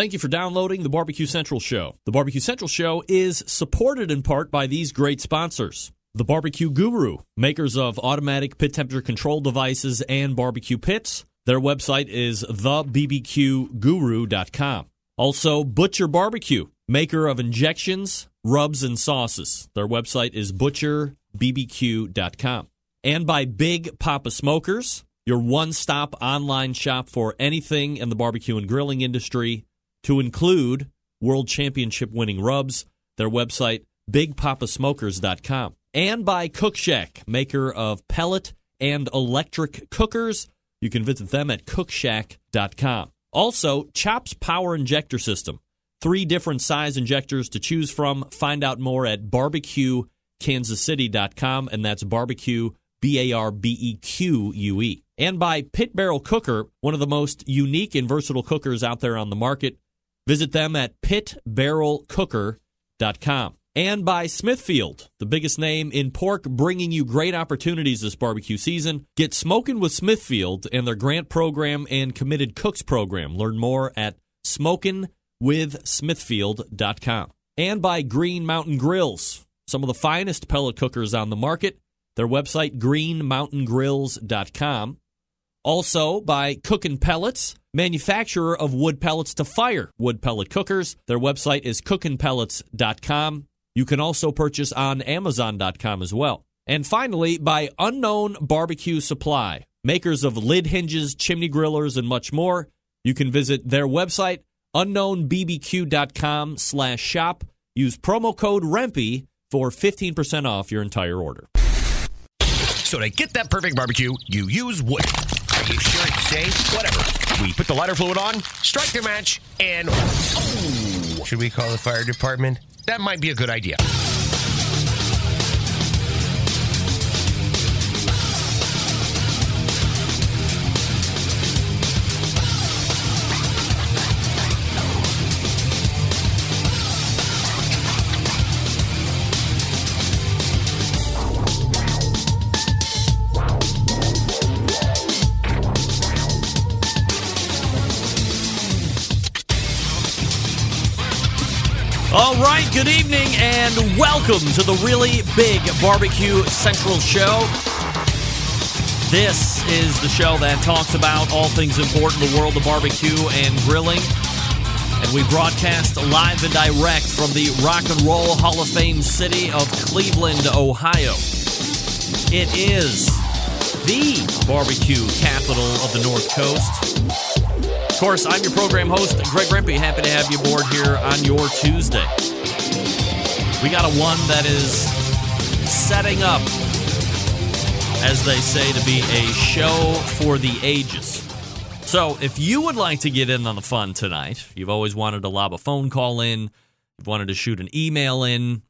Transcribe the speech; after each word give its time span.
Thank 0.00 0.14
you 0.14 0.18
for 0.18 0.28
downloading 0.28 0.82
the 0.82 0.88
Barbecue 0.88 1.26
Central 1.26 1.60
Show. 1.60 1.98
The 2.06 2.10
Barbecue 2.10 2.40
Central 2.40 2.68
Show 2.68 3.04
is 3.06 3.44
supported 3.46 4.10
in 4.10 4.22
part 4.22 4.50
by 4.50 4.66
these 4.66 4.92
great 4.92 5.20
sponsors. 5.20 5.92
The 6.14 6.24
Barbecue 6.24 6.70
Guru, 6.70 7.18
makers 7.36 7.76
of 7.76 7.98
automatic 7.98 8.56
pit 8.56 8.72
temperature 8.72 9.02
control 9.02 9.42
devices 9.42 10.00
and 10.08 10.34
barbecue 10.34 10.78
pits. 10.78 11.26
Their 11.44 11.60
website 11.60 12.08
is 12.08 12.42
thebbqguru.com. 12.44 14.86
Also, 15.18 15.64
Butcher 15.64 16.08
Barbecue, 16.08 16.68
maker 16.88 17.26
of 17.26 17.38
injections, 17.38 18.30
rubs, 18.42 18.82
and 18.82 18.98
sauces. 18.98 19.68
Their 19.74 19.86
website 19.86 20.32
is 20.32 20.50
butcherbbq.com. 20.50 22.68
And 23.04 23.26
by 23.26 23.44
Big 23.44 23.98
Papa 23.98 24.30
Smokers, 24.30 25.04
your 25.26 25.40
one 25.40 25.74
stop 25.74 26.14
online 26.22 26.72
shop 26.72 27.10
for 27.10 27.34
anything 27.38 27.98
in 27.98 28.08
the 28.08 28.16
barbecue 28.16 28.56
and 28.56 28.66
grilling 28.66 29.02
industry, 29.02 29.66
to 30.04 30.20
include 30.20 30.90
World 31.20 31.48
Championship 31.48 32.10
winning 32.12 32.40
rubs. 32.40 32.86
Their 33.16 33.30
website, 33.30 33.84
bigpapasmokers.com. 34.10 35.74
And 35.92 36.24
by 36.24 36.48
Cook 36.48 36.76
Shack, 36.76 37.22
maker 37.26 37.70
of 37.70 38.06
pellet 38.08 38.54
and 38.80 39.08
electric 39.12 39.90
cookers. 39.90 40.48
You 40.80 40.88
can 40.88 41.04
visit 41.04 41.30
them 41.30 41.50
at 41.50 41.66
cookshack.com. 41.66 43.10
Also, 43.32 43.84
Chops 43.94 44.34
Power 44.34 44.74
Injector 44.74 45.18
System. 45.18 45.60
Three 46.00 46.24
different 46.24 46.62
size 46.62 46.96
injectors 46.96 47.48
to 47.50 47.60
choose 47.60 47.90
from. 47.90 48.24
Find 48.30 48.64
out 48.64 48.80
more 48.80 49.04
at 49.06 49.24
barbecuekansascity.com, 49.24 51.68
and 51.70 51.84
that's 51.84 52.02
barbecue, 52.02 52.70
B 53.02 53.30
A 53.30 53.34
R 53.36 53.50
B 53.50 53.76
E 53.78 53.96
Q 53.96 54.52
U 54.54 54.80
E. 54.80 55.04
And 55.18 55.38
by 55.38 55.60
Pit 55.62 55.94
Barrel 55.94 56.20
Cooker, 56.20 56.68
one 56.80 56.94
of 56.94 57.00
the 57.00 57.06
most 57.06 57.46
unique 57.46 57.94
and 57.94 58.08
versatile 58.08 58.42
cookers 58.42 58.82
out 58.82 59.00
there 59.00 59.18
on 59.18 59.28
the 59.28 59.36
market. 59.36 59.76
Visit 60.30 60.52
them 60.52 60.76
at 60.76 61.00
pitbarrelcooker.com. 61.00 63.56
And 63.74 64.04
by 64.04 64.28
Smithfield, 64.28 65.10
the 65.18 65.26
biggest 65.26 65.58
name 65.58 65.90
in 65.90 66.12
pork, 66.12 66.44
bringing 66.44 66.92
you 66.92 67.04
great 67.04 67.34
opportunities 67.34 68.02
this 68.02 68.14
barbecue 68.14 68.56
season. 68.56 69.08
Get 69.16 69.34
smoking 69.34 69.80
with 69.80 69.90
Smithfield 69.90 70.68
and 70.72 70.86
their 70.86 70.94
grant 70.94 71.30
program 71.30 71.84
and 71.90 72.14
committed 72.14 72.54
cooks 72.54 72.80
program. 72.80 73.36
Learn 73.36 73.58
more 73.58 73.92
at 73.96 74.18
smokingwithsmithfield.com. 74.46 77.30
And 77.56 77.82
by 77.82 78.02
Green 78.02 78.46
Mountain 78.46 78.78
Grills, 78.78 79.44
some 79.66 79.82
of 79.82 79.88
the 79.88 79.94
finest 79.94 80.46
pellet 80.46 80.76
cookers 80.76 81.12
on 81.12 81.30
the 81.30 81.34
market. 81.34 81.80
Their 82.14 82.28
website, 82.28 82.78
greenmountaingrills.com. 82.78 84.98
Also 85.64 86.20
by 86.20 86.54
Cookin' 86.54 86.98
Pellets, 86.98 87.54
manufacturer 87.74 88.58
of 88.58 88.74
wood 88.74 89.00
pellets 89.00 89.34
to 89.34 89.44
fire 89.44 89.90
wood 89.98 90.22
pellet 90.22 90.50
cookers. 90.50 90.96
Their 91.06 91.18
website 91.18 91.62
is 91.62 91.80
cookinpellets.com. 91.80 93.46
You 93.74 93.84
can 93.84 94.00
also 94.00 94.32
purchase 94.32 94.72
on 94.72 95.02
amazon.com 95.02 96.02
as 96.02 96.12
well. 96.12 96.44
And 96.66 96.86
finally, 96.86 97.38
by 97.38 97.70
Unknown 97.78 98.36
Barbecue 98.40 99.00
Supply, 99.00 99.64
makers 99.84 100.24
of 100.24 100.36
lid 100.36 100.66
hinges, 100.66 101.14
chimney 101.14 101.48
grillers, 101.48 101.96
and 101.96 102.06
much 102.06 102.32
more. 102.32 102.68
You 103.04 103.14
can 103.14 103.30
visit 103.30 103.68
their 103.68 103.86
website, 103.86 104.40
unknownbbq.com 104.74 106.58
slash 106.58 107.00
shop. 107.00 107.44
Use 107.74 107.96
promo 107.96 108.36
code 108.36 108.62
REMPE 108.62 109.26
for 109.50 109.70
15% 109.70 110.46
off 110.46 110.70
your 110.70 110.82
entire 110.82 111.16
order. 111.16 111.48
So 112.42 112.98
to 112.98 113.08
get 113.08 113.34
that 113.34 113.50
perfect 113.50 113.76
barbecue, 113.76 114.12
you 114.26 114.48
use 114.48 114.82
wood. 114.82 115.04
Are 115.60 115.64
you 115.64 115.78
sure 115.78 116.00
it's 116.06 116.28
safe? 116.28 116.74
Whatever. 116.74 117.42
We 117.42 117.52
put 117.52 117.66
the 117.66 117.74
lighter 117.74 117.94
fluid 117.94 118.16
on, 118.16 118.42
strike 118.62 118.92
the 118.92 119.02
match, 119.02 119.42
and 119.60 119.88
oh, 119.90 121.22
should 121.26 121.38
we 121.38 121.50
call 121.50 121.70
the 121.70 121.76
fire 121.76 122.02
department? 122.02 122.60
That 122.86 123.02
might 123.02 123.20
be 123.20 123.28
a 123.28 123.34
good 123.34 123.50
idea. 123.50 123.76
Good 152.72 152.88
evening 152.88 153.26
and 153.36 153.74
welcome 153.98 154.38
to 154.38 154.62
the 154.62 154.78
really 154.84 155.22
big 155.34 155.60
Barbecue 155.82 156.44
Central 156.44 157.00
Show. 157.00 157.40
This 159.10 159.66
is 159.66 160.00
the 160.00 160.08
show 160.08 160.38
that 160.38 160.62
talks 160.62 160.94
about 160.94 161.32
all 161.32 161.48
things 161.48 161.78
important 161.78 162.22
in 162.22 162.30
the 162.30 162.38
world 162.38 162.56
of 162.56 162.62
barbecue 162.62 163.16
and 163.42 163.58
grilling. 163.66 163.98
And 165.02 165.10
we 165.12 165.24
broadcast 165.30 165.96
live 165.96 166.44
and 166.44 166.52
direct 166.52 167.10
from 167.10 167.32
the 167.34 167.50
Rock 167.64 167.90
and 167.90 168.00
Roll 168.02 168.36
Hall 168.36 168.60
of 168.62 168.68
Fame 168.68 169.02
city 169.02 169.50
of 169.50 169.66
Cleveland, 169.90 170.46
Ohio. 170.54 171.14
It 172.30 172.54
is 172.54 173.10
the 173.82 174.22
barbecue 174.46 175.02
capital 175.18 175.70
of 175.82 175.92
the 175.92 176.02
North 176.06 176.30
Coast. 176.34 177.29
Of 177.64 177.98
course, 177.98 178.26
I'm 178.26 178.42
your 178.42 178.52
program 178.52 178.88
host, 178.88 179.16
Greg 179.30 179.46
Rempe. 179.48 179.76
Happy 179.76 180.02
to 180.02 180.08
have 180.08 180.30
you 180.30 180.38
aboard 180.40 180.64
here 180.66 180.96
on 180.96 181.22
your 181.24 181.46
Tuesday. 181.48 182.06
We 183.62 183.68
got 183.68 183.84
a 183.84 183.92
one 184.00 184.18
that 184.28 184.44
is 184.46 184.88
setting 185.70 186.22
up, 186.22 186.40
as 188.02 188.24
they 188.24 188.36
say, 188.36 188.72
to 188.72 188.84
be 188.86 189.00
a 189.00 189.32
show 189.32 189.92
for 190.18 190.38
the 190.38 190.58
ages. 190.62 191.22
So, 191.82 192.16
if 192.22 192.38
you 192.38 192.62
would 192.62 192.76
like 192.76 193.00
to 193.00 193.10
get 193.10 193.28
in 193.28 193.46
on 193.46 193.56
the 193.56 193.62
fun 193.62 193.94
tonight, 193.94 194.46
you've 194.54 194.70
always 194.70 194.94
wanted 194.94 195.22
to 195.22 195.28
lob 195.28 195.52
a 195.52 195.58
phone 195.58 195.90
call 195.90 196.20
in, 196.20 196.50
you've 196.98 197.06
wanted 197.06 197.28
to 197.28 197.34
shoot 197.34 197.60
an 197.60 197.68
email 197.74 198.22
in, 198.24 198.62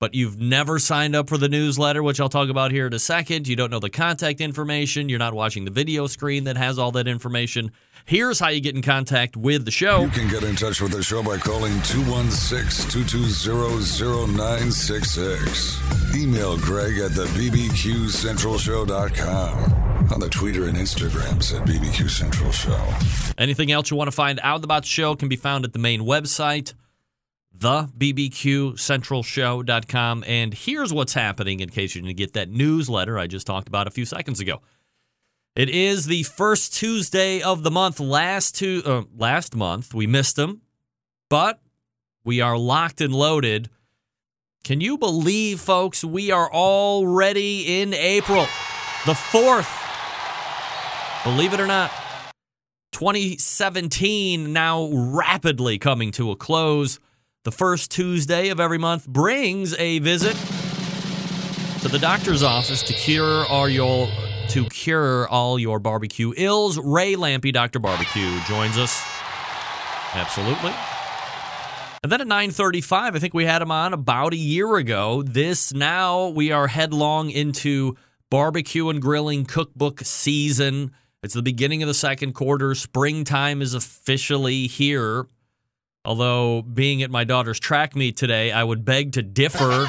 but 0.00 0.14
you've 0.14 0.40
never 0.40 0.78
signed 0.78 1.14
up 1.14 1.28
for 1.28 1.36
the 1.36 1.48
newsletter, 1.48 2.02
which 2.02 2.18
I'll 2.18 2.30
talk 2.30 2.48
about 2.48 2.72
here 2.72 2.86
in 2.86 2.94
a 2.94 2.98
second. 2.98 3.46
You 3.46 3.54
don't 3.54 3.70
know 3.70 3.78
the 3.78 3.90
contact 3.90 4.40
information. 4.40 5.10
You're 5.10 5.18
not 5.18 5.34
watching 5.34 5.66
the 5.66 5.70
video 5.70 6.06
screen 6.06 6.44
that 6.44 6.56
has 6.56 6.78
all 6.78 6.90
that 6.92 7.06
information. 7.06 7.70
Here's 8.06 8.40
how 8.40 8.48
you 8.48 8.62
get 8.62 8.74
in 8.74 8.80
contact 8.80 9.36
with 9.36 9.66
the 9.66 9.70
show. 9.70 10.00
You 10.00 10.08
can 10.08 10.28
get 10.28 10.42
in 10.42 10.56
touch 10.56 10.80
with 10.80 10.92
the 10.92 11.02
show 11.02 11.22
by 11.22 11.36
calling 11.36 11.82
216 11.82 12.90
220 12.90 14.34
0966. 14.34 16.16
Email 16.16 16.56
Greg 16.56 16.98
at 16.98 17.12
the 17.12 17.26
BBQCentralShow.com. 17.26 20.12
On 20.12 20.18
the 20.18 20.30
Twitter 20.30 20.64
and 20.64 20.76
Instagrams 20.76 21.54
at 21.54 21.64
BBQ 21.68 22.10
Central 22.10 22.50
Show. 22.50 22.84
Anything 23.38 23.70
else 23.70 23.90
you 23.90 23.96
want 23.96 24.08
to 24.08 24.16
find 24.16 24.40
out 24.42 24.64
about 24.64 24.82
the 24.82 24.88
show 24.88 25.14
can 25.14 25.28
be 25.28 25.36
found 25.36 25.64
at 25.64 25.72
the 25.72 25.78
main 25.78 26.00
website, 26.00 26.74
thebbqcentralshow.com. 27.60 30.24
And 30.26 30.54
here's 30.54 30.92
what's 30.92 31.14
happening 31.14 31.60
in 31.60 31.68
case 31.68 31.94
you 31.94 32.02
didn't 32.02 32.16
get 32.16 32.32
that 32.32 32.50
newsletter 32.50 33.18
I 33.18 33.26
just 33.26 33.46
talked 33.46 33.68
about 33.68 33.86
a 33.86 33.90
few 33.90 34.04
seconds 34.04 34.40
ago. 34.40 34.60
It 35.56 35.68
is 35.68 36.06
the 36.06 36.22
first 36.22 36.74
Tuesday 36.74 37.42
of 37.42 37.62
the 37.62 37.70
month. 37.70 38.00
Last 38.00 38.56
two, 38.56 38.82
uh, 38.84 39.02
last 39.16 39.54
month 39.54 39.92
we 39.92 40.06
missed 40.06 40.36
them, 40.36 40.62
but 41.28 41.60
we 42.24 42.40
are 42.40 42.56
locked 42.56 43.00
and 43.00 43.14
loaded. 43.14 43.68
Can 44.62 44.80
you 44.80 44.96
believe, 44.96 45.60
folks? 45.60 46.04
We 46.04 46.30
are 46.30 46.52
already 46.52 47.80
in 47.80 47.94
April, 47.94 48.46
the 49.06 49.14
fourth. 49.14 49.68
Believe 51.24 51.52
it 51.52 51.60
or 51.60 51.66
not, 51.66 51.90
2017 52.92 54.52
now 54.52 54.88
rapidly 54.92 55.78
coming 55.78 56.12
to 56.12 56.30
a 56.30 56.36
close. 56.36 56.98
The 57.42 57.52
first 57.52 57.90
Tuesday 57.90 58.50
of 58.50 58.60
every 58.60 58.76
month 58.76 59.08
brings 59.08 59.74
a 59.78 59.98
visit 60.00 60.36
to 61.80 61.88
the 61.88 61.98
doctor's 61.98 62.42
office 62.42 62.82
to 62.82 62.92
cure 62.92 63.46
all 63.46 63.66
your 63.66 64.10
to 64.48 64.66
cure 64.66 65.26
all 65.26 65.58
your 65.58 65.78
barbecue 65.78 66.34
ills. 66.36 66.76
Ray 66.76 67.14
Lampe, 67.14 67.50
Dr. 67.50 67.78
Barbecue, 67.78 68.38
joins 68.40 68.76
us. 68.76 69.02
Absolutely. 70.12 70.74
And 72.02 72.12
then 72.12 72.20
at 72.20 72.26
9:35, 72.26 73.16
I 73.16 73.18
think 73.18 73.32
we 73.32 73.46
had 73.46 73.62
him 73.62 73.70
on 73.70 73.94
about 73.94 74.34
a 74.34 74.36
year 74.36 74.76
ago. 74.76 75.22
This 75.22 75.72
now 75.72 76.28
we 76.28 76.52
are 76.52 76.66
headlong 76.66 77.30
into 77.30 77.96
barbecue 78.28 78.90
and 78.90 79.00
grilling 79.00 79.46
cookbook 79.46 80.00
season. 80.00 80.90
It's 81.22 81.32
the 81.32 81.40
beginning 81.40 81.82
of 81.82 81.86
the 81.86 81.94
second 81.94 82.34
quarter. 82.34 82.74
Springtime 82.74 83.62
is 83.62 83.72
officially 83.72 84.66
here. 84.66 85.26
Although 86.04 86.62
being 86.62 87.02
at 87.02 87.10
my 87.10 87.24
daughter's 87.24 87.60
track 87.60 87.94
meet 87.94 88.16
today, 88.16 88.52
I 88.52 88.64
would 88.64 88.84
beg 88.84 89.12
to 89.12 89.22
differ. 89.22 89.86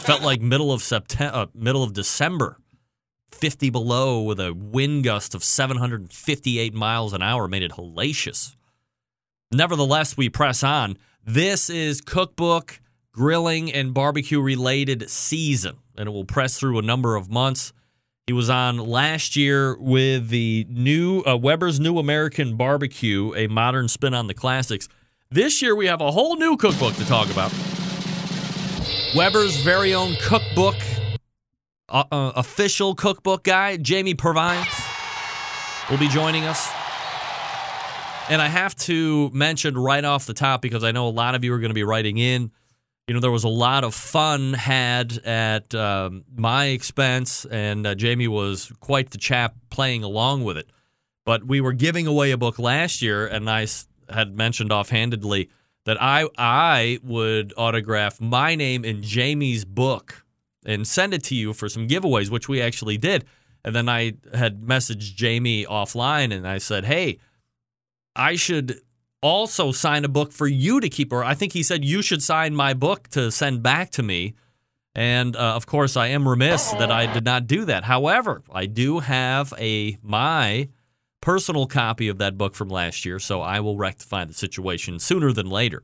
Felt 0.00 0.22
like 0.22 0.40
middle 0.40 0.72
of 0.72 0.82
September, 0.82 1.36
uh, 1.36 1.46
middle 1.54 1.82
of 1.82 1.92
December. 1.92 2.58
50 3.30 3.70
below 3.70 4.22
with 4.22 4.40
a 4.40 4.52
wind 4.52 5.04
gust 5.04 5.34
of 5.34 5.44
758 5.44 6.74
miles 6.74 7.12
an 7.12 7.22
hour 7.22 7.46
made 7.46 7.62
it 7.62 7.72
hellacious. 7.72 8.56
Nevertheless, 9.52 10.16
we 10.16 10.28
press 10.28 10.62
on. 10.62 10.98
This 11.24 11.70
is 11.70 12.00
cookbook, 12.00 12.80
grilling, 13.12 13.72
and 13.72 13.94
barbecue 13.94 14.40
related 14.40 15.08
season, 15.08 15.76
and 15.96 16.08
it 16.08 16.12
will 16.12 16.24
press 16.24 16.58
through 16.58 16.78
a 16.78 16.82
number 16.82 17.16
of 17.16 17.30
months. 17.30 17.72
He 18.28 18.34
was 18.34 18.50
on 18.50 18.76
last 18.76 19.36
year 19.36 19.74
with 19.78 20.28
the 20.28 20.66
new 20.68 21.22
uh, 21.22 21.34
Weber's 21.34 21.80
New 21.80 21.98
American 21.98 22.56
Barbecue, 22.56 23.32
a 23.34 23.46
modern 23.46 23.88
spin 23.88 24.12
on 24.12 24.26
the 24.26 24.34
classics. 24.34 24.86
This 25.30 25.62
year 25.62 25.74
we 25.74 25.86
have 25.86 26.02
a 26.02 26.10
whole 26.10 26.36
new 26.36 26.58
cookbook 26.58 26.94
to 26.96 27.06
talk 27.06 27.30
about. 27.30 27.50
Weber's 29.16 29.56
very 29.62 29.94
own 29.94 30.14
cookbook, 30.20 30.76
uh, 31.88 32.04
uh, 32.12 32.32
official 32.36 32.94
cookbook 32.94 33.44
guy, 33.44 33.78
Jamie 33.78 34.12
Purviance, 34.12 34.78
will 35.90 35.96
be 35.96 36.08
joining 36.08 36.44
us. 36.44 36.68
And 38.28 38.42
I 38.42 38.48
have 38.48 38.76
to 38.76 39.30
mention 39.30 39.78
right 39.78 40.04
off 40.04 40.26
the 40.26 40.34
top 40.34 40.60
because 40.60 40.84
I 40.84 40.92
know 40.92 41.08
a 41.08 41.16
lot 41.16 41.34
of 41.34 41.44
you 41.44 41.54
are 41.54 41.58
going 41.58 41.70
to 41.70 41.74
be 41.74 41.82
writing 41.82 42.18
in 42.18 42.50
you 43.08 43.14
know, 43.14 43.20
there 43.20 43.30
was 43.30 43.44
a 43.44 43.48
lot 43.48 43.84
of 43.84 43.94
fun 43.94 44.52
had 44.52 45.16
at 45.24 45.74
um, 45.74 46.24
my 46.36 46.66
expense, 46.66 47.46
and 47.46 47.86
uh, 47.86 47.94
Jamie 47.94 48.28
was 48.28 48.70
quite 48.80 49.10
the 49.10 49.18
chap 49.18 49.54
playing 49.70 50.04
along 50.04 50.44
with 50.44 50.58
it. 50.58 50.68
But 51.24 51.44
we 51.44 51.62
were 51.62 51.72
giving 51.72 52.06
away 52.06 52.32
a 52.32 52.36
book 52.36 52.58
last 52.58 53.00
year, 53.00 53.26
and 53.26 53.48
I 53.48 53.66
had 54.10 54.36
mentioned 54.36 54.70
offhandedly 54.70 55.48
that 55.86 56.00
I 56.02 56.28
I 56.36 56.98
would 57.02 57.54
autograph 57.56 58.20
my 58.20 58.54
name 58.54 58.84
in 58.84 59.02
Jamie's 59.02 59.64
book 59.64 60.26
and 60.66 60.86
send 60.86 61.14
it 61.14 61.24
to 61.24 61.34
you 61.34 61.54
for 61.54 61.70
some 61.70 61.88
giveaways, 61.88 62.28
which 62.28 62.46
we 62.46 62.60
actually 62.60 62.98
did. 62.98 63.24
And 63.64 63.74
then 63.74 63.88
I 63.88 64.14
had 64.34 64.60
messaged 64.60 65.14
Jamie 65.14 65.64
offline, 65.64 66.30
and 66.30 66.46
I 66.46 66.58
said, 66.58 66.84
"Hey, 66.84 67.18
I 68.14 68.36
should 68.36 68.82
also 69.20 69.72
sign 69.72 70.04
a 70.04 70.08
book 70.08 70.32
for 70.32 70.46
you 70.46 70.80
to 70.80 70.88
keep. 70.88 71.12
Or 71.12 71.24
I 71.24 71.34
think 71.34 71.52
he 71.52 71.62
said 71.62 71.84
you 71.84 72.02
should 72.02 72.22
sign 72.22 72.54
my 72.54 72.74
book 72.74 73.08
to 73.10 73.30
send 73.30 73.62
back 73.62 73.90
to 73.92 74.02
me. 74.02 74.34
And 74.94 75.36
uh, 75.36 75.54
of 75.54 75.66
course, 75.66 75.96
I 75.96 76.08
am 76.08 76.28
remiss 76.28 76.72
that 76.72 76.90
I 76.90 77.12
did 77.12 77.24
not 77.24 77.46
do 77.46 77.64
that. 77.66 77.84
However, 77.84 78.42
I 78.52 78.66
do 78.66 79.00
have 79.00 79.54
a 79.58 79.96
my 80.02 80.68
personal 81.20 81.66
copy 81.66 82.08
of 82.08 82.18
that 82.18 82.38
book 82.38 82.54
from 82.54 82.68
last 82.68 83.04
year, 83.04 83.18
so 83.18 83.40
I 83.40 83.60
will 83.60 83.76
rectify 83.76 84.24
the 84.24 84.34
situation 84.34 84.98
sooner 84.98 85.32
than 85.32 85.48
later. 85.48 85.82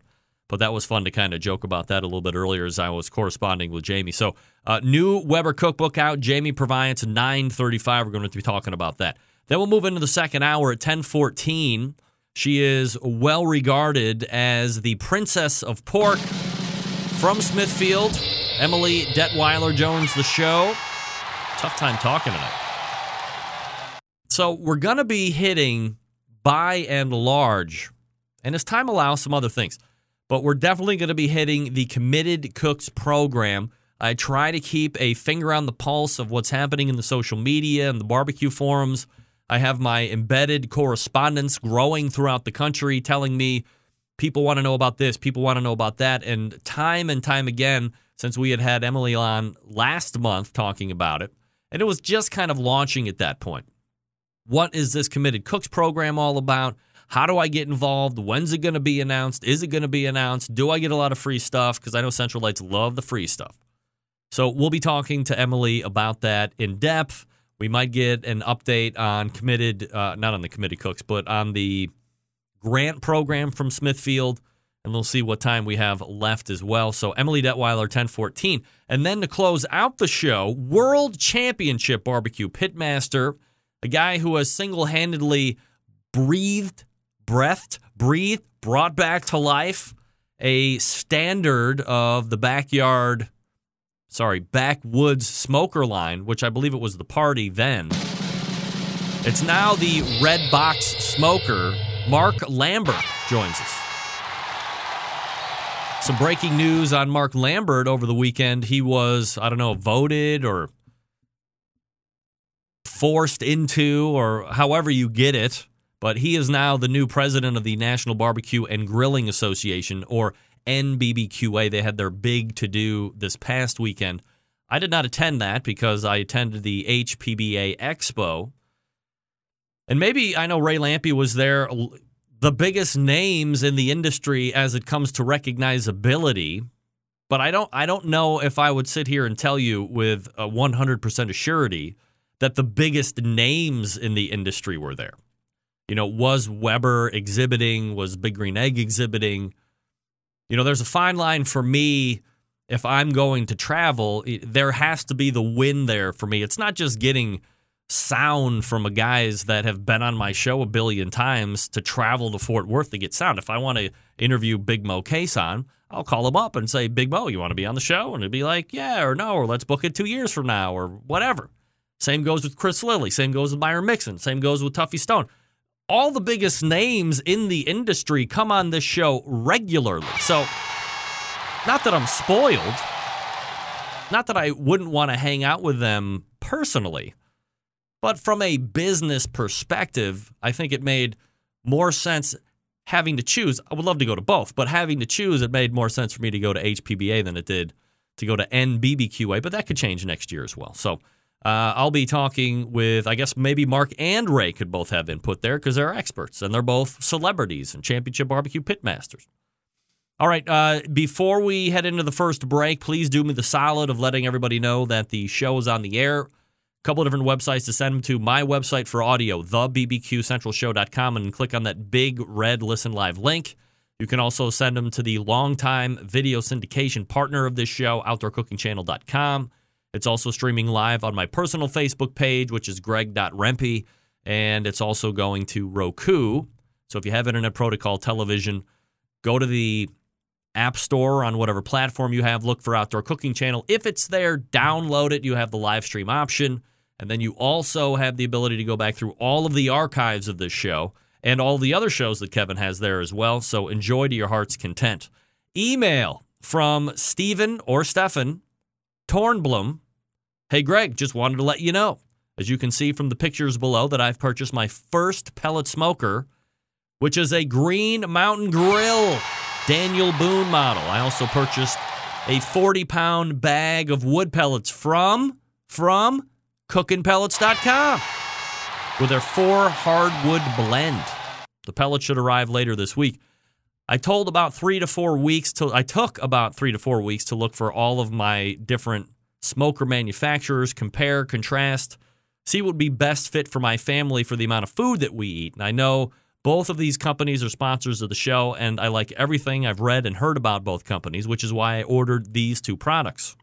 But 0.48 0.58
that 0.58 0.72
was 0.72 0.84
fun 0.84 1.04
to 1.04 1.10
kind 1.10 1.32
of 1.32 1.40
joke 1.40 1.64
about 1.64 1.86
that 1.88 2.02
a 2.02 2.06
little 2.06 2.20
bit 2.20 2.34
earlier 2.34 2.64
as 2.64 2.78
I 2.78 2.90
was 2.90 3.08
corresponding 3.08 3.70
with 3.70 3.84
Jamie. 3.84 4.12
So, 4.12 4.34
uh, 4.66 4.80
new 4.82 5.18
Weber 5.18 5.52
cookbook 5.52 5.96
out, 5.96 6.20
Jamie 6.20 6.52
Purviance, 6.52 7.04
935. 7.04 8.06
We're 8.06 8.12
going 8.12 8.28
to 8.28 8.36
be 8.36 8.42
talking 8.42 8.74
about 8.74 8.98
that. 8.98 9.16
Then 9.46 9.58
we'll 9.58 9.66
move 9.66 9.84
into 9.84 10.00
the 10.00 10.06
second 10.06 10.42
hour 10.42 10.70
at 10.70 10.78
1014. 10.78 11.94
She 12.36 12.60
is 12.60 12.98
well 13.00 13.46
regarded 13.46 14.24
as 14.24 14.80
the 14.80 14.96
Princess 14.96 15.62
of 15.62 15.84
Pork 15.84 16.18
from 16.18 17.40
Smithfield. 17.40 18.20
Emily 18.58 19.02
Detwiler 19.02 19.74
Jones, 19.74 20.12
the 20.14 20.24
show. 20.24 20.74
Tough 21.58 21.76
time 21.76 21.96
talking 21.98 22.32
tonight. 22.32 24.00
So, 24.28 24.52
we're 24.52 24.76
going 24.76 24.96
to 24.96 25.04
be 25.04 25.30
hitting 25.30 25.96
by 26.42 26.74
and 26.88 27.12
large, 27.12 27.90
and 28.42 28.54
as 28.56 28.64
time 28.64 28.88
allows, 28.88 29.20
some 29.20 29.32
other 29.32 29.48
things. 29.48 29.78
But 30.28 30.42
we're 30.42 30.54
definitely 30.54 30.96
going 30.96 31.08
to 31.08 31.14
be 31.14 31.28
hitting 31.28 31.74
the 31.74 31.84
Committed 31.84 32.56
Cooks 32.56 32.88
program. 32.88 33.70
I 34.00 34.14
try 34.14 34.50
to 34.50 34.58
keep 34.58 35.00
a 35.00 35.14
finger 35.14 35.52
on 35.52 35.66
the 35.66 35.72
pulse 35.72 36.18
of 36.18 36.32
what's 36.32 36.50
happening 36.50 36.88
in 36.88 36.96
the 36.96 37.02
social 37.02 37.38
media 37.38 37.88
and 37.88 38.00
the 38.00 38.04
barbecue 38.04 38.50
forums 38.50 39.06
I 39.48 39.58
have 39.58 39.78
my 39.80 40.08
embedded 40.08 40.70
correspondence 40.70 41.58
growing 41.58 42.10
throughout 42.10 42.44
the 42.44 42.52
country 42.52 43.00
telling 43.00 43.36
me 43.36 43.64
people 44.16 44.42
want 44.42 44.58
to 44.58 44.62
know 44.62 44.74
about 44.74 44.98
this, 44.98 45.16
people 45.16 45.42
want 45.42 45.56
to 45.56 45.60
know 45.60 45.72
about 45.72 45.98
that. 45.98 46.24
And 46.24 46.62
time 46.64 47.10
and 47.10 47.22
time 47.22 47.48
again, 47.48 47.92
since 48.16 48.38
we 48.38 48.50
had 48.50 48.60
had 48.60 48.84
Emily 48.84 49.14
on 49.14 49.56
last 49.64 50.18
month 50.18 50.52
talking 50.52 50.90
about 50.90 51.20
it, 51.22 51.32
and 51.72 51.82
it 51.82 51.84
was 51.84 52.00
just 52.00 52.30
kind 52.30 52.50
of 52.50 52.58
launching 52.58 53.08
at 53.08 53.18
that 53.18 53.40
point. 53.40 53.66
What 54.46 54.74
is 54.74 54.92
this 54.92 55.08
Committed 55.08 55.44
Cooks 55.44 55.66
program 55.66 56.18
all 56.18 56.38
about? 56.38 56.76
How 57.08 57.26
do 57.26 57.38
I 57.38 57.48
get 57.48 57.68
involved? 57.68 58.18
When's 58.18 58.52
it 58.52 58.58
going 58.58 58.74
to 58.74 58.80
be 58.80 59.00
announced? 59.00 59.44
Is 59.44 59.62
it 59.62 59.68
going 59.68 59.82
to 59.82 59.88
be 59.88 60.06
announced? 60.06 60.54
Do 60.54 60.70
I 60.70 60.78
get 60.78 60.90
a 60.90 60.96
lot 60.96 61.12
of 61.12 61.18
free 61.18 61.38
stuff? 61.38 61.80
Because 61.80 61.94
I 61.94 62.00
know 62.00 62.10
Central 62.10 62.42
Lights 62.42 62.60
love 62.60 62.96
the 62.96 63.02
free 63.02 63.26
stuff. 63.26 63.58
So 64.30 64.48
we'll 64.48 64.70
be 64.70 64.80
talking 64.80 65.24
to 65.24 65.38
Emily 65.38 65.82
about 65.82 66.22
that 66.22 66.54
in 66.58 66.76
depth. 66.78 67.26
We 67.64 67.68
might 67.68 67.92
get 67.92 68.26
an 68.26 68.42
update 68.42 68.98
on 68.98 69.30
committed, 69.30 69.90
uh, 69.90 70.16
not 70.16 70.34
on 70.34 70.42
the 70.42 70.50
committed 70.50 70.80
cooks, 70.80 71.00
but 71.00 71.26
on 71.26 71.54
the 71.54 71.88
grant 72.60 73.00
program 73.00 73.50
from 73.50 73.70
Smithfield, 73.70 74.42
and 74.84 74.92
we'll 74.92 75.02
see 75.02 75.22
what 75.22 75.40
time 75.40 75.64
we 75.64 75.76
have 75.76 76.02
left 76.02 76.50
as 76.50 76.62
well. 76.62 76.92
So 76.92 77.12
Emily 77.12 77.40
Detwiler, 77.40 77.84
1014. 77.84 78.62
And 78.86 79.06
then 79.06 79.22
to 79.22 79.26
close 79.26 79.64
out 79.70 79.96
the 79.96 80.06
show, 80.06 80.50
World 80.50 81.18
Championship 81.18 82.04
Barbecue 82.04 82.50
Pitmaster, 82.50 83.32
a 83.82 83.88
guy 83.88 84.18
who 84.18 84.36
has 84.36 84.50
single 84.50 84.84
handedly 84.84 85.56
breathed, 86.12 86.84
breathed, 87.24 87.78
breathed, 87.96 88.44
brought 88.60 88.94
back 88.94 89.24
to 89.24 89.38
life 89.38 89.94
a 90.38 90.76
standard 90.80 91.80
of 91.80 92.28
the 92.28 92.36
backyard 92.36 93.30
sorry, 94.14 94.38
Backwoods 94.38 95.26
Smoker 95.26 95.84
line, 95.84 96.24
which 96.24 96.44
I 96.44 96.48
believe 96.48 96.72
it 96.72 96.80
was 96.80 96.96
the 96.96 97.04
party 97.04 97.48
then. 97.48 97.88
It's 99.26 99.42
now 99.42 99.74
the 99.74 100.20
Red 100.22 100.50
Box 100.50 100.86
Smoker. 100.86 101.74
Mark 102.08 102.48
Lambert 102.48 103.04
joins 103.28 103.58
us. 103.60 103.80
Some 106.02 106.16
breaking 106.16 106.56
news 106.56 106.92
on 106.92 107.10
Mark 107.10 107.34
Lambert 107.34 107.88
over 107.88 108.06
the 108.06 108.14
weekend. 108.14 108.66
He 108.66 108.80
was, 108.80 109.38
I 109.40 109.48
don't 109.48 109.58
know, 109.58 109.74
voted 109.74 110.44
or 110.44 110.68
forced 112.84 113.42
into, 113.42 114.12
or 114.14 114.44
however 114.52 114.90
you 114.90 115.08
get 115.08 115.34
it, 115.34 115.66
but 116.00 116.18
he 116.18 116.36
is 116.36 116.50
now 116.50 116.76
the 116.76 116.86
new 116.86 117.06
president 117.06 117.56
of 117.56 117.64
the 117.64 117.76
National 117.76 118.14
Barbecue 118.14 118.64
and 118.66 118.86
Grilling 118.86 119.28
Association, 119.28 120.04
or 120.06 120.34
NBBQA. 120.66 121.70
They 121.70 121.82
had 121.82 121.96
their 121.96 122.10
big 122.10 122.54
to 122.56 122.68
do 122.68 123.12
this 123.16 123.36
past 123.36 123.80
weekend. 123.80 124.22
I 124.68 124.78
did 124.78 124.90
not 124.90 125.04
attend 125.04 125.40
that 125.40 125.62
because 125.62 126.04
I 126.04 126.16
attended 126.16 126.62
the 126.62 126.84
HPBA 126.88 127.78
Expo. 127.78 128.52
And 129.86 130.00
maybe 130.00 130.36
I 130.36 130.46
know 130.46 130.58
Ray 130.58 130.78
Lampe 130.78 131.12
was 131.12 131.34
there. 131.34 131.68
The 132.40 132.52
biggest 132.52 132.96
names 132.96 133.62
in 133.62 133.76
the 133.76 133.90
industry 133.90 134.52
as 134.52 134.74
it 134.74 134.86
comes 134.86 135.12
to 135.12 135.24
recognizability, 135.24 136.66
but 137.28 137.40
I 137.40 137.50
don't 137.50 137.68
I 137.72 137.86
don't 137.86 138.06
know 138.06 138.40
if 138.40 138.58
I 138.58 138.70
would 138.70 138.88
sit 138.88 139.06
here 139.06 139.26
and 139.26 139.38
tell 139.38 139.58
you 139.58 139.82
with 139.82 140.28
a 140.36 140.48
100% 140.48 141.00
assurity 141.00 141.96
that 142.40 142.54
the 142.54 142.64
biggest 142.64 143.22
names 143.22 143.96
in 143.96 144.14
the 144.14 144.32
industry 144.32 144.76
were 144.76 144.94
there. 144.94 145.14
You 145.88 145.94
know, 145.94 146.06
was 146.06 146.48
Weber 146.48 147.08
exhibiting? 147.10 147.94
Was 147.94 148.16
Big 148.16 148.34
Green 148.34 148.56
Egg 148.56 148.78
exhibiting? 148.78 149.54
You 150.48 150.56
know, 150.56 150.64
there's 150.64 150.80
a 150.80 150.86
fine 150.86 151.16
line 151.16 151.44
for 151.44 151.62
me 151.62 152.22
if 152.68 152.84
I'm 152.84 153.10
going 153.10 153.46
to 153.46 153.54
travel. 153.54 154.24
There 154.42 154.72
has 154.72 155.04
to 155.06 155.14
be 155.14 155.30
the 155.30 155.42
win 155.42 155.86
there 155.86 156.12
for 156.12 156.26
me. 156.26 156.42
It's 156.42 156.58
not 156.58 156.74
just 156.74 156.98
getting 156.98 157.40
sound 157.88 158.64
from 158.64 158.86
a 158.86 158.90
guys 158.90 159.44
that 159.44 159.64
have 159.64 159.84
been 159.84 160.02
on 160.02 160.16
my 160.16 160.32
show 160.32 160.62
a 160.62 160.66
billion 160.66 161.10
times 161.10 161.68
to 161.68 161.80
travel 161.80 162.30
to 162.30 162.38
Fort 162.38 162.66
Worth 162.66 162.90
to 162.90 162.98
get 162.98 163.14
sound. 163.14 163.38
If 163.38 163.50
I 163.50 163.58
want 163.58 163.78
to 163.78 163.90
interview 164.18 164.58
Big 164.58 164.84
Moe 164.84 165.02
Cason, 165.02 165.66
I'll 165.90 166.04
call 166.04 166.26
him 166.26 166.36
up 166.36 166.56
and 166.56 166.68
say, 166.68 166.88
Big 166.88 167.10
Moe, 167.10 167.28
you 167.28 167.38
want 167.38 167.50
to 167.50 167.56
be 167.56 167.66
on 167.66 167.74
the 167.74 167.80
show? 167.80 168.14
And 168.14 168.22
he'd 168.22 168.32
be 168.32 168.44
like, 168.44 168.72
yeah 168.72 169.04
or 169.04 169.14
no, 169.14 169.34
or 169.34 169.46
let's 169.46 169.64
book 169.64 169.84
it 169.84 169.94
two 169.94 170.06
years 170.06 170.32
from 170.32 170.46
now 170.46 170.74
or 170.74 170.88
whatever. 170.88 171.50
Same 172.00 172.22
goes 172.22 172.42
with 172.42 172.56
Chris 172.56 172.82
Lilly. 172.82 173.10
Same 173.10 173.32
goes 173.32 173.52
with 173.52 173.60
Myron 173.60 173.86
Mixon. 173.86 174.18
Same 174.18 174.40
goes 174.40 174.62
with 174.62 174.74
Tuffy 174.74 174.98
Stone 174.98 175.26
all 175.88 176.10
the 176.10 176.20
biggest 176.20 176.62
names 176.62 177.20
in 177.20 177.48
the 177.48 177.60
industry 177.60 178.26
come 178.26 178.50
on 178.50 178.70
this 178.70 178.84
show 178.84 179.22
regularly. 179.26 180.06
So, 180.18 180.46
not 181.66 181.84
that 181.84 181.94
I'm 181.94 182.06
spoiled, 182.06 182.74
not 184.10 184.26
that 184.26 184.36
I 184.36 184.50
wouldn't 184.50 184.90
want 184.90 185.10
to 185.10 185.16
hang 185.16 185.44
out 185.44 185.62
with 185.62 185.80
them 185.80 186.24
personally, 186.40 187.14
but 188.00 188.18
from 188.18 188.42
a 188.42 188.56
business 188.56 189.26
perspective, 189.26 190.32
I 190.42 190.52
think 190.52 190.72
it 190.72 190.82
made 190.82 191.16
more 191.64 191.90
sense 191.92 192.34
having 192.86 193.16
to 193.16 193.22
choose. 193.22 193.60
I 193.70 193.74
would 193.74 193.84
love 193.84 193.98
to 193.98 194.06
go 194.06 194.14
to 194.14 194.20
both, 194.20 194.54
but 194.54 194.68
having 194.68 195.00
to 195.00 195.06
choose, 195.06 195.40
it 195.40 195.50
made 195.50 195.72
more 195.72 195.88
sense 195.88 196.12
for 196.12 196.20
me 196.20 196.30
to 196.30 196.38
go 196.38 196.52
to 196.52 196.62
HPBA 196.62 197.24
than 197.24 197.36
it 197.36 197.46
did 197.46 197.72
to 198.18 198.26
go 198.26 198.36
to 198.36 198.46
NBBQA, 198.46 199.42
but 199.42 199.52
that 199.52 199.66
could 199.66 199.76
change 199.76 200.04
next 200.04 200.30
year 200.30 200.44
as 200.44 200.56
well. 200.56 200.74
So, 200.74 200.98
uh, 201.44 201.74
I'll 201.76 201.90
be 201.90 202.06
talking 202.06 202.72
with, 202.72 203.06
I 203.06 203.14
guess 203.14 203.36
maybe 203.36 203.66
Mark 203.66 203.92
and 203.98 204.30
Ray 204.30 204.52
could 204.52 204.70
both 204.70 204.90
have 204.90 205.10
input 205.10 205.42
there 205.42 205.58
because 205.58 205.74
they're 205.74 205.92
experts 205.92 206.40
and 206.40 206.54
they're 206.54 206.62
both 206.62 207.02
celebrities 207.02 207.74
and 207.74 207.84
championship 207.84 208.28
barbecue 208.28 208.62
pitmasters. 208.62 209.26
All 210.18 210.28
right, 210.28 210.48
uh, 210.48 210.80
before 210.92 211.42
we 211.42 211.70
head 211.70 211.84
into 211.84 212.02
the 212.02 212.12
first 212.12 212.48
break, 212.48 212.80
please 212.80 213.10
do 213.10 213.24
me 213.24 213.34
the 213.34 213.42
solid 213.42 213.90
of 213.90 214.00
letting 214.00 214.26
everybody 214.26 214.58
know 214.58 214.86
that 214.86 215.10
the 215.10 215.26
show 215.26 215.58
is 215.58 215.68
on 215.68 215.82
the 215.82 215.98
air 215.98 216.20
A 216.20 216.28
couple 216.84 217.02
of 217.02 217.06
different 217.06 217.26
websites 217.26 217.64
to 217.66 217.72
send 217.72 217.96
them 217.96 218.02
to. 218.02 218.18
My 218.18 218.42
website 218.42 218.86
for 218.86 219.02
audio, 219.02 219.42
thebbqcentralshow.com, 219.42 221.16
and 221.16 221.32
click 221.32 221.52
on 221.52 221.64
that 221.64 221.90
big 221.90 222.20
red 222.26 222.62
listen 222.62 222.92
live 222.92 223.18
link. 223.18 223.56
You 223.98 224.06
can 224.06 224.20
also 224.20 224.50
send 224.50 224.76
them 224.76 224.90
to 224.92 225.02
the 225.02 225.18
longtime 225.18 225.98
video 226.02 226.40
syndication 226.40 227.06
partner 227.06 227.44
of 227.44 227.56
this 227.56 227.68
show, 227.68 228.02
outdoorcookingchannel.com. 228.06 229.50
It's 229.94 230.06
also 230.06 230.30
streaming 230.32 230.66
live 230.66 231.04
on 231.04 231.14
my 231.14 231.24
personal 231.24 231.68
Facebook 231.68 232.14
page, 232.14 232.50
which 232.50 232.68
is 232.68 232.80
greg.rempe, 232.80 233.86
and 234.26 234.66
it's 234.66 234.80
also 234.80 235.12
going 235.12 235.46
to 235.46 235.68
Roku. 235.68 236.42
So 236.88 236.98
if 236.98 237.06
you 237.06 237.12
have 237.12 237.28
Internet 237.28 237.54
Protocol 237.54 237.96
television, 237.98 238.64
go 239.22 239.38
to 239.38 239.46
the 239.46 239.88
App 240.54 240.76
Store 240.76 241.24
on 241.24 241.38
whatever 241.38 241.62
platform 241.62 242.12
you 242.12 242.22
have, 242.24 242.44
look 242.44 242.60
for 242.60 242.74
Outdoor 242.74 243.02
Cooking 243.02 243.34
Channel. 243.34 243.64
If 243.68 243.86
it's 243.86 244.08
there, 244.08 244.36
download 244.36 245.12
it. 245.12 245.24
You 245.24 245.36
have 245.36 245.50
the 245.50 245.58
live 245.58 245.84
stream 245.84 246.10
option. 246.10 246.62
And 246.98 247.10
then 247.10 247.20
you 247.20 247.32
also 247.32 247.96
have 247.96 248.16
the 248.16 248.24
ability 248.24 248.56
to 248.56 248.64
go 248.64 248.76
back 248.76 248.94
through 248.94 249.12
all 249.18 249.46
of 249.46 249.54
the 249.54 249.68
archives 249.68 250.28
of 250.28 250.38
this 250.38 250.52
show 250.52 250.92
and 251.22 251.40
all 251.40 251.58
the 251.58 251.74
other 251.74 251.90
shows 251.90 252.20
that 252.20 252.30
Kevin 252.30 252.56
has 252.56 252.78
there 252.78 253.00
as 253.00 253.12
well. 253.12 253.40
So 253.40 253.68
enjoy 253.68 254.08
to 254.08 254.14
your 254.14 254.28
heart's 254.28 254.56
content. 254.56 255.08
Email 255.56 256.24
from 256.40 256.92
Stephen 256.94 257.60
or 257.66 257.82
Stefan 257.84 258.42
Tornblum. 259.08 259.80
Hey, 260.54 260.62
Greg, 260.62 260.96
just 260.96 261.16
wanted 261.16 261.38
to 261.38 261.42
let 261.42 261.60
you 261.60 261.72
know, 261.72 261.98
as 262.38 262.48
you 262.48 262.56
can 262.56 262.70
see 262.70 262.92
from 262.92 263.08
the 263.08 263.16
pictures 263.16 263.58
below, 263.58 263.88
that 263.88 264.00
I've 264.00 264.20
purchased 264.20 264.52
my 264.52 264.68
first 264.68 265.34
pellet 265.34 265.66
smoker, 265.66 266.28
which 267.00 267.16
is 267.16 267.32
a 267.32 267.44
Green 267.44 268.04
Mountain 268.08 268.52
Grill 268.52 269.18
Daniel 269.66 270.12
Boone 270.12 270.48
model. 270.52 270.84
I 270.84 271.00
also 271.00 271.26
purchased 271.26 271.76
a 272.28 272.38
40 272.38 272.84
pound 272.84 273.40
bag 273.40 273.90
of 273.90 274.04
wood 274.04 274.32
pellets 274.32 274.70
from, 274.70 275.40
from 275.66 276.28
cookingpellets.com 276.70 278.00
with 279.00 279.10
their 279.10 279.20
four 279.20 279.68
hardwood 279.70 280.42
blend. 280.54 281.02
The 281.66 281.72
pellets 281.72 282.04
should 282.04 282.16
arrive 282.16 282.48
later 282.48 282.76
this 282.76 282.96
week. 282.96 283.20
I 283.88 283.96
told 283.96 284.28
about 284.28 284.54
three 284.54 284.78
to 284.78 284.86
four 284.86 285.18
weeks 285.18 285.52
to 285.54 285.74
I 285.74 285.82
took 285.82 286.22
about 286.22 286.54
three 286.54 286.70
to 286.70 286.78
four 286.78 287.02
weeks 287.02 287.24
to 287.24 287.34
look 287.34 287.56
for 287.56 287.72
all 287.72 288.00
of 288.00 288.12
my 288.12 288.56
different 288.64 289.08
smoker 289.44 289.84
manufacturers, 289.84 290.72
compare, 290.72 291.24
contrast, 291.24 291.98
see 292.46 292.62
what 292.62 292.68
would 292.68 292.78
be 292.78 292.88
best 292.88 293.30
fit 293.30 293.48
for 293.48 293.60
my 293.60 293.76
family 293.76 294.24
for 294.24 294.36
the 294.36 294.44
amount 294.44 294.64
of 294.64 294.70
food 294.70 295.00
that 295.00 295.14
we 295.14 295.28
eat. 295.28 295.54
And 295.54 295.62
I 295.62 295.70
know 295.70 296.10
both 296.42 296.68
of 296.68 296.76
these 296.76 296.96
companies 296.96 297.42
are 297.42 297.48
sponsors 297.48 298.02
of 298.02 298.10
the 298.10 298.14
show, 298.14 298.54
and 298.54 298.78
I 298.78 298.88
like 298.88 299.12
everything 299.12 299.66
I've 299.66 299.80
read 299.80 300.04
and 300.04 300.16
heard 300.16 300.36
about 300.36 300.62
both 300.62 300.84
companies, 300.84 301.26
which 301.26 301.42
is 301.42 301.52
why 301.52 301.78
I 301.78 301.82
ordered 301.82 302.32
these 302.34 302.60
two 302.60 302.76
products. 302.76 303.36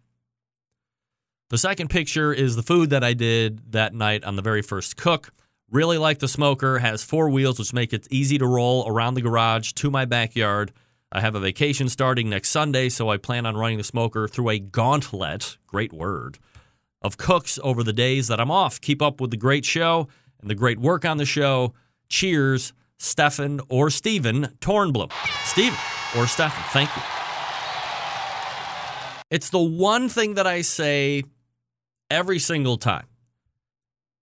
The 1.50 1.58
second 1.58 1.89
picture 1.89 2.31
is 2.31 2.55
the 2.55 2.63
food 2.63 2.91
that 2.91 3.03
I 3.03 3.13
did 3.13 3.72
that 3.72 3.93
night 3.93 4.24
on 4.24 4.36
the 4.36 4.41
very 4.41 4.62
first 4.62 4.98
cook. 4.98 5.34
Really 5.70 5.98
like 5.98 6.20
the 6.20 6.27
smoker, 6.27 6.79
has 6.79 7.03
four 7.03 7.29
wheels, 7.29 7.58
which 7.58 7.74
make 7.74 7.91
it 7.91 8.08
easy 8.12 8.38
to 8.38 8.46
roll 8.46 8.86
around 8.88 9.15
the 9.15 9.22
garage 9.22 9.72
to 9.74 9.89
my 9.89 10.05
backyard. 10.05 10.72
I 11.13 11.20
have 11.20 11.36
a 11.36 11.41
vacation 11.41 11.89
starting 11.89 12.30
next 12.30 12.50
Sunday, 12.50 12.88
so 12.88 13.10
I 13.10 13.18
plan 13.18 13.46
on 13.46 13.58
running 13.58 13.77
the 13.77 13.84
smoker 13.84 14.30
through 14.30 14.50
a 14.50 14.60
gauntlet, 14.60 15.58
great 15.68 15.91
word, 15.91 16.39
of 17.01 17.18
cooks 17.18 17.60
over 17.63 17.84
the 17.84 17.91
days 17.91 18.30
that 18.30 18.39
I'm 18.39 18.50
off. 18.50 18.80
Keep 18.80 19.01
up 19.01 19.20
with 19.20 19.30
the 19.30 19.38
great 19.38 19.65
show 19.65 20.08
and 20.39 20.50
the 20.50 20.56
great 20.56 20.80
work 20.80 21.03
on 21.03 21.18
the 21.18 21.25
show. 21.25 21.74
Cheers, 22.08 22.72
Stefan 22.98 23.60
or 23.68 23.89
Stephen 23.89 24.56
Tornblum. 24.62 25.12
Stephen 25.44 25.77
or 26.18 26.27
Stefan, 26.27 26.63
thank 26.72 26.89
you. 26.96 27.03
It's 29.30 29.50
the 29.50 29.60
one 29.60 30.08
thing 30.08 30.36
that 30.36 30.48
I 30.48 30.62
say 30.62 31.24
every 32.10 32.39
single 32.39 32.77
time. 32.77 33.08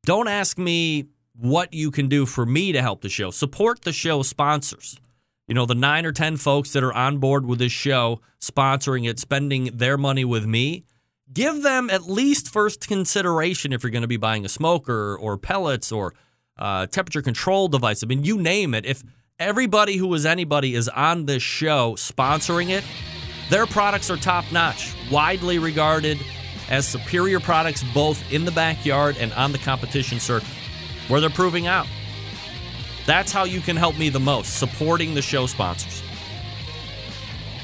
Don't 0.06 0.28
ask 0.28 0.58
me 0.58 1.06
what 1.36 1.72
you 1.72 1.92
can 1.92 2.08
do 2.08 2.26
for 2.26 2.46
me 2.48 2.72
to 2.72 2.82
help 2.82 3.02
the 3.02 3.10
show. 3.10 3.30
Support 3.30 3.84
the 3.84 3.94
show 3.94 4.24
sponsors. 4.24 5.00
You 5.50 5.56
know, 5.56 5.66
the 5.66 5.74
nine 5.74 6.06
or 6.06 6.12
10 6.12 6.38
folks 6.38 6.74
that 6.74 6.84
are 6.84 6.94
on 6.94 7.18
board 7.18 7.44
with 7.44 7.58
this 7.58 7.72
show, 7.72 8.22
sponsoring 8.40 9.10
it, 9.10 9.18
spending 9.18 9.72
their 9.74 9.98
money 9.98 10.24
with 10.24 10.46
me, 10.46 10.84
give 11.34 11.64
them 11.64 11.90
at 11.90 12.04
least 12.04 12.54
first 12.54 12.88
consideration 12.88 13.74
if 13.74 13.82
you're 13.82 13.90
going 13.90 14.04
to 14.04 14.08
be 14.08 14.16
buying 14.16 14.46
a 14.46 14.50
smoker 14.50 15.18
or 15.18 15.40
pellets 15.40 15.92
or 15.92 16.14
uh, 16.60 16.86
temperature 16.86 17.24
control 17.24 17.68
device. 17.68 18.04
I 18.04 18.06
mean, 18.06 18.24
you 18.24 18.38
name 18.38 18.76
it. 18.76 18.86
If 18.86 19.02
everybody 19.40 19.98
who 19.98 20.14
is 20.14 20.24
anybody 20.24 20.76
is 20.76 20.88
on 20.88 21.26
this 21.26 21.42
show 21.42 21.96
sponsoring 21.96 22.70
it, 22.70 22.84
their 23.50 23.66
products 23.66 24.12
are 24.12 24.18
top 24.18 24.46
notch, 24.52 24.94
widely 25.12 25.58
regarded 25.58 26.20
as 26.70 26.88
superior 26.88 27.40
products 27.40 27.84
both 27.92 28.22
in 28.32 28.46
the 28.46 28.52
backyard 28.52 29.18
and 29.20 29.34
on 29.34 29.52
the 29.52 29.58
competition 29.58 30.20
circuit, 30.20 30.48
where 31.08 31.20
they're 31.20 31.32
proving 31.32 31.66
out. 31.66 31.88
That's 33.10 33.32
how 33.32 33.46
you 33.46 33.60
can 33.60 33.76
help 33.76 33.98
me 33.98 34.10
the 34.10 34.20
most, 34.20 34.60
supporting 34.60 35.16
the 35.16 35.22
show 35.24 35.48
sponsors. 35.48 36.04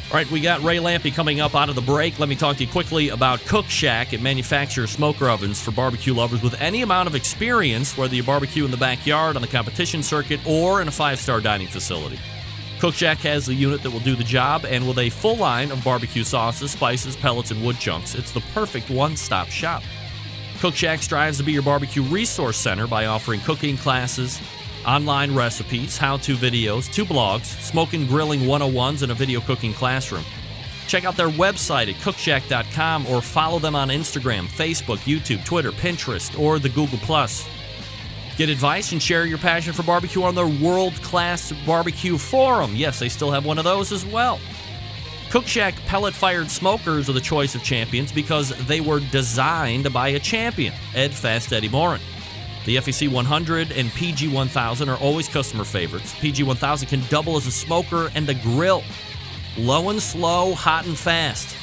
All 0.10 0.18
right, 0.18 0.30
we 0.32 0.42
got 0.42 0.64
Ray 0.64 0.78
Lampe 0.78 1.14
coming 1.14 1.40
up 1.40 1.54
out 1.54 1.70
of 1.70 1.76
the 1.76 1.84
break. 1.84 2.18
Let 2.18 2.30
me 2.30 2.36
talk 2.36 2.58
to 2.58 2.64
you 2.64 2.72
quickly 2.72 3.10
about 3.10 3.42
Cook 3.42 3.68
Shack. 3.68 4.12
It 4.12 4.24
manufactures 4.24 4.90
smoker 4.90 5.30
ovens 5.30 5.62
for 5.62 5.70
barbecue 5.70 6.16
lovers 6.16 6.42
with 6.42 6.60
any 6.60 6.82
amount 6.82 7.08
of 7.08 7.14
experience, 7.14 7.96
whether 7.96 8.16
you 8.16 8.24
barbecue 8.24 8.66
in 8.66 8.72
the 8.72 8.78
backyard, 8.78 9.36
on 9.36 9.44
the 9.44 9.48
competition 9.48 10.02
circuit, 10.02 10.40
or 10.48 10.82
in 10.82 10.88
a 10.88 10.92
five 10.92 11.20
star 11.20 11.42
dining 11.42 11.68
facility. 11.68 12.18
Cook 12.80 12.96
Shack 12.96 13.20
has 13.20 13.46
the 13.46 13.54
unit 13.54 13.84
that 13.84 13.92
will 13.92 14.00
do 14.00 14.16
the 14.16 14.24
job, 14.24 14.66
and 14.66 14.88
with 14.88 14.98
a 14.98 15.12
full 15.12 15.38
line 15.38 15.70
of 15.70 15.84
barbecue 15.84 16.24
sauces, 16.24 16.72
spices, 16.72 17.16
pellets, 17.16 17.52
and 17.52 17.64
wood 17.64 17.78
chunks, 17.78 18.16
it's 18.16 18.32
the 18.32 18.42
perfect 18.56 18.90
one 18.90 19.16
stop 19.16 19.50
shop. 19.50 19.84
Cook 20.60 20.74
Shack 20.74 21.04
strives 21.04 21.38
to 21.38 21.44
be 21.44 21.52
your 21.52 21.62
barbecue 21.62 22.02
resource 22.02 22.58
center 22.58 22.88
by 22.88 23.06
offering 23.06 23.42
cooking 23.42 23.78
classes, 23.78 24.42
online 24.86 25.34
recipes, 25.34 25.98
how 25.98 26.18
to 26.18 26.36
videos, 26.36 26.92
two 26.92 27.06
blogs, 27.06 27.46
smoking 27.62 28.08
grilling 28.08 28.42
101s, 28.42 29.02
and 29.04 29.12
a 29.12 29.16
video 29.16 29.42
cooking 29.42 29.74
classroom. 29.74 30.24
Check 30.88 31.06
out 31.06 31.18
their 31.18 31.30
website 31.30 31.90
at 31.90 31.96
cookshack.com 31.96 33.08
or 33.08 33.22
follow 33.22 33.60
them 33.60 33.76
on 33.76 33.90
Instagram, 33.90 34.46
Facebook, 34.46 34.98
YouTube, 35.00 35.44
Twitter, 35.44 35.72
Pinterest, 35.72 36.40
or 36.40 36.60
the 36.60 36.70
Google. 36.70 37.00
Get 38.38 38.50
advice 38.50 38.92
and 38.92 39.02
share 39.02 39.26
your 39.26 39.38
passion 39.38 39.72
for 39.72 39.84
barbecue 39.84 40.22
on 40.24 40.36
their 40.36 40.48
world 40.48 40.94
class 40.96 41.54
barbecue 41.66 42.18
forum. 42.18 42.76
Yes, 42.76 43.00
they 43.00 43.08
still 43.08 43.32
have 43.32 43.46
one 43.46 43.58
of 43.58 43.64
those 43.64 43.94
as 43.94 44.06
well. 44.06 44.40
Cook 45.30 45.48
Shack 45.48 45.76
pellet 45.88 46.14
fired 46.14 46.50
smokers 46.50 47.10
are 47.10 47.14
the 47.14 47.22
choice 47.22 47.56
of 47.56 47.64
champions 47.64 48.12
because 48.12 48.50
they 48.68 48.82
were 48.82 49.00
designed 49.00 49.92
by 49.92 50.10
a 50.10 50.20
champion, 50.20 50.74
Ed 50.94 51.14
Fast 51.14 51.54
Eddie 51.54 51.70
Maurin. 51.70 52.02
The 52.66 52.78
FEC 52.78 53.10
100 53.10 53.72
and 53.72 53.92
PG 53.92 54.28
1000 54.30 54.90
are 54.90 54.98
always 54.98 55.28
customer 55.30 55.64
favorites. 55.64 56.16
PG 56.20 56.44
1000 56.44 56.88
can 56.88 57.02
double 57.10 57.38
as 57.38 57.46
a 57.46 57.52
smoker 57.52 58.12
and 58.16 58.28
a 58.28 58.34
grill. 58.34 58.84
Low 59.58 59.90
and 59.90 60.02
slow, 60.02 60.56
hot 60.56 60.86
and 60.88 60.98
fast. 60.98 61.56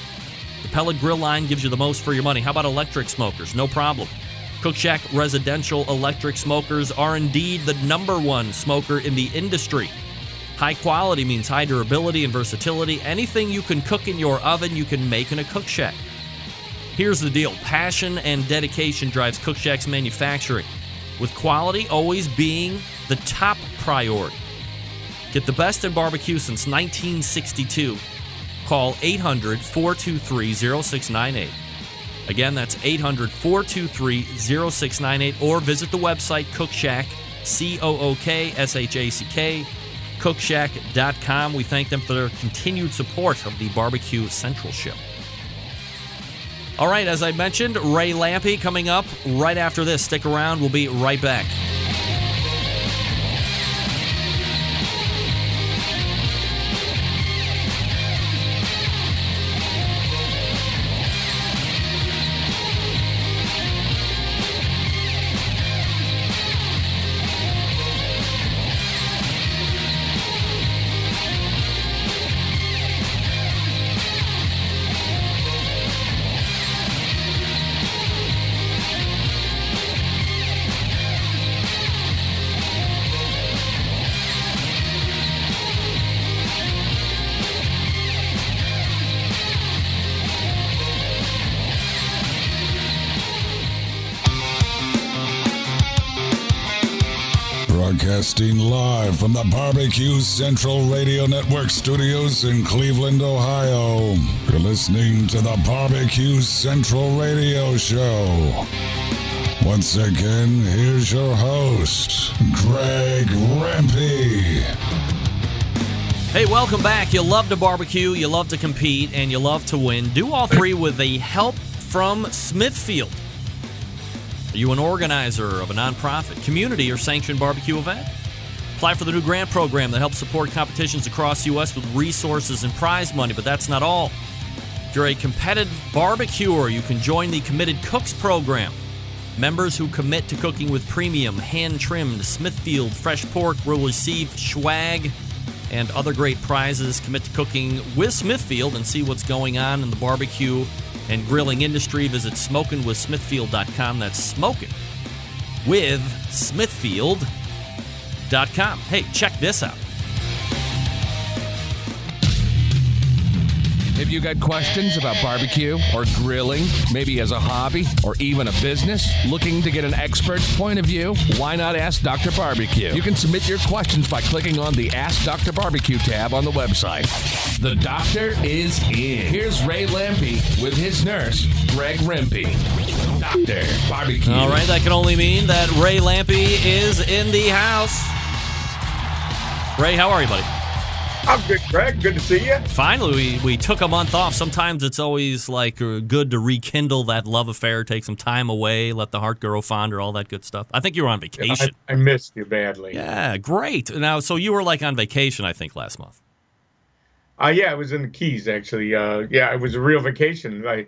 The 0.62 0.68
pellet 0.68 1.00
grill 1.00 1.16
line 1.16 1.46
gives 1.46 1.64
you 1.64 1.70
the 1.70 1.76
most 1.76 2.02
for 2.02 2.12
your 2.12 2.22
money. 2.22 2.40
How 2.40 2.52
about 2.52 2.64
electric 2.64 3.08
smokers? 3.08 3.54
No 3.54 3.66
problem. 3.66 4.08
Cook 4.62 4.76
Shack 4.76 5.00
residential 5.12 5.84
electric 5.90 6.36
smokers 6.36 6.92
are 6.92 7.16
indeed 7.16 7.62
the 7.62 7.74
number 7.84 8.20
one 8.20 8.52
smoker 8.52 9.00
in 9.00 9.16
the 9.16 9.28
industry. 9.34 9.90
High 10.56 10.74
quality 10.74 11.24
means 11.24 11.48
high 11.48 11.64
durability 11.64 12.22
and 12.22 12.32
versatility. 12.32 13.00
Anything 13.00 13.50
you 13.50 13.62
can 13.62 13.82
cook 13.82 14.06
in 14.06 14.20
your 14.20 14.38
oven, 14.42 14.76
you 14.76 14.84
can 14.84 15.10
make 15.10 15.32
in 15.32 15.40
a 15.40 15.44
Cook 15.44 15.66
Shack. 15.66 15.94
Here's 16.94 17.18
the 17.18 17.30
deal 17.30 17.52
passion 17.64 18.18
and 18.18 18.46
dedication 18.46 19.10
drives 19.10 19.38
Cook 19.38 19.56
Shack's 19.56 19.88
manufacturing, 19.88 20.66
with 21.22 21.34
quality 21.36 21.88
always 21.88 22.26
being 22.26 22.80
the 23.08 23.16
top 23.16 23.56
priority. 23.78 24.36
Get 25.32 25.46
the 25.46 25.52
best 25.52 25.84
in 25.84 25.94
barbecue 25.94 26.38
since 26.38 26.66
1962. 26.66 27.96
Call 28.66 28.96
800 29.00 29.60
423 29.60 30.52
0698. 30.52 31.48
Again, 32.28 32.54
that's 32.54 32.76
800 32.84 33.30
423 33.30 34.22
0698 34.22 35.40
or 35.40 35.60
visit 35.60 35.90
the 35.90 35.98
website 35.98 36.44
Cookshack, 36.46 37.06
C 37.44 37.78
O 37.80 37.98
O 37.98 38.14
K 38.16 38.52
S 38.56 38.76
H 38.76 38.96
A 38.96 39.08
C 39.08 39.24
K, 39.26 39.64
cookshack.com. 40.18 41.54
We 41.54 41.62
thank 41.62 41.88
them 41.88 42.00
for 42.00 42.14
their 42.14 42.28
continued 42.40 42.92
support 42.92 43.46
of 43.46 43.56
the 43.58 43.68
Barbecue 43.70 44.26
Central 44.28 44.72
Show. 44.72 44.94
All 46.82 46.88
right, 46.88 47.06
as 47.06 47.22
I 47.22 47.30
mentioned, 47.30 47.76
Ray 47.76 48.10
Lampe 48.10 48.60
coming 48.60 48.88
up 48.88 49.04
right 49.24 49.56
after 49.56 49.84
this. 49.84 50.02
Stick 50.02 50.26
around, 50.26 50.60
we'll 50.60 50.68
be 50.68 50.88
right 50.88 51.22
back. 51.22 51.46
Broadcasting 98.42 98.58
live 98.58 99.18
from 99.20 99.32
the 99.32 99.48
Barbecue 99.52 100.18
Central 100.20 100.86
Radio 100.86 101.26
Network 101.26 101.70
studios 101.70 102.42
in 102.42 102.64
Cleveland, 102.64 103.22
Ohio. 103.22 104.16
You're 104.50 104.58
listening 104.58 105.28
to 105.28 105.40
the 105.40 105.62
Barbecue 105.64 106.40
Central 106.40 107.16
Radio 107.20 107.76
Show. 107.76 108.66
Once 109.64 109.96
again, 109.96 110.60
here's 110.62 111.12
your 111.12 111.36
host, 111.36 112.34
Greg 112.52 113.26
Rempe. 113.60 114.62
Hey, 116.32 116.46
welcome 116.46 116.82
back. 116.82 117.12
You 117.12 117.22
love 117.22 117.48
to 117.50 117.56
barbecue, 117.56 118.10
you 118.10 118.26
love 118.26 118.48
to 118.48 118.56
compete, 118.56 119.12
and 119.14 119.30
you 119.30 119.38
love 119.38 119.64
to 119.66 119.78
win. 119.78 120.08
Do 120.08 120.32
all 120.32 120.48
three 120.48 120.74
with 120.74 120.96
the 120.96 121.18
help 121.18 121.54
from 121.54 122.24
Smithfield. 122.26 123.12
Are 124.52 124.56
you 124.56 124.72
an 124.72 124.80
organizer 124.80 125.60
of 125.60 125.70
a 125.70 125.74
nonprofit, 125.74 126.42
community, 126.44 126.90
or 126.90 126.96
sanctioned 126.96 127.38
barbecue 127.38 127.78
event? 127.78 128.04
Apply 128.82 128.94
for 128.94 129.04
the 129.04 129.12
new 129.12 129.20
grant 129.20 129.48
program 129.48 129.92
that 129.92 130.00
helps 130.00 130.18
support 130.18 130.50
competitions 130.50 131.06
across 131.06 131.44
the 131.44 131.52
U.S. 131.52 131.76
with 131.76 131.86
resources 131.94 132.64
and 132.64 132.72
prize 132.72 133.14
money, 133.14 133.32
but 133.32 133.44
that's 133.44 133.68
not 133.68 133.80
all. 133.80 134.06
If 134.88 134.96
you're 134.96 135.06
a 135.06 135.14
competitive 135.14 135.72
barbecuer, 135.94 136.68
you 136.68 136.82
can 136.82 136.98
join 136.98 137.30
the 137.30 137.38
Committed 137.42 137.80
Cooks 137.84 138.12
program. 138.12 138.72
Members 139.38 139.76
who 139.76 139.86
commit 139.86 140.26
to 140.26 140.34
cooking 140.34 140.68
with 140.68 140.84
premium, 140.88 141.38
hand 141.38 141.78
trimmed 141.78 142.24
Smithfield 142.24 142.92
fresh 142.92 143.24
pork 143.26 143.56
will 143.64 143.78
receive 143.78 144.36
swag 144.36 145.12
and 145.70 145.88
other 145.92 146.12
great 146.12 146.42
prizes. 146.42 146.98
Commit 146.98 147.22
to 147.22 147.30
cooking 147.34 147.80
with 147.94 148.12
Smithfield 148.12 148.74
and 148.74 148.84
see 148.84 149.04
what's 149.04 149.22
going 149.22 149.58
on 149.58 149.84
in 149.84 149.90
the 149.90 149.96
barbecue 149.96 150.64
and 151.08 151.24
grilling 151.28 151.62
industry. 151.62 152.08
Visit 152.08 152.32
smokingwithsmithfield.com. 152.32 154.00
That's 154.00 154.18
smoking 154.18 154.70
with 155.68 156.02
Smithfield.com. 156.32 157.41
Hey, 158.32 159.02
check 159.12 159.38
this 159.40 159.62
out. 159.62 159.76
If 164.00 164.10
you 164.10 164.20
got 164.20 164.40
questions 164.40 164.96
about 164.96 165.16
barbecue 165.22 165.78
or 165.94 166.04
grilling, 166.16 166.64
maybe 166.94 167.20
as 167.20 167.30
a 167.30 167.38
hobby 167.38 167.84
or 168.02 168.16
even 168.18 168.48
a 168.48 168.52
business? 168.62 169.06
Looking 169.26 169.60
to 169.60 169.70
get 169.70 169.84
an 169.84 169.92
expert's 169.92 170.56
point 170.56 170.78
of 170.78 170.86
view? 170.86 171.14
Why 171.36 171.56
not 171.56 171.76
ask 171.76 172.00
Dr. 172.00 172.30
Barbecue? 172.30 172.94
You 172.94 173.02
can 173.02 173.16
submit 173.16 173.46
your 173.46 173.58
questions 173.58 174.08
by 174.08 174.22
clicking 174.22 174.58
on 174.58 174.72
the 174.72 174.88
Ask 174.94 175.26
Dr. 175.26 175.52
Barbecue 175.52 175.98
tab 175.98 176.32
on 176.32 176.46
the 176.46 176.52
website. 176.52 177.06
The 177.60 177.74
doctor 177.74 178.34
is 178.42 178.82
in. 178.88 179.26
Here's 179.26 179.62
Ray 179.62 179.84
Lampe 179.84 180.62
with 180.62 180.74
his 180.74 181.04
nurse, 181.04 181.44
Greg 181.74 181.98
Rempe. 181.98 182.50
Doctor 183.20 183.62
Barbecue. 183.90 184.32
All 184.32 184.48
right, 184.48 184.66
that 184.68 184.80
can 184.80 184.92
only 184.92 185.16
mean 185.16 185.48
that 185.48 185.70
Ray 185.72 185.98
Lampe 185.98 186.64
is 186.64 187.06
in 187.06 187.30
the 187.30 187.48
house. 187.48 188.21
Ray, 189.78 189.96
how 189.96 190.10
are 190.10 190.22
you, 190.22 190.28
buddy? 190.28 190.44
I'm 191.24 191.40
good, 191.46 191.60
Greg. 191.70 192.02
Good 192.02 192.14
to 192.14 192.20
see 192.20 192.46
you. 192.46 192.58
Finally, 192.66 193.14
we, 193.14 193.40
we 193.44 193.56
took 193.56 193.80
a 193.80 193.88
month 193.88 194.14
off. 194.14 194.34
Sometimes 194.34 194.82
it's 194.82 194.98
always 194.98 195.48
like 195.48 195.80
uh, 195.80 196.00
good 196.00 196.32
to 196.32 196.38
rekindle 196.38 197.04
that 197.04 197.26
love 197.26 197.48
affair, 197.48 197.84
take 197.84 198.04
some 198.04 198.16
time 198.16 198.50
away, 198.50 198.92
let 198.92 199.12
the 199.12 199.20
heart 199.20 199.40
grow 199.40 199.62
fonder, 199.62 200.00
all 200.00 200.12
that 200.12 200.28
good 200.28 200.44
stuff. 200.44 200.66
I 200.74 200.80
think 200.80 200.96
you 200.96 201.04
were 201.04 201.08
on 201.08 201.20
vacation. 201.20 201.70
I, 201.88 201.92
I 201.92 201.96
missed 201.96 202.32
you 202.34 202.44
badly. 202.44 202.94
Yeah, 202.94 203.38
great. 203.38 203.94
Now, 203.94 204.20
so 204.20 204.36
you 204.36 204.52
were 204.52 204.62
like 204.62 204.82
on 204.82 204.94
vacation, 204.94 205.44
I 205.44 205.52
think, 205.52 205.74
last 205.74 205.98
month. 205.98 206.20
Uh, 207.42 207.48
yeah, 207.48 207.70
I 207.70 207.74
was 207.74 207.92
in 207.92 208.02
the 208.02 208.08
Keys 208.08 208.48
actually. 208.48 208.94
Uh, 208.94 209.26
yeah, 209.30 209.52
it 209.54 209.60
was 209.60 209.74
a 209.74 209.80
real 209.80 210.00
vacation. 210.00 210.66
I 210.66 210.86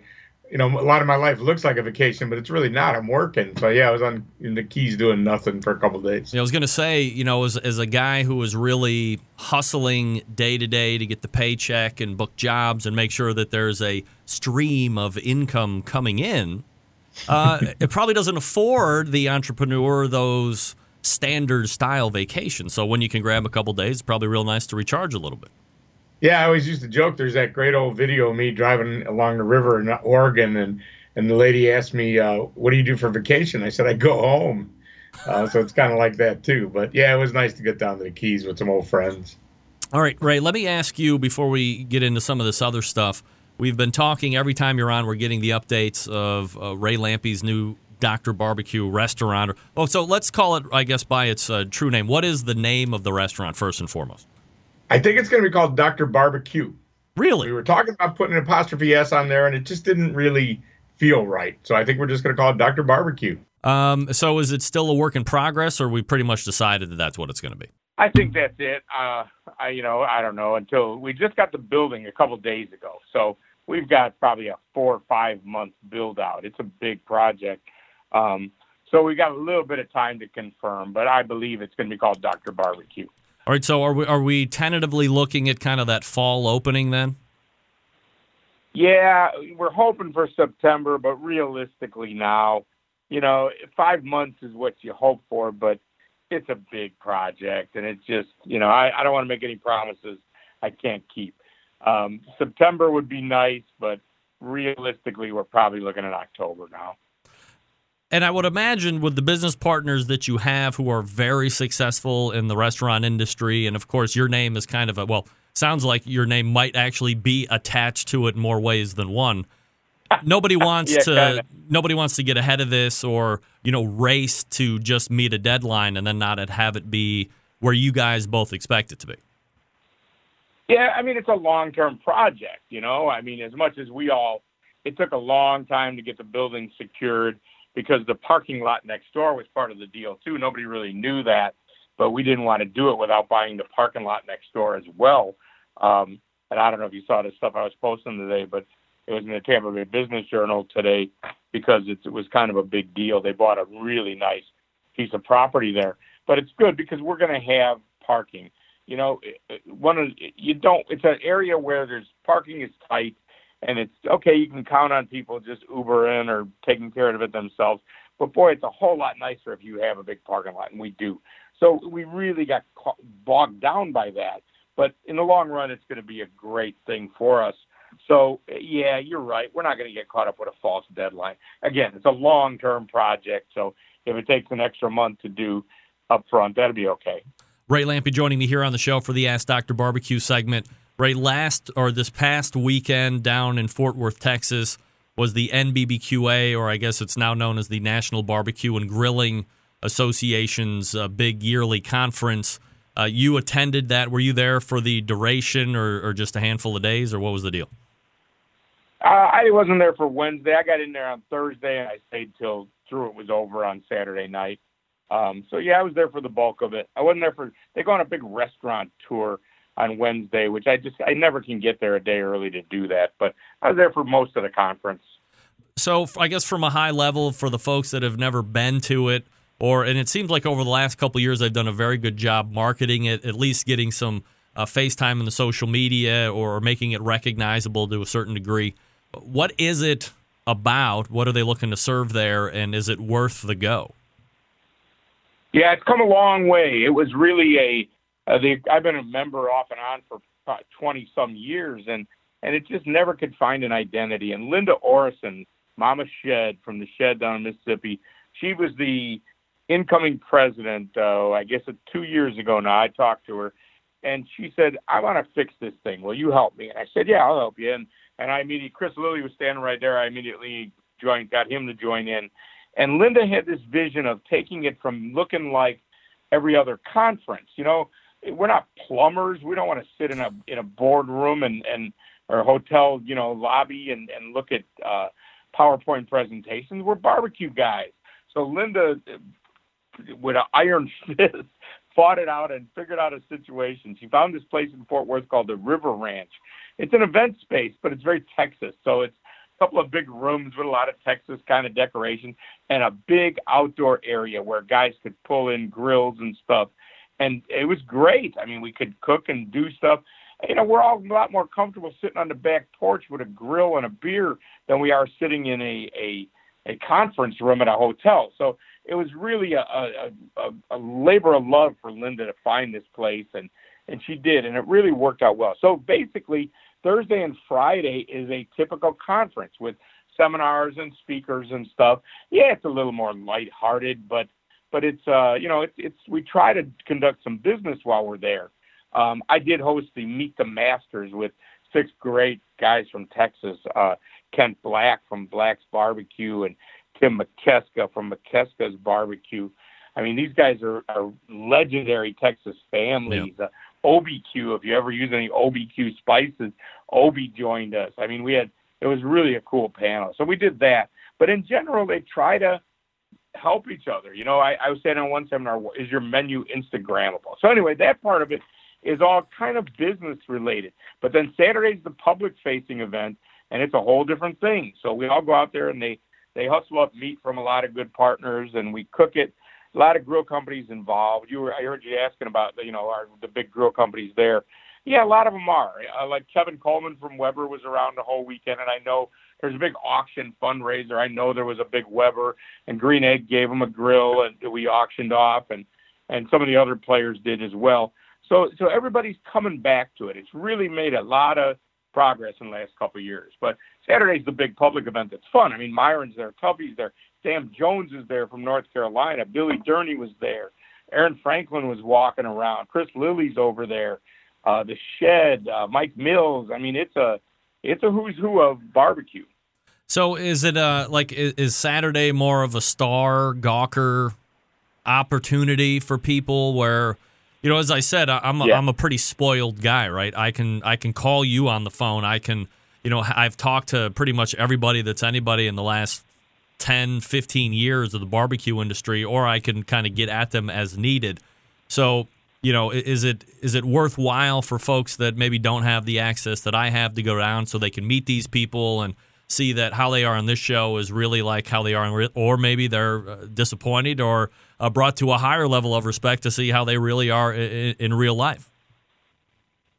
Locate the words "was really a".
246.93-247.87, 318.95-319.61, 358.87-359.41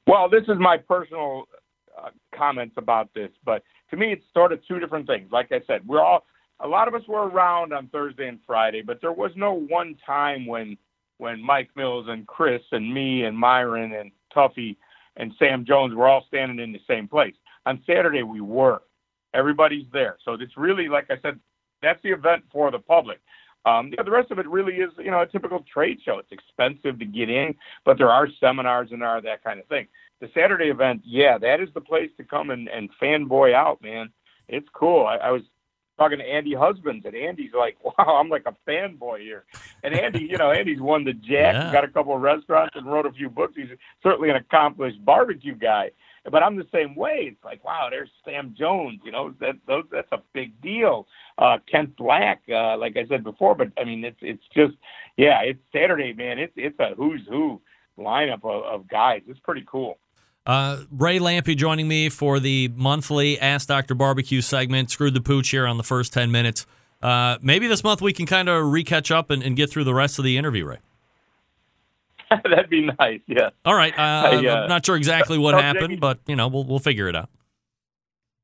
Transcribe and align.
Well, 0.06 0.28
this 0.28 0.44
is 0.48 0.56
my 0.58 0.76
personal 0.76 1.48
uh, 1.96 2.10
comments 2.34 2.74
about 2.76 3.12
this, 3.14 3.30
but 3.44 3.62
to 3.90 3.96
me, 3.96 4.12
it's 4.12 4.24
sort 4.34 4.52
of 4.52 4.60
two 4.66 4.78
different 4.78 5.06
things. 5.06 5.30
Like 5.30 5.52
I 5.52 5.60
said, 5.66 5.86
we're 5.86 6.02
all 6.02 6.24
a 6.60 6.66
lot 6.66 6.88
of 6.88 6.94
us 6.94 7.02
were 7.06 7.28
around 7.28 7.72
on 7.72 7.88
Thursday 7.88 8.28
and 8.28 8.38
Friday, 8.46 8.82
but 8.82 9.00
there 9.00 9.12
was 9.12 9.30
no 9.36 9.52
one 9.52 9.96
time 10.06 10.46
when 10.46 10.76
when 11.18 11.42
Mike 11.42 11.70
Mills 11.76 12.06
and 12.08 12.26
Chris 12.26 12.62
and 12.72 12.92
me 12.92 13.24
and 13.24 13.36
Myron 13.36 13.92
and 13.94 14.10
Tuffy 14.34 14.76
and 15.16 15.32
Sam 15.38 15.64
Jones 15.64 15.94
were 15.94 16.06
all 16.06 16.24
standing 16.28 16.58
in 16.58 16.72
the 16.72 16.80
same 16.86 17.08
place. 17.08 17.34
On 17.64 17.82
Saturday, 17.86 18.22
we 18.22 18.40
were. 18.40 18.82
Everybody's 19.36 19.86
there. 19.92 20.16
So 20.24 20.32
it's 20.34 20.56
really, 20.56 20.88
like 20.88 21.06
I 21.10 21.18
said, 21.22 21.38
that's 21.82 22.02
the 22.02 22.10
event 22.10 22.44
for 22.52 22.70
the 22.70 22.78
public. 22.78 23.20
Um, 23.66 23.92
yeah, 23.96 24.02
the 24.04 24.10
rest 24.12 24.30
of 24.30 24.38
it 24.38 24.46
really 24.48 24.74
is, 24.76 24.90
you 24.98 25.10
know, 25.10 25.20
a 25.20 25.26
typical 25.26 25.64
trade 25.72 25.98
show. 26.04 26.18
It's 26.18 26.30
expensive 26.32 26.98
to 27.00 27.04
get 27.04 27.28
in, 27.28 27.54
but 27.84 27.98
there 27.98 28.10
are 28.10 28.28
seminars 28.40 28.88
and 28.92 29.02
there 29.02 29.08
are 29.08 29.20
that 29.22 29.42
kind 29.42 29.58
of 29.58 29.66
thing. 29.66 29.88
The 30.20 30.30
Saturday 30.32 30.66
event, 30.70 31.02
yeah, 31.04 31.36
that 31.38 31.60
is 31.60 31.68
the 31.74 31.80
place 31.80 32.10
to 32.16 32.24
come 32.24 32.50
and, 32.50 32.68
and 32.68 32.88
fanboy 33.02 33.52
out, 33.54 33.82
man. 33.82 34.10
It's 34.48 34.68
cool. 34.72 35.04
I, 35.04 35.16
I 35.16 35.30
was 35.32 35.42
talking 35.98 36.18
to 36.18 36.24
Andy 36.24 36.54
Husbands, 36.54 37.04
and 37.06 37.14
Andy's 37.16 37.52
like, 37.58 37.76
"Wow, 37.84 38.16
I'm 38.20 38.28
like 38.28 38.46
a 38.46 38.54
fanboy 38.70 39.20
here." 39.20 39.44
And 39.82 39.94
Andy, 39.94 40.20
you 40.30 40.38
know, 40.38 40.52
Andy's 40.52 40.80
won 40.80 41.04
the 41.04 41.12
Jack, 41.12 41.54
Yeah. 41.54 41.72
got 41.72 41.84
a 41.84 41.88
couple 41.88 42.14
of 42.14 42.22
restaurants, 42.22 42.76
and 42.76 42.86
wrote 42.86 43.06
a 43.06 43.12
few 43.12 43.28
books. 43.28 43.54
He's 43.56 43.68
certainly 44.02 44.30
an 44.30 44.36
accomplished 44.36 45.04
barbecue 45.04 45.54
guy. 45.56 45.90
But 46.30 46.42
I'm 46.42 46.56
the 46.56 46.66
same 46.72 46.94
way. 46.94 47.28
It's 47.32 47.44
like, 47.44 47.64
wow, 47.64 47.88
there's 47.90 48.10
Sam 48.24 48.54
Jones. 48.58 49.00
You 49.04 49.12
know, 49.12 49.34
that 49.40 49.56
those 49.66 49.84
that's 49.90 50.10
a 50.12 50.22
big 50.32 50.60
deal. 50.60 51.06
Uh, 51.38 51.58
Kent 51.70 51.96
Black, 51.96 52.42
uh, 52.48 52.76
like 52.76 52.96
I 52.96 53.06
said 53.06 53.24
before. 53.24 53.54
But 53.54 53.68
I 53.78 53.84
mean, 53.84 54.04
it's 54.04 54.18
it's 54.20 54.42
just, 54.54 54.74
yeah, 55.16 55.40
it's 55.42 55.60
Saturday, 55.72 56.12
man. 56.12 56.38
It's 56.38 56.52
it's 56.56 56.78
a 56.80 56.94
who's 56.96 57.22
who 57.28 57.60
lineup 57.98 58.44
of, 58.44 58.64
of 58.64 58.88
guys. 58.88 59.22
It's 59.26 59.40
pretty 59.40 59.64
cool. 59.66 59.98
Uh, 60.46 60.84
Ray 60.92 61.18
Lampe 61.18 61.56
joining 61.56 61.88
me 61.88 62.08
for 62.08 62.38
the 62.38 62.68
monthly 62.76 63.38
Ask 63.40 63.66
Dr. 63.66 63.94
Barbecue 63.94 64.40
segment. 64.40 64.90
Screwed 64.90 65.14
the 65.14 65.20
pooch 65.20 65.48
here 65.48 65.66
on 65.66 65.76
the 65.76 65.82
first 65.82 66.12
10 66.12 66.30
minutes. 66.30 66.66
Uh, 67.02 67.36
maybe 67.42 67.66
this 67.66 67.82
month 67.82 68.00
we 68.00 68.12
can 68.12 68.26
kind 68.26 68.48
of 68.48 68.64
recatch 68.64 69.14
up 69.14 69.30
and, 69.30 69.42
and 69.42 69.56
get 69.56 69.70
through 69.70 69.84
the 69.84 69.94
rest 69.94 70.18
of 70.18 70.24
the 70.24 70.38
interview, 70.38 70.64
Ray. 70.64 70.78
That'd 72.44 72.68
be 72.70 72.82
nice. 72.98 73.20
Yeah. 73.26 73.50
All 73.64 73.74
right. 73.74 73.92
Uh, 73.96 74.02
I, 74.02 74.46
uh, 74.46 74.54
I'm 74.62 74.68
not 74.68 74.84
sure 74.84 74.96
exactly 74.96 75.38
what 75.38 75.54
happened, 75.54 75.88
Jamie- 75.88 75.96
but, 75.96 76.18
you 76.26 76.36
know, 76.36 76.48
we'll, 76.48 76.64
we'll 76.64 76.78
figure 76.78 77.08
it 77.08 77.16
out. 77.16 77.28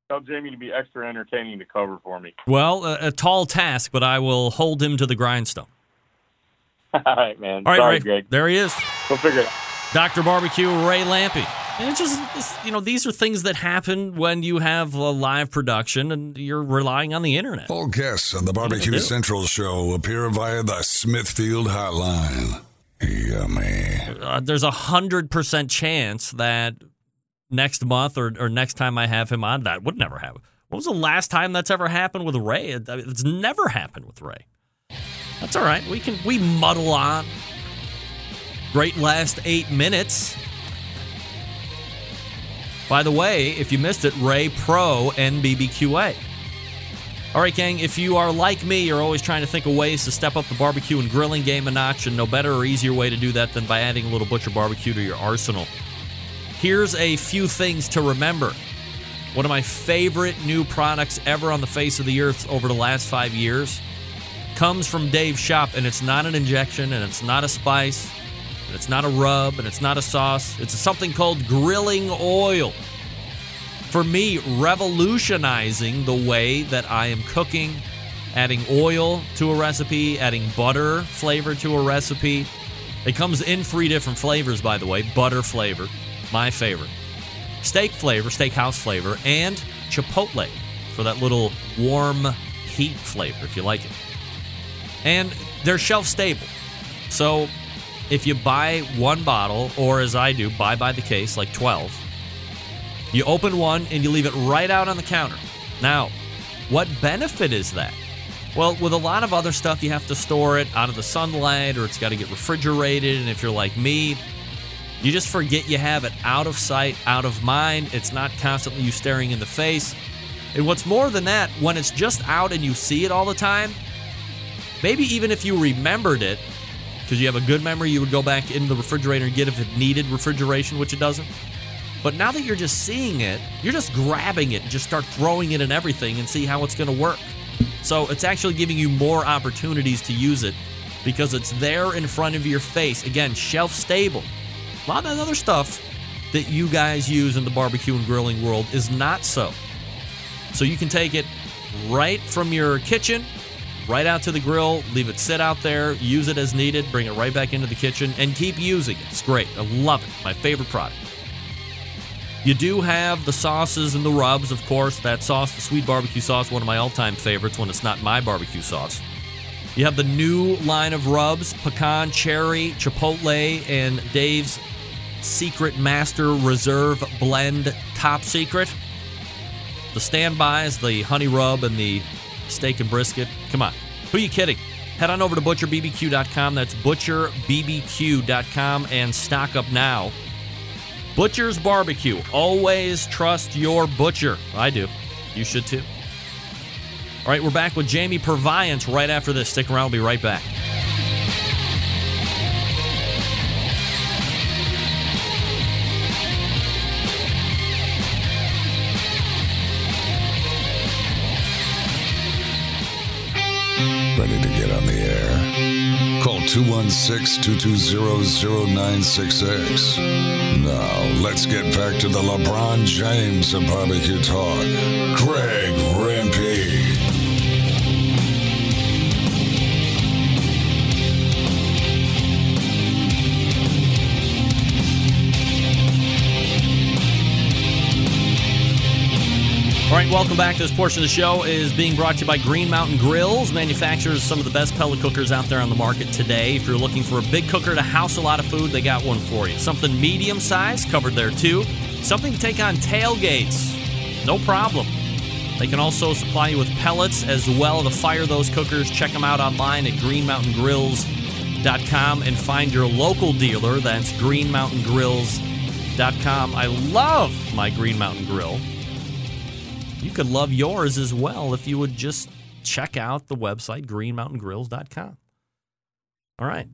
Tell 0.09 0.19
Jamie 0.19 0.51
to 0.51 0.57
be 0.57 0.71
extra 0.71 1.07
entertaining 1.07 1.59
to 1.59 1.65
cover 1.65 1.97
for 2.03 2.19
me. 2.19 2.33
Well, 2.45 2.85
a, 2.85 3.07
a 3.07 3.11
tall 3.11 3.45
task, 3.45 3.91
but 3.91 4.03
I 4.03 4.19
will 4.19 4.51
hold 4.51 4.81
him 4.83 4.97
to 4.97 5.05
the 5.05 5.15
grindstone. 5.15 5.65
All 6.93 7.01
right, 7.05 7.39
man. 7.39 7.63
All 7.65 7.71
right, 7.71 7.77
Sorry, 7.79 7.93
Ray. 7.95 7.99
Greg. 7.99 8.25
There 8.29 8.47
he 8.47 8.57
is. 8.57 8.75
We'll 9.09 9.17
figure 9.17 9.39
it 9.41 9.47
out. 9.47 9.53
Dr. 9.93 10.23
Barbecue, 10.23 10.67
Ray 10.87 11.01
Lampe. 11.03 11.45
And 11.79 11.89
it 11.89 11.97
just, 11.97 12.21
it's, 12.35 12.63
you 12.65 12.71
know, 12.71 12.79
these 12.79 13.07
are 13.07 13.11
things 13.11 13.43
that 13.43 13.55
happen 13.55 14.15
when 14.15 14.43
you 14.43 14.59
have 14.59 14.93
a 14.93 15.09
live 15.09 15.49
production 15.49 16.11
and 16.11 16.37
you're 16.37 16.61
relying 16.63 17.15
on 17.15 17.23
the 17.23 17.35
internet. 17.35 17.71
All 17.71 17.87
guests 17.87 18.35
on 18.35 18.45
the 18.45 18.53
Barbecue. 18.53 18.99
Central 18.99 19.45
show 19.45 19.93
appear 19.93 20.29
via 20.29 20.61
the 20.61 20.83
Smithfield 20.83 21.67
Hotline. 21.67 22.61
Yummy. 23.03 24.19
Uh, 24.21 24.39
there's 24.39 24.63
a 24.63 24.71
hundred 24.71 25.29
percent 25.31 25.69
chance 25.69 26.31
that 26.31 26.75
next 27.49 27.85
month 27.85 28.17
or, 28.17 28.33
or 28.39 28.49
next 28.49 28.75
time 28.75 28.97
I 28.97 29.07
have 29.07 29.29
him 29.29 29.43
on, 29.43 29.63
that 29.63 29.83
would 29.83 29.97
never 29.97 30.19
happen. 30.19 30.41
What 30.69 30.77
was 30.77 30.85
the 30.85 30.91
last 30.91 31.29
time 31.29 31.53
that's 31.53 31.69
ever 31.69 31.87
happened 31.87 32.25
with 32.25 32.35
Ray? 32.35 32.69
It's 32.71 33.23
never 33.23 33.67
happened 33.67 34.05
with 34.05 34.21
Ray. 34.21 34.47
That's 35.39 35.55
all 35.55 35.63
right. 35.63 35.85
We 35.87 35.99
can 35.99 36.17
we 36.25 36.39
muddle 36.39 36.91
on. 36.91 37.25
Great 38.71 38.97
last 38.97 39.39
eight 39.45 39.69
minutes. 39.69 40.35
By 42.89 43.03
the 43.03 43.11
way, 43.11 43.51
if 43.51 43.71
you 43.71 43.77
missed 43.77 44.03
it, 44.03 44.15
Ray 44.17 44.49
Pro 44.49 45.11
NBBQA. 45.15 46.15
All 47.35 47.41
right, 47.41 47.55
gang, 47.55 47.79
if 47.79 47.97
you 47.97 48.17
are 48.17 48.31
like 48.31 48.63
me, 48.63 48.83
you're 48.83 49.01
always 49.01 49.19
trying 49.19 49.41
to 49.41 49.47
think 49.47 49.65
of 49.65 49.75
ways 49.75 50.05
to 50.05 50.11
step 50.11 50.35
up 50.35 50.45
the 50.45 50.53
barbecue 50.53 50.99
and 50.99 51.09
grilling 51.09 51.41
game 51.41 51.67
a 51.67 51.71
notch, 51.71 52.05
and 52.05 52.15
no 52.15 52.27
better 52.27 52.53
or 52.53 52.63
easier 52.63 52.93
way 52.93 53.09
to 53.09 53.17
do 53.17 53.31
that 53.31 53.53
than 53.53 53.65
by 53.65 53.79
adding 53.79 54.05
a 54.05 54.09
little 54.09 54.27
Butcher 54.27 54.51
Barbecue 54.51 54.93
to 54.93 55.01
your 55.01 55.15
arsenal. 55.15 55.65
Here's 56.59 56.93
a 56.93 57.15
few 57.15 57.47
things 57.47 57.89
to 57.89 58.03
remember. 58.03 58.53
One 59.33 59.47
of 59.47 59.49
my 59.49 59.63
favorite 59.63 60.35
new 60.45 60.63
products 60.63 61.19
ever 61.25 61.51
on 61.51 61.59
the 61.59 61.65
face 61.65 61.99
of 61.99 62.05
the 62.05 62.21
earth 62.21 62.47
over 62.51 62.67
the 62.67 62.75
last 62.75 63.09
five 63.09 63.33
years 63.33 63.81
comes 64.55 64.85
from 64.85 65.09
Dave's 65.09 65.39
shop, 65.39 65.71
and 65.75 65.87
it's 65.87 66.03
not 66.03 66.27
an 66.27 66.35
injection, 66.35 66.93
and 66.93 67.03
it's 67.03 67.23
not 67.23 67.43
a 67.43 67.49
spice, 67.49 68.11
and 68.67 68.75
it's 68.75 68.89
not 68.89 69.05
a 69.05 69.09
rub, 69.09 69.57
and 69.57 69.67
it's 69.67 69.81
not 69.81 69.97
a 69.97 70.03
sauce. 70.03 70.59
It's 70.59 70.77
something 70.77 71.11
called 71.11 71.47
grilling 71.47 72.11
oil 72.11 72.73
for 73.93 74.03
me, 74.03 74.39
revolutionizing 74.57 76.03
the 76.03 76.27
way 76.27 76.63
that 76.63 76.89
I 76.89 77.05
am 77.05 77.21
cooking, 77.27 77.75
adding 78.33 78.61
oil 78.71 79.21
to 79.35 79.51
a 79.51 79.55
recipe, 79.55 80.17
adding 80.17 80.49
butter 80.57 81.03
flavor 81.03 81.53
to 81.53 81.77
a 81.77 81.83
recipe. 81.83 82.47
It 83.05 83.15
comes 83.15 83.43
in 83.43 83.63
three 83.63 83.87
different 83.87 84.17
flavors, 84.17 84.63
by 84.63 84.79
the 84.79 84.87
way 84.87 85.03
butter 85.13 85.43
flavor, 85.43 85.87
my 86.31 86.49
favorite, 86.49 86.89
steak 87.61 87.91
flavor, 87.91 88.31
steakhouse 88.31 88.81
flavor, 88.81 89.19
and 89.25 89.57
chipotle 89.91 90.49
for 90.95 91.03
that 91.03 91.21
little 91.21 91.51
warm 91.77 92.25
heat 92.65 92.95
flavor, 92.95 93.45
if 93.45 93.55
you 93.55 93.61
like 93.61 93.85
it. 93.85 93.91
And 95.05 95.31
they're 95.63 95.77
shelf 95.77 96.07
stable. 96.07 96.47
So 97.11 97.47
if 98.09 98.25
you 98.25 98.33
buy 98.33 98.79
one 98.97 99.23
bottle, 99.23 99.69
or 99.77 99.99
as 99.99 100.15
I 100.15 100.31
do, 100.31 100.49
buy 100.49 100.75
by 100.75 100.93
the 100.93 101.03
case, 101.03 101.37
like 101.37 101.53
12, 101.53 102.02
you 103.13 103.23
open 103.23 103.57
one 103.57 103.87
and 103.91 104.03
you 104.03 104.09
leave 104.09 104.25
it 104.25 104.33
right 104.35 104.69
out 104.69 104.89
on 104.89 104.97
the 104.97 105.03
counter. 105.03 105.37
Now, 105.81 106.09
what 106.69 106.87
benefit 107.01 107.53
is 107.53 107.71
that? 107.73 107.93
Well, 108.55 108.75
with 108.81 108.93
a 108.93 108.97
lot 108.97 109.23
of 109.23 109.33
other 109.33 109.51
stuff, 109.51 109.81
you 109.81 109.91
have 109.91 110.05
to 110.07 110.15
store 110.15 110.59
it 110.59 110.67
out 110.75 110.89
of 110.89 110.95
the 110.95 111.03
sunlight 111.03 111.77
or 111.77 111.85
it's 111.85 111.97
got 111.97 112.09
to 112.09 112.15
get 112.15 112.29
refrigerated. 112.29 113.19
And 113.19 113.29
if 113.29 113.41
you're 113.41 113.51
like 113.51 113.77
me, 113.77 114.17
you 115.01 115.11
just 115.11 115.27
forget 115.27 115.67
you 115.69 115.77
have 115.77 116.03
it 116.03 116.13
out 116.23 116.47
of 116.47 116.57
sight, 116.57 116.95
out 117.05 117.25
of 117.25 117.43
mind. 117.43 117.93
It's 117.93 118.13
not 118.13 118.31
constantly 118.39 118.81
you 118.81 118.91
staring 118.91 119.31
in 119.31 119.39
the 119.39 119.45
face. 119.45 119.95
And 120.55 120.65
what's 120.65 120.85
more 120.85 121.09
than 121.09 121.25
that, 121.25 121.49
when 121.59 121.77
it's 121.77 121.91
just 121.91 122.27
out 122.27 122.51
and 122.51 122.63
you 122.63 122.73
see 122.73 123.05
it 123.05 123.11
all 123.11 123.25
the 123.25 123.33
time, 123.33 123.71
maybe 124.83 125.03
even 125.03 125.31
if 125.31 125.43
you 125.43 125.59
remembered 125.59 126.21
it, 126.21 126.39
because 127.01 127.19
you 127.19 127.25
have 127.25 127.35
a 127.35 127.45
good 127.45 127.63
memory, 127.63 127.89
you 127.89 127.99
would 127.99 128.11
go 128.11 128.21
back 128.21 128.55
into 128.55 128.69
the 128.69 128.75
refrigerator 128.75 129.25
and 129.25 129.33
get 129.33 129.47
if 129.47 129.59
it 129.59 129.77
needed 129.77 130.05
refrigeration, 130.07 130.79
which 130.79 130.93
it 130.93 130.99
doesn't. 130.99 131.27
But 132.03 132.15
now 132.15 132.31
that 132.33 132.41
you're 132.41 132.57
just 132.57 132.83
seeing 132.83 133.21
it, 133.21 133.39
you're 133.61 133.73
just 133.73 133.93
grabbing 133.93 134.51
it 134.51 134.61
and 134.61 134.69
just 134.69 134.85
start 134.85 135.05
throwing 135.05 135.53
it 135.53 135.61
in 135.61 135.71
everything 135.71 136.19
and 136.19 136.27
see 136.27 136.45
how 136.45 136.65
it's 136.65 136.75
going 136.75 136.93
to 136.93 137.01
work. 137.01 137.19
So 137.81 138.07
it's 138.07 138.25
actually 138.25 138.53
giving 138.55 138.77
you 138.77 138.89
more 138.89 139.25
opportunities 139.25 140.01
to 140.03 140.13
use 140.13 140.43
it 140.43 140.53
because 141.05 141.33
it's 141.33 141.51
there 141.53 141.95
in 141.95 142.07
front 142.07 142.35
of 142.35 142.45
your 142.45 142.59
face. 142.59 143.05
Again, 143.05 143.33
shelf 143.33 143.71
stable. 143.71 144.23
A 144.85 144.89
lot 144.89 145.05
of 145.05 145.15
that 145.15 145.19
other 145.19 145.35
stuff 145.35 145.81
that 146.33 146.49
you 146.49 146.67
guys 146.67 147.09
use 147.09 147.37
in 147.37 147.45
the 147.45 147.51
barbecue 147.51 147.95
and 147.95 148.05
grilling 148.05 148.43
world 148.43 148.65
is 148.73 148.91
not 148.91 149.23
so. 149.23 149.51
So 150.53 150.65
you 150.65 150.77
can 150.77 150.89
take 150.89 151.13
it 151.13 151.25
right 151.89 152.19
from 152.19 152.51
your 152.51 152.79
kitchen, 152.79 153.23
right 153.87 154.05
out 154.05 154.23
to 154.23 154.31
the 154.31 154.39
grill, 154.39 154.83
leave 154.93 155.09
it 155.09 155.19
sit 155.19 155.39
out 155.39 155.61
there, 155.61 155.93
use 155.93 156.27
it 156.27 156.37
as 156.37 156.53
needed, 156.53 156.85
bring 156.91 157.07
it 157.07 157.13
right 157.13 157.33
back 157.33 157.53
into 157.53 157.67
the 157.67 157.75
kitchen, 157.75 158.13
and 158.17 158.35
keep 158.35 158.59
using 158.59 158.97
it. 158.97 159.05
It's 159.09 159.21
great. 159.21 159.47
I 159.57 159.61
love 159.61 160.03
it. 160.03 160.25
My 160.25 160.33
favorite 160.33 160.69
product. 160.69 160.97
You 162.45 162.53
do 162.53 162.81
have 162.81 163.23
the 163.23 163.31
sauces 163.31 163.95
and 163.95 164.03
the 164.03 164.11
rubs, 164.11 164.51
of 164.51 164.63
course. 164.65 164.99
That 164.99 165.23
sauce, 165.23 165.55
the 165.55 165.61
sweet 165.61 165.85
barbecue 165.85 166.21
sauce, 166.21 166.51
one 166.51 166.61
of 166.61 166.65
my 166.65 166.75
all 166.77 166.89
time 166.89 167.15
favorites 167.15 167.57
when 167.57 167.69
it's 167.69 167.83
not 167.83 168.01
my 168.01 168.19
barbecue 168.19 168.61
sauce. 168.61 168.99
You 169.75 169.85
have 169.85 169.95
the 169.95 170.03
new 170.03 170.57
line 170.57 170.93
of 170.93 171.07
rubs 171.07 171.53
pecan, 171.53 172.11
cherry, 172.11 172.71
chipotle, 172.71 173.67
and 173.69 174.03
Dave's 174.11 174.59
Secret 175.21 175.79
Master 175.79 176.33
Reserve 176.33 177.01
Blend 177.19 177.73
Top 177.95 178.23
Secret. 178.23 178.73
The 179.93 180.01
standbys, 180.01 180.79
the 180.79 181.03
honey 181.03 181.27
rub, 181.27 181.63
and 181.63 181.77
the 181.77 182.01
steak 182.49 182.81
and 182.81 182.89
brisket. 182.89 183.29
Come 183.51 183.61
on. 183.61 183.73
Who 184.11 184.17
are 184.17 184.21
you 184.21 184.29
kidding? 184.29 184.57
Head 184.97 185.09
on 185.09 185.21
over 185.21 185.35
to 185.35 185.41
butcherbbq.com. 185.41 186.55
That's 186.55 186.75
butcherbbq.com 186.75 188.87
and 188.91 189.15
stock 189.15 189.55
up 189.55 189.71
now. 189.71 190.11
Butcher's 191.15 191.59
Barbecue. 191.59 192.21
Always 192.31 193.05
trust 193.07 193.55
your 193.55 193.87
butcher. 193.87 194.37
I 194.55 194.69
do. 194.69 194.87
You 195.35 195.43
should 195.45 195.65
too. 195.65 195.81
All 197.25 197.31
right, 197.31 197.41
we're 197.41 197.51
back 197.51 197.75
with 197.75 197.87
Jamie 197.87 198.19
Purviance 198.19 198.87
right 198.87 199.09
after 199.09 199.31
this. 199.31 199.49
Stick 199.49 199.69
around. 199.69 199.91
We'll 199.91 200.01
be 200.01 200.05
right 200.05 200.21
back. 200.21 200.43
Ready 214.19 214.41
to 214.41 214.47
get 214.49 214.71
on 214.71 214.85
the 214.85 214.93
air? 214.93 215.92
Call 216.23 216.39
216 216.39 217.43
220 217.43 218.71
0966. 218.71 219.97
Now, 220.63 221.21
let's 221.21 221.45
get 221.45 221.65
back 221.75 221.99
to 221.99 222.07
the 222.07 222.19
LeBron 222.19 222.85
James 222.85 223.53
of 223.53 223.67
barbecue 223.67 224.21
talk. 224.21 224.63
Greg 225.19 225.75
Rempe. 225.99 226.52
Welcome 240.13 240.37
back. 240.37 240.55
To 240.57 240.61
this 240.61 240.71
portion 240.71 241.01
of 241.01 241.09
the 241.09 241.13
show 241.13 241.43
is 241.43 241.73
being 241.73 241.95
brought 241.95 242.17
to 242.17 242.21
you 242.21 242.27
by 242.27 242.37
Green 242.37 242.69
Mountain 242.69 242.99
Grills, 242.99 243.51
manufacturers 243.51 244.21
some 244.21 244.37
of 244.37 244.45
the 244.45 244.51
best 244.51 244.75
pellet 244.75 244.99
cookers 244.99 245.31
out 245.31 245.45
there 245.45 245.59
on 245.59 245.69
the 245.69 245.75
market 245.75 246.13
today. 246.13 246.55
If 246.55 246.67
you're 246.67 246.77
looking 246.77 247.01
for 247.01 247.17
a 247.17 247.23
big 247.31 247.49
cooker 247.49 247.73
to 247.73 247.81
house 247.81 248.17
a 248.17 248.21
lot 248.21 248.39
of 248.39 248.45
food, 248.45 248.69
they 248.69 248.81
got 248.81 249.03
one 249.03 249.17
for 249.17 249.49
you. 249.49 249.57
Something 249.57 249.99
medium 249.99 250.39
size, 250.39 250.85
covered 250.85 251.13
there 251.13 251.31
too. 251.31 251.63
Something 252.03 252.31
to 252.31 252.37
take 252.37 252.59
on 252.59 252.75
tailgates, 252.75 253.75
no 254.23 254.37
problem. 254.39 254.85
They 255.57 255.65
can 255.65 255.79
also 255.79 256.13
supply 256.13 256.49
you 256.49 256.59
with 256.59 256.69
pellets 256.77 257.27
as 257.27 257.49
well 257.49 257.81
to 257.81 257.89
fire 257.89 258.27
those 258.27 258.51
cookers. 258.51 258.91
Check 258.91 259.09
them 259.09 259.23
out 259.23 259.39
online 259.39 259.87
at 259.87 259.93
greenmountaingrills.com 259.93 262.21
and 262.21 262.37
find 262.37 262.71
your 262.71 262.87
local 262.87 263.33
dealer. 263.33 263.79
That's 263.79 264.11
greenmountaingrills.com. 264.13 266.55
I 266.55 266.67
love 266.67 267.55
my 267.55 267.71
Green 267.71 267.97
Mountain 267.97 268.25
Grill. 268.25 268.59
You 270.03 270.11
could 270.11 270.29
love 270.29 270.51
yours 270.51 270.97
as 270.97 271.13
well 271.13 271.53
if 271.53 271.65
you 271.65 271.79
would 271.79 271.95
just 271.95 272.29
check 272.61 272.97
out 272.97 273.27
the 273.29 273.37
website, 273.37 273.85
greenmountaingrills.com. 273.85 275.17
All 276.39 276.47
right. 276.47 276.67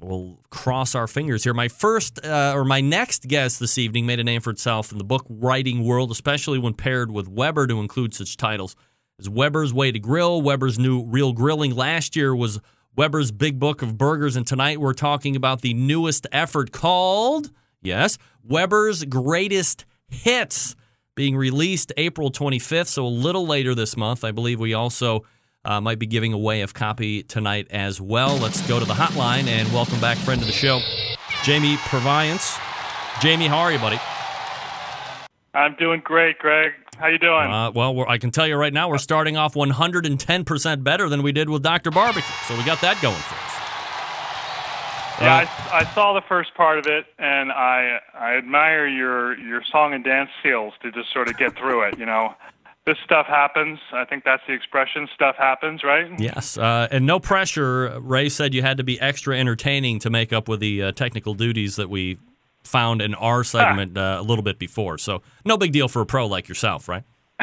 We'll 0.00 0.40
cross 0.50 0.96
our 0.96 1.06
fingers 1.06 1.44
here. 1.44 1.54
My 1.54 1.68
first 1.68 2.24
uh, 2.26 2.52
or 2.56 2.64
my 2.64 2.80
next 2.80 3.28
guest 3.28 3.60
this 3.60 3.78
evening 3.78 4.06
made 4.06 4.18
a 4.18 4.24
name 4.24 4.40
for 4.40 4.50
itself 4.50 4.90
in 4.90 4.98
the 4.98 5.04
book 5.04 5.24
writing 5.28 5.84
world, 5.84 6.10
especially 6.10 6.58
when 6.58 6.74
paired 6.74 7.12
with 7.12 7.28
Weber 7.28 7.68
to 7.68 7.78
include 7.78 8.12
such 8.12 8.36
titles 8.36 8.74
as 9.20 9.28
Weber's 9.28 9.72
Way 9.72 9.92
to 9.92 10.00
Grill, 10.00 10.42
Weber's 10.42 10.80
new 10.80 11.04
Real 11.04 11.32
Grilling. 11.32 11.76
Last 11.76 12.16
year 12.16 12.34
was 12.34 12.60
Weber's 12.96 13.30
Big 13.30 13.60
Book 13.60 13.82
of 13.82 13.96
Burgers, 13.96 14.34
and 14.34 14.44
tonight 14.44 14.80
we're 14.80 14.94
talking 14.94 15.36
about 15.36 15.60
the 15.60 15.74
newest 15.74 16.26
effort 16.32 16.72
called, 16.72 17.52
yes, 17.80 18.18
Weber's 18.42 19.04
Greatest 19.04 19.84
Hits 20.08 20.74
being 21.18 21.36
released 21.36 21.92
April 21.96 22.30
25th, 22.30 22.86
so 22.86 23.04
a 23.04 23.08
little 23.08 23.44
later 23.44 23.74
this 23.74 23.96
month. 23.96 24.22
I 24.22 24.30
believe 24.30 24.60
we 24.60 24.72
also 24.72 25.24
uh, 25.64 25.80
might 25.80 25.98
be 25.98 26.06
giving 26.06 26.32
away 26.32 26.62
a 26.62 26.68
copy 26.68 27.24
tonight 27.24 27.66
as 27.72 28.00
well. 28.00 28.36
Let's 28.36 28.64
go 28.68 28.78
to 28.78 28.84
the 28.84 28.94
hotline 28.94 29.48
and 29.48 29.66
welcome 29.72 29.98
back 29.98 30.16
friend 30.18 30.40
of 30.40 30.46
the 30.46 30.52
show, 30.52 30.78
Jamie 31.42 31.76
Purviance. 31.78 32.56
Jamie, 33.20 33.48
how 33.48 33.58
are 33.58 33.72
you, 33.72 33.80
buddy? 33.80 33.98
I'm 35.54 35.74
doing 35.74 36.02
great, 36.04 36.38
Greg. 36.38 36.70
How 36.98 37.08
you 37.08 37.18
doing? 37.18 37.50
Uh, 37.50 37.72
well, 37.72 38.04
I 38.08 38.18
can 38.18 38.30
tell 38.30 38.46
you 38.46 38.54
right 38.54 38.72
now, 38.72 38.88
we're 38.88 38.98
starting 38.98 39.36
off 39.36 39.54
110% 39.54 40.84
better 40.84 41.08
than 41.08 41.24
we 41.24 41.32
did 41.32 41.50
with 41.50 41.64
Dr. 41.64 41.90
Barbecue, 41.90 42.32
so 42.46 42.56
we 42.56 42.62
got 42.62 42.80
that 42.82 43.02
going 43.02 43.16
for 43.16 43.34
us. 43.34 43.47
Yeah, 45.20 45.48
I, 45.72 45.80
I 45.80 45.94
saw 45.94 46.12
the 46.14 46.22
first 46.28 46.54
part 46.54 46.78
of 46.78 46.86
it, 46.86 47.06
and 47.18 47.50
I 47.50 47.98
I 48.14 48.36
admire 48.36 48.86
your 48.86 49.38
your 49.38 49.62
song 49.70 49.92
and 49.94 50.04
dance 50.04 50.30
skills 50.40 50.74
to 50.82 50.92
just 50.92 51.12
sort 51.12 51.28
of 51.28 51.36
get 51.36 51.56
through 51.56 51.82
it. 51.88 51.98
You 51.98 52.06
know, 52.06 52.34
this 52.86 52.96
stuff 53.04 53.26
happens. 53.26 53.78
I 53.92 54.04
think 54.04 54.24
that's 54.24 54.42
the 54.46 54.52
expression. 54.52 55.08
Stuff 55.14 55.36
happens, 55.36 55.82
right? 55.82 56.08
Yes, 56.18 56.56
uh, 56.56 56.88
and 56.90 57.04
no 57.04 57.18
pressure. 57.18 57.98
Ray 58.00 58.28
said 58.28 58.54
you 58.54 58.62
had 58.62 58.76
to 58.76 58.84
be 58.84 59.00
extra 59.00 59.36
entertaining 59.36 59.98
to 60.00 60.10
make 60.10 60.32
up 60.32 60.48
with 60.48 60.60
the 60.60 60.84
uh, 60.84 60.92
technical 60.92 61.34
duties 61.34 61.76
that 61.76 61.90
we 61.90 62.18
found 62.62 63.02
in 63.02 63.14
our 63.14 63.42
segment 63.44 63.96
uh, 63.96 64.18
a 64.20 64.22
little 64.22 64.42
bit 64.42 64.58
before. 64.58 64.98
So 64.98 65.22
no 65.44 65.56
big 65.56 65.72
deal 65.72 65.88
for 65.88 66.00
a 66.00 66.06
pro 66.06 66.26
like 66.26 66.48
yourself, 66.48 66.88
right? 66.88 67.04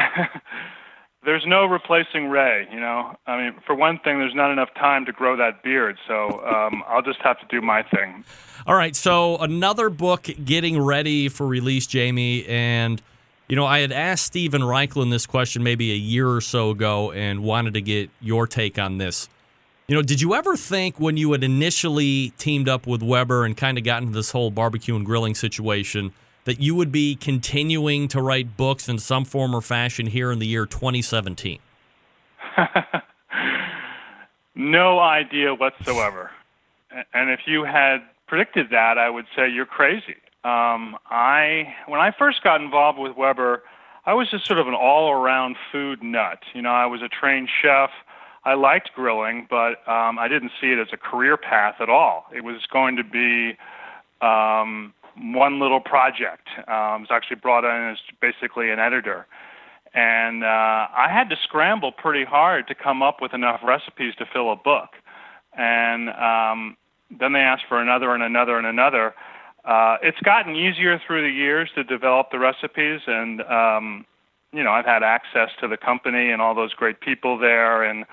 there's 1.26 1.44
no 1.44 1.66
replacing 1.66 2.28
Ray. 2.28 2.66
You 2.72 2.80
know, 2.80 3.16
I 3.26 3.36
mean, 3.36 3.54
for 3.66 3.74
one 3.74 3.98
thing, 3.98 4.20
there's 4.20 4.34
not 4.34 4.52
enough 4.52 4.72
time 4.74 5.04
to 5.06 5.12
grow 5.12 5.36
that 5.36 5.62
beard, 5.62 5.98
so 6.06 6.42
um, 6.46 6.82
I'll 6.86 7.02
just 7.02 7.20
have 7.20 7.38
to 7.40 7.46
do 7.50 7.60
my 7.60 7.82
thing. 7.82 8.24
All 8.66 8.76
right. 8.76 8.96
So 8.96 9.36
another 9.38 9.90
book 9.90 10.28
getting 10.44 10.80
ready 10.80 11.28
for 11.28 11.46
release, 11.46 11.86
Jamie, 11.86 12.46
and 12.46 13.02
you 13.48 13.56
know, 13.56 13.66
I 13.66 13.80
had 13.80 13.92
asked 13.92 14.24
Steven 14.26 14.62
Raichlen 14.62 15.10
this 15.10 15.26
question 15.26 15.62
maybe 15.62 15.92
a 15.92 15.96
year 15.96 16.28
or 16.28 16.40
so 16.40 16.70
ago, 16.70 17.10
and 17.12 17.42
wanted 17.42 17.74
to 17.74 17.80
get 17.82 18.08
your 18.20 18.46
take 18.46 18.78
on 18.78 18.98
this. 18.98 19.28
You 19.88 19.94
know, 19.94 20.02
did 20.02 20.20
you 20.20 20.34
ever 20.34 20.56
think 20.56 20.98
when 20.98 21.16
you 21.16 21.30
had 21.32 21.44
initially 21.44 22.30
teamed 22.38 22.68
up 22.68 22.86
with 22.86 23.02
Weber 23.02 23.44
and 23.44 23.56
kind 23.56 23.78
of 23.78 23.84
got 23.84 24.02
into 24.02 24.14
this 24.14 24.30
whole 24.30 24.50
barbecue 24.50 24.96
and 24.96 25.04
grilling 25.04 25.34
situation? 25.34 26.12
That 26.46 26.60
you 26.60 26.74
would 26.74 26.90
be 26.90 27.14
continuing 27.14 28.08
to 28.08 28.22
write 28.22 28.56
books 28.56 28.88
in 28.88 28.98
some 28.98 29.24
form 29.24 29.54
or 29.54 29.60
fashion 29.60 30.06
here 30.06 30.32
in 30.32 30.38
the 30.38 30.46
year 30.46 30.64
2017? 30.64 31.58
no 34.54 34.98
idea 34.98 35.54
whatsoever. 35.54 36.30
And 37.12 37.30
if 37.30 37.40
you 37.46 37.64
had 37.64 37.98
predicted 38.26 38.70
that, 38.70 38.96
I 38.96 39.10
would 39.10 39.26
say 39.36 39.50
you're 39.50 39.66
crazy. 39.66 40.16
Um, 40.44 40.96
I 41.10 41.74
when 41.88 42.00
I 42.00 42.12
first 42.16 42.42
got 42.42 42.60
involved 42.60 42.98
with 43.00 43.16
Weber, 43.16 43.64
I 44.06 44.14
was 44.14 44.30
just 44.30 44.46
sort 44.46 44.60
of 44.60 44.68
an 44.68 44.74
all-around 44.74 45.56
food 45.72 46.02
nut. 46.02 46.38
You 46.54 46.62
know, 46.62 46.70
I 46.70 46.86
was 46.86 47.02
a 47.02 47.08
trained 47.08 47.48
chef. 47.60 47.90
I 48.44 48.54
liked 48.54 48.92
grilling, 48.94 49.48
but 49.50 49.86
um, 49.88 50.20
I 50.20 50.28
didn't 50.28 50.52
see 50.60 50.68
it 50.68 50.78
as 50.78 50.86
a 50.92 50.96
career 50.96 51.36
path 51.36 51.80
at 51.80 51.90
all. 51.90 52.26
It 52.32 52.44
was 52.44 52.64
going 52.72 52.94
to 52.94 53.02
be 53.02 53.56
um, 54.24 54.94
one 55.20 55.60
little 55.60 55.80
project. 55.80 56.48
Um, 56.68 57.02
was 57.02 57.08
actually 57.10 57.36
brought 57.36 57.64
in 57.64 57.92
as 57.92 57.98
basically 58.20 58.70
an 58.70 58.78
editor, 58.78 59.26
and 59.94 60.44
uh, 60.44 60.46
I 60.46 61.08
had 61.10 61.30
to 61.30 61.36
scramble 61.42 61.92
pretty 61.92 62.24
hard 62.24 62.68
to 62.68 62.74
come 62.74 63.02
up 63.02 63.22
with 63.22 63.32
enough 63.32 63.60
recipes 63.64 64.14
to 64.18 64.26
fill 64.30 64.52
a 64.52 64.56
book. 64.56 64.90
And 65.56 66.10
um, 66.10 66.76
then 67.10 67.32
they 67.32 67.40
asked 67.40 67.64
for 67.68 67.80
another 67.80 68.12
and 68.12 68.22
another 68.22 68.58
and 68.58 68.66
another. 68.66 69.14
Uh, 69.64 69.96
it's 70.02 70.20
gotten 70.20 70.54
easier 70.54 71.00
through 71.06 71.22
the 71.22 71.34
years 71.34 71.70
to 71.74 71.82
develop 71.82 72.30
the 72.30 72.38
recipes, 72.38 73.00
and 73.06 73.40
um, 73.42 74.06
you 74.52 74.62
know 74.62 74.70
I've 74.70 74.84
had 74.84 75.02
access 75.02 75.50
to 75.60 75.68
the 75.68 75.76
company 75.76 76.30
and 76.30 76.40
all 76.42 76.54
those 76.54 76.74
great 76.74 77.00
people 77.00 77.38
there, 77.38 77.82
and 77.82 78.04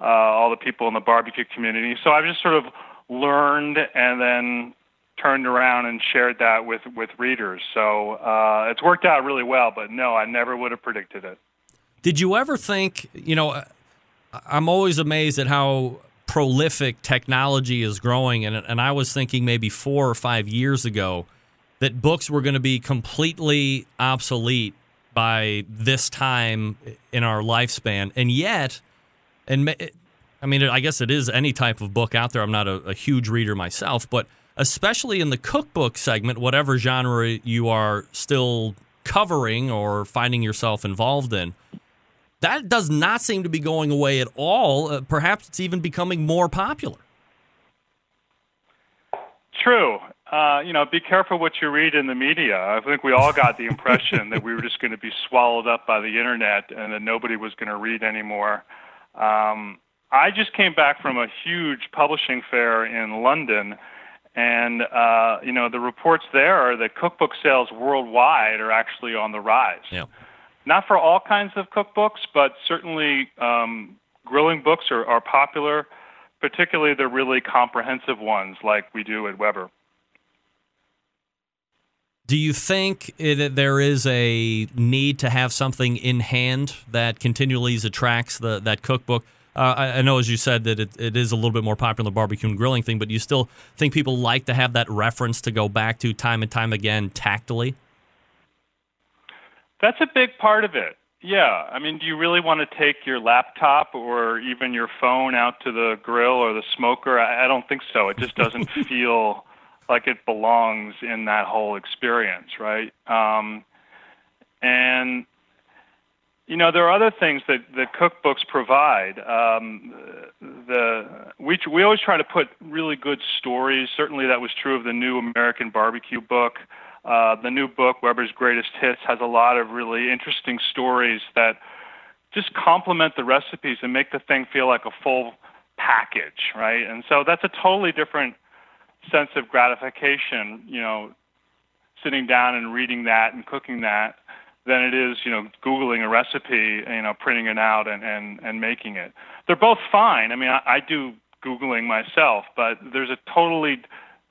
uh, 0.00 0.04
all 0.04 0.50
the 0.50 0.56
people 0.56 0.86
in 0.88 0.94
the 0.94 1.00
barbecue 1.00 1.44
community. 1.54 1.96
So 2.04 2.10
I've 2.10 2.24
just 2.24 2.42
sort 2.42 2.54
of 2.54 2.64
learned 3.08 3.78
and 3.94 4.20
then 4.20 4.74
turned 5.22 5.46
around 5.46 5.86
and 5.86 6.00
shared 6.12 6.38
that 6.40 6.66
with 6.66 6.82
with 6.96 7.10
readers. 7.18 7.62
So 7.74 8.14
uh, 8.14 8.68
it's 8.70 8.82
worked 8.82 9.04
out 9.04 9.24
really 9.24 9.42
well. 9.42 9.72
But 9.74 9.90
no, 9.90 10.14
I 10.14 10.24
never 10.24 10.56
would 10.56 10.70
have 10.70 10.82
predicted 10.82 11.24
it. 11.24 11.38
Did 12.02 12.18
you 12.20 12.36
ever 12.36 12.56
think? 12.56 13.08
You 13.14 13.36
know, 13.36 13.62
I'm 14.46 14.68
always 14.68 14.98
amazed 14.98 15.38
at 15.38 15.46
how 15.46 15.98
prolific 16.26 17.00
technology 17.02 17.82
is 17.82 18.00
growing, 18.00 18.44
and 18.44 18.56
and 18.56 18.80
I 18.80 18.92
was 18.92 19.12
thinking 19.12 19.44
maybe 19.44 19.68
four 19.68 20.08
or 20.08 20.14
five 20.14 20.48
years 20.48 20.84
ago 20.84 21.26
that 21.78 22.00
books 22.00 22.30
were 22.30 22.40
going 22.40 22.54
to 22.54 22.60
be 22.60 22.78
completely 22.78 23.86
obsolete 23.98 24.74
by 25.14 25.64
this 25.68 26.08
time 26.08 26.76
in 27.12 27.22
our 27.22 27.40
lifespan, 27.42 28.12
and 28.16 28.30
yet, 28.30 28.80
and 29.46 29.74
I 30.42 30.46
mean, 30.46 30.62
I 30.64 30.80
guess 30.80 31.00
it 31.00 31.10
is 31.10 31.28
any 31.28 31.52
type 31.52 31.80
of 31.80 31.94
book 31.94 32.14
out 32.14 32.32
there. 32.32 32.42
I'm 32.42 32.50
not 32.50 32.66
a, 32.66 32.74
a 32.82 32.94
huge 32.94 33.28
reader 33.28 33.54
myself, 33.54 34.08
but 34.08 34.26
especially 34.56 35.20
in 35.20 35.30
the 35.30 35.38
cookbook 35.38 35.96
segment, 35.96 36.38
whatever 36.38 36.78
genre 36.78 37.38
you 37.42 37.68
are 37.68 38.04
still 38.12 38.74
covering 39.04 39.70
or 39.70 40.04
finding 40.04 40.42
yourself 40.42 40.84
involved 40.84 41.32
in. 41.32 41.54
That 42.40 42.68
does 42.68 42.90
not 42.90 43.20
seem 43.22 43.44
to 43.44 43.48
be 43.48 43.60
going 43.60 43.90
away 43.90 44.20
at 44.20 44.28
all. 44.34 44.90
Uh, 44.90 45.00
perhaps 45.02 45.48
it's 45.48 45.60
even 45.60 45.80
becoming 45.80 46.26
more 46.26 46.48
popular. 46.48 46.98
True. 49.62 49.98
Uh, 50.30 50.60
you 50.64 50.72
know, 50.72 50.84
be 50.90 50.98
careful 50.98 51.38
what 51.38 51.52
you 51.60 51.68
read 51.68 51.94
in 51.94 52.06
the 52.06 52.14
media. 52.14 52.58
I 52.58 52.80
think 52.80 53.04
we 53.04 53.12
all 53.12 53.32
got 53.32 53.58
the 53.58 53.66
impression 53.66 54.30
that 54.30 54.42
we 54.42 54.54
were 54.54 54.62
just 54.62 54.80
going 54.80 54.90
to 54.90 54.98
be 54.98 55.12
swallowed 55.28 55.66
up 55.66 55.86
by 55.86 56.00
the 56.00 56.18
internet 56.18 56.70
and 56.76 56.92
that 56.92 57.02
nobody 57.02 57.36
was 57.36 57.54
going 57.54 57.68
to 57.68 57.76
read 57.76 58.02
anymore. 58.02 58.64
Um, 59.14 59.78
I 60.10 60.30
just 60.34 60.52
came 60.54 60.74
back 60.74 61.00
from 61.00 61.18
a 61.18 61.26
huge 61.44 61.90
publishing 61.92 62.42
fair 62.50 62.84
in 62.84 63.22
London 63.22 63.76
and 64.34 64.82
uh, 64.82 65.38
you 65.42 65.52
know 65.52 65.68
the 65.68 65.80
reports 65.80 66.24
there 66.32 66.56
are 66.56 66.76
that 66.76 66.94
cookbook 66.94 67.32
sales 67.42 67.68
worldwide 67.72 68.60
are 68.60 68.70
actually 68.70 69.14
on 69.14 69.32
the 69.32 69.40
rise. 69.40 69.80
Yeah. 69.90 70.04
Not 70.64 70.86
for 70.86 70.96
all 70.96 71.20
kinds 71.20 71.52
of 71.56 71.66
cookbooks, 71.70 72.20
but 72.32 72.52
certainly 72.68 73.28
um, 73.38 73.96
grilling 74.24 74.62
books 74.62 74.86
are, 74.90 75.04
are 75.04 75.20
popular, 75.20 75.88
particularly 76.40 76.94
the 76.94 77.08
really 77.08 77.40
comprehensive 77.40 78.20
ones 78.20 78.56
like 78.62 78.92
we 78.94 79.02
do 79.02 79.26
at 79.26 79.38
Weber. 79.38 79.70
Do 82.26 82.36
you 82.38 82.52
think 82.52 83.12
that 83.18 83.56
there 83.56 83.80
is 83.80 84.06
a 84.06 84.68
need 84.74 85.18
to 85.18 85.30
have 85.30 85.52
something 85.52 85.96
in 85.96 86.20
hand 86.20 86.76
that 86.90 87.18
continually 87.18 87.76
attracts 87.76 88.38
the 88.38 88.60
that 88.60 88.82
cookbook? 88.82 89.24
Uh, 89.54 89.74
I, 89.76 89.98
I, 89.98 90.02
know, 90.02 90.18
as 90.18 90.30
you 90.30 90.38
said, 90.38 90.64
that 90.64 90.80
it, 90.80 90.90
it 90.98 91.14
is 91.14 91.30
a 91.30 91.36
little 91.36 91.50
bit 91.50 91.62
more 91.62 91.76
popular 91.76 92.08
the 92.08 92.14
barbecue 92.14 92.48
and 92.48 92.56
grilling 92.56 92.82
thing, 92.82 92.98
but 92.98 93.10
you 93.10 93.18
still 93.18 93.50
think 93.76 93.92
people 93.92 94.16
like 94.16 94.46
to 94.46 94.54
have 94.54 94.72
that 94.72 94.88
reference 94.88 95.42
to 95.42 95.50
go 95.50 95.68
back 95.68 95.98
to 96.00 96.14
time 96.14 96.42
and 96.42 96.50
time 96.50 96.72
again 96.72 97.10
tactily? 97.10 97.74
That's 99.82 100.00
a 100.00 100.06
big 100.14 100.38
part 100.38 100.64
of 100.64 100.74
it. 100.74 100.96
Yeah. 101.20 101.68
I 101.70 101.78
mean, 101.78 101.98
do 101.98 102.06
you 102.06 102.16
really 102.16 102.40
want 102.40 102.68
to 102.68 102.78
take 102.78 103.04
your 103.04 103.20
laptop 103.20 103.94
or 103.94 104.40
even 104.40 104.72
your 104.72 104.88
phone 105.00 105.34
out 105.34 105.60
to 105.64 105.72
the 105.72 105.98
grill 106.02 106.32
or 106.32 106.54
the 106.54 106.62
smoker? 106.76 107.20
I, 107.20 107.44
I 107.44 107.48
don't 107.48 107.68
think 107.68 107.82
so. 107.92 108.08
It 108.08 108.16
just 108.16 108.34
doesn't 108.34 108.70
feel 108.88 109.44
like 109.88 110.06
it 110.06 110.24
belongs 110.24 110.94
in 111.02 111.26
that 111.26 111.46
whole 111.46 111.76
experience, 111.76 112.58
right? 112.58 112.92
Um, 113.06 113.64
and 114.62 115.26
you 116.52 116.58
know, 116.58 116.70
there 116.70 116.86
are 116.86 116.92
other 116.92 117.10
things 117.18 117.40
that, 117.48 117.64
that 117.76 117.94
cookbooks 117.94 118.46
provide. 118.46 119.18
Um, 119.20 119.94
the 120.38 121.32
we 121.40 121.58
we 121.72 121.82
always 121.82 122.00
try 122.00 122.18
to 122.18 122.24
put 122.24 122.48
really 122.60 122.94
good 122.94 123.20
stories. 123.38 123.88
Certainly, 123.96 124.26
that 124.26 124.42
was 124.42 124.50
true 124.62 124.76
of 124.76 124.84
the 124.84 124.92
new 124.92 125.16
American 125.16 125.70
Barbecue 125.70 126.20
book. 126.20 126.58
Uh, 127.06 127.36
the 127.40 127.50
new 127.50 127.68
book, 127.68 128.02
Weber's 128.02 128.32
Greatest 128.34 128.68
Hits, 128.78 129.00
has 129.06 129.18
a 129.22 129.24
lot 129.24 129.56
of 129.56 129.70
really 129.70 130.12
interesting 130.12 130.58
stories 130.70 131.22
that 131.34 131.56
just 132.34 132.52
complement 132.52 133.16
the 133.16 133.24
recipes 133.24 133.78
and 133.80 133.94
make 133.94 134.12
the 134.12 134.18
thing 134.18 134.46
feel 134.52 134.68
like 134.68 134.84
a 134.84 134.90
full 135.02 135.32
package, 135.78 136.52
right? 136.54 136.86
And 136.86 137.02
so 137.08 137.24
that's 137.26 137.42
a 137.44 137.50
totally 137.62 137.92
different 137.92 138.34
sense 139.10 139.30
of 139.36 139.48
gratification, 139.48 140.62
you 140.66 140.82
know, 140.82 141.12
sitting 142.04 142.26
down 142.26 142.54
and 142.56 142.74
reading 142.74 143.04
that 143.04 143.32
and 143.32 143.46
cooking 143.46 143.80
that 143.80 144.16
than 144.66 144.82
it 144.82 144.94
is, 144.94 145.18
you 145.24 145.30
know, 145.30 145.48
Googling 145.64 146.04
a 146.04 146.08
recipe, 146.08 146.82
you 146.86 147.02
know, 147.02 147.14
printing 147.18 147.46
it 147.46 147.58
out 147.58 147.88
and, 147.88 148.04
and, 148.04 148.38
and 148.42 148.60
making 148.60 148.96
it. 148.96 149.12
They're 149.46 149.56
both 149.56 149.78
fine. 149.90 150.30
I 150.30 150.36
mean, 150.36 150.50
I, 150.50 150.60
I 150.66 150.80
do 150.80 151.12
Googling 151.44 151.86
myself, 151.86 152.44
but 152.54 152.78
there's 152.92 153.10
a 153.10 153.18
totally 153.32 153.82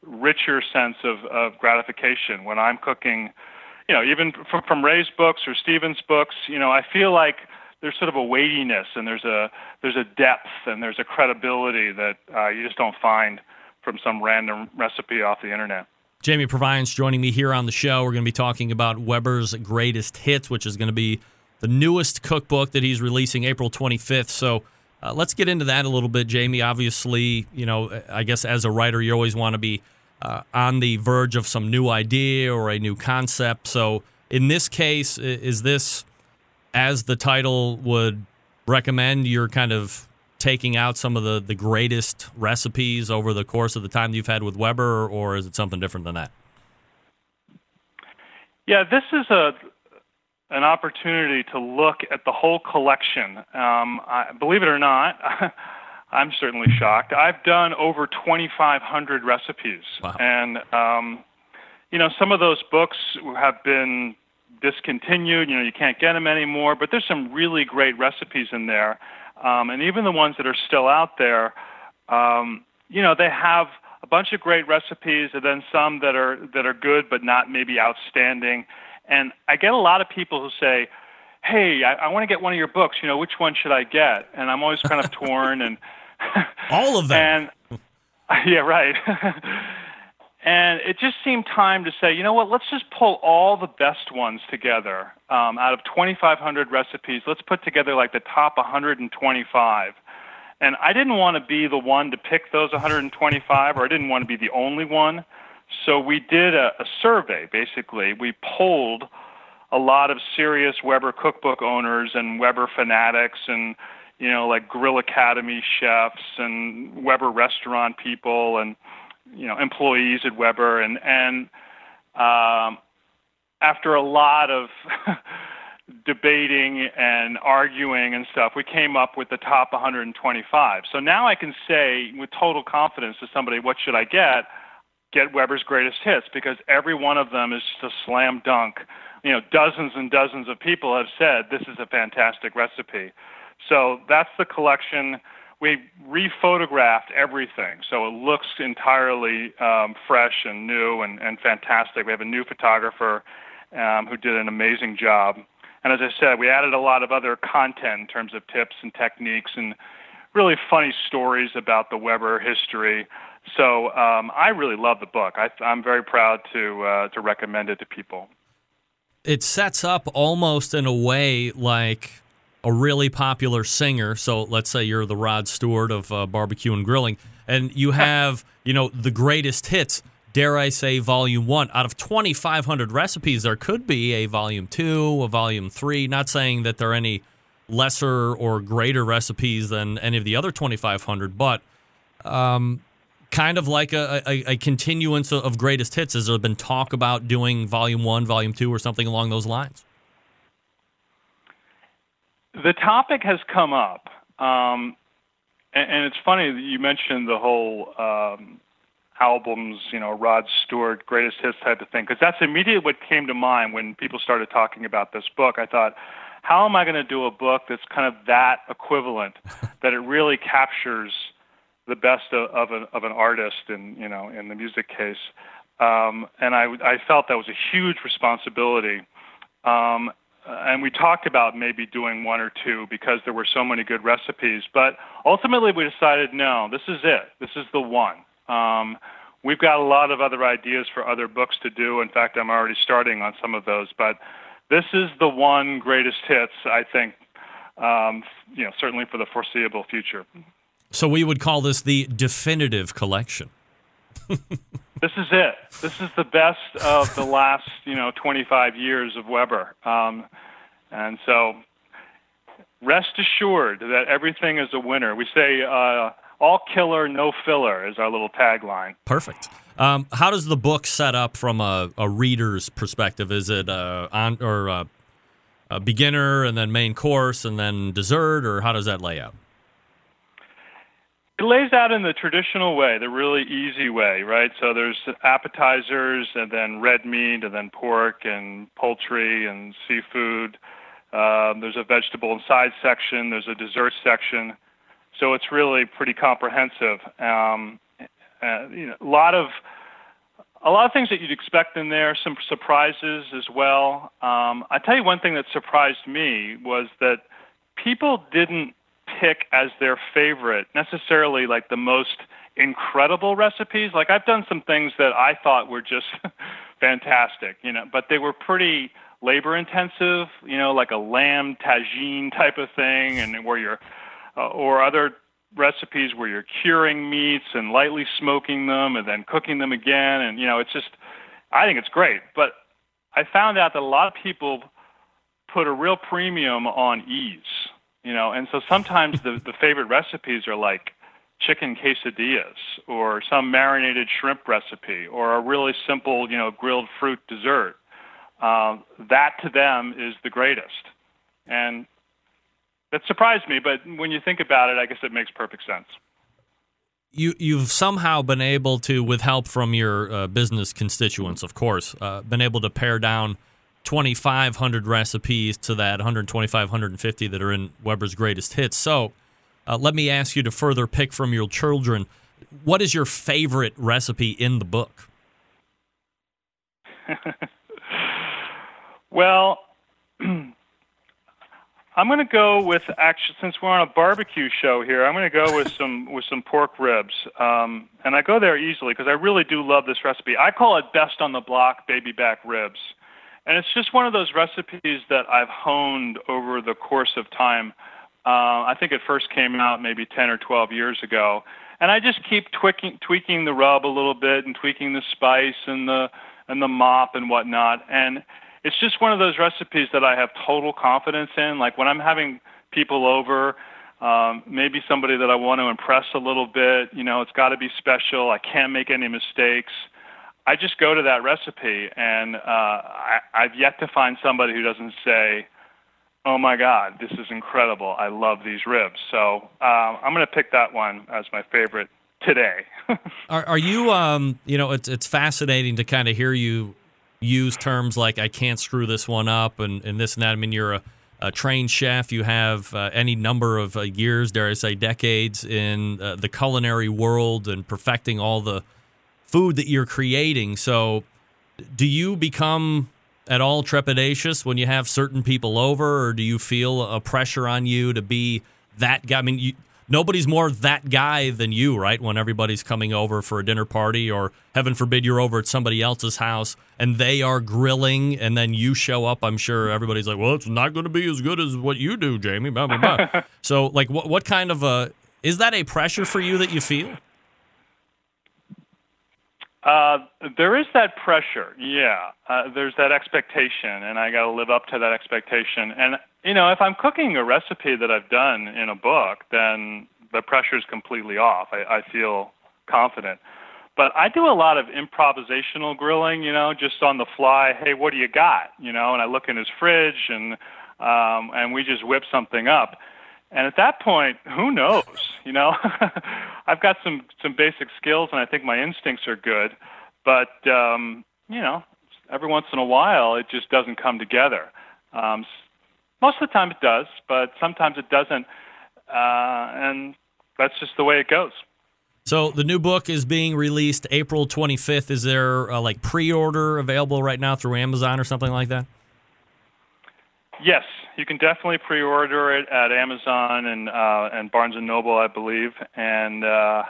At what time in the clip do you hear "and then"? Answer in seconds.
75.33-75.63, 276.43-276.72, 277.45-277.91, 286.35-286.81, 287.43-287.71, 328.95-329.26, 468.19-468.53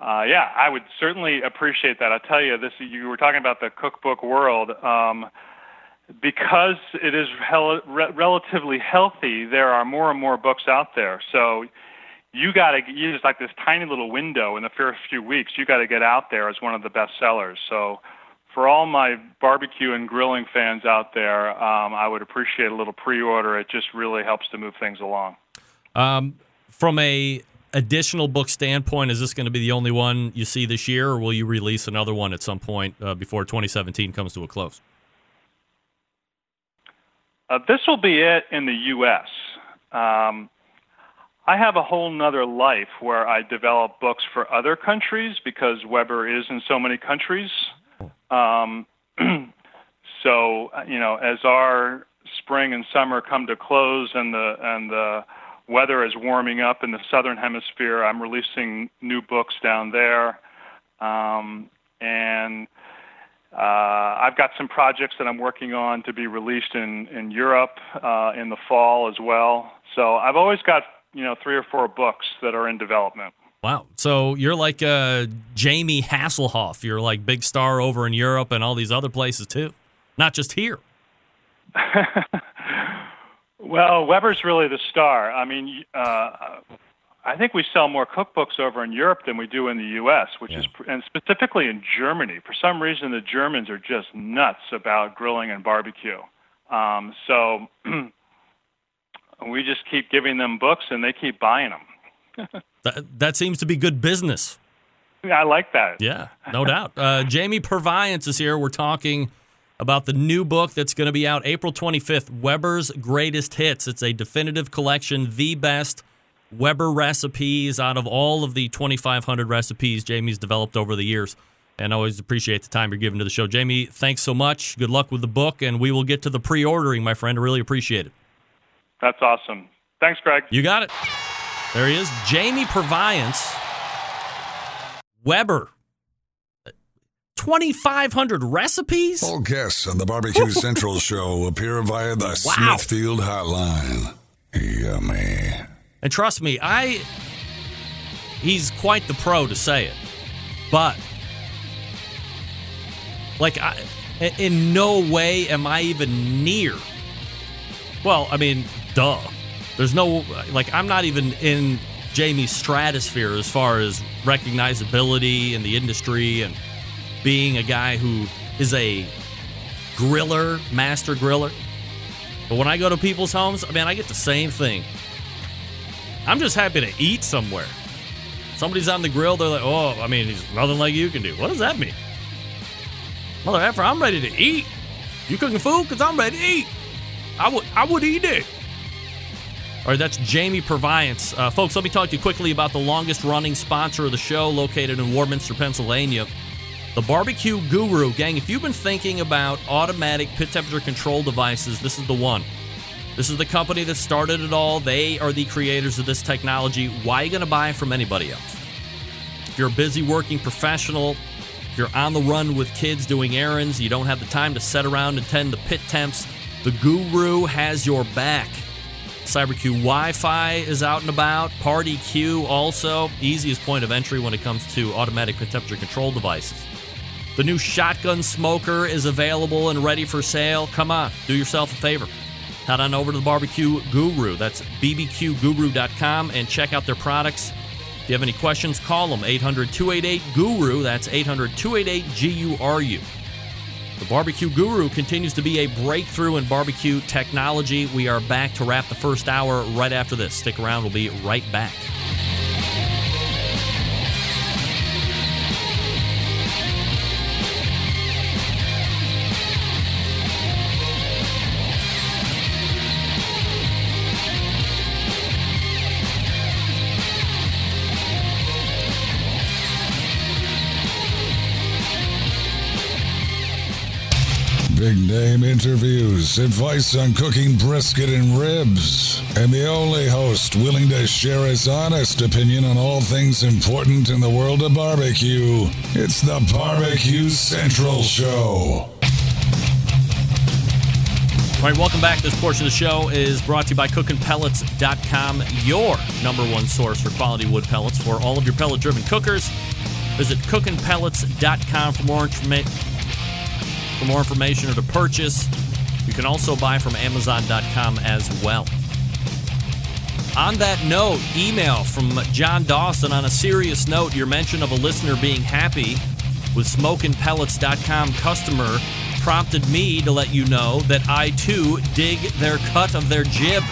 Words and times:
uh, 0.00 0.22
yeah, 0.22 0.48
I 0.56 0.68
would 0.68 0.82
certainly 0.98 1.42
appreciate 1.42 1.98
that. 2.00 2.12
I'll 2.12 2.20
tell 2.20 2.42
you, 2.42 2.56
this 2.56 2.72
you 2.78 3.08
were 3.08 3.16
talking 3.16 3.40
about 3.40 3.60
the 3.60 3.70
cookbook 3.70 4.22
world. 4.22 4.70
Um, 4.82 5.26
because 6.22 6.76
it 7.02 7.14
is 7.14 7.28
hel- 7.46 7.82
re- 7.86 8.10
relatively 8.14 8.78
healthy, 8.78 9.44
there 9.44 9.68
are 9.68 9.84
more 9.84 10.10
and 10.10 10.18
more 10.18 10.38
books 10.38 10.62
out 10.66 10.88
there. 10.96 11.20
So 11.32 11.64
you 12.32 12.52
got 12.52 12.72
to 12.72 12.80
use 12.90 13.20
like 13.24 13.38
this 13.38 13.50
tiny 13.64 13.84
little 13.84 14.10
window 14.10 14.56
in 14.56 14.62
the 14.62 14.70
first 14.74 15.00
few 15.08 15.22
weeks. 15.22 15.52
You 15.56 15.66
got 15.66 15.78
to 15.78 15.86
get 15.86 16.02
out 16.02 16.24
there 16.30 16.48
as 16.48 16.56
one 16.60 16.74
of 16.74 16.82
the 16.82 16.90
best 16.90 17.12
sellers. 17.18 17.58
So 17.68 18.00
for 18.54 18.66
all 18.68 18.86
my 18.86 19.16
barbecue 19.40 19.92
and 19.92 20.08
grilling 20.08 20.46
fans 20.52 20.84
out 20.84 21.14
there, 21.14 21.50
um, 21.50 21.94
I 21.94 22.08
would 22.08 22.22
appreciate 22.22 22.70
a 22.70 22.74
little 22.74 22.92
pre-order. 22.92 23.58
It 23.58 23.68
just 23.70 23.86
really 23.94 24.22
helps 24.22 24.48
to 24.50 24.58
move 24.58 24.74
things 24.80 25.00
along. 25.00 25.36
Um, 25.94 26.34
from 26.68 26.98
a 26.98 27.42
additional 27.72 28.28
book 28.28 28.48
standpoint, 28.48 29.10
is 29.10 29.20
this 29.20 29.34
going 29.34 29.44
to 29.44 29.50
be 29.50 29.60
the 29.60 29.72
only 29.72 29.90
one 29.90 30.32
you 30.34 30.44
see 30.44 30.66
this 30.66 30.88
year, 30.88 31.08
or 31.08 31.18
will 31.18 31.32
you 31.32 31.46
release 31.46 31.86
another 31.88 32.14
one 32.14 32.32
at 32.32 32.42
some 32.42 32.58
point 32.58 32.94
uh, 33.00 33.14
before 33.14 33.44
2017 33.44 34.12
comes 34.12 34.32
to 34.34 34.42
a 34.42 34.48
close? 34.48 34.80
Uh, 37.50 37.58
this 37.66 37.80
will 37.86 37.96
be 37.96 38.20
it 38.20 38.44
in 38.50 38.66
the 38.66 38.74
U.S. 38.74 39.26
Um, 39.92 40.50
I 41.46 41.56
have 41.56 41.76
a 41.76 41.82
whole 41.82 42.10
nother 42.10 42.44
life 42.44 42.88
where 43.00 43.26
I 43.26 43.40
develop 43.42 44.00
books 44.00 44.22
for 44.34 44.52
other 44.52 44.76
countries 44.76 45.36
because 45.44 45.78
Weber 45.86 46.28
is 46.28 46.44
in 46.50 46.60
so 46.68 46.78
many 46.78 46.98
countries. 46.98 47.50
Um, 48.30 48.86
so 50.22 50.68
uh, 50.68 50.84
you 50.86 50.98
know, 50.98 51.16
as 51.16 51.38
our 51.44 52.06
spring 52.38 52.72
and 52.72 52.84
summer 52.92 53.20
come 53.20 53.46
to 53.46 53.56
close 53.56 54.10
and 54.14 54.34
the 54.34 54.54
and 54.60 54.90
the 54.90 55.24
weather 55.68 56.04
is 56.04 56.12
warming 56.16 56.60
up 56.60 56.82
in 56.82 56.92
the 56.92 56.98
southern 57.10 57.36
hemisphere, 57.36 58.04
I'm 58.04 58.20
releasing 58.20 58.90
new 59.02 59.20
books 59.22 59.54
down 59.62 59.90
there, 59.90 60.40
um, 61.00 61.70
and 62.00 62.66
uh, 63.52 63.56
I've 64.20 64.36
got 64.36 64.50
some 64.58 64.68
projects 64.68 65.14
that 65.18 65.26
I'm 65.26 65.38
working 65.38 65.72
on 65.72 66.02
to 66.04 66.12
be 66.12 66.26
released 66.26 66.74
in 66.74 67.06
in 67.08 67.30
Europe 67.30 67.78
uh, 67.94 68.32
in 68.38 68.50
the 68.50 68.58
fall 68.68 69.08
as 69.08 69.16
well. 69.20 69.72
So 69.94 70.16
I've 70.16 70.36
always 70.36 70.60
got 70.66 70.82
you 71.14 71.24
know 71.24 71.34
three 71.42 71.56
or 71.56 71.64
four 71.70 71.88
books 71.88 72.26
that 72.42 72.54
are 72.54 72.68
in 72.68 72.78
development. 72.78 73.34
Wow. 73.62 73.86
So 73.96 74.34
you're 74.34 74.54
like 74.54 74.82
uh, 74.82 75.26
Jamie 75.54 76.02
Hasselhoff. 76.02 76.84
You're 76.84 77.00
like 77.00 77.26
big 77.26 77.42
star 77.42 77.80
over 77.80 78.06
in 78.06 78.12
Europe 78.12 78.52
and 78.52 78.62
all 78.62 78.74
these 78.74 78.92
other 78.92 79.08
places 79.08 79.46
too, 79.46 79.74
not 80.16 80.32
just 80.32 80.52
here. 80.52 80.78
well, 83.58 84.06
Weber's 84.06 84.44
really 84.44 84.68
the 84.68 84.78
star. 84.90 85.32
I 85.32 85.44
mean, 85.44 85.84
uh, 85.92 86.60
I 87.24 87.36
think 87.36 87.52
we 87.52 87.64
sell 87.74 87.88
more 87.88 88.06
cookbooks 88.06 88.58
over 88.60 88.84
in 88.84 88.92
Europe 88.92 89.20
than 89.26 89.36
we 89.36 89.46
do 89.46 89.68
in 89.68 89.76
the 89.76 89.84
U.S., 89.84 90.28
which 90.38 90.52
yeah. 90.52 90.60
is, 90.60 90.66
and 90.86 91.02
specifically 91.04 91.66
in 91.66 91.82
Germany. 91.98 92.38
For 92.46 92.54
some 92.60 92.80
reason, 92.80 93.10
the 93.10 93.20
Germans 93.20 93.68
are 93.68 93.78
just 93.78 94.14
nuts 94.14 94.62
about 94.72 95.14
grilling 95.16 95.50
and 95.50 95.62
barbecue. 95.62 96.18
Um, 96.70 97.14
so 97.26 97.66
we 99.46 99.62
just 99.62 99.80
keep 99.90 100.10
giving 100.10 100.38
them 100.38 100.58
books, 100.58 100.84
and 100.90 101.02
they 101.02 101.12
keep 101.12 101.38
buying 101.40 101.70
them. 101.70 101.80
that, 102.82 103.04
that 103.18 103.36
seems 103.36 103.58
to 103.58 103.66
be 103.66 103.76
good 103.76 104.00
business. 104.00 104.58
Yeah, 105.24 105.40
I 105.40 105.44
like 105.44 105.72
that. 105.72 106.00
Yeah, 106.00 106.28
no 106.52 106.64
doubt. 106.66 106.92
Uh, 106.96 107.24
Jamie 107.24 107.60
Purviance 107.60 108.26
is 108.26 108.38
here. 108.38 108.56
We're 108.56 108.68
talking 108.68 109.30
about 109.80 110.06
the 110.06 110.12
new 110.12 110.44
book 110.44 110.72
that's 110.72 110.94
going 110.94 111.06
to 111.06 111.12
be 111.12 111.26
out 111.26 111.42
April 111.44 111.72
25th 111.72 112.30
Weber's 112.40 112.90
Greatest 112.92 113.54
Hits. 113.54 113.86
It's 113.86 114.02
a 114.02 114.12
definitive 114.12 114.70
collection, 114.70 115.28
the 115.34 115.54
best 115.54 116.02
Weber 116.50 116.90
recipes 116.90 117.78
out 117.78 117.96
of 117.96 118.06
all 118.06 118.42
of 118.42 118.54
the 118.54 118.68
2,500 118.70 119.48
recipes 119.48 120.02
Jamie's 120.02 120.38
developed 120.38 120.76
over 120.76 120.96
the 120.96 121.04
years. 121.04 121.36
And 121.78 121.92
I 121.92 121.96
always 121.96 122.18
appreciate 122.18 122.62
the 122.62 122.68
time 122.68 122.90
you're 122.90 122.98
giving 122.98 123.18
to 123.18 123.24
the 123.24 123.30
show. 123.30 123.46
Jamie, 123.46 123.86
thanks 123.86 124.22
so 124.22 124.34
much. 124.34 124.76
Good 124.78 124.90
luck 124.90 125.12
with 125.12 125.20
the 125.20 125.28
book, 125.28 125.62
and 125.62 125.78
we 125.78 125.92
will 125.92 126.04
get 126.04 126.22
to 126.22 126.30
the 126.30 126.40
pre 126.40 126.64
ordering, 126.64 127.04
my 127.04 127.14
friend. 127.14 127.38
I 127.38 127.42
really 127.42 127.60
appreciate 127.60 128.06
it. 128.06 128.12
That's 129.00 129.18
awesome. 129.22 129.68
Thanks, 130.00 130.20
Greg. 130.24 130.42
You 130.50 130.62
got 130.62 130.82
it. 130.82 130.90
There 131.74 131.86
he 131.86 131.96
is. 131.96 132.10
Jamie 132.26 132.64
Purviance. 132.64 133.54
Weber. 135.24 135.68
2,500 137.36 138.42
recipes? 138.42 139.22
All 139.22 139.40
guests 139.40 139.86
on 139.86 139.98
the 139.98 140.06
Barbecue 140.06 140.50
Central 140.50 140.98
show 140.98 141.46
appear 141.46 141.80
via 141.82 142.16
the 142.16 142.26
wow. 142.44 142.76
Smithfield 142.76 143.20
Hotline. 143.20 144.14
Yummy. 144.54 145.52
And 146.02 146.12
trust 146.12 146.42
me, 146.42 146.58
I. 146.60 147.00
He's 148.40 148.70
quite 148.72 149.06
the 149.06 149.14
pro 149.14 149.46
to 149.46 149.54
say 149.54 149.86
it. 149.86 149.94
But. 150.70 150.96
Like, 153.38 153.58
I, 153.58 153.76
in 154.38 154.72
no 154.72 155.00
way 155.00 155.48
am 155.48 155.66
I 155.66 155.82
even 155.82 156.42
near. 156.42 156.74
Well, 158.04 158.26
I 158.30 158.36
mean, 158.36 158.64
duh. 158.94 159.20
There's 159.78 159.94
no 159.94 160.24
like 160.52 160.74
I'm 160.74 160.88
not 160.88 161.04
even 161.04 161.32
in 161.34 161.78
Jamie's 162.12 162.50
stratosphere 162.50 163.32
as 163.32 163.48
far 163.48 163.78
as 163.78 164.00
recognizability 164.24 165.52
in 165.52 165.62
the 165.62 165.76
industry 165.76 166.42
and 166.42 166.54
being 167.22 167.56
a 167.56 167.62
guy 167.62 167.96
who 167.96 168.26
is 168.58 168.74
a 168.74 169.06
griller, 169.94 170.60
master 170.72 171.14
griller. 171.14 171.52
But 172.48 172.58
when 172.58 172.66
I 172.66 172.76
go 172.76 172.88
to 172.88 172.96
people's 172.96 173.32
homes, 173.32 173.64
I 173.64 173.70
mean, 173.70 173.86
I 173.86 173.94
get 173.94 174.06
the 174.06 174.14
same 174.14 174.50
thing. 174.50 174.82
I'm 176.26 176.40
just 176.40 176.56
happy 176.56 176.80
to 176.80 176.92
eat 176.98 177.22
somewhere. 177.22 177.66
Somebody's 178.56 178.88
on 178.88 179.02
the 179.02 179.08
grill, 179.08 179.36
they're 179.36 179.48
like, 179.48 179.62
oh, 179.62 179.90
I 180.02 180.08
mean, 180.08 180.26
there's 180.26 180.54
nothing 180.54 180.78
like 180.78 180.94
you 180.94 181.10
can 181.10 181.22
do. 181.22 181.36
What 181.36 181.48
does 181.48 181.60
that 181.60 181.78
mean? 181.78 181.94
Mother 183.44 183.60
effer, 183.60 183.82
I'm 183.82 184.02
ready 184.02 184.20
to 184.20 184.36
eat. 184.36 184.66
You 185.28 185.38
cooking 185.38 185.60
food? 185.60 185.84
Because 185.84 186.00
I'm 186.00 186.18
ready 186.18 186.36
to 186.36 186.44
eat. 186.44 186.66
I 187.38 187.48
would, 187.48 187.64
I 187.76 187.84
would 187.84 188.02
eat 188.02 188.24
it. 188.24 188.44
Right, 189.88 189.98
that's 189.98 190.18
Jamie 190.18 190.60
Purviance. 190.60 191.32
Uh, 191.32 191.48
folks, 191.48 191.74
let 191.74 191.82
me 191.82 191.88
talk 191.88 192.10
to 192.10 192.16
you 192.16 192.20
quickly 192.20 192.50
about 192.50 192.72
the 192.72 192.78
longest 192.78 193.24
running 193.24 193.54
sponsor 193.54 194.04
of 194.04 194.10
the 194.10 194.18
show 194.18 194.50
located 194.50 194.98
in 194.98 195.14
Warminster, 195.14 195.54
Pennsylvania. 195.54 196.26
The 196.94 197.00
Barbecue 197.00 197.58
Guru. 197.70 198.12
Gang, 198.12 198.36
if 198.36 198.50
you've 198.50 198.60
been 198.60 198.74
thinking 198.74 199.22
about 199.22 199.58
automatic 199.66 200.28
pit 200.36 200.52
temperature 200.52 200.80
control 200.80 201.22
devices, 201.22 201.80
this 201.80 201.98
is 201.98 202.06
the 202.06 202.12
one. 202.12 202.42
This 203.16 203.30
is 203.30 203.38
the 203.38 203.46
company 203.46 203.82
that 203.84 203.94
started 203.94 204.42
it 204.42 204.52
all. 204.52 204.78
They 204.78 205.18
are 205.20 205.32
the 205.32 205.46
creators 205.46 205.98
of 205.98 206.04
this 206.04 206.20
technology. 206.20 206.88
Why 206.88 207.22
are 207.22 207.24
you 207.24 207.30
going 207.30 207.40
to 207.40 207.46
buy 207.46 207.72
from 207.72 207.90
anybody 207.90 208.30
else? 208.30 208.56
If 209.46 209.58
you're 209.58 209.68
a 209.68 209.72
busy 209.72 210.02
working 210.02 210.38
professional, 210.38 211.12
if 211.12 211.78
you're 211.78 211.88
on 211.94 212.12
the 212.12 212.20
run 212.20 212.56
with 212.56 212.68
kids 212.74 213.06
doing 213.06 213.38
errands, 213.38 213.80
you 213.80 213.88
don't 213.88 214.04
have 214.04 214.20
the 214.20 214.26
time 214.26 214.52
to 214.52 214.60
sit 214.60 214.84
around 214.84 215.16
and 215.16 215.26
tend 215.28 215.50
the 215.50 215.56
pit 215.56 215.80
temps, 215.88 216.26
the 216.62 216.72
Guru 216.72 217.46
has 217.46 217.86
your 217.86 218.04
back. 218.14 218.50
CyberQ 219.28 219.72
Wi 219.82 220.12
Fi 220.12 220.54
is 220.54 220.82
out 220.82 221.02
and 221.02 221.10
about. 221.10 221.50
Party 221.60 221.98
Q 221.98 222.46
also. 222.46 223.10
Easiest 223.20 223.60
point 223.60 223.84
of 223.84 223.92
entry 223.92 224.18
when 224.18 224.32
it 224.32 224.40
comes 224.40 224.66
to 224.74 224.90
automatic 224.94 225.36
temperature 225.36 225.76
control 225.76 226.10
devices. 226.10 226.64
The 227.36 227.44
new 227.44 227.58
shotgun 227.58 228.22
smoker 228.22 228.86
is 228.86 229.04
available 229.04 229.68
and 229.68 229.84
ready 229.84 230.06
for 230.06 230.22
sale. 230.22 230.66
Come 230.68 230.90
on, 230.90 231.12
do 231.26 231.36
yourself 231.36 231.70
a 231.70 231.76
favor. 231.76 232.06
Head 232.64 232.80
on 232.80 232.94
over 232.94 233.12
to 233.12 233.18
the 233.18 233.24
Barbecue 233.24 233.82
Guru. 233.92 234.36
That's 234.36 234.62
bbqguru.com 234.80 236.30
and 236.30 236.48
check 236.48 236.72
out 236.72 236.86
their 236.86 236.94
products. 236.94 237.52
If 238.02 238.08
you 238.08 238.14
have 238.14 238.22
any 238.22 238.32
questions, 238.32 238.80
call 238.80 239.08
them 239.08 239.24
800 239.24 239.70
288 239.70 240.22
GURU. 240.34 240.82
That's 240.82 241.06
800 241.06 241.54
288 241.54 242.14
G 242.14 242.28
U 242.30 242.56
R 242.62 242.80
U. 242.80 242.98
The 243.98 244.04
Barbecue 244.04 244.48
Guru 244.48 244.88
continues 244.88 245.32
to 245.34 245.42
be 245.42 245.58
a 245.58 245.66
breakthrough 245.66 246.36
in 246.36 246.44
barbecue 246.44 247.00
technology. 247.00 247.86
We 247.86 248.06
are 248.06 248.20
back 248.20 248.52
to 248.54 248.64
wrap 248.64 248.86
the 248.88 248.94
first 248.94 249.28
hour 249.28 249.62
right 249.72 249.92
after 249.92 250.14
this. 250.14 250.34
Stick 250.34 250.60
around, 250.60 250.84
we'll 250.84 250.92
be 250.92 251.08
right 251.24 251.44
back. 251.50 251.74
Big 274.88 275.06
name 275.06 275.44
interviews, 275.44 276.38
advice 276.38 276.96
on 276.96 277.12
cooking 277.12 277.58
brisket 277.58 278.08
and 278.08 278.38
ribs, 278.38 279.20
and 279.36 279.52
the 279.52 279.66
only 279.66 280.08
host 280.08 280.56
willing 280.56 280.88
to 280.88 281.06
share 281.06 281.44
his 281.44 281.68
honest 281.68 282.22
opinion 282.22 282.64
on 282.64 282.78
all 282.78 283.02
things 283.02 283.42
important 283.42 284.08
in 284.08 284.18
the 284.18 284.30
world 284.30 284.62
of 284.62 284.74
barbecue. 284.74 285.66
It's 285.92 286.22
the 286.22 286.40
Barbecue 286.50 287.28
Central 287.28 288.00
Show. 288.02 288.88
All 291.58 291.68
right, 291.68 291.76
welcome 291.76 292.00
back. 292.00 292.20
This 292.20 292.40
portion 292.40 292.64
of 292.64 292.72
the 292.72 292.78
show 292.78 293.10
is 293.10 293.42
brought 293.42 293.66
to 293.66 293.70
you 293.74 293.76
by 293.76 293.88
cookingpellets.com, 293.88 295.42
your 295.64 295.96
number 296.24 296.50
one 296.50 296.66
source 296.66 296.98
for 296.98 297.10
quality 297.10 297.44
wood 297.44 297.64
pellets 297.64 298.02
for 298.02 298.14
all 298.22 298.38
of 298.38 298.44
your 298.44 298.54
pellet 298.54 298.80
driven 298.80 299.02
cookers. 299.02 299.50
Visit 300.16 300.38
cookingpellets.com 300.38 301.92
for 301.92 302.02
more 302.04 302.22
information 302.22 302.97
for 303.98 304.04
more 304.04 304.18
information 304.18 304.70
or 304.70 304.74
to 304.74 304.82
purchase. 304.82 305.46
You 306.06 306.12
can 306.12 306.24
also 306.24 306.56
buy 306.56 306.78
from 306.78 306.96
Amazon.com 306.96 307.98
as 307.98 308.28
well. 308.42 308.66
On 310.36 310.54
that 310.54 310.82
note, 310.86 311.20
email 311.36 311.82
from 311.82 312.10
John 312.32 312.64
Dawson 312.64 313.12
on 313.12 313.24
a 313.24 313.30
serious 313.30 313.88
note, 313.88 314.14
your 314.14 314.26
mention 314.26 314.62
of 314.62 314.70
a 314.70 314.76
listener 314.76 315.16
being 315.20 315.40
happy 315.40 315.96
with 316.54 316.66
smokinpellets.com 316.66 318.12
customer 318.14 318.78
prompted 319.20 319.68
me 319.68 320.00
to 320.02 320.12
let 320.12 320.32
you 320.32 320.46
know 320.46 320.80
that 320.82 321.06
I 321.08 321.30
too 321.30 321.78
dig 321.94 322.18
their 322.38 322.58
cut 322.58 322.94
of 322.94 323.08
their 323.08 323.24
jib. 323.24 323.62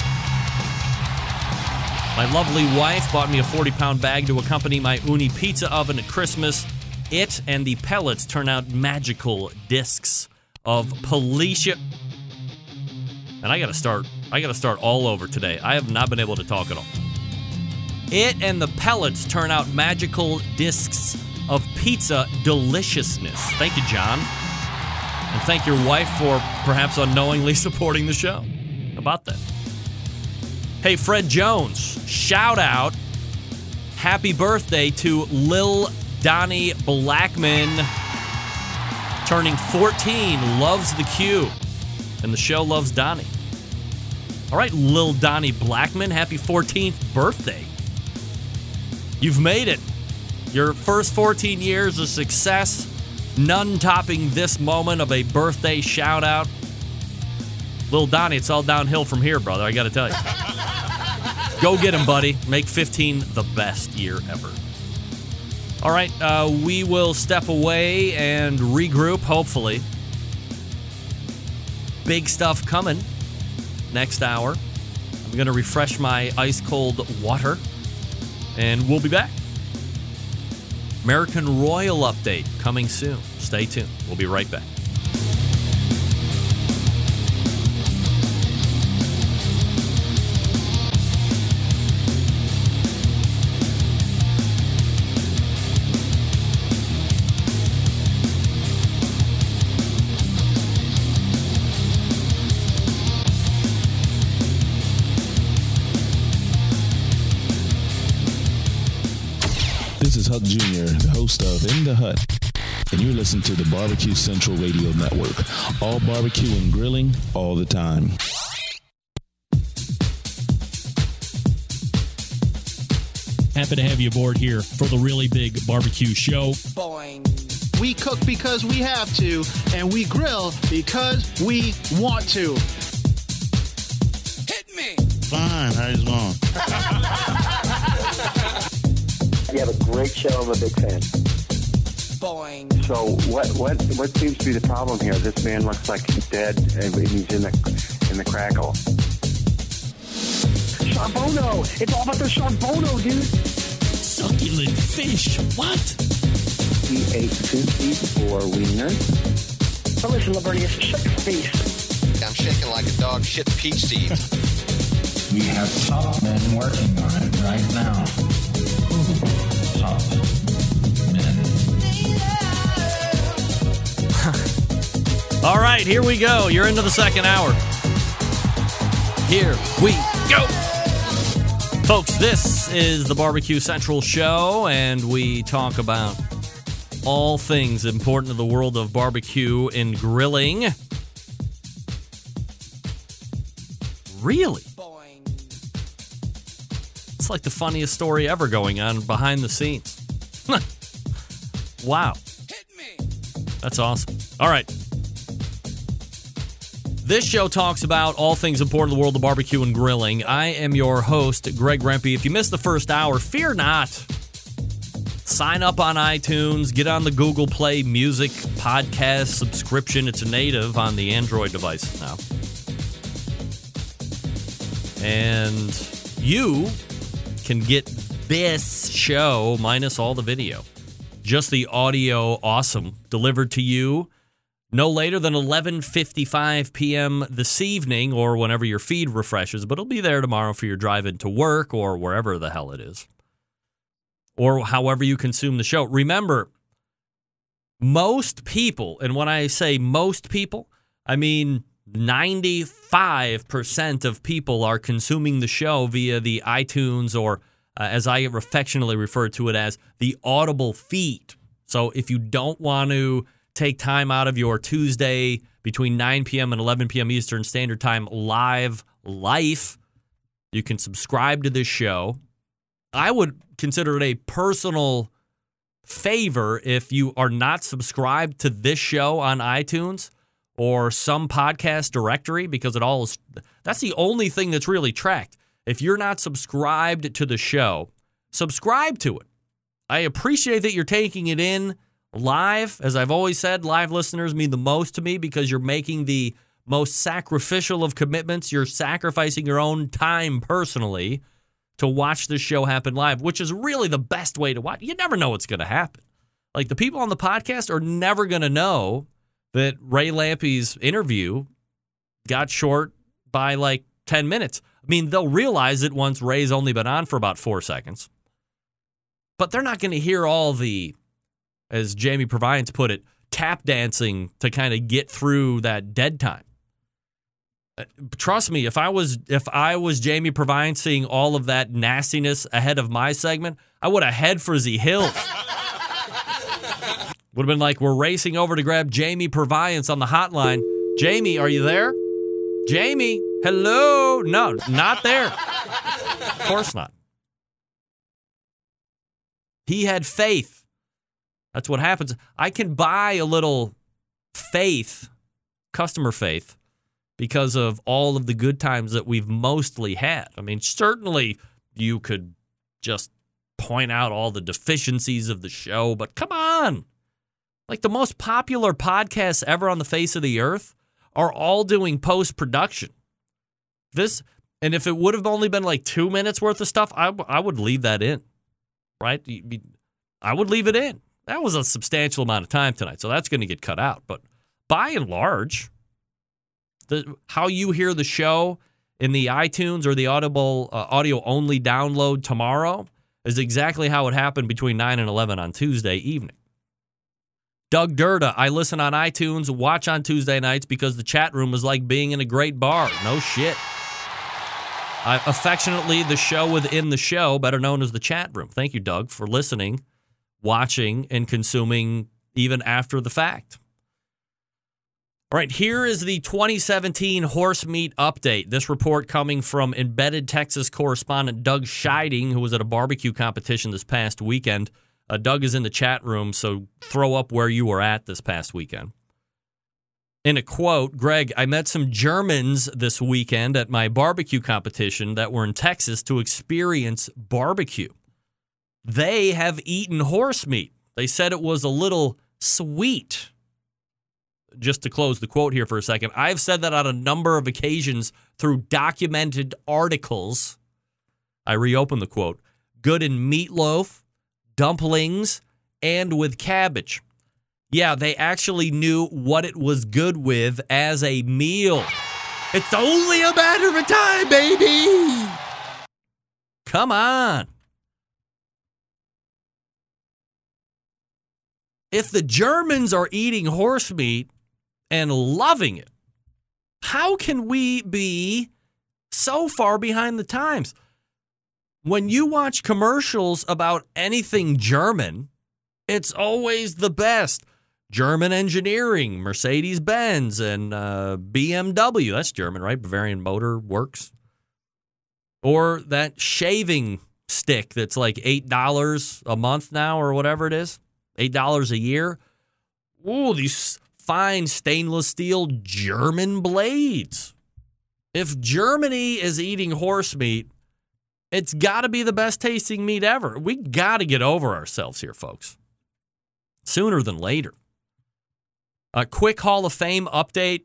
My 2.16 2.30
lovely 2.32 2.64
wife 2.78 3.12
bought 3.12 3.30
me 3.30 3.38
a 3.38 3.44
40 3.44 3.70
pound 3.72 4.00
bag 4.00 4.26
to 4.26 4.38
accompany 4.38 4.80
my 4.80 4.98
Uuni 4.98 5.34
pizza 5.36 5.72
oven 5.72 5.98
at 5.98 6.08
Christmas. 6.08 6.66
It 7.10 7.40
and 7.46 7.64
the 7.64 7.76
pellets 7.76 8.26
turn 8.26 8.48
out 8.48 8.68
magical 8.68 9.52
discs 9.68 10.28
of 10.64 10.88
Policia. 10.88 11.78
And 13.42 13.52
I 13.52 13.58
gotta 13.60 13.74
start 13.74 14.06
I 14.32 14.40
gotta 14.40 14.54
start 14.54 14.82
all 14.82 15.06
over 15.06 15.28
today. 15.28 15.58
I 15.62 15.74
have 15.74 15.90
not 15.90 16.10
been 16.10 16.18
able 16.18 16.36
to 16.36 16.44
talk 16.44 16.70
at 16.70 16.76
all. 16.76 16.84
It 18.10 18.42
and 18.42 18.60
the 18.60 18.68
pellets 18.68 19.24
turn 19.24 19.50
out 19.50 19.68
magical 19.68 20.40
discs 20.56 21.16
of 21.48 21.64
pizza 21.76 22.26
deliciousness. 22.42 23.50
Thank 23.52 23.76
you, 23.76 23.84
John. 23.84 24.18
And 24.18 25.42
thank 25.42 25.66
your 25.66 25.76
wife 25.86 26.08
for 26.18 26.38
perhaps 26.64 26.98
unknowingly 26.98 27.54
supporting 27.66 28.06
the 28.06 28.12
show. 28.12 28.44
How 28.94 28.98
about 28.98 29.24
that? 29.26 29.38
Hey, 30.82 30.96
Fred 30.96 31.28
Jones, 31.28 31.78
shout 32.08 32.58
out. 32.58 32.94
Happy 33.96 34.32
birthday 34.32 34.90
to 34.90 35.24
Lil 35.26 35.88
Donnie 36.26 36.72
Blackman. 36.84 37.86
Turning 39.28 39.56
14, 39.56 40.58
loves 40.58 40.92
the 40.94 41.04
Q. 41.04 41.46
And 42.24 42.32
the 42.32 42.36
show 42.36 42.64
loves 42.64 42.90
Donnie. 42.90 43.22
All 44.50 44.58
right, 44.58 44.72
Lil 44.72 45.12
Donnie 45.12 45.52
Blackman, 45.52 46.10
happy 46.10 46.36
14th 46.36 47.14
birthday. 47.14 47.64
You've 49.20 49.38
made 49.38 49.68
it. 49.68 49.78
Your 50.50 50.72
first 50.72 51.14
14 51.14 51.60
years 51.60 52.00
of 52.00 52.08
success, 52.08 52.92
none 53.38 53.78
topping 53.78 54.28
this 54.30 54.58
moment 54.58 55.00
of 55.00 55.12
a 55.12 55.22
birthday 55.22 55.80
shout 55.80 56.24
out. 56.24 56.48
Lil 57.92 58.08
Donnie, 58.08 58.38
it's 58.38 58.50
all 58.50 58.64
downhill 58.64 59.04
from 59.04 59.22
here, 59.22 59.38
brother. 59.38 59.62
I 59.62 59.70
got 59.70 59.84
to 59.84 59.90
tell 59.90 60.08
you. 60.08 60.14
Go 61.62 61.80
get 61.80 61.94
him, 61.94 62.04
buddy. 62.04 62.36
Make 62.48 62.66
15 62.66 63.20
the 63.34 63.44
best 63.54 63.92
year 63.92 64.18
ever. 64.28 64.50
All 65.86 65.92
right, 65.92 66.10
uh, 66.20 66.50
we 66.64 66.82
will 66.82 67.14
step 67.14 67.48
away 67.48 68.12
and 68.14 68.58
regroup, 68.58 69.20
hopefully. 69.20 69.80
Big 72.04 72.28
stuff 72.28 72.66
coming 72.66 72.98
next 73.92 74.20
hour. 74.20 74.56
I'm 75.24 75.30
going 75.30 75.46
to 75.46 75.52
refresh 75.52 76.00
my 76.00 76.32
ice 76.36 76.60
cold 76.60 77.08
water, 77.22 77.56
and 78.58 78.88
we'll 78.88 78.98
be 78.98 79.08
back. 79.08 79.30
American 81.04 81.62
Royal 81.62 81.98
update 81.98 82.48
coming 82.58 82.88
soon. 82.88 83.22
Stay 83.38 83.64
tuned. 83.64 83.88
We'll 84.08 84.16
be 84.16 84.26
right 84.26 84.50
back. 84.50 84.64
Of 111.56 111.76
In 111.76 111.84
the 111.84 111.94
Hut, 111.94 112.18
and 112.92 113.00
you're 113.00 113.14
listening 113.14 113.42
to 113.44 113.54
the 113.54 113.68
Barbecue 113.70 114.14
Central 114.14 114.56
Radio 114.56 114.90
Network. 114.92 115.34
All 115.80 116.00
barbecue 116.00 116.54
and 116.54 116.70
grilling 116.70 117.14
all 117.34 117.54
the 117.54 117.64
time. 117.64 118.10
Happy 123.54 123.76
to 123.76 123.82
have 123.82 124.00
you 124.00 124.08
aboard 124.08 124.36
here 124.36 124.60
for 124.60 124.84
the 124.84 124.98
really 124.98 125.28
big 125.28 125.58
barbecue 125.66 126.14
show. 126.14 126.50
Boing. 126.74 127.24
We 127.80 127.94
cook 127.94 128.18
because 128.26 128.64
we 128.64 128.76
have 128.76 129.14
to, 129.16 129.42
and 129.74 129.90
we 129.90 130.04
grill 130.04 130.52
because 130.68 131.40
we 131.40 131.72
want 131.98 132.28
to. 132.30 132.52
Hit 134.46 134.66
me. 134.76 134.96
Fine. 135.28 135.72
How's 135.72 136.00
it 136.00 136.04
going? 136.04 136.34
You 139.52 139.60
have 139.64 139.80
a 139.80 139.84
great 139.84 140.10
show. 140.10 140.28
I'm 140.28 140.50
a 140.50 140.56
big 140.56 140.72
fan. 140.72 141.25
So 142.18 143.12
what 143.28 143.46
what 143.58 143.76
what 143.98 144.08
seems 144.16 144.38
to 144.38 144.44
be 144.46 144.52
the 144.52 144.66
problem 144.66 144.98
here? 145.00 145.14
This 145.16 145.44
man 145.44 145.66
looks 145.66 145.86
like 145.86 146.00
he's 146.10 146.26
dead 146.30 146.56
and 146.56 146.94
he's 146.94 147.30
in 147.30 147.42
the 147.42 147.52
in 148.10 148.16
the 148.16 148.24
crackle. 148.24 148.72
Charbono. 150.96 151.60
It's 151.78 151.92
all 151.92 152.04
about 152.04 152.16
the 152.16 152.24
Charbono, 152.24 153.02
dude. 153.02 153.22
Succulent 153.22 154.70
fish. 154.70 155.36
What? 155.58 155.78
He 156.88 157.04
ate 157.14 157.30
54 157.30 158.40
wieners. 158.48 160.02
Now 160.02 160.08
listen, 160.08 160.32
Lavernius, 160.32 160.80
shut 160.80 161.04
your 161.04 161.12
face. 161.20 162.22
I'm 162.22 162.32
shaking 162.32 162.70
like 162.70 162.86
a 162.86 162.96
dog 162.98 163.24
shit 163.24 163.46
peach 163.58 163.84
seeds. 163.84 164.30
We 165.34 165.40
have 165.52 165.68
top 165.86 166.22
men 166.22 166.40
working 166.56 166.98
on 166.98 167.22
it 167.22 167.42
right 167.42 167.74
now. 167.74 168.04
Top 169.80 170.45
All 175.46 175.58
right, 175.58 175.86
here 175.86 176.02
we 176.02 176.18
go. 176.18 176.48
You're 176.48 176.66
into 176.66 176.82
the 176.82 176.90
second 176.90 177.24
hour. 177.24 177.52
Here 179.28 179.54
we 179.80 179.92
go. 180.28 180.44
Folks, 181.86 182.18
this 182.18 182.74
is 182.74 183.06
the 183.06 183.14
Barbecue 183.14 183.60
Central 183.60 184.00
show, 184.00 184.66
and 184.66 185.08
we 185.08 185.44
talk 185.44 185.78
about 185.78 186.16
all 187.04 187.38
things 187.38 187.84
important 187.84 188.32
to 188.32 188.36
the 188.36 188.44
world 188.44 188.76
of 188.76 188.92
barbecue 188.92 189.68
and 189.68 189.96
grilling. 189.96 190.64
Really? 194.20 194.62
It's 197.14 197.30
like 197.30 197.42
the 197.42 197.50
funniest 197.50 197.94
story 197.94 198.28
ever 198.28 198.48
going 198.48 198.80
on 198.80 199.00
behind 199.02 199.42
the 199.42 199.48
scenes. 199.48 199.96
wow. 201.84 202.14
That's 203.60 203.78
awesome. 203.78 204.18
All 204.40 204.48
right. 204.48 204.68
This 207.06 207.24
show 207.24 207.46
talks 207.46 207.84
about 207.84 208.16
all 208.16 208.34
things 208.34 208.60
important 208.60 208.92
in 208.92 208.98
the 208.98 209.00
world 209.00 209.14
of 209.14 209.22
barbecue 209.22 209.62
and 209.62 209.72
grilling. 209.72 210.24
I 210.24 210.46
am 210.46 210.74
your 210.74 211.02
host, 211.02 211.48
Greg 211.56 211.78
Rempe. 211.82 212.12
If 212.12 212.24
you 212.24 212.32
missed 212.32 212.50
the 212.50 212.58
first 212.58 212.90
hour, 212.90 213.20
fear 213.20 213.54
not. 213.54 213.90
Sign 215.24 215.62
up 215.62 215.78
on 215.78 215.94
iTunes, 215.94 216.74
get 216.74 216.88
on 216.88 217.04
the 217.04 217.12
Google 217.12 217.46
Play 217.46 217.84
Music 217.84 218.32
podcast 218.56 219.28
subscription. 219.28 220.08
It's 220.08 220.24
native 220.24 220.76
on 220.76 220.96
the 220.96 221.14
Android 221.14 221.52
device 221.52 222.00
now. 222.00 222.16
And 225.06 225.88
you 226.18 226.68
can 227.44 227.60
get 227.60 227.86
this 228.26 228.88
show 228.88 229.56
minus 229.60 230.00
all 230.00 230.16
the 230.16 230.22
video. 230.22 230.64
Just 231.22 231.52
the 231.52 231.66
audio 231.66 232.40
awesome 232.42 232.96
delivered 233.10 233.52
to 233.52 233.62
you 233.62 234.08
no 234.72 234.90
later 234.90 235.18
than 235.18 235.34
11:55 235.34 236.72
p.m. 236.72 237.24
this 237.30 237.60
evening 237.60 238.12
or 238.12 238.36
whenever 238.36 238.64
your 238.64 238.78
feed 238.78 239.10
refreshes, 239.10 239.64
but 239.64 239.74
it'll 239.74 239.84
be 239.84 240.00
there 240.00 240.20
tomorrow 240.20 240.52
for 240.52 240.66
your 240.66 240.76
drive 240.76 241.06
into 241.06 241.28
work 241.28 241.72
or 241.72 241.96
wherever 241.96 242.38
the 242.38 242.50
hell 242.50 242.72
it 242.72 242.80
is. 242.80 243.06
Or 244.36 244.66
however 244.66 245.04
you 245.04 245.16
consume 245.16 245.56
the 245.56 245.64
show. 245.64 245.84
Remember, 245.84 246.50
most 247.80 248.44
people, 248.44 248.98
and 249.00 249.14
when 249.14 249.28
I 249.28 249.46
say 249.46 249.78
most 249.78 250.28
people, 250.28 250.68
I 251.06 251.16
mean 251.16 251.64
95% 251.90 254.04
of 254.04 254.22
people 254.22 254.64
are 254.64 254.78
consuming 254.78 255.40
the 255.40 255.46
show 255.46 255.86
via 255.86 256.20
the 256.20 256.42
iTunes 256.46 257.18
or 257.18 257.40
uh, 257.78 257.84
as 257.84 258.06
I 258.06 258.20
affectionately 258.20 258.96
refer 258.96 259.28
to 259.30 259.48
it 259.48 259.56
as 259.56 259.78
the 259.98 260.16
Audible 260.24 260.72
feed. 260.72 261.34
So 261.66 261.90
if 261.90 262.10
you 262.10 262.18
don't 262.18 262.60
want 262.60 262.90
to 262.90 263.26
take 263.56 263.78
time 263.78 264.10
out 264.10 264.28
of 264.28 264.38
your 264.38 264.58
Tuesday 264.58 265.40
between 265.62 265.96
9 265.96 266.24
p.m. 266.24 266.52
and 266.52 266.60
11 266.60 266.88
p.m. 266.88 267.10
Eastern 267.10 267.42
Standard 267.42 267.80
Time 267.80 268.06
live 268.12 268.84
life, 269.02 269.78
you 270.52 270.62
can 270.62 270.78
subscribe 270.78 271.42
to 271.42 271.50
this 271.50 271.66
show. 271.66 272.16
I 272.92 273.10
would 273.10 273.40
consider 273.58 273.96
it 273.96 274.02
a 274.02 274.14
personal 274.14 275.10
favor 275.84 276.60
if 276.64 276.92
you 276.92 277.12
are 277.16 277.30
not 277.30 277.64
subscribed 277.64 278.38
to 278.40 278.50
this 278.50 278.78
show 278.78 279.18
on 279.18 279.38
iTunes 279.38 280.10
or 280.58 280.90
some 280.90 281.28
podcast 281.28 281.92
directory 281.92 282.46
because 282.46 282.76
it 282.76 282.82
all 282.82 283.04
is 283.04 283.18
that's 283.62 283.80
the 283.80 283.94
only 283.94 284.28
thing 284.28 284.50
that's 284.50 284.68
really 284.68 284.92
tracked. 284.92 285.36
If 285.64 285.82
you're 285.82 285.96
not 285.96 286.20
subscribed 286.20 287.14
to 287.14 287.26
the 287.26 287.36
show, 287.36 287.90
subscribe 288.30 288.98
to 289.00 289.18
it. 289.18 289.26
I 289.88 290.00
appreciate 290.00 290.60
that 290.60 290.72
you're 290.72 290.84
taking 290.84 291.26
it 291.26 291.40
in 291.40 291.76
Live, 292.16 292.80
as 292.82 292.96
I've 292.96 293.10
always 293.10 293.38
said, 293.38 293.64
live 293.64 293.92
listeners 293.92 294.34
mean 294.34 294.50
the 294.50 294.56
most 294.56 294.94
to 294.96 295.02
me 295.02 295.18
because 295.18 295.50
you're 295.50 295.60
making 295.60 296.04
the 296.04 296.34
most 296.66 296.96
sacrificial 296.96 297.84
of 297.84 297.94
commitments. 297.94 298.50
You're 298.52 298.66
sacrificing 298.66 299.46
your 299.46 299.60
own 299.60 299.88
time 299.88 300.40
personally 300.40 301.22
to 301.78 301.86
watch 301.86 302.28
this 302.28 302.40
show 302.40 302.64
happen 302.64 302.94
live, 302.94 303.20
which 303.20 303.40
is 303.40 303.52
really 303.52 303.88
the 303.88 303.98
best 303.98 304.38
way 304.38 304.54
to 304.54 304.60
watch. 304.60 304.82
You 304.82 304.94
never 304.94 305.16
know 305.16 305.30
what's 305.30 305.46
going 305.46 305.60
to 305.60 305.66
happen. 305.66 306.02
Like 306.54 306.68
the 306.68 306.76
people 306.76 307.00
on 307.00 307.10
the 307.10 307.16
podcast 307.16 307.70
are 307.70 307.80
never 307.80 308.26
going 308.26 308.42
to 308.42 308.48
know 308.48 309.06
that 309.52 309.76
Ray 309.80 310.10
Lampe's 310.10 310.76
interview 310.78 311.44
got 312.26 312.50
short 312.50 312.92
by 313.30 313.54
like 313.54 313.84
10 314.06 314.28
minutes. 314.28 314.62
I 314.82 314.86
mean, 314.88 315.10
they'll 315.10 315.28
realize 315.28 315.82
it 315.82 315.92
once 315.92 316.22
Ray's 316.22 316.52
only 316.52 316.72
been 316.72 316.86
on 316.86 317.06
for 317.06 317.16
about 317.16 317.38
four 317.38 317.60
seconds. 317.60 318.08
But 319.38 319.50
they're 319.50 319.62
not 319.62 319.78
going 319.78 319.90
to 319.90 319.98
hear 319.98 320.26
all 320.26 320.54
the, 320.54 320.94
as 321.70 321.94
Jamie 321.94 322.26
Purviance 322.26 322.70
put 322.70 322.90
it, 322.90 323.04
tap 323.30 323.64
dancing 323.64 324.30
to 324.40 324.50
kind 324.50 324.72
of 324.72 324.88
get 324.88 325.10
through 325.10 325.60
that 325.62 325.94
dead 325.94 326.20
time. 326.20 326.44
Uh, 327.78 327.84
Trust 328.16 328.50
me, 328.50 328.66
if 328.66 328.78
I 328.78 328.88
was 328.88 329.18
if 329.28 329.48
I 329.48 329.76
was 329.76 330.00
Jamie 330.00 330.30
Purviance 330.30 330.80
seeing 330.80 331.04
all 331.04 331.36
of 331.36 331.46
that 331.46 331.70
nastiness 331.72 332.46
ahead 332.52 332.78
of 332.78 332.90
my 332.90 333.12
segment, 333.12 333.58
I 333.82 333.88
would 333.88 334.02
have 334.02 334.14
head 334.14 334.40
for 334.40 334.58
Z 334.58 334.78
Hills. 334.78 335.12
would 337.34 337.42
have 337.42 337.46
been 337.46 337.58
like 337.58 337.80
we're 337.80 337.94
racing 337.94 338.36
over 338.36 338.56
to 338.56 338.62
grab 338.62 338.90
Jamie 338.90 339.28
Purviance 339.28 339.90
on 339.90 339.98
the 339.98 340.06
hotline. 340.06 340.62
Jamie, 340.98 341.36
are 341.36 341.48
you 341.48 341.62
there? 341.62 341.92
Jamie, 342.68 343.20
hello? 343.42 344.22
No, 344.22 344.56
not 344.70 345.02
there. 345.02 345.26
Of 345.26 346.40
course 346.46 346.74
not. 346.74 346.92
He 349.66 349.84
had 349.84 350.06
faith. 350.06 350.65
That's 351.56 351.70
what 351.70 351.80
happens. 351.80 352.14
I 352.36 352.50
can 352.50 352.74
buy 352.74 353.12
a 353.12 353.24
little 353.24 353.74
faith, 354.34 355.08
customer 355.72 356.12
faith, 356.12 356.58
because 357.16 357.56
of 357.56 357.80
all 357.86 358.18
of 358.18 358.26
the 358.26 358.34
good 358.34 358.60
times 358.60 358.92
that 358.92 359.06
we've 359.06 359.26
mostly 359.26 359.94
had. 359.94 360.28
I 360.36 360.42
mean, 360.42 360.60
certainly 360.60 361.38
you 361.74 361.98
could 361.98 362.34
just 362.82 363.10
point 363.56 363.90
out 363.90 364.12
all 364.12 364.30
the 364.30 364.42
deficiencies 364.42 365.30
of 365.30 365.40
the 365.40 365.48
show, 365.48 365.94
but 365.94 366.14
come 366.14 366.30
on. 366.30 366.84
Like 367.70 367.80
the 367.80 367.88
most 367.88 368.18
popular 368.18 368.74
podcasts 368.74 369.42
ever 369.44 369.70
on 369.70 369.78
the 369.78 369.86
face 369.86 370.14
of 370.14 370.20
the 370.20 370.40
earth 370.40 370.74
are 371.14 371.32
all 371.32 371.64
doing 371.64 371.98
post 371.98 372.36
production. 372.36 372.90
This, 373.94 374.22
and 374.60 374.74
if 374.74 374.86
it 374.86 374.98
would 374.98 375.14
have 375.14 375.26
only 375.26 375.48
been 375.48 375.62
like 375.62 375.84
two 375.84 376.10
minutes 376.10 376.42
worth 376.42 376.60
of 376.60 376.68
stuff, 376.68 376.92
I, 376.94 377.14
I 377.26 377.40
would 377.40 377.58
leave 377.58 377.80
that 377.80 378.02
in, 378.02 378.20
right? 379.00 379.26
I 380.20 380.34
would 380.34 380.50
leave 380.50 380.66
it 380.66 380.76
in. 380.76 381.00
That 381.26 381.42
was 381.42 381.54
a 381.54 381.64
substantial 381.64 382.22
amount 382.22 382.44
of 382.44 382.48
time 382.48 382.72
tonight, 382.72 383.00
so 383.00 383.08
that's 383.08 383.28
going 383.28 383.40
to 383.40 383.46
get 383.46 383.60
cut 383.60 383.78
out. 383.78 384.04
But 384.06 384.20
by 384.68 384.90
and 384.90 385.08
large, 385.08 385.70
the 386.88 387.16
how 387.28 387.48
you 387.48 387.72
hear 387.72 387.94
the 387.94 388.04
show 388.04 388.58
in 389.00 389.12
the 389.12 389.26
iTunes 389.26 389.86
or 389.86 389.94
the 389.94 390.06
Audible 390.06 390.68
uh, 390.72 390.86
audio 390.88 391.22
only 391.24 391.60
download 391.60 392.22
tomorrow 392.22 392.86
is 393.24 393.38
exactly 393.38 393.88
how 393.88 394.06
it 394.06 394.14
happened 394.14 394.48
between 394.48 394.76
9 394.76 394.98
and 394.98 395.08
11 395.08 395.38
on 395.38 395.52
Tuesday 395.52 395.96
evening. 395.96 396.36
Doug 397.70 397.96
Durda, 397.96 398.32
I 398.36 398.48
listen 398.48 398.78
on 398.78 398.92
iTunes, 398.92 399.50
watch 399.50 399.88
on 399.88 400.04
Tuesday 400.04 400.38
nights 400.38 400.64
because 400.64 400.96
the 400.96 401.02
chat 401.02 401.34
room 401.34 401.52
is 401.52 401.64
like 401.64 401.88
being 401.88 402.12
in 402.12 402.20
a 402.20 402.24
great 402.24 402.60
bar. 402.60 402.88
No 403.02 403.18
shit. 403.18 403.56
I, 405.04 405.20
affectionately, 405.26 406.04
the 406.04 406.16
show 406.16 406.50
within 406.50 406.90
the 406.90 406.96
show, 406.96 407.40
better 407.40 407.58
known 407.58 407.82
as 407.82 407.90
the 407.90 407.98
chat 407.98 408.30
room. 408.34 408.48
Thank 408.48 408.72
you, 408.72 408.80
Doug, 408.80 409.10
for 409.10 409.26
listening, 409.26 409.82
watching, 410.46 411.06
and 411.10 411.28
consuming 411.28 412.08
even 412.34 412.62
after 412.62 413.00
the 413.00 413.10
fact. 413.10 413.58
All 415.32 415.38
right, 415.38 415.50
here 415.50 415.84
is 415.84 416.02
the 416.02 416.20
2017 416.20 417.24
horse 417.24 417.66
meat 417.66 417.92
update. 417.96 418.48
This 418.48 418.68
report 418.68 419.08
coming 419.08 419.42
from 419.42 419.74
embedded 419.74 420.28
Texas 420.28 420.70
correspondent 420.70 421.42
Doug 421.42 421.64
Scheiding, 421.64 422.32
who 422.32 422.38
was 422.38 422.52
at 422.52 422.60
a 422.60 422.64
barbecue 422.64 423.12
competition 423.12 423.72
this 423.72 423.82
past 423.82 424.22
weekend. 424.22 424.70
Uh, 425.10 425.16
Doug 425.16 425.42
is 425.42 425.56
in 425.56 425.64
the 425.64 425.70
chat 425.70 426.04
room, 426.04 426.32
so 426.32 426.68
throw 426.80 427.14
up 427.14 427.32
where 427.32 427.48
you 427.48 427.66
were 427.66 427.80
at 427.80 428.06
this 428.06 428.20
past 428.20 428.54
weekend. 428.54 428.92
In 430.24 430.36
a 430.36 430.42
quote, 430.42 430.96
Greg, 430.96 431.32
I 431.36 431.44
met 431.44 431.66
some 431.66 431.90
Germans 431.90 432.66
this 432.74 433.02
weekend 433.02 433.56
at 433.56 433.68
my 433.68 433.88
barbecue 433.88 434.40
competition 434.40 435.16
that 435.16 435.32
were 435.32 435.44
in 435.44 435.54
Texas 435.54 436.04
to 436.04 436.20
experience 436.20 437.10
barbecue. 437.16 437.92
They 438.86 439.32
have 439.32 439.58
eaten 439.64 439.98
horse 439.98 440.46
meat. 440.46 440.72
They 440.94 441.08
said 441.08 441.32
it 441.32 441.42
was 441.42 441.64
a 441.64 441.68
little 441.68 442.18
sweet. 442.40 443.32
Just 444.58 444.82
to 444.82 444.90
close 444.90 445.18
the 445.18 445.26
quote 445.26 445.52
here 445.52 445.66
for 445.66 445.76
a 445.76 445.82
second, 445.82 446.12
I've 446.14 446.40
said 446.40 446.62
that 446.62 446.72
on 446.72 446.86
a 446.86 446.92
number 446.92 447.36
of 447.36 447.48
occasions 447.48 448.12
through 448.38 448.58
documented 448.68 449.56
articles. 449.66 450.56
I 451.44 451.54
reopen 451.54 451.98
the 451.98 452.06
quote 452.06 452.40
good 452.80 453.02
in 453.02 453.28
meatloaf, 453.30 454.04
dumplings, 454.54 455.40
and 455.82 456.16
with 456.16 456.38
cabbage. 456.38 457.02
Yeah, 457.72 457.96
they 457.96 458.14
actually 458.14 458.70
knew 458.70 459.06
what 459.06 459.44
it 459.44 459.56
was 459.56 459.84
good 459.84 460.16
with 460.16 460.60
as 460.70 461.02
a 461.02 461.22
meal. 461.22 461.84
It's 462.54 462.72
only 462.72 463.22
a 463.22 463.34
matter 463.34 463.76
of 463.76 463.86
time, 463.88 464.28
baby. 464.28 465.28
Come 466.64 466.92
on. 466.92 467.48
If 471.96 472.10
the 472.10 472.20
Germans 472.20 472.92
are 472.92 473.08
eating 473.10 473.46
horse 473.46 473.90
meat 473.90 474.30
and 474.90 475.10
loving 475.10 475.78
it, 475.78 475.88
how 476.82 477.16
can 477.16 477.46
we 477.46 477.80
be 477.80 478.50
so 479.10 479.48
far 479.48 479.78
behind 479.78 480.18
the 480.18 480.24
times? 480.24 480.74
When 481.84 482.10
you 482.10 482.26
watch 482.26 482.62
commercials 482.62 483.46
about 483.48 483.86
anything 483.96 484.58
German, 484.58 485.30
it's 485.88 486.12
always 486.12 486.74
the 486.74 486.90
best. 486.90 487.44
German 487.90 488.30
engineering, 488.30 489.20
Mercedes 489.20 489.80
Benz, 489.80 490.38
and 490.38 490.74
uh, 490.74 491.16
BMW. 491.16 492.12
That's 492.12 492.30
German, 492.30 492.60
right? 492.60 492.82
Bavarian 492.82 493.22
Motor 493.22 493.58
Works. 493.58 494.12
Or 495.42 495.80
that 495.86 496.20
shaving 496.20 497.00
stick 497.26 497.72
that's 497.72 497.96
like 497.96 498.16
$8 498.16 499.22
a 499.24 499.36
month 499.36 499.72
now 499.72 499.98
or 499.98 500.12
whatever 500.12 500.46
it 500.46 500.52
is, 500.52 500.78
$8 501.18 501.70
a 501.70 501.78
year. 501.78 502.18
Ooh, 503.08 503.34
these 503.34 503.78
fine 503.98 504.46
stainless 504.46 505.08
steel 505.08 505.46
German 505.46 506.40
blades. 506.40 507.34
If 508.14 508.38
Germany 508.40 509.14
is 509.14 509.40
eating 509.40 509.72
horse 509.72 510.16
meat, 510.16 510.48
it's 511.30 511.52
got 511.52 511.82
to 511.82 511.88
be 511.88 512.02
the 512.02 512.12
best 512.12 512.40
tasting 512.40 512.86
meat 512.86 513.04
ever. 513.04 513.38
We 513.38 513.56
got 513.56 513.98
to 513.98 514.06
get 514.06 514.22
over 514.22 514.54
ourselves 514.54 515.00
here, 515.00 515.12
folks. 515.12 515.58
Sooner 516.64 517.02
than 517.02 517.18
later. 517.18 517.52
A 518.94 519.04
quick 519.04 519.40
Hall 519.40 519.66
of 519.66 519.72
Fame 519.72 520.06
update 520.06 520.62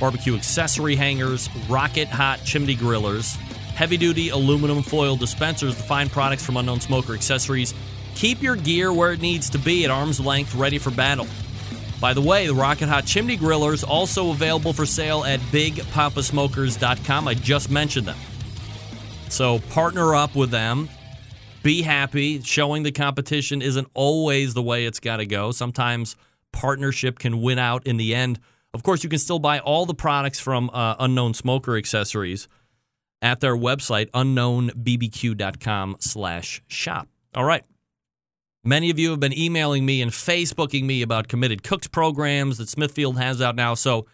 barbecue 0.00 0.34
accessory 0.34 0.96
hangers, 0.96 1.50
rocket 1.68 2.08
hot 2.08 2.40
chimney 2.42 2.74
grillers, 2.74 3.36
heavy 3.74 3.98
duty 3.98 4.30
aluminum 4.30 4.82
foil 4.82 5.14
dispensers, 5.14 5.76
the 5.76 5.82
fine 5.82 6.08
products 6.08 6.42
from 6.42 6.56
Unknown 6.56 6.80
Smoker 6.80 7.12
Accessories. 7.12 7.74
Keep 8.14 8.40
your 8.42 8.56
gear 8.56 8.94
where 8.94 9.12
it 9.12 9.20
needs 9.20 9.50
to 9.50 9.58
be 9.58 9.84
at 9.84 9.90
arm's 9.90 10.20
length, 10.20 10.54
ready 10.54 10.78
for 10.78 10.90
battle. 10.90 11.26
By 12.00 12.14
the 12.14 12.22
way, 12.22 12.46
the 12.46 12.54
Rocket 12.54 12.88
Hot 12.88 13.04
Chimney 13.04 13.36
Grillers 13.36 13.86
also 13.86 14.30
available 14.30 14.72
for 14.72 14.86
sale 14.86 15.22
at 15.22 15.38
BigPapaSmokers.com. 15.52 17.28
I 17.28 17.34
just 17.34 17.70
mentioned 17.70 18.06
them. 18.06 18.16
So 19.30 19.60
partner 19.70 20.14
up 20.14 20.34
with 20.34 20.50
them. 20.50 20.88
Be 21.62 21.82
happy. 21.82 22.42
Showing 22.42 22.82
the 22.82 22.92
competition 22.92 23.62
isn't 23.62 23.88
always 23.94 24.54
the 24.54 24.62
way 24.62 24.86
it's 24.86 25.00
got 25.00 25.18
to 25.18 25.26
go. 25.26 25.52
Sometimes 25.52 26.16
partnership 26.52 27.18
can 27.18 27.40
win 27.40 27.58
out 27.58 27.86
in 27.86 27.96
the 27.96 28.14
end. 28.14 28.40
Of 28.74 28.82
course, 28.82 29.02
you 29.02 29.10
can 29.10 29.18
still 29.18 29.38
buy 29.38 29.58
all 29.58 29.86
the 29.86 29.94
products 29.94 30.40
from 30.40 30.70
uh, 30.72 30.96
Unknown 30.98 31.34
Smoker 31.34 31.76
Accessories 31.76 32.48
at 33.22 33.40
their 33.40 33.56
website, 33.56 34.10
unknownbbq.com 34.10 35.96
slash 36.00 36.62
shop. 36.66 37.08
All 37.34 37.44
right. 37.44 37.64
Many 38.62 38.90
of 38.90 38.98
you 38.98 39.10
have 39.10 39.20
been 39.20 39.36
emailing 39.36 39.86
me 39.86 40.02
and 40.02 40.10
Facebooking 40.10 40.84
me 40.84 41.02
about 41.02 41.28
committed 41.28 41.62
cooks 41.62 41.86
programs 41.86 42.58
that 42.58 42.68
Smithfield 42.68 43.18
has 43.18 43.40
out 43.40 43.56
now. 43.56 43.74
So 43.74 44.06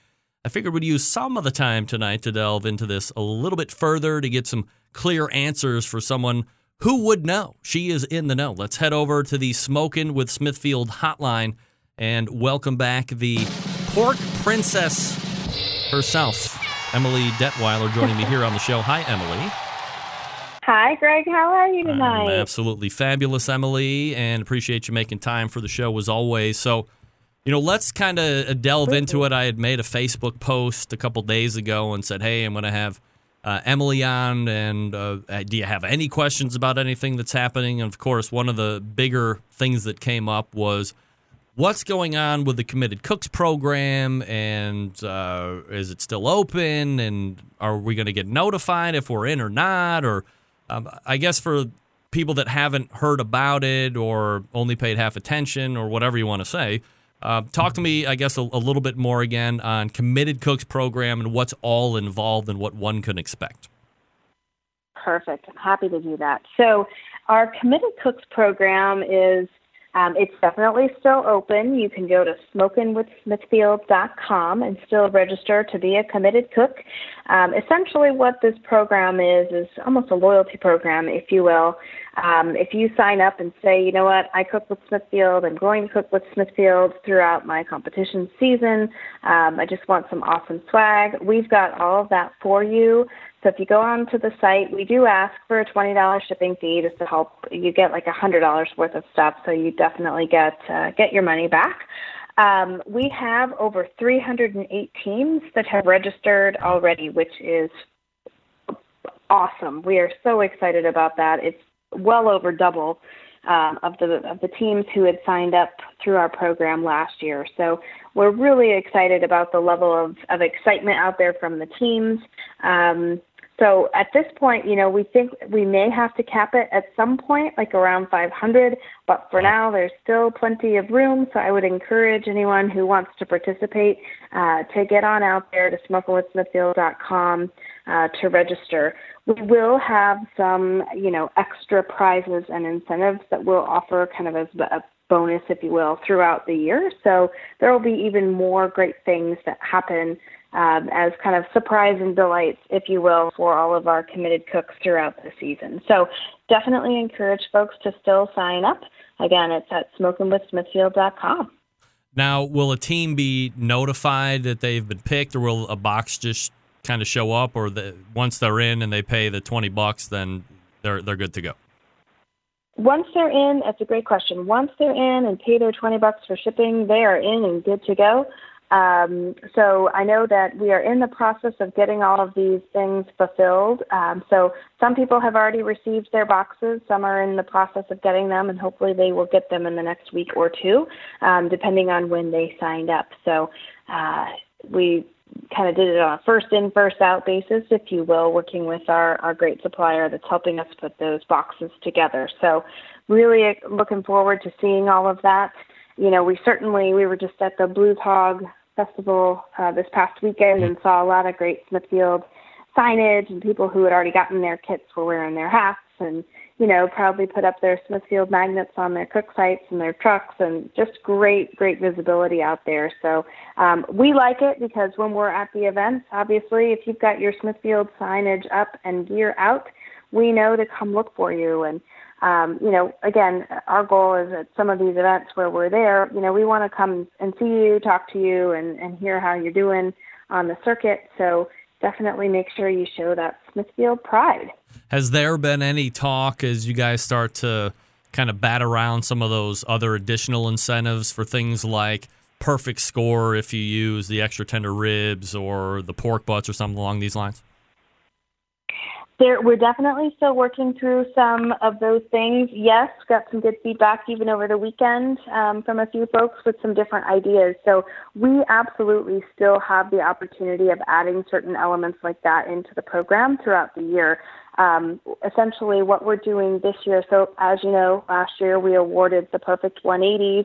I 0.46 0.48
figured 0.48 0.72
we'd 0.72 0.84
use 0.84 1.04
some 1.04 1.36
of 1.36 1.42
the 1.42 1.50
time 1.50 1.86
tonight 1.86 2.22
to 2.22 2.30
delve 2.30 2.66
into 2.66 2.86
this 2.86 3.10
a 3.16 3.20
little 3.20 3.56
bit 3.56 3.72
further 3.72 4.20
to 4.20 4.28
get 4.28 4.46
some 4.46 4.68
clear 4.92 5.28
answers 5.32 5.84
for 5.84 6.00
someone 6.00 6.44
who 6.82 7.02
would 7.02 7.26
know. 7.26 7.56
She 7.62 7.90
is 7.90 8.04
in 8.04 8.28
the 8.28 8.36
know. 8.36 8.52
Let's 8.52 8.76
head 8.76 8.92
over 8.92 9.24
to 9.24 9.38
the 9.38 9.52
Smokin' 9.52 10.14
with 10.14 10.30
Smithfield 10.30 10.88
hotline 10.88 11.56
and 11.98 12.28
welcome 12.40 12.76
back 12.76 13.08
the 13.08 13.38
pork 13.88 14.18
princess 14.44 15.20
herself, 15.90 16.56
Emily 16.94 17.30
Detwiler, 17.30 17.92
joining 17.92 18.16
me 18.16 18.24
here 18.26 18.44
on 18.44 18.52
the 18.52 18.60
show. 18.60 18.80
Hi, 18.82 19.02
Emily. 19.02 19.50
Hi, 20.62 20.94
Greg. 20.94 21.24
How 21.26 21.54
are 21.54 21.68
you 21.70 21.82
tonight? 21.82 22.22
I'm 22.22 22.40
absolutely 22.40 22.88
fabulous, 22.88 23.48
Emily, 23.48 24.14
and 24.14 24.42
appreciate 24.42 24.86
you 24.86 24.94
making 24.94 25.18
time 25.18 25.48
for 25.48 25.60
the 25.60 25.66
show 25.66 25.98
as 25.98 26.08
always. 26.08 26.56
So, 26.56 26.86
you 27.46 27.52
know, 27.52 27.60
let's 27.60 27.92
kind 27.92 28.18
of 28.18 28.60
delve 28.60 28.92
into 28.92 29.22
it. 29.22 29.32
I 29.32 29.44
had 29.44 29.56
made 29.56 29.78
a 29.78 29.84
Facebook 29.84 30.40
post 30.40 30.92
a 30.92 30.96
couple 30.96 31.22
days 31.22 31.54
ago 31.54 31.94
and 31.94 32.04
said, 32.04 32.20
hey, 32.20 32.42
I'm 32.44 32.52
going 32.52 32.64
to 32.64 32.72
have 32.72 33.00
uh, 33.44 33.60
Emily 33.64 34.02
on, 34.02 34.48
and 34.48 34.92
uh, 34.92 35.18
do 35.44 35.56
you 35.56 35.62
have 35.62 35.84
any 35.84 36.08
questions 36.08 36.56
about 36.56 36.76
anything 36.76 37.16
that's 37.16 37.32
happening? 37.32 37.80
And 37.80 37.88
of 37.88 37.98
course, 37.98 38.32
one 38.32 38.48
of 38.48 38.56
the 38.56 38.80
bigger 38.80 39.38
things 39.48 39.84
that 39.84 40.00
came 40.00 40.28
up 40.28 40.56
was 40.56 40.92
what's 41.54 41.84
going 41.84 42.16
on 42.16 42.42
with 42.42 42.56
the 42.56 42.64
Committed 42.64 43.04
Cooks 43.04 43.28
program, 43.28 44.22
and 44.22 45.00
uh, 45.04 45.58
is 45.70 45.92
it 45.92 46.02
still 46.02 46.26
open? 46.26 46.98
And 46.98 47.40
are 47.60 47.78
we 47.78 47.94
going 47.94 48.06
to 48.06 48.12
get 48.12 48.26
notified 48.26 48.96
if 48.96 49.08
we're 49.08 49.26
in 49.26 49.40
or 49.40 49.50
not? 49.50 50.04
Or 50.04 50.24
um, 50.68 50.88
I 51.06 51.16
guess 51.16 51.38
for 51.38 51.66
people 52.10 52.34
that 52.34 52.48
haven't 52.48 52.90
heard 52.90 53.20
about 53.20 53.62
it 53.62 53.96
or 53.96 54.42
only 54.52 54.74
paid 54.74 54.98
half 54.98 55.14
attention 55.14 55.76
or 55.76 55.86
whatever 55.86 56.18
you 56.18 56.26
want 56.26 56.40
to 56.40 56.44
say, 56.44 56.82
uh, 57.22 57.42
talk 57.52 57.74
to 57.74 57.80
me, 57.80 58.06
I 58.06 58.14
guess, 58.14 58.36
a, 58.36 58.42
a, 58.42 58.60
little 58.60 58.82
bit 58.82 58.96
more 58.96 59.22
again 59.22 59.60
on 59.60 59.90
Committed 59.90 60.40
Cooks 60.40 60.64
program 60.64 61.20
and 61.20 61.32
what's 61.32 61.54
all 61.62 61.96
involved 61.96 62.48
and 62.48 62.58
what 62.58 62.74
one 62.74 63.02
can 63.02 63.18
expect. 63.18 63.68
Perfect. 64.94 65.46
I'm 65.48 65.56
happy 65.56 65.88
to 65.88 66.00
do 66.00 66.16
that. 66.18 66.42
So, 66.56 66.86
our 67.28 67.52
Committed 67.60 67.90
Cooks 68.02 68.22
program 68.30 69.02
is 69.02 69.48
um, 69.96 70.14
it's 70.16 70.32
definitely 70.42 70.88
still 71.00 71.24
open. 71.26 71.76
You 71.76 71.88
can 71.88 72.06
go 72.06 72.22
to 72.22 72.34
smokinwithsmithfield.com 72.54 74.62
and 74.62 74.76
still 74.86 75.08
register 75.08 75.64
to 75.72 75.78
be 75.78 75.96
a 75.96 76.04
committed 76.04 76.50
cook. 76.54 76.76
Um, 77.30 77.54
essentially, 77.54 78.10
what 78.10 78.34
this 78.42 78.56
program 78.62 79.20
is 79.20 79.46
is 79.50 79.66
almost 79.86 80.10
a 80.10 80.14
loyalty 80.14 80.58
program, 80.58 81.08
if 81.08 81.32
you 81.32 81.44
will. 81.44 81.78
Um, 82.22 82.56
if 82.56 82.72
you 82.72 82.90
sign 82.96 83.20
up 83.20 83.40
and 83.40 83.52
say, 83.62 83.84
you 83.84 83.92
know 83.92 84.04
what, 84.04 84.30
I 84.32 84.42
cook 84.42 84.68
with 84.70 84.78
Smithfield, 84.88 85.44
I'm 85.44 85.56
going 85.56 85.86
to 85.86 85.92
cook 85.92 86.10
with 86.12 86.22
Smithfield 86.32 86.94
throughout 87.04 87.46
my 87.46 87.62
competition 87.62 88.30
season, 88.40 88.88
um, 89.22 89.60
I 89.60 89.66
just 89.68 89.86
want 89.86 90.06
some 90.08 90.22
awesome 90.22 90.62
swag, 90.70 91.20
we've 91.20 91.48
got 91.48 91.78
all 91.80 92.02
of 92.02 92.08
that 92.08 92.32
for 92.42 92.64
you. 92.64 93.06
So 93.42 93.50
if 93.50 93.58
you 93.58 93.66
go 93.66 93.80
onto 93.80 94.18
the 94.18 94.32
site, 94.40 94.72
we 94.72 94.84
do 94.84 95.06
ask 95.06 95.34
for 95.46 95.60
a 95.60 95.64
$20 95.64 96.20
shipping 96.26 96.56
fee 96.60 96.82
just 96.82 96.98
to 96.98 97.06
help 97.06 97.32
you 97.52 97.70
get 97.70 97.92
like 97.92 98.06
a 98.06 98.12
$100 98.12 98.66
worth 98.76 98.94
of 98.94 99.04
stuff. 99.12 99.34
So 99.44 99.52
you 99.52 99.70
definitely 99.70 100.26
get 100.26 100.58
uh, 100.68 100.90
get 100.96 101.12
your 101.12 101.22
money 101.22 101.46
back. 101.46 101.82
Um, 102.38 102.82
we 102.86 103.08
have 103.16 103.52
over 103.58 103.88
308 103.98 104.90
teams 105.04 105.42
that 105.54 105.66
have 105.66 105.86
registered 105.86 106.56
already, 106.56 107.08
which 107.08 107.32
is 107.40 107.70
awesome. 109.30 109.82
We 109.82 109.98
are 109.98 110.10
so 110.22 110.40
excited 110.40 110.84
about 110.84 111.16
that. 111.16 111.38
It's 111.42 111.62
well 111.92 112.28
over 112.28 112.52
double 112.52 113.00
um, 113.46 113.78
of 113.82 113.94
the 113.98 114.20
of 114.28 114.40
the 114.40 114.48
teams 114.48 114.84
who 114.94 115.04
had 115.04 115.18
signed 115.24 115.54
up 115.54 115.70
through 116.02 116.16
our 116.16 116.28
program 116.28 116.84
last 116.84 117.22
year. 117.22 117.46
So 117.56 117.80
we're 118.14 118.30
really 118.30 118.72
excited 118.72 119.22
about 119.22 119.52
the 119.52 119.60
level 119.60 119.92
of, 119.92 120.16
of 120.28 120.40
excitement 120.40 120.98
out 120.98 121.18
there 121.18 121.34
from 121.34 121.58
the 121.58 121.66
teams. 121.78 122.20
Um, 122.62 123.20
so 123.58 123.88
at 123.94 124.08
this 124.12 124.26
point, 124.36 124.66
you 124.66 124.76
know, 124.76 124.90
we 124.90 125.04
think 125.04 125.30
we 125.48 125.64
may 125.64 125.88
have 125.88 126.14
to 126.16 126.22
cap 126.22 126.50
it 126.52 126.68
at 126.72 126.84
some 126.94 127.16
point, 127.16 127.54
like 127.56 127.72
around 127.72 128.08
500. 128.10 128.76
But 129.06 129.28
for 129.30 129.40
now, 129.40 129.70
there's 129.70 129.92
still 130.02 130.30
plenty 130.30 130.76
of 130.76 130.90
room. 130.90 131.26
So 131.32 131.40
I 131.40 131.50
would 131.50 131.64
encourage 131.64 132.28
anyone 132.28 132.68
who 132.68 132.86
wants 132.86 133.12
to 133.18 133.24
participate 133.24 133.98
uh, 134.32 134.64
to 134.74 134.84
get 134.84 135.04
on 135.04 135.22
out 135.22 135.50
there 135.52 135.70
to 135.70 135.78
smokinwithsmithfield.com 135.88 137.50
uh, 137.86 138.08
to 138.20 138.28
register. 138.28 138.94
We 139.26 139.42
will 139.42 139.78
have 139.78 140.18
some, 140.36 140.82
you 140.94 141.10
know, 141.10 141.30
extra 141.36 141.82
prizes 141.82 142.44
and 142.48 142.66
incentives 142.66 143.20
that 143.30 143.44
we'll 143.44 143.58
offer 143.58 144.08
kind 144.16 144.28
of 144.28 144.36
as 144.36 144.48
a 144.58 144.82
bonus, 145.08 145.42
if 145.48 145.62
you 145.62 145.70
will, 145.70 145.98
throughout 146.06 146.46
the 146.46 146.54
year. 146.54 146.90
So 147.04 147.30
there 147.60 147.72
will 147.72 147.80
be 147.80 147.92
even 148.06 148.32
more 148.32 148.68
great 148.68 148.96
things 149.04 149.38
that 149.46 149.58
happen 149.60 150.16
um, 150.52 150.88
as 150.92 151.12
kind 151.22 151.36
of 151.36 151.44
surprise 151.52 151.98
and 152.00 152.16
delights, 152.16 152.58
if 152.70 152.84
you 152.88 153.02
will, 153.02 153.30
for 153.36 153.58
all 153.58 153.74
of 153.74 153.86
our 153.86 154.02
committed 154.02 154.46
cooks 154.50 154.74
throughout 154.82 155.16
the 155.22 155.30
season. 155.38 155.80
So 155.86 156.08
definitely 156.48 156.98
encourage 156.98 157.42
folks 157.52 157.74
to 157.82 157.92
still 158.00 158.30
sign 158.34 158.64
up. 158.64 158.80
Again, 159.20 159.50
it's 159.50 159.66
at 159.70 159.88
smokingwithsmithfield.com. 159.98 161.50
Now, 162.14 162.44
will 162.44 162.72
a 162.72 162.78
team 162.78 163.14
be 163.14 163.52
notified 163.56 164.44
that 164.44 164.60
they've 164.60 164.86
been 164.86 165.00
picked, 165.00 165.36
or 165.36 165.40
will 165.40 165.68
a 165.68 165.76
box 165.76 166.16
just 166.16 166.52
kind 166.86 167.02
of 167.02 167.08
show 167.08 167.32
up, 167.32 167.56
or 167.56 167.70
the, 167.70 167.94
once 168.14 168.38
they're 168.38 168.60
in 168.60 168.82
and 168.82 168.90
they 168.92 169.02
pay 169.02 169.28
the 169.28 169.40
twenty 169.40 169.68
bucks, 169.68 170.08
then 170.08 170.44
they're 170.82 171.02
they're 171.02 171.16
good 171.24 171.34
to 171.34 171.42
go? 171.42 171.52
Once 172.92 173.06
they're 173.14 173.30
in, 173.30 173.62
that's 173.64 173.80
a 173.80 173.88
great 173.92 174.04
question. 174.04 174.46
Once 174.46 174.70
they're 174.78 174.98
in 175.08 175.26
and 175.26 175.38
pay 175.40 175.56
their 175.58 175.72
twenty 175.72 175.98
bucks 175.98 176.20
for 176.26 176.36
shipping, 176.36 176.86
they 176.86 177.02
are 177.10 177.16
in 177.16 177.44
and 177.44 177.64
good 177.64 177.82
to 177.84 177.94
go. 177.94 178.26
Um, 178.70 179.36
so 179.54 179.90
I 179.94 180.02
know 180.02 180.26
that 180.26 180.56
we 180.56 180.72
are 180.72 180.80
in 180.80 180.98
the 180.98 181.06
process 181.06 181.54
of 181.60 181.72
getting 181.76 182.02
all 182.02 182.20
of 182.20 182.34
these 182.34 182.60
things 182.72 183.06
fulfilled. 183.16 183.84
Um, 183.92 184.24
so 184.28 184.52
some 184.80 184.96
people 184.96 185.20
have 185.20 185.36
already 185.36 185.62
received 185.62 186.08
their 186.10 186.26
boxes. 186.26 186.80
Some 186.88 187.04
are 187.04 187.22
in 187.22 187.36
the 187.36 187.44
process 187.44 187.84
of 187.90 188.02
getting 188.02 188.28
them, 188.28 188.50
and 188.50 188.58
hopefully 188.58 188.92
they 188.92 189.12
will 189.12 189.30
get 189.36 189.48
them 189.50 189.66
in 189.66 189.76
the 189.76 189.84
next 189.84 190.12
week 190.12 190.30
or 190.34 190.50
two, 190.50 190.88
um, 191.20 191.48
depending 191.48 191.90
on 191.90 192.10
when 192.10 192.32
they 192.32 192.56
signed 192.58 192.90
up. 192.90 193.08
So 193.24 193.50
uh, 193.88 194.26
we 194.68 195.06
kind 195.54 195.68
of 195.68 195.76
did 195.76 195.88
it 195.88 195.98
on 195.98 196.18
a 196.18 196.22
first 196.24 196.46
in, 196.52 196.70
first 196.70 197.00
out 197.00 197.26
basis, 197.26 197.64
if 197.70 197.90
you 197.90 198.04
will, 198.04 198.32
working 198.32 198.66
with 198.66 198.88
our, 198.88 199.20
our 199.20 199.34
great 199.34 199.60
supplier 199.62 200.08
that's 200.08 200.24
helping 200.28 200.58
us 200.58 200.68
put 200.80 200.98
those 200.98 201.24
boxes 201.24 201.70
together. 201.82 202.28
So 202.40 202.64
really 203.08 203.58
looking 203.70 204.02
forward 204.02 204.42
to 204.42 204.52
seeing 204.60 204.88
all 204.88 205.08
of 205.08 205.20
that 205.22 205.52
you 205.96 206.10
know, 206.10 206.22
we 206.22 206.38
certainly 206.44 206.92
we 206.92 207.06
were 207.06 207.16
just 207.16 207.40
at 207.40 207.56
the 207.58 207.66
Blues 207.66 207.96
Hog 208.02 208.44
Festival 208.76 209.44
uh, 209.58 209.72
this 209.72 209.86
past 209.92 210.22
weekend 210.22 210.62
and 210.62 210.76
saw 210.82 211.02
a 211.02 211.06
lot 211.06 211.26
of 211.26 211.36
great 211.36 211.62
Smithfield 211.68 212.22
signage 212.76 213.30
and 213.30 213.40
people 213.40 213.68
who 213.68 213.84
had 213.84 213.92
already 213.92 214.12
gotten 214.12 214.42
their 214.42 214.58
kits 214.58 214.84
were 214.94 215.06
wearing 215.06 215.34
their 215.34 215.48
hats 215.48 215.78
and 215.98 216.22
you 216.58 216.66
know 216.66 216.88
proudly 216.88 217.26
put 217.26 217.44
up 217.44 217.60
their 217.60 217.80
Smithfield 217.86 218.30
magnets 218.30 218.72
on 218.76 218.94
their 218.94 219.06
cook 219.06 219.26
sites 219.36 219.64
and 219.70 219.80
their 219.80 219.92
trucks 219.92 220.34
and 220.38 220.70
just 220.76 220.92
great 221.02 221.54
great 221.56 221.80
visibility 221.80 222.42
out 222.42 222.60
there. 222.66 222.92
So 223.02 223.26
um, 223.56 223.84
we 223.92 224.14
like 224.14 224.38
it 224.40 224.58
because 224.60 224.90
when 224.96 225.12
we're 225.12 225.30
at 225.30 225.48
the 225.52 225.66
events, 225.66 226.06
obviously 226.12 226.72
if 226.72 226.80
you've 226.86 226.98
got 226.98 227.20
your 227.20 227.32
Smithfield 227.40 227.88
signage 228.00 228.46
up 228.52 228.78
and 228.84 229.06
gear 229.06 229.34
out, 229.38 229.68
we 230.12 230.32
know 230.32 230.56
to 230.56 230.64
come 230.66 230.94
look 230.94 231.14
for 231.14 231.32
you 231.32 231.64
and 231.64 231.80
um, 232.22 232.58
you 232.62 232.70
know, 232.70 232.94
again, 233.02 233.46
our 233.66 233.84
goal 233.84 234.14
is 234.14 234.32
at 234.32 234.48
some 234.56 234.70
of 234.70 234.78
these 234.78 234.96
events 234.96 235.32
where 235.34 235.50
we're 235.50 235.68
there, 235.68 236.10
you 236.14 236.20
know, 236.20 236.32
we 236.32 236.44
want 236.44 236.70
to 236.70 236.74
come 236.74 237.06
and 237.20 237.34
see 237.38 237.44
you, 237.44 237.78
talk 237.78 238.10
to 238.12 238.18
you, 238.18 238.52
and, 238.52 238.78
and 238.78 238.98
hear 238.98 239.20
how 239.20 239.34
you're 239.34 239.52
doing 239.52 239.92
on 240.30 240.48
the 240.48 240.56
circuit. 240.64 241.10
So 241.18 241.48
definitely 241.80 242.28
make 242.28 242.46
sure 242.56 242.68
you 242.68 242.86
show 242.96 243.14
that 243.14 243.40
Smithfield 243.52 244.02
pride. 244.02 244.50
Has 244.88 245.10
there 245.10 245.36
been 245.38 245.62
any 245.62 245.90
talk 245.90 246.44
as 246.44 246.66
you 246.66 246.74
guys 246.74 247.02
start 247.02 247.34
to 247.34 247.72
kind 248.12 248.30
of 248.30 248.40
bat 248.40 248.62
around 248.62 249.02
some 249.02 249.22
of 249.22 249.30
those 249.30 249.64
other 249.68 249.94
additional 249.94 250.48
incentives 250.48 251.12
for 251.12 251.24
things 251.24 251.64
like 251.64 252.08
perfect 252.38 252.80
score 252.80 253.34
if 253.34 253.52
you 253.52 253.60
use 253.60 254.08
the 254.08 254.20
extra 254.20 254.44
tender 254.44 254.72
ribs 254.72 255.34
or 255.34 255.82
the 255.82 255.94
pork 255.94 256.26
butts 256.26 256.48
or 256.48 256.52
something 256.52 256.78
along 256.78 257.00
these 257.00 257.16
lines? 257.16 257.42
There, 259.18 259.40
we're 259.40 259.56
definitely 259.56 260.12
still 260.18 260.34
working 260.34 260.74
through 260.78 261.06
some 261.14 261.54
of 261.62 261.80
those 261.80 262.02
things. 262.10 262.50
Yes, 262.52 262.90
got 263.08 263.22
some 263.30 263.40
good 263.40 263.54
feedback 263.62 264.02
even 264.10 264.28
over 264.28 264.46
the 264.46 264.58
weekend 264.58 265.18
um, 265.32 265.62
from 265.62 265.78
a 265.78 265.86
few 265.86 266.06
folks 266.12 266.36
with 266.44 266.56
some 266.60 266.74
different 266.74 267.06
ideas. 267.06 267.54
So 267.64 267.86
we 268.14 268.42
absolutely 268.50 269.24
still 269.34 269.58
have 269.60 269.90
the 269.90 270.00
opportunity 270.00 270.68
of 270.68 270.80
adding 270.86 271.24
certain 271.30 271.56
elements 271.56 271.98
like 272.02 272.20
that 272.22 272.46
into 272.46 272.68
the 272.76 272.82
program 272.82 273.38
throughout 273.42 273.74
the 273.74 273.82
year. 273.82 274.20
Um, 274.58 275.00
essentially, 275.26 275.82
what 275.82 276.04
we're 276.04 276.16
doing 276.16 276.60
this 276.62 276.76
year. 276.84 277.02
So 277.08 277.30
as 277.38 277.60
you 277.62 277.72
know, 277.72 278.04
last 278.10 278.32
year 278.38 278.60
we 278.60 278.74
awarded 278.74 279.28
the 279.32 279.38
Perfect 279.38 279.82
180s. 279.82 280.44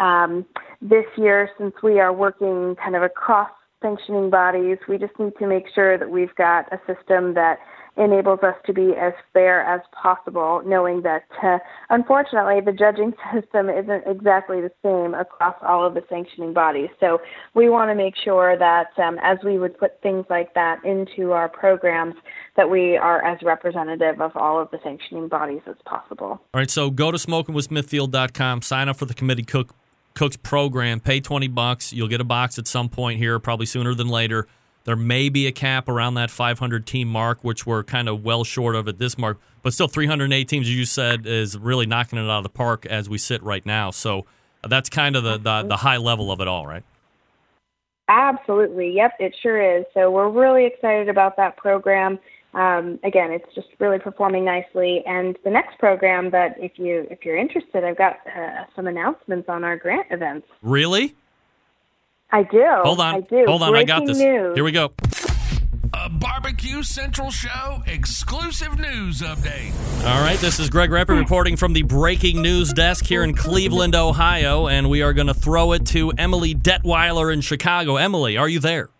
Um, 0.00 0.44
this 0.82 1.06
year, 1.16 1.50
since 1.56 1.74
we 1.84 2.00
are 2.00 2.12
working 2.12 2.74
kind 2.82 2.96
of 2.96 3.02
across 3.02 3.50
sanctioning 3.80 4.28
bodies, 4.30 4.78
we 4.88 4.98
just 4.98 5.16
need 5.20 5.34
to 5.38 5.46
make 5.46 5.66
sure 5.72 5.96
that 5.98 6.10
we've 6.10 6.34
got 6.34 6.66
a 6.72 6.78
system 6.86 7.34
that 7.34 7.58
enables 7.98 8.40
us 8.42 8.54
to 8.66 8.72
be 8.72 8.94
as 8.96 9.12
fair 9.32 9.62
as 9.62 9.80
possible, 9.92 10.62
knowing 10.64 11.02
that 11.02 11.24
uh, 11.42 11.58
unfortunately 11.90 12.60
the 12.60 12.72
judging 12.72 13.12
system 13.34 13.68
isn't 13.68 14.04
exactly 14.06 14.60
the 14.60 14.70
same 14.82 15.14
across 15.14 15.56
all 15.62 15.86
of 15.86 15.94
the 15.94 16.02
sanctioning 16.08 16.52
bodies. 16.52 16.88
So 17.00 17.20
we 17.54 17.68
want 17.68 17.90
to 17.90 17.94
make 17.94 18.14
sure 18.16 18.56
that 18.56 18.88
um, 18.98 19.18
as 19.22 19.38
we 19.44 19.58
would 19.58 19.76
put 19.78 20.00
things 20.02 20.24
like 20.30 20.54
that 20.54 20.84
into 20.84 21.32
our 21.32 21.48
programs, 21.48 22.14
that 22.56 22.70
we 22.70 22.96
are 22.96 23.24
as 23.24 23.38
representative 23.42 24.20
of 24.20 24.36
all 24.36 24.60
of 24.60 24.70
the 24.70 24.78
sanctioning 24.82 25.28
bodies 25.28 25.62
as 25.66 25.76
possible. 25.84 26.28
All 26.28 26.48
right, 26.54 26.70
so 26.70 26.90
go 26.90 27.10
to 27.10 27.18
smokingwithsmithfield.com, 27.18 28.62
sign 28.62 28.88
up 28.88 28.96
for 28.96 29.04
the 29.04 29.14
committee 29.14 29.44
cook 29.44 29.74
cooks 30.14 30.36
program, 30.36 30.98
pay 30.98 31.20
20 31.20 31.46
bucks, 31.46 31.92
you'll 31.92 32.08
get 32.08 32.20
a 32.20 32.24
box 32.24 32.58
at 32.58 32.66
some 32.66 32.88
point 32.88 33.18
here, 33.18 33.38
probably 33.38 33.66
sooner 33.66 33.94
than 33.94 34.08
later 34.08 34.48
there 34.84 34.96
may 34.96 35.28
be 35.28 35.46
a 35.46 35.52
cap 35.52 35.88
around 35.88 36.14
that 36.14 36.30
500 36.30 36.86
team 36.86 37.08
mark, 37.08 37.42
which 37.42 37.66
we're 37.66 37.84
kind 37.84 38.08
of 38.08 38.24
well 38.24 38.44
short 38.44 38.74
of 38.74 38.88
at 38.88 38.98
this 38.98 39.18
mark, 39.18 39.38
but 39.62 39.72
still 39.72 39.88
308 39.88 40.48
teams, 40.48 40.66
as 40.66 40.74
you 40.74 40.84
said, 40.84 41.26
is 41.26 41.58
really 41.58 41.86
knocking 41.86 42.18
it 42.18 42.22
out 42.22 42.38
of 42.38 42.42
the 42.42 42.48
park 42.48 42.86
as 42.86 43.08
we 43.08 43.18
sit 43.18 43.42
right 43.42 43.64
now. 43.66 43.90
So 43.90 44.24
that's 44.66 44.88
kind 44.88 45.16
of 45.16 45.24
the, 45.24 45.38
the, 45.38 45.68
the 45.68 45.76
high 45.78 45.98
level 45.98 46.32
of 46.32 46.40
it 46.40 46.48
all, 46.48 46.66
right? 46.66 46.84
Absolutely. 48.08 48.94
Yep, 48.94 49.12
it 49.20 49.36
sure 49.42 49.78
is. 49.78 49.84
So 49.92 50.10
we're 50.10 50.30
really 50.30 50.64
excited 50.64 51.08
about 51.08 51.36
that 51.36 51.56
program. 51.58 52.18
Um, 52.54 52.98
again, 53.04 53.30
it's 53.30 53.54
just 53.54 53.68
really 53.78 53.98
performing 53.98 54.44
nicely. 54.44 55.02
And 55.06 55.36
the 55.44 55.50
next 55.50 55.78
program 55.78 56.30
that, 56.30 56.56
if 56.58 56.72
you 56.78 57.06
if 57.10 57.24
you're 57.24 57.36
interested, 57.36 57.84
I've 57.84 57.98
got 57.98 58.16
uh, 58.26 58.64
some 58.74 58.86
announcements 58.86 59.48
on 59.50 59.64
our 59.64 59.76
grant 59.76 60.06
events. 60.10 60.46
Really? 60.62 61.14
I 62.30 62.42
do. 62.42 62.66
Hold 62.82 63.00
on. 63.00 63.14
I 63.14 63.20
do. 63.20 63.44
Hold 63.46 63.62
on. 63.62 63.70
Breaking 63.70 63.90
I 63.90 63.98
got 63.98 64.06
this. 64.06 64.18
News. 64.18 64.54
Here 64.54 64.64
we 64.64 64.72
go. 64.72 64.92
A 65.94 66.08
Barbecue 66.10 66.82
Central 66.82 67.30
Show 67.30 67.82
exclusive 67.86 68.78
news 68.78 69.20
update. 69.20 69.72
All 70.04 70.22
right, 70.22 70.38
this 70.38 70.60
is 70.60 70.68
Greg 70.70 70.90
Rempe 70.90 71.08
reporting 71.18 71.56
from 71.56 71.72
the 71.72 71.82
breaking 71.82 72.40
news 72.42 72.72
desk 72.72 73.06
here 73.06 73.24
in 73.24 73.34
Cleveland, 73.34 73.94
Ohio, 73.94 74.68
and 74.68 74.90
we 74.90 75.02
are 75.02 75.12
going 75.12 75.26
to 75.26 75.34
throw 75.34 75.72
it 75.72 75.86
to 75.86 76.10
Emily 76.18 76.54
Detwiler 76.54 77.32
in 77.32 77.40
Chicago. 77.40 77.96
Emily, 77.96 78.36
are 78.36 78.48
you 78.48 78.60
there? 78.60 78.90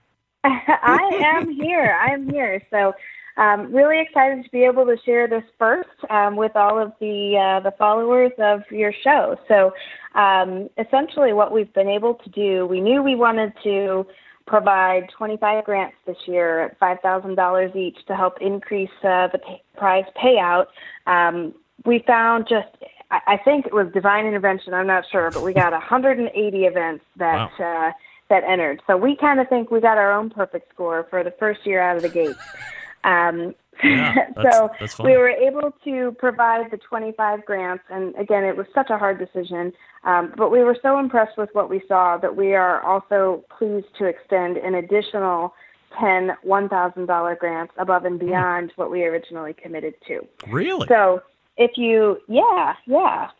I 0.44 1.36
am 1.36 1.50
here. 1.50 1.98
I 2.00 2.12
am 2.12 2.30
here. 2.30 2.62
So, 2.70 2.94
um, 3.36 3.72
really 3.72 4.00
excited 4.00 4.44
to 4.44 4.50
be 4.50 4.64
able 4.64 4.86
to 4.86 4.96
share 5.04 5.28
this 5.28 5.44
first 5.58 5.88
um, 6.10 6.36
with 6.36 6.56
all 6.56 6.78
of 6.80 6.92
the 7.00 7.36
uh, 7.36 7.60
the 7.60 7.74
followers 7.76 8.32
of 8.38 8.62
your 8.70 8.92
show. 9.04 9.36
So, 9.48 9.72
um, 10.18 10.70
essentially, 10.78 11.32
what 11.32 11.52
we've 11.52 11.72
been 11.74 11.88
able 11.88 12.14
to 12.14 12.30
do, 12.30 12.66
we 12.66 12.80
knew 12.80 13.02
we 13.02 13.14
wanted 13.14 13.52
to 13.64 14.06
provide 14.46 15.08
25 15.16 15.64
grants 15.64 15.96
this 16.06 16.16
year 16.26 16.60
at 16.60 16.78
$5,000 16.78 17.76
each 17.76 17.98
to 18.06 18.14
help 18.14 18.40
increase 18.40 18.88
uh, 19.02 19.26
the 19.32 19.38
pay- 19.44 19.62
prize 19.76 20.04
payout. 20.16 20.66
Um, 21.08 21.52
we 21.84 22.04
found 22.06 22.46
just, 22.48 22.68
I 23.10 23.40
think 23.44 23.66
it 23.66 23.74
was 23.74 23.88
divine 23.92 24.24
intervention. 24.24 24.72
I'm 24.72 24.86
not 24.86 25.04
sure, 25.10 25.32
but 25.32 25.42
we 25.42 25.52
got 25.52 25.72
180 25.72 26.64
events 26.64 27.04
that. 27.16 27.50
Wow. 27.58 27.88
Uh, 27.88 27.92
that 28.28 28.42
entered. 28.44 28.82
So 28.86 28.96
we 28.96 29.16
kind 29.16 29.40
of 29.40 29.48
think 29.48 29.70
we 29.70 29.80
got 29.80 29.98
our 29.98 30.12
own 30.12 30.30
perfect 30.30 30.72
score 30.74 31.06
for 31.10 31.22
the 31.22 31.30
first 31.38 31.64
year 31.64 31.80
out 31.80 31.96
of 31.96 32.02
the 32.02 32.08
gate. 32.08 32.34
Um, 33.06 33.54
yeah, 33.84 34.14
that's, 34.34 34.56
so 34.56 34.70
that's 34.80 34.98
we 34.98 35.16
were 35.16 35.28
able 35.28 35.72
to 35.84 36.14
provide 36.18 36.70
the 36.70 36.78
25 36.78 37.44
grants, 37.44 37.84
and 37.88 38.14
again, 38.16 38.44
it 38.44 38.56
was 38.56 38.66
such 38.74 38.90
a 38.90 38.98
hard 38.98 39.18
decision, 39.18 39.72
um, 40.04 40.32
but 40.36 40.50
we 40.50 40.60
were 40.64 40.76
so 40.82 40.98
impressed 40.98 41.38
with 41.38 41.50
what 41.52 41.70
we 41.70 41.80
saw 41.86 42.18
that 42.18 42.34
we 42.36 42.54
are 42.54 42.82
also 42.82 43.44
pleased 43.56 43.86
to 43.98 44.06
extend 44.06 44.56
an 44.56 44.74
additional 44.74 45.54
10 46.00 46.32
$1,000 46.44 47.38
grants 47.38 47.72
above 47.78 48.04
and 48.04 48.20
Hmm. 48.20 48.26
beyond 48.26 48.72
what 48.76 48.90
we 48.90 49.04
originally 49.04 49.54
committed 49.54 49.94
to. 50.08 50.26
Really? 50.48 50.88
So 50.88 51.22
if 51.56 51.72
you, 51.76 52.18
yeah, 52.28 52.74
yeah. 52.86 53.30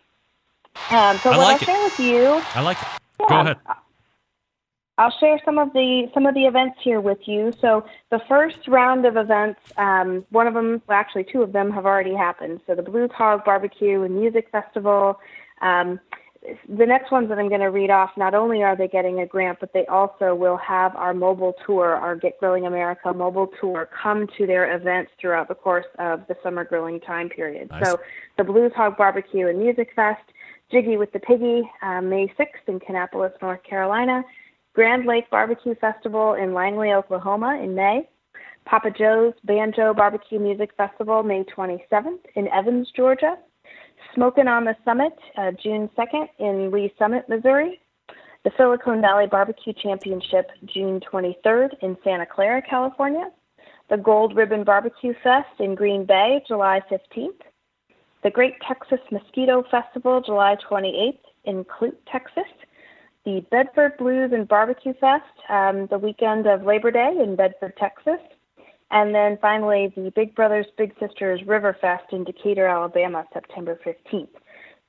Um, 0.91 1.19
so 1.23 1.31
I 1.31 1.37
what 1.39 1.45
like 1.45 1.57
I'll 1.57 1.63
it. 1.63 1.65
share 1.65 1.85
with 1.85 2.01
you 2.01 2.43
I 2.55 2.61
like 2.61 2.79
it. 2.81 2.89
Go 3.29 3.41
ahead. 3.41 3.57
I'll 4.99 5.15
share 5.21 5.39
some 5.45 5.59
of 5.59 5.73
the 5.75 6.11
some 6.15 6.25
of 6.25 6.35
the 6.35 6.47
events 6.47 6.79
here 6.83 7.01
with 7.01 7.19
you. 7.27 7.53
So 7.61 7.85
the 8.11 8.21
first 8.29 8.67
round 8.67 9.05
of 9.05 9.17
events, 9.17 9.61
um, 9.77 10.25
one 10.31 10.47
of 10.47 10.55
them, 10.55 10.81
well, 10.87 10.99
actually 10.99 11.25
two 11.25 11.43
of 11.43 11.53
them, 11.53 11.71
have 11.71 11.85
already 11.85 12.15
happened. 12.15 12.61
So 12.67 12.75
the 12.75 12.83
Blues 12.83 13.11
Hog 13.15 13.45
Barbecue 13.45 14.03
and 14.03 14.15
Music 14.15 14.49
Festival. 14.51 15.21
Um, 15.61 16.01
the 16.69 16.87
next 16.87 17.11
ones 17.11 17.29
that 17.29 17.39
I'm 17.39 17.49
going 17.49 17.61
to 17.61 17.71
read 17.71 17.91
off, 17.91 18.11
not 18.17 18.35
only 18.35 18.63
are 18.63 18.77
they 18.77 18.87
getting 18.87 19.21
a 19.21 19.27
grant, 19.27 19.59
but 19.59 19.73
they 19.73 19.85
also 19.87 20.35
will 20.35 20.57
have 20.57 20.95
our 20.95 21.13
mobile 21.13 21.55
tour, 21.67 21.95
our 21.95 22.15
Get 22.15 22.39
Grilling 22.39 22.67
America 22.67 23.13
mobile 23.13 23.49
tour, 23.61 23.89
come 24.03 24.29
to 24.39 24.47
their 24.47 24.77
events 24.77 25.11
throughout 25.21 25.49
the 25.49 25.55
course 25.55 25.87
of 25.99 26.27
the 26.29 26.37
summer 26.43 26.65
grilling 26.65 27.01
time 27.01 27.29
period. 27.29 27.71
Nice. 27.71 27.85
So 27.85 28.01
the 28.39 28.45
Blues 28.45 28.73
Hog 28.77 28.97
Barbecue 28.97 29.49
and 29.49 29.59
Music 29.59 29.91
Fest, 29.97 30.23
Jiggy 30.71 30.97
with 30.97 31.13
the 31.13 31.19
Piggy, 31.19 31.69
uh, 31.83 32.01
May 32.01 32.33
6th 32.39 32.69
in 32.69 32.81
Kannapolis, 32.81 33.33
North 33.43 33.63
Carolina, 33.65 34.25
Grand 34.77 35.07
Lake 35.07 35.31
Barbecue 35.31 35.75
Festival 35.77 36.35
in 36.35 36.53
Langley, 36.53 36.93
Oklahoma 36.93 37.59
in 37.63 37.75
May, 37.75 38.07
Papa 38.67 38.91
Joe's 38.91 39.33
Banjo 39.45 39.95
Barbecue 39.95 40.39
Music 40.39 40.69
Festival 40.77 41.23
May 41.23 41.45
27th 41.45 42.19
in 42.35 42.47
Evans, 42.49 42.87
Georgia, 42.95 43.39
Smokin' 44.15 44.49
on 44.49 44.67
the 44.67 44.77
Summit, 44.85 45.15
uh, 45.39 45.53
June 45.63 45.89
2nd 45.97 46.29
in 46.39 46.71
Lee 46.71 46.93
Summit, 46.99 47.27
Missouri. 47.27 47.81
The 48.45 48.51
Silicon 48.59 49.01
Valley 49.01 49.27
Barbecue 49.27 49.73
Championship, 49.73 50.51
June 50.67 51.01
23rd 51.11 51.71
in 51.81 51.97
Santa 52.05 52.27
Clara, 52.27 52.61
California. 52.61 53.31
The 53.89 53.97
Gold 53.97 54.37
Ribbon 54.37 54.63
Barbecue 54.63 55.15
Fest 55.25 55.59
in 55.59 55.75
Green 55.75 56.05
Bay, 56.05 56.45
July 56.47 56.83
15th. 56.91 57.41
The 58.23 58.31
Great 58.31 58.57
Texas 58.61 59.01
Mosquito 59.11 59.65
Festival, 59.71 60.21
July 60.21 60.57
28th 60.71 61.17
in 61.47 61.65
Clute, 61.65 61.97
Texas. 62.13 62.45
The 63.27 63.45
Bedford 63.51 63.97
Blues 63.99 64.31
and 64.33 64.47
Barbecue 64.47 64.95
Fest, 65.01 65.25
um, 65.49 65.89
the 65.91 65.99
weekend 65.99 66.47
of 66.47 66.63
Labor 66.63 66.93
Day 66.93 67.13
in 67.21 67.35
Bedford, 67.35 67.73
Texas. 67.77 68.21
And 68.93 69.13
then 69.13 69.37
finally, 69.43 69.93
the 69.97 70.13
Big 70.15 70.33
Brothers 70.37 70.67
Big 70.79 70.93
Sisters 71.01 71.41
River 71.45 71.77
Fest 71.81 72.05
in 72.13 72.23
Decatur, 72.23 72.69
Alabama, 72.69 73.25
September 73.33 73.81
15th. 73.85 74.29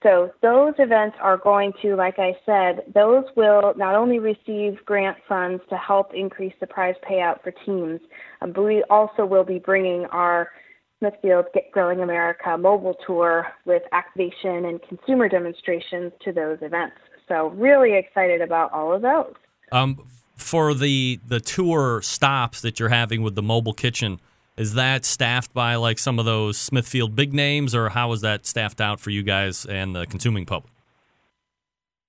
So 0.04 0.32
those 0.44 0.76
events 0.78 1.18
are 1.20 1.38
going 1.38 1.74
to, 1.82 1.96
like 1.96 2.20
I 2.20 2.38
said, 2.46 2.84
those 2.94 3.24
will 3.36 3.74
not 3.76 3.96
only 3.96 4.20
receive 4.20 4.86
grant 4.86 5.18
funds 5.28 5.64
to 5.72 5.76
help 5.76 6.14
increase 6.14 6.54
the 6.60 6.68
prize 6.68 6.94
payout 7.10 7.42
for 7.42 7.50
teams, 7.66 8.00
um, 8.42 8.52
but 8.52 8.62
we 8.62 8.84
also 8.92 9.26
will 9.26 9.46
be 9.46 9.58
bringing 9.58 10.06
our 10.12 10.52
Smithfield 11.00 11.46
Get 11.56 11.72
Grilling 11.72 12.02
America 12.02 12.56
mobile 12.56 12.98
tour 13.08 13.48
with 13.66 13.82
activation 13.94 14.66
and 14.66 14.80
consumer 14.84 15.28
demonstrations 15.28 16.12
to 16.24 16.32
those 16.32 16.60
events. 16.62 16.98
So 17.28 17.50
really 17.50 17.98
excited 17.98 18.42
about 18.42 18.72
all 18.72 18.94
of 18.94 19.02
those. 19.02 19.34
Um, 19.72 20.08
for 20.36 20.74
the 20.74 21.20
the 21.26 21.40
tour 21.40 22.02
stops 22.02 22.62
that 22.62 22.80
you're 22.80 22.90
having 22.90 23.22
with 23.22 23.36
the 23.36 23.42
mobile 23.42 23.74
kitchen, 23.74 24.20
is 24.56 24.74
that 24.76 25.06
staffed 25.06 25.54
by 25.54 25.76
like 25.76 26.00
some 26.00 26.20
of 26.20 26.26
those 26.26 26.58
Smithfield 26.58 27.16
big 27.16 27.34
names, 27.34 27.76
or 27.76 27.90
how 27.90 28.12
is 28.12 28.22
that 28.22 28.46
staffed 28.46 28.80
out 28.80 29.00
for 29.00 29.10
you 29.10 29.24
guys 29.24 29.66
and 29.66 29.96
the 29.96 30.06
consuming 30.06 30.46
public? 30.46 30.72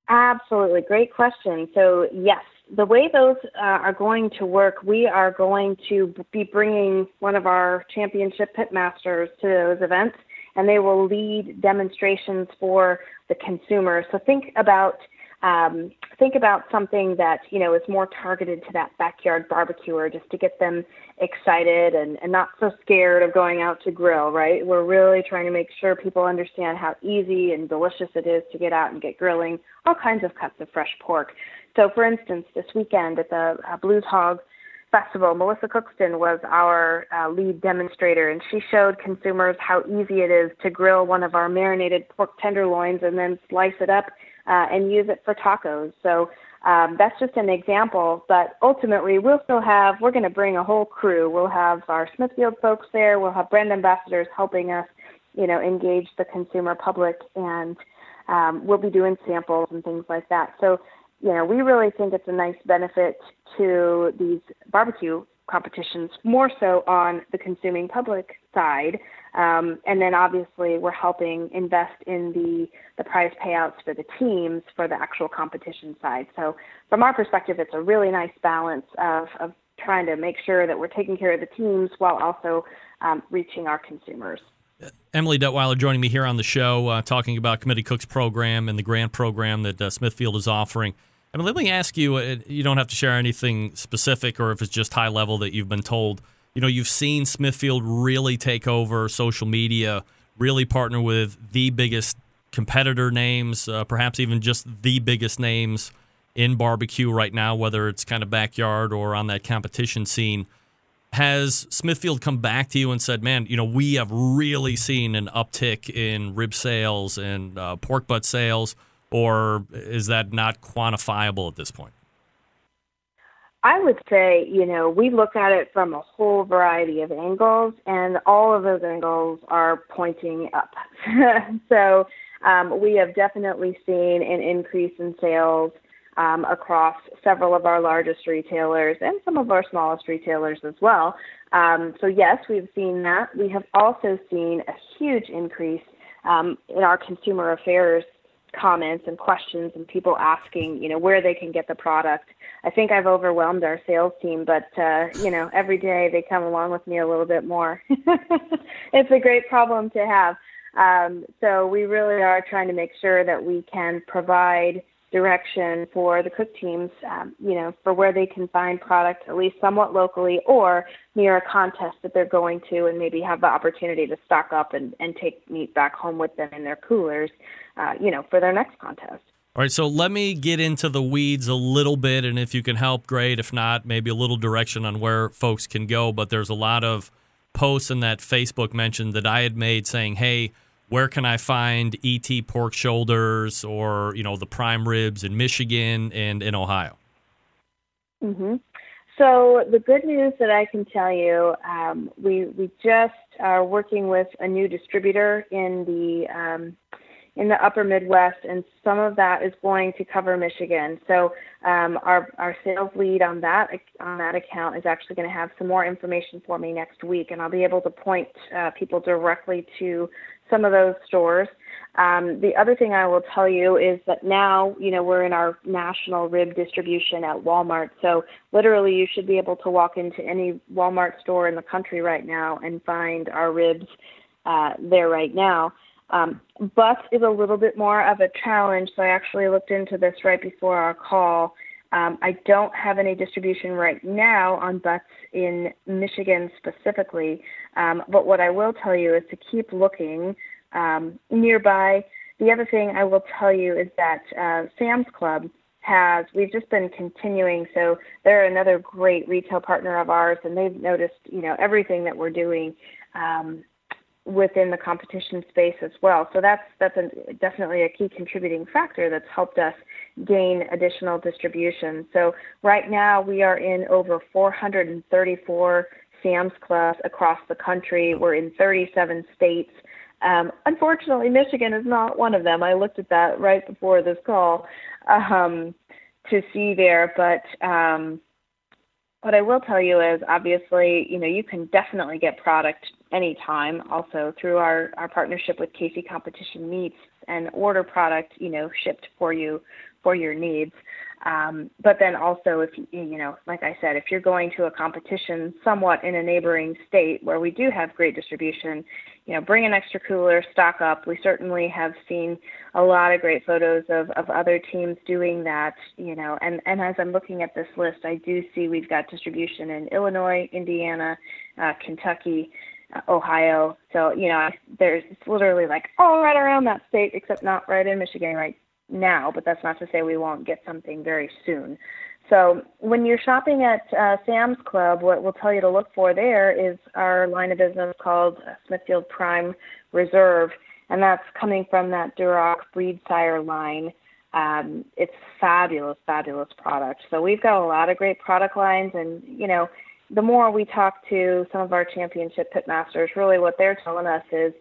Absolutely. 0.09 0.81
Great 0.82 1.12
question. 1.12 1.69
So, 1.74 2.09
yes, 2.12 2.43
the 2.74 2.86
way 2.86 3.11
those 3.12 3.36
uh, 3.57 3.61
are 3.61 3.93
going 3.93 4.31
to 4.39 4.47
work, 4.47 4.82
we 4.82 5.07
are 5.07 5.31
going 5.31 5.77
to 5.89 6.15
be 6.32 6.45
bringing 6.45 7.07
one 7.19 7.36
of 7.36 7.47
our 7.47 7.85
championship 7.95 8.55
pitmasters 8.57 9.28
to 9.40 9.47
those 9.47 9.78
events, 9.82 10.16
and 10.59 10.68
they 10.68 10.80
will 10.80 11.06
lead 11.06 11.62
demonstrations 11.62 12.48
for 12.59 12.98
the 13.28 13.36
consumer. 13.36 14.05
So, 14.10 14.18
think 14.18 14.52
about 14.56 14.98
um, 15.40 15.93
think 16.18 16.35
about 16.35 16.64
something 16.72 17.14
that 17.16 17.39
you 17.51 17.60
know 17.60 17.72
is 17.72 17.82
more 17.89 18.09
targeted 18.20 18.64
to 18.66 18.72
that 18.72 18.90
backyard 18.98 19.48
barbecuer, 19.48 20.10
just 20.10 20.28
to 20.30 20.36
get 20.36 20.59
them 20.59 20.85
excited 21.18 21.94
and, 21.94 22.18
and 22.22 22.32
not 22.32 22.48
so 22.59 22.72
scared 22.82 23.22
of 23.22 23.32
going 23.32 23.62
out 23.62 23.78
to 23.85 23.93
grill. 23.93 24.32
Right? 24.32 24.66
We're 24.66 24.85
really 24.85 25.22
trying 25.26 25.47
to 25.47 25.52
make 25.52 25.68
sure 25.80 25.94
people 25.94 26.24
understand 26.24 26.76
how 26.76 26.97
easy 27.02 27.52
and 27.52 27.68
delicious 27.68 28.09
it 28.16 28.26
is 28.26 28.43
to 28.51 28.59
get 28.59 28.72
out 28.72 28.93
and 28.93 29.01
get 29.01 29.16
grilling 29.16 29.60
all 29.86 29.94
kinds 29.94 30.24
of 30.24 30.35
cuts 30.35 30.55
of 30.59 30.68
fresh 30.72 30.90
pork. 31.01 31.32
So, 31.76 31.89
for 31.94 32.05
instance, 32.05 32.44
this 32.56 32.66
weekend 32.74 33.20
at 33.20 33.30
the 33.30 33.56
uh, 33.70 33.76
Blues 33.76 34.02
Hog 34.09 34.40
Festival, 34.90 35.35
Melissa 35.35 35.69
Cookston 35.69 36.19
was 36.19 36.39
our 36.44 37.06
uh, 37.15 37.28
lead 37.28 37.60
demonstrator, 37.60 38.31
and 38.31 38.40
she 38.51 38.60
showed 38.70 38.98
consumers 38.98 39.56
how 39.59 39.82
easy 39.82 40.23
it 40.23 40.31
is 40.31 40.51
to 40.62 40.70
grill 40.70 41.06
one 41.06 41.23
of 41.23 41.35
our 41.35 41.48
marinated 41.48 42.09
pork 42.09 42.31
tenderloins 42.40 43.01
and 43.02 43.19
then 43.19 43.39
slice 43.51 43.74
it 43.81 43.90
up 43.90 44.06
uh, 44.47 44.66
and 44.70 44.90
use 44.90 45.06
it 45.09 45.23
for 45.24 45.35
tacos. 45.35 45.93
So 46.02 46.31
um, 46.65 46.97
that's 46.98 47.19
just 47.20 47.36
an 47.36 47.48
example, 47.48 48.24
but 48.28 48.56
ultimately 48.62 49.19
we'll 49.19 49.40
still 49.44 49.60
have, 49.60 49.97
we're 50.01 50.10
going 50.10 50.24
to 50.24 50.31
bring 50.31 50.56
a 50.56 50.65
whole 50.65 50.85
crew. 50.85 51.31
We'll 51.31 51.48
have 51.48 51.82
our 51.89 52.09
Smithfield 52.16 52.55
folks 52.60 52.86
there, 52.93 53.20
we'll 53.20 53.32
have 53.32 53.51
brand 53.51 53.73
ambassadors 53.73 54.27
helping 54.35 54.73
us, 54.73 54.86
you 55.35 55.47
know, 55.47 55.60
engage 55.60 56.09
the 56.16 56.24
consumer 56.24 56.74
public, 56.74 57.16
and 57.36 57.77
um, 58.28 58.66
we'll 58.66 58.78
be 58.78 58.90
doing 58.90 59.16
samples 59.27 59.69
and 59.70 59.85
things 59.85 60.05
like 60.09 60.28
that. 60.31 60.55
So, 60.60 60.81
you 61.20 61.32
know, 61.32 61.45
we 61.45 61.62
really 61.62 61.90
think 61.90 62.12
it's 62.12 62.28
a 62.28 62.32
nice 62.32 62.57
benefit 62.65 63.19
to 63.57 64.12
these 64.19 64.40
barbecue 64.70 65.24
competitions, 65.51 66.11
more 66.24 66.51
so 66.61 66.85
on 66.86 67.23
the 67.32 67.39
consuming 67.39 67.89
public 67.89 68.36
side. 68.55 68.99
Um, 69.35 69.78
and 69.86 70.01
then 70.01 70.15
obviously 70.15 70.78
we're 70.78 70.90
helping 70.90 71.51
invest 71.53 72.03
in 72.07 72.32
the, 72.32 72.66
the 72.97 73.05
prize 73.05 73.32
payouts 73.45 73.74
for 73.85 73.95
the 73.95 74.05
teams 74.19 74.62
for 74.77 74.89
the 74.89 74.95
actual 74.95 75.28
competition 75.28 75.97
side. 76.01 76.27
So 76.36 76.57
from 76.89 77.03
our 77.03 77.15
perspective, 77.15 77.57
it's 77.59 77.74
a 77.74 77.81
really 77.81 78.11
nice 78.11 78.32
balance 78.43 78.86
of, 78.99 79.28
of 79.40 79.53
trying 79.82 80.07
to 80.07 80.16
make 80.16 80.36
sure 80.45 80.66
that 80.66 80.78
we're 80.78 80.89
taking 80.89 81.16
care 81.16 81.32
of 81.32 81.40
the 81.40 81.47
teams 81.47 81.90
while 81.99 82.16
also 82.16 82.65
um, 83.01 83.23
reaching 83.31 83.66
our 83.66 83.78
consumers. 83.78 84.40
Emily 85.12 85.39
Detwiler 85.39 85.77
joining 85.77 86.01
me 86.01 86.09
here 86.09 86.24
on 86.24 86.36
the 86.36 86.43
show, 86.43 86.89
uh, 86.89 87.03
talking 87.03 87.36
about 87.36 87.61
Committee 87.61 87.82
Cooks 87.82 88.05
program 88.05 88.69
and 88.69 88.78
the 88.78 88.82
grant 88.82 89.12
program 89.12 89.62
that 89.62 89.81
uh, 89.81 89.90
Smithfield 89.90 90.36
is 90.36 90.47
offering. 90.47 90.95
I 91.32 91.36
mean, 91.36 91.44
let 91.44 91.56
me 91.56 91.70
ask 91.70 91.96
you. 91.96 92.16
uh, 92.16 92.36
You 92.46 92.62
don't 92.62 92.78
have 92.78 92.88
to 92.88 92.96
share 92.96 93.12
anything 93.12 93.74
specific, 93.74 94.40
or 94.40 94.50
if 94.52 94.62
it's 94.62 94.70
just 94.70 94.94
high 94.94 95.09
level 95.09 95.38
that 95.38 95.55
you've 95.55 95.68
been 95.68 95.82
told. 95.82 96.20
You 96.55 96.62
know, 96.62 96.68
you've 96.68 96.88
seen 96.88 97.26
Smithfield 97.26 97.82
really 97.84 98.36
take 98.36 98.66
over 98.66 99.09
social 99.09 99.46
media, 99.46 100.05
really 100.38 100.64
partner 100.64 101.00
with 101.00 101.52
the 101.52 101.70
biggest 101.70 102.16
competitor 102.50 103.10
names, 103.10 103.68
uh, 103.68 103.84
perhaps 103.84 104.18
even 104.18 104.40
just 104.40 104.82
the 104.82 104.98
biggest 104.98 105.38
names 105.38 105.92
in 106.34 106.56
barbecue 106.56 107.10
right 107.10 107.34
now, 107.34 107.55
whether 107.55 107.88
it's 107.88 108.05
kind 108.05 108.22
of 108.22 108.30
backyard 108.30 108.92
or 108.92 109.14
on 109.14 109.26
that 109.26 109.44
competition 109.44 110.06
scene. 110.06 110.46
Has 111.12 111.66
Smithfield 111.70 112.20
come 112.20 112.38
back 112.38 112.68
to 112.70 112.78
you 112.78 112.90
and 112.90 113.00
said, 113.00 113.22
"Man, 113.22 113.46
you 113.48 113.56
know, 113.56 113.64
we 113.64 113.94
have 113.94 114.09
really 114.10 114.76
seen 114.76 115.14
an 115.14 115.28
uptick 115.34 115.88
in 115.88 116.34
rib 116.34 116.52
sales 116.55 117.16
and 117.16 117.59
uh, 117.59 117.76
pork 117.76 118.06
butt 118.06 118.24
sales," 118.24 118.76
or 119.10 119.66
is 119.72 120.06
that 120.06 120.32
not 120.32 120.60
quantifiable 120.60 121.48
at 121.48 121.56
this 121.56 121.70
point? 121.70 121.93
I 123.64 123.80
would 123.80 123.98
say, 124.09 124.47
you 124.48 124.64
know, 124.64 124.89
we 124.89 125.10
look 125.10 125.35
at 125.35 125.51
it 125.51 125.70
from 125.72 125.93
a 125.93 126.01
whole 126.01 126.44
variety 126.44 127.01
of 127.01 127.10
angles, 127.10 127.74
and 127.86 128.18
all 128.24 128.55
of 128.55 128.62
those 128.62 128.82
angles 128.85 129.40
are 129.48 129.82
pointing 129.90 130.48
up. 130.55 130.70
so 131.68 132.06
um, 132.47 132.80
we 132.80 132.94
have 132.94 133.14
definitely 133.14 133.76
seen 133.85 134.22
an 134.22 134.40
increase 134.40 134.93
in 134.98 135.14
sales 135.20 135.72
um, 136.16 136.44
across 136.44 136.97
several 137.24 137.55
of 137.55 137.66
our 137.66 137.80
largest 137.80 138.26
retailers 138.26 138.97
and 139.01 139.20
some 139.24 139.36
of 139.36 139.51
our 139.51 139.64
smallest 139.70 140.06
retailers 140.06 140.59
as 140.64 140.74
well. 140.80 141.16
Um, 141.52 141.94
so, 142.01 142.06
yes, 142.06 142.39
we've 142.48 142.68
seen 142.74 143.02
that. 143.02 143.36
We 143.36 143.48
have 143.48 143.64
also 143.74 144.18
seen 144.30 144.62
a 144.68 144.72
huge 144.98 145.28
increase 145.28 145.82
um, 146.24 146.59
in 146.68 146.85
our 146.85 146.98
consumer 146.98 147.52
affairs 147.52 148.05
comments 148.52 149.04
and 149.06 149.18
questions 149.18 149.72
and 149.74 149.86
people 149.86 150.16
asking, 150.18 150.82
you 150.82 150.88
know, 150.88 150.98
where 150.98 151.20
they 151.20 151.34
can 151.34 151.52
get 151.52 151.68
the 151.68 151.74
product. 151.74 152.28
I 152.64 152.70
think 152.70 152.90
I've 152.90 153.06
overwhelmed 153.06 153.64
our 153.64 153.80
sales 153.86 154.12
team, 154.20 154.44
but 154.44 154.66
uh, 154.78 155.08
you 155.22 155.30
know, 155.30 155.50
every 155.52 155.78
day 155.78 156.08
they 156.10 156.24
come 156.28 156.42
along 156.42 156.70
with 156.70 156.86
me 156.86 156.98
a 156.98 157.06
little 157.06 157.26
bit 157.26 157.44
more. 157.44 157.82
it's 157.88 159.10
a 159.10 159.18
great 159.18 159.48
problem 159.48 159.90
to 159.90 160.06
have. 160.06 160.36
Um, 160.76 161.24
so 161.40 161.66
we 161.66 161.82
really 161.82 162.22
are 162.22 162.44
trying 162.48 162.68
to 162.68 162.74
make 162.74 162.90
sure 163.00 163.24
that 163.24 163.42
we 163.42 163.62
can 163.72 164.02
provide 164.06 164.82
direction 165.10 165.86
for 165.93 166.22
the 166.22 166.30
cook 166.30 166.55
teams, 166.56 166.90
um, 167.10 167.35
you 167.39 167.55
know, 167.55 167.72
for 167.82 167.94
where 167.94 168.12
they 168.12 168.26
can 168.26 168.47
find 168.48 168.80
product 168.80 169.28
at 169.28 169.36
least 169.36 169.56
somewhat 169.60 169.94
locally 169.94 170.40
or 170.47 170.85
near 171.14 171.39
a 171.39 171.40
contest 171.40 171.97
that 172.02 172.12
they're 172.12 172.26
going 172.26 172.60
to 172.68 172.86
and 172.86 172.98
maybe 172.98 173.20
have 173.20 173.40
the 173.40 173.47
opportunity 173.47 174.06
to 174.06 174.16
stock 174.26 174.52
up 174.52 174.74
and, 174.74 174.94
and 175.01 175.16
take 175.16 175.48
meat 175.51 175.74
back 175.74 175.94
home 175.94 176.18
with 176.18 176.35
them 176.36 176.51
in 176.52 176.64
their 176.64 176.76
coolers, 176.76 177.30
uh, 177.76 177.94
you 178.01 178.10
know, 178.10 178.24
for 178.28 178.39
their 178.39 178.52
next 178.52 178.78
contest. 178.78 179.22
All 179.56 179.62
right, 179.62 179.72
so 179.72 179.89
let 179.89 180.12
me 180.12 180.35
get 180.35 180.60
into 180.60 180.89
the 180.89 181.02
weeds 181.02 181.48
a 181.48 181.55
little 181.55 181.97
bit, 181.97 182.24
and 182.24 182.39
if 182.39 182.55
you 182.55 182.62
can 182.62 182.76
help, 182.76 183.06
great. 183.06 183.40
If 183.40 183.52
not, 183.52 183.85
maybe 183.86 184.10
a 184.10 184.14
little 184.14 184.36
direction 184.36 184.85
on 184.85 185.01
where 185.01 185.30
folks 185.30 185.66
can 185.66 185.86
go. 185.86 186.12
But 186.12 186.30
there's 186.30 186.51
a 186.51 186.55
lot 186.55 186.85
of 186.85 187.10
posts 187.55 187.90
in 187.90 187.98
that 188.01 188.20
Facebook 188.20 188.72
mention 188.72 189.10
that 189.12 189.26
I 189.26 189.40
had 189.40 189.56
made 189.56 189.86
saying, 189.86 190.16
hey, 190.16 190.52
where 190.89 191.09
can 191.09 191.24
I 191.24 191.36
find 191.36 191.97
ET 192.05 192.28
pork 192.47 192.73
shoulders 192.73 193.65
or, 193.65 194.15
you 194.15 194.23
know, 194.23 194.36
the 194.36 194.47
prime 194.47 194.89
ribs 194.89 195.23
in 195.24 195.36
Michigan 195.36 196.12
and 196.12 196.43
in 196.43 196.55
Ohio? 196.55 196.97
Mm-hmm. 198.23 198.56
So 199.19 199.65
the 199.70 199.81
good 199.81 200.05
news 200.05 200.32
that 200.39 200.51
I 200.51 200.65
can 200.65 200.85
tell 200.85 201.12
you, 201.12 201.55
um, 201.69 202.10
we 202.23 202.47
we 202.47 202.70
just 202.82 203.12
are 203.40 203.65
working 203.65 204.06
with 204.06 204.28
a 204.39 204.47
new 204.47 204.69
distributor 204.69 205.44
in 205.51 205.85
the 205.85 206.27
um, 206.32 206.77
in 207.35 207.48
the 207.48 207.65
upper 207.65 207.82
Midwest, 207.82 208.39
and 208.48 208.62
some 208.82 208.98
of 208.98 209.16
that 209.16 209.43
is 209.43 209.52
going 209.60 209.93
to 209.98 210.05
cover 210.05 210.36
Michigan. 210.36 211.01
So 211.09 211.32
um, 211.65 211.98
our 212.02 212.28
our 212.39 212.56
sales 212.62 212.90
lead 212.94 213.23
on 213.23 213.40
that 213.40 213.70
on 214.01 214.19
that 214.19 214.36
account 214.36 214.77
is 214.77 214.86
actually 214.86 215.16
going 215.16 215.28
to 215.28 215.35
have 215.35 215.51
some 215.59 215.66
more 215.66 215.85
information 215.85 216.40
for 216.47 216.59
me 216.59 216.73
next 216.73 217.02
week, 217.02 217.32
and 217.32 217.43
I'll 217.43 217.51
be 217.51 217.65
able 217.65 217.81
to 217.82 217.90
point 217.90 218.28
uh, 218.56 218.70
people 218.78 219.01
directly 219.01 219.66
to 219.81 220.09
some 220.50 220.64
of 220.64 220.72
those 220.72 220.94
stores. 221.06 221.48
Um, 221.96 222.40
the 222.40 222.54
other 222.54 222.76
thing 222.76 222.92
I 222.92 223.06
will 223.06 223.22
tell 223.34 223.48
you 223.48 223.76
is 223.76 223.98
that 224.06 224.22
now, 224.22 224.76
you 224.78 224.92
know, 224.92 225.02
we're 225.02 225.24
in 225.24 225.32
our 225.32 225.58
national 225.64 226.28
rib 226.28 226.54
distribution 226.54 227.24
at 227.24 227.36
Walmart. 227.36 227.90
So 228.00 228.24
literally, 228.52 228.94
you 228.94 229.06
should 229.12 229.26
be 229.26 229.36
able 229.36 229.56
to 229.56 229.70
walk 229.70 229.96
into 229.96 230.22
any 230.22 230.60
Walmart 230.72 231.20
store 231.20 231.48
in 231.48 231.56
the 231.56 231.62
country 231.62 232.00
right 232.00 232.24
now 232.24 232.58
and 232.62 232.82
find 232.84 233.28
our 233.28 233.52
ribs 233.52 233.86
uh, 234.46 234.74
there 234.78 235.08
right 235.08 235.34
now. 235.34 235.72
Um, 236.10 236.40
butts 236.74 237.02
is 237.12 237.22
a 237.22 237.28
little 237.28 237.56
bit 237.56 237.76
more 237.76 238.06
of 238.06 238.20
a 238.20 238.28
challenge. 238.44 238.90
So 238.94 239.02
I 239.02 239.08
actually 239.08 239.48
looked 239.48 239.70
into 239.70 239.98
this 239.98 240.14
right 240.24 240.40
before 240.40 240.76
our 240.76 240.94
call. 240.94 241.54
Um, 241.93 242.19
I 242.20 242.36
don't 242.44 242.74
have 242.74 242.98
any 242.98 243.15
distribution 243.15 243.73
right 243.73 244.02
now 244.05 244.56
on 244.56 244.78
butts 244.78 245.05
in 245.32 245.73
Michigan 245.86 246.51
specifically, 246.59 247.43
um, 247.77 248.02
but 248.09 248.27
what 248.27 248.40
I 248.40 248.51
will 248.51 248.74
tell 248.74 248.94
you 248.94 249.15
is 249.15 249.23
to 249.31 249.39
keep 249.51 249.73
looking 249.73 250.36
um, 250.73 251.19
nearby. 251.31 252.05
The 252.40 252.52
other 252.52 252.66
thing 252.70 252.90
I 252.90 253.05
will 253.05 253.24
tell 253.39 253.52
you 253.52 253.78
is 253.78 253.89
that 253.97 254.23
uh, 254.39 254.69
Sam's 254.78 255.06
Club 255.12 255.48
has, 255.81 256.27
we've 256.35 256.52
just 256.52 256.69
been 256.69 256.90
continuing. 256.90 257.66
So 257.74 257.97
they're 258.23 258.44
another 258.44 258.78
great 258.78 259.27
retail 259.27 259.60
partner 259.60 259.98
of 259.98 260.10
ours, 260.10 260.39
and 260.44 260.56
they've 260.56 260.77
noticed, 260.77 261.15
you 261.24 261.40
know, 261.40 261.56
everything 261.59 262.05
that 262.05 262.16
we're 262.16 262.31
doing. 262.31 262.74
Um, 263.15 263.65
within 264.28 264.70
the 264.70 264.76
competition 264.76 265.42
space 265.48 265.74
as 265.82 265.90
well. 266.02 266.28
So 266.32 266.40
that's 266.40 266.62
that's 266.78 266.96
a, 266.96 267.32
definitely 267.34 267.82
a 267.82 267.88
key 267.88 268.09
contributing 268.14 268.66
factor 268.72 269.09
that's 269.09 269.24
helped 269.34 269.59
us 269.59 269.74
gain 270.26 270.64
additional 270.70 271.18
distribution. 271.18 272.06
So 272.12 272.34
right 272.62 272.90
now 272.90 273.22
we 273.22 273.42
are 273.42 273.59
in 273.59 273.86
over 273.88 274.20
434 274.32 275.86
Sam's 276.22 276.52
Clubs 276.60 276.98
across 277.05 277.38
the 277.48 277.55
country. 277.55 278.14
We're 278.14 278.34
in 278.34 278.52
37 278.59 279.24
states. 279.34 279.70
Um, 280.20 280.52
unfortunately, 280.66 281.30
Michigan 281.30 281.72
is 281.72 281.86
not 281.86 282.18
one 282.18 282.34
of 282.34 282.44
them. 282.44 282.62
I 282.62 282.74
looked 282.74 282.98
at 282.98 283.09
that 283.09 283.40
right 283.40 283.66
before 283.66 284.02
this 284.02 284.18
call 284.26 284.66
um, 285.09 285.74
to 286.28 286.42
see 286.52 286.74
there, 286.74 287.14
but 287.16 287.66
um, 287.66 288.20
what 289.22 289.34
I 289.34 289.40
will 289.40 289.60
tell 289.60 289.80
you 289.80 290.00
is 290.00 290.20
obviously, 290.28 291.06
you 291.09 291.18
know, 291.18 291.26
you 291.26 291.44
can 291.44 291.66
definitely 291.66 292.18
get 292.18 292.36
product 292.36 292.84
anytime 293.12 293.82
also 293.90 294.32
through 294.40 294.59
our, 294.59 294.90
our 294.97 295.09
partnership 295.09 295.59
with 295.59 295.70
KC 295.72 296.09
Competition 296.09 296.68
Meats 296.68 296.97
and 297.26 297.51
order 297.52 297.82
product, 297.82 298.32
you 298.39 298.51
know, 298.51 298.70
shipped 298.85 299.06
for 299.18 299.32
you 299.32 299.60
for 300.02 300.14
your 300.14 300.35
needs. 300.35 300.72
Um, 301.26 301.68
but 301.82 301.97
then 301.98 302.14
also, 302.14 302.60
if 302.60 302.70
you, 302.93 303.18
know, 303.18 303.36
like 303.47 303.62
I 303.64 303.76
said, 303.80 303.97
if 303.97 304.05
you're 304.10 304.20
going 304.20 304.52
to 304.56 304.64
a 304.64 304.70
competition 304.70 305.52
somewhat 305.64 306.05
in 306.05 306.14
a 306.14 306.22
neighboring 306.22 306.76
state 306.86 307.22
where 307.24 307.40
we 307.40 307.51
do 307.51 307.70
have 307.74 307.94
great 307.94 308.14
distribution, 308.14 308.85
you 309.26 309.35
know, 309.35 309.40
bring 309.40 309.66
an 309.66 309.72
extra 309.72 309.98
cooler, 309.98 310.44
stock 310.52 310.80
up. 310.80 311.06
We 311.06 311.18
certainly 311.22 311.68
have 311.68 311.93
seen 312.09 312.39
a 312.74 312.82
lot 312.82 313.12
of 313.12 313.20
great 313.20 313.44
photos 313.44 313.82
of, 313.89 314.10
of 314.10 314.30
other 314.30 314.60
teams 314.70 314.97
doing 315.06 315.43
that, 315.44 315.74
you 315.97 316.14
know, 316.14 316.39
and, 316.40 316.60
and 316.66 316.80
as 316.80 316.94
I'm 316.98 317.12
looking 317.12 317.43
at 317.43 317.55
this 317.55 317.66
list, 317.76 317.98
I 318.05 318.20
do 318.24 318.43
see 318.55 318.68
we've 318.68 318.89
got 318.89 319.10
distribution 319.10 319.70
in 319.70 319.89
Illinois, 319.89 320.48
Indiana, 320.52 321.18
uh, 321.60 321.72
Kentucky, 321.85 322.51
Ohio. 323.09 323.77
So, 323.93 324.12
you 324.12 324.28
know, 324.28 324.51
there's 324.78 325.05
it's 325.10 325.27
literally 325.27 325.66
like 325.66 325.90
all 325.98 326.23
right 326.23 326.36
around 326.36 326.65
that 326.65 326.82
state, 326.89 327.12
except 327.15 327.43
not 327.43 327.69
right 327.69 327.86
in 327.86 327.98
Michigan 327.98 328.35
right 328.35 328.56
now, 328.89 329.31
but 329.35 329.44
that's 329.44 329.62
not 329.62 329.78
to 329.78 329.89
say 329.93 330.02
we 330.02 330.16
won't 330.16 330.47
get 330.47 330.62
something 330.66 331.05
very 331.05 331.31
soon. 331.44 331.78
So 332.31 332.62
when 332.78 333.06
you're 333.06 333.19
shopping 333.19 333.65
at 333.65 333.82
uh, 333.98 334.16
Sam's 334.27 334.59
Club, 334.65 335.02
what 335.02 335.23
we'll 335.23 335.32
tell 335.32 335.52
you 335.52 335.60
to 335.62 335.70
look 335.70 335.89
for 335.94 336.12
there 336.12 336.52
is 336.52 336.78
our 336.94 337.27
line 337.27 337.52
of 337.52 337.59
business 337.59 337.94
called 338.01 338.39
Smithfield 338.66 339.09
Prime 339.09 339.55
Reserve, 339.93 340.51
and 340.90 341.02
that's 341.02 341.23
coming 341.39 341.66
from 341.70 341.90
that 341.90 342.16
Duroc 342.16 342.56
breed 342.74 343.01
sire 343.09 343.40
line. 343.40 343.93
Um, 344.35 344.85
it's 344.97 345.15
fabulous, 345.40 345.97
fabulous 346.05 346.48
product. 346.59 347.02
So 347.10 347.23
we've 347.23 347.40
got 347.40 347.62
a 347.62 347.66
lot 347.66 347.89
of 347.89 347.97
great 347.97 348.19
product 348.19 348.56
lines, 348.59 348.93
and 348.94 349.23
you 349.27 349.47
know, 349.47 349.69
the 350.10 350.22
more 350.22 350.51
we 350.51 350.64
talk 350.64 351.09
to 351.09 351.47
some 351.52 351.60
of 351.60 351.72
our 351.72 351.85
championship 351.85 352.52
pitmasters, 352.52 353.14
really 353.16 353.39
what 353.39 353.56
they're 353.59 353.78
telling 353.85 354.06
us 354.06 354.22
is 354.32 354.52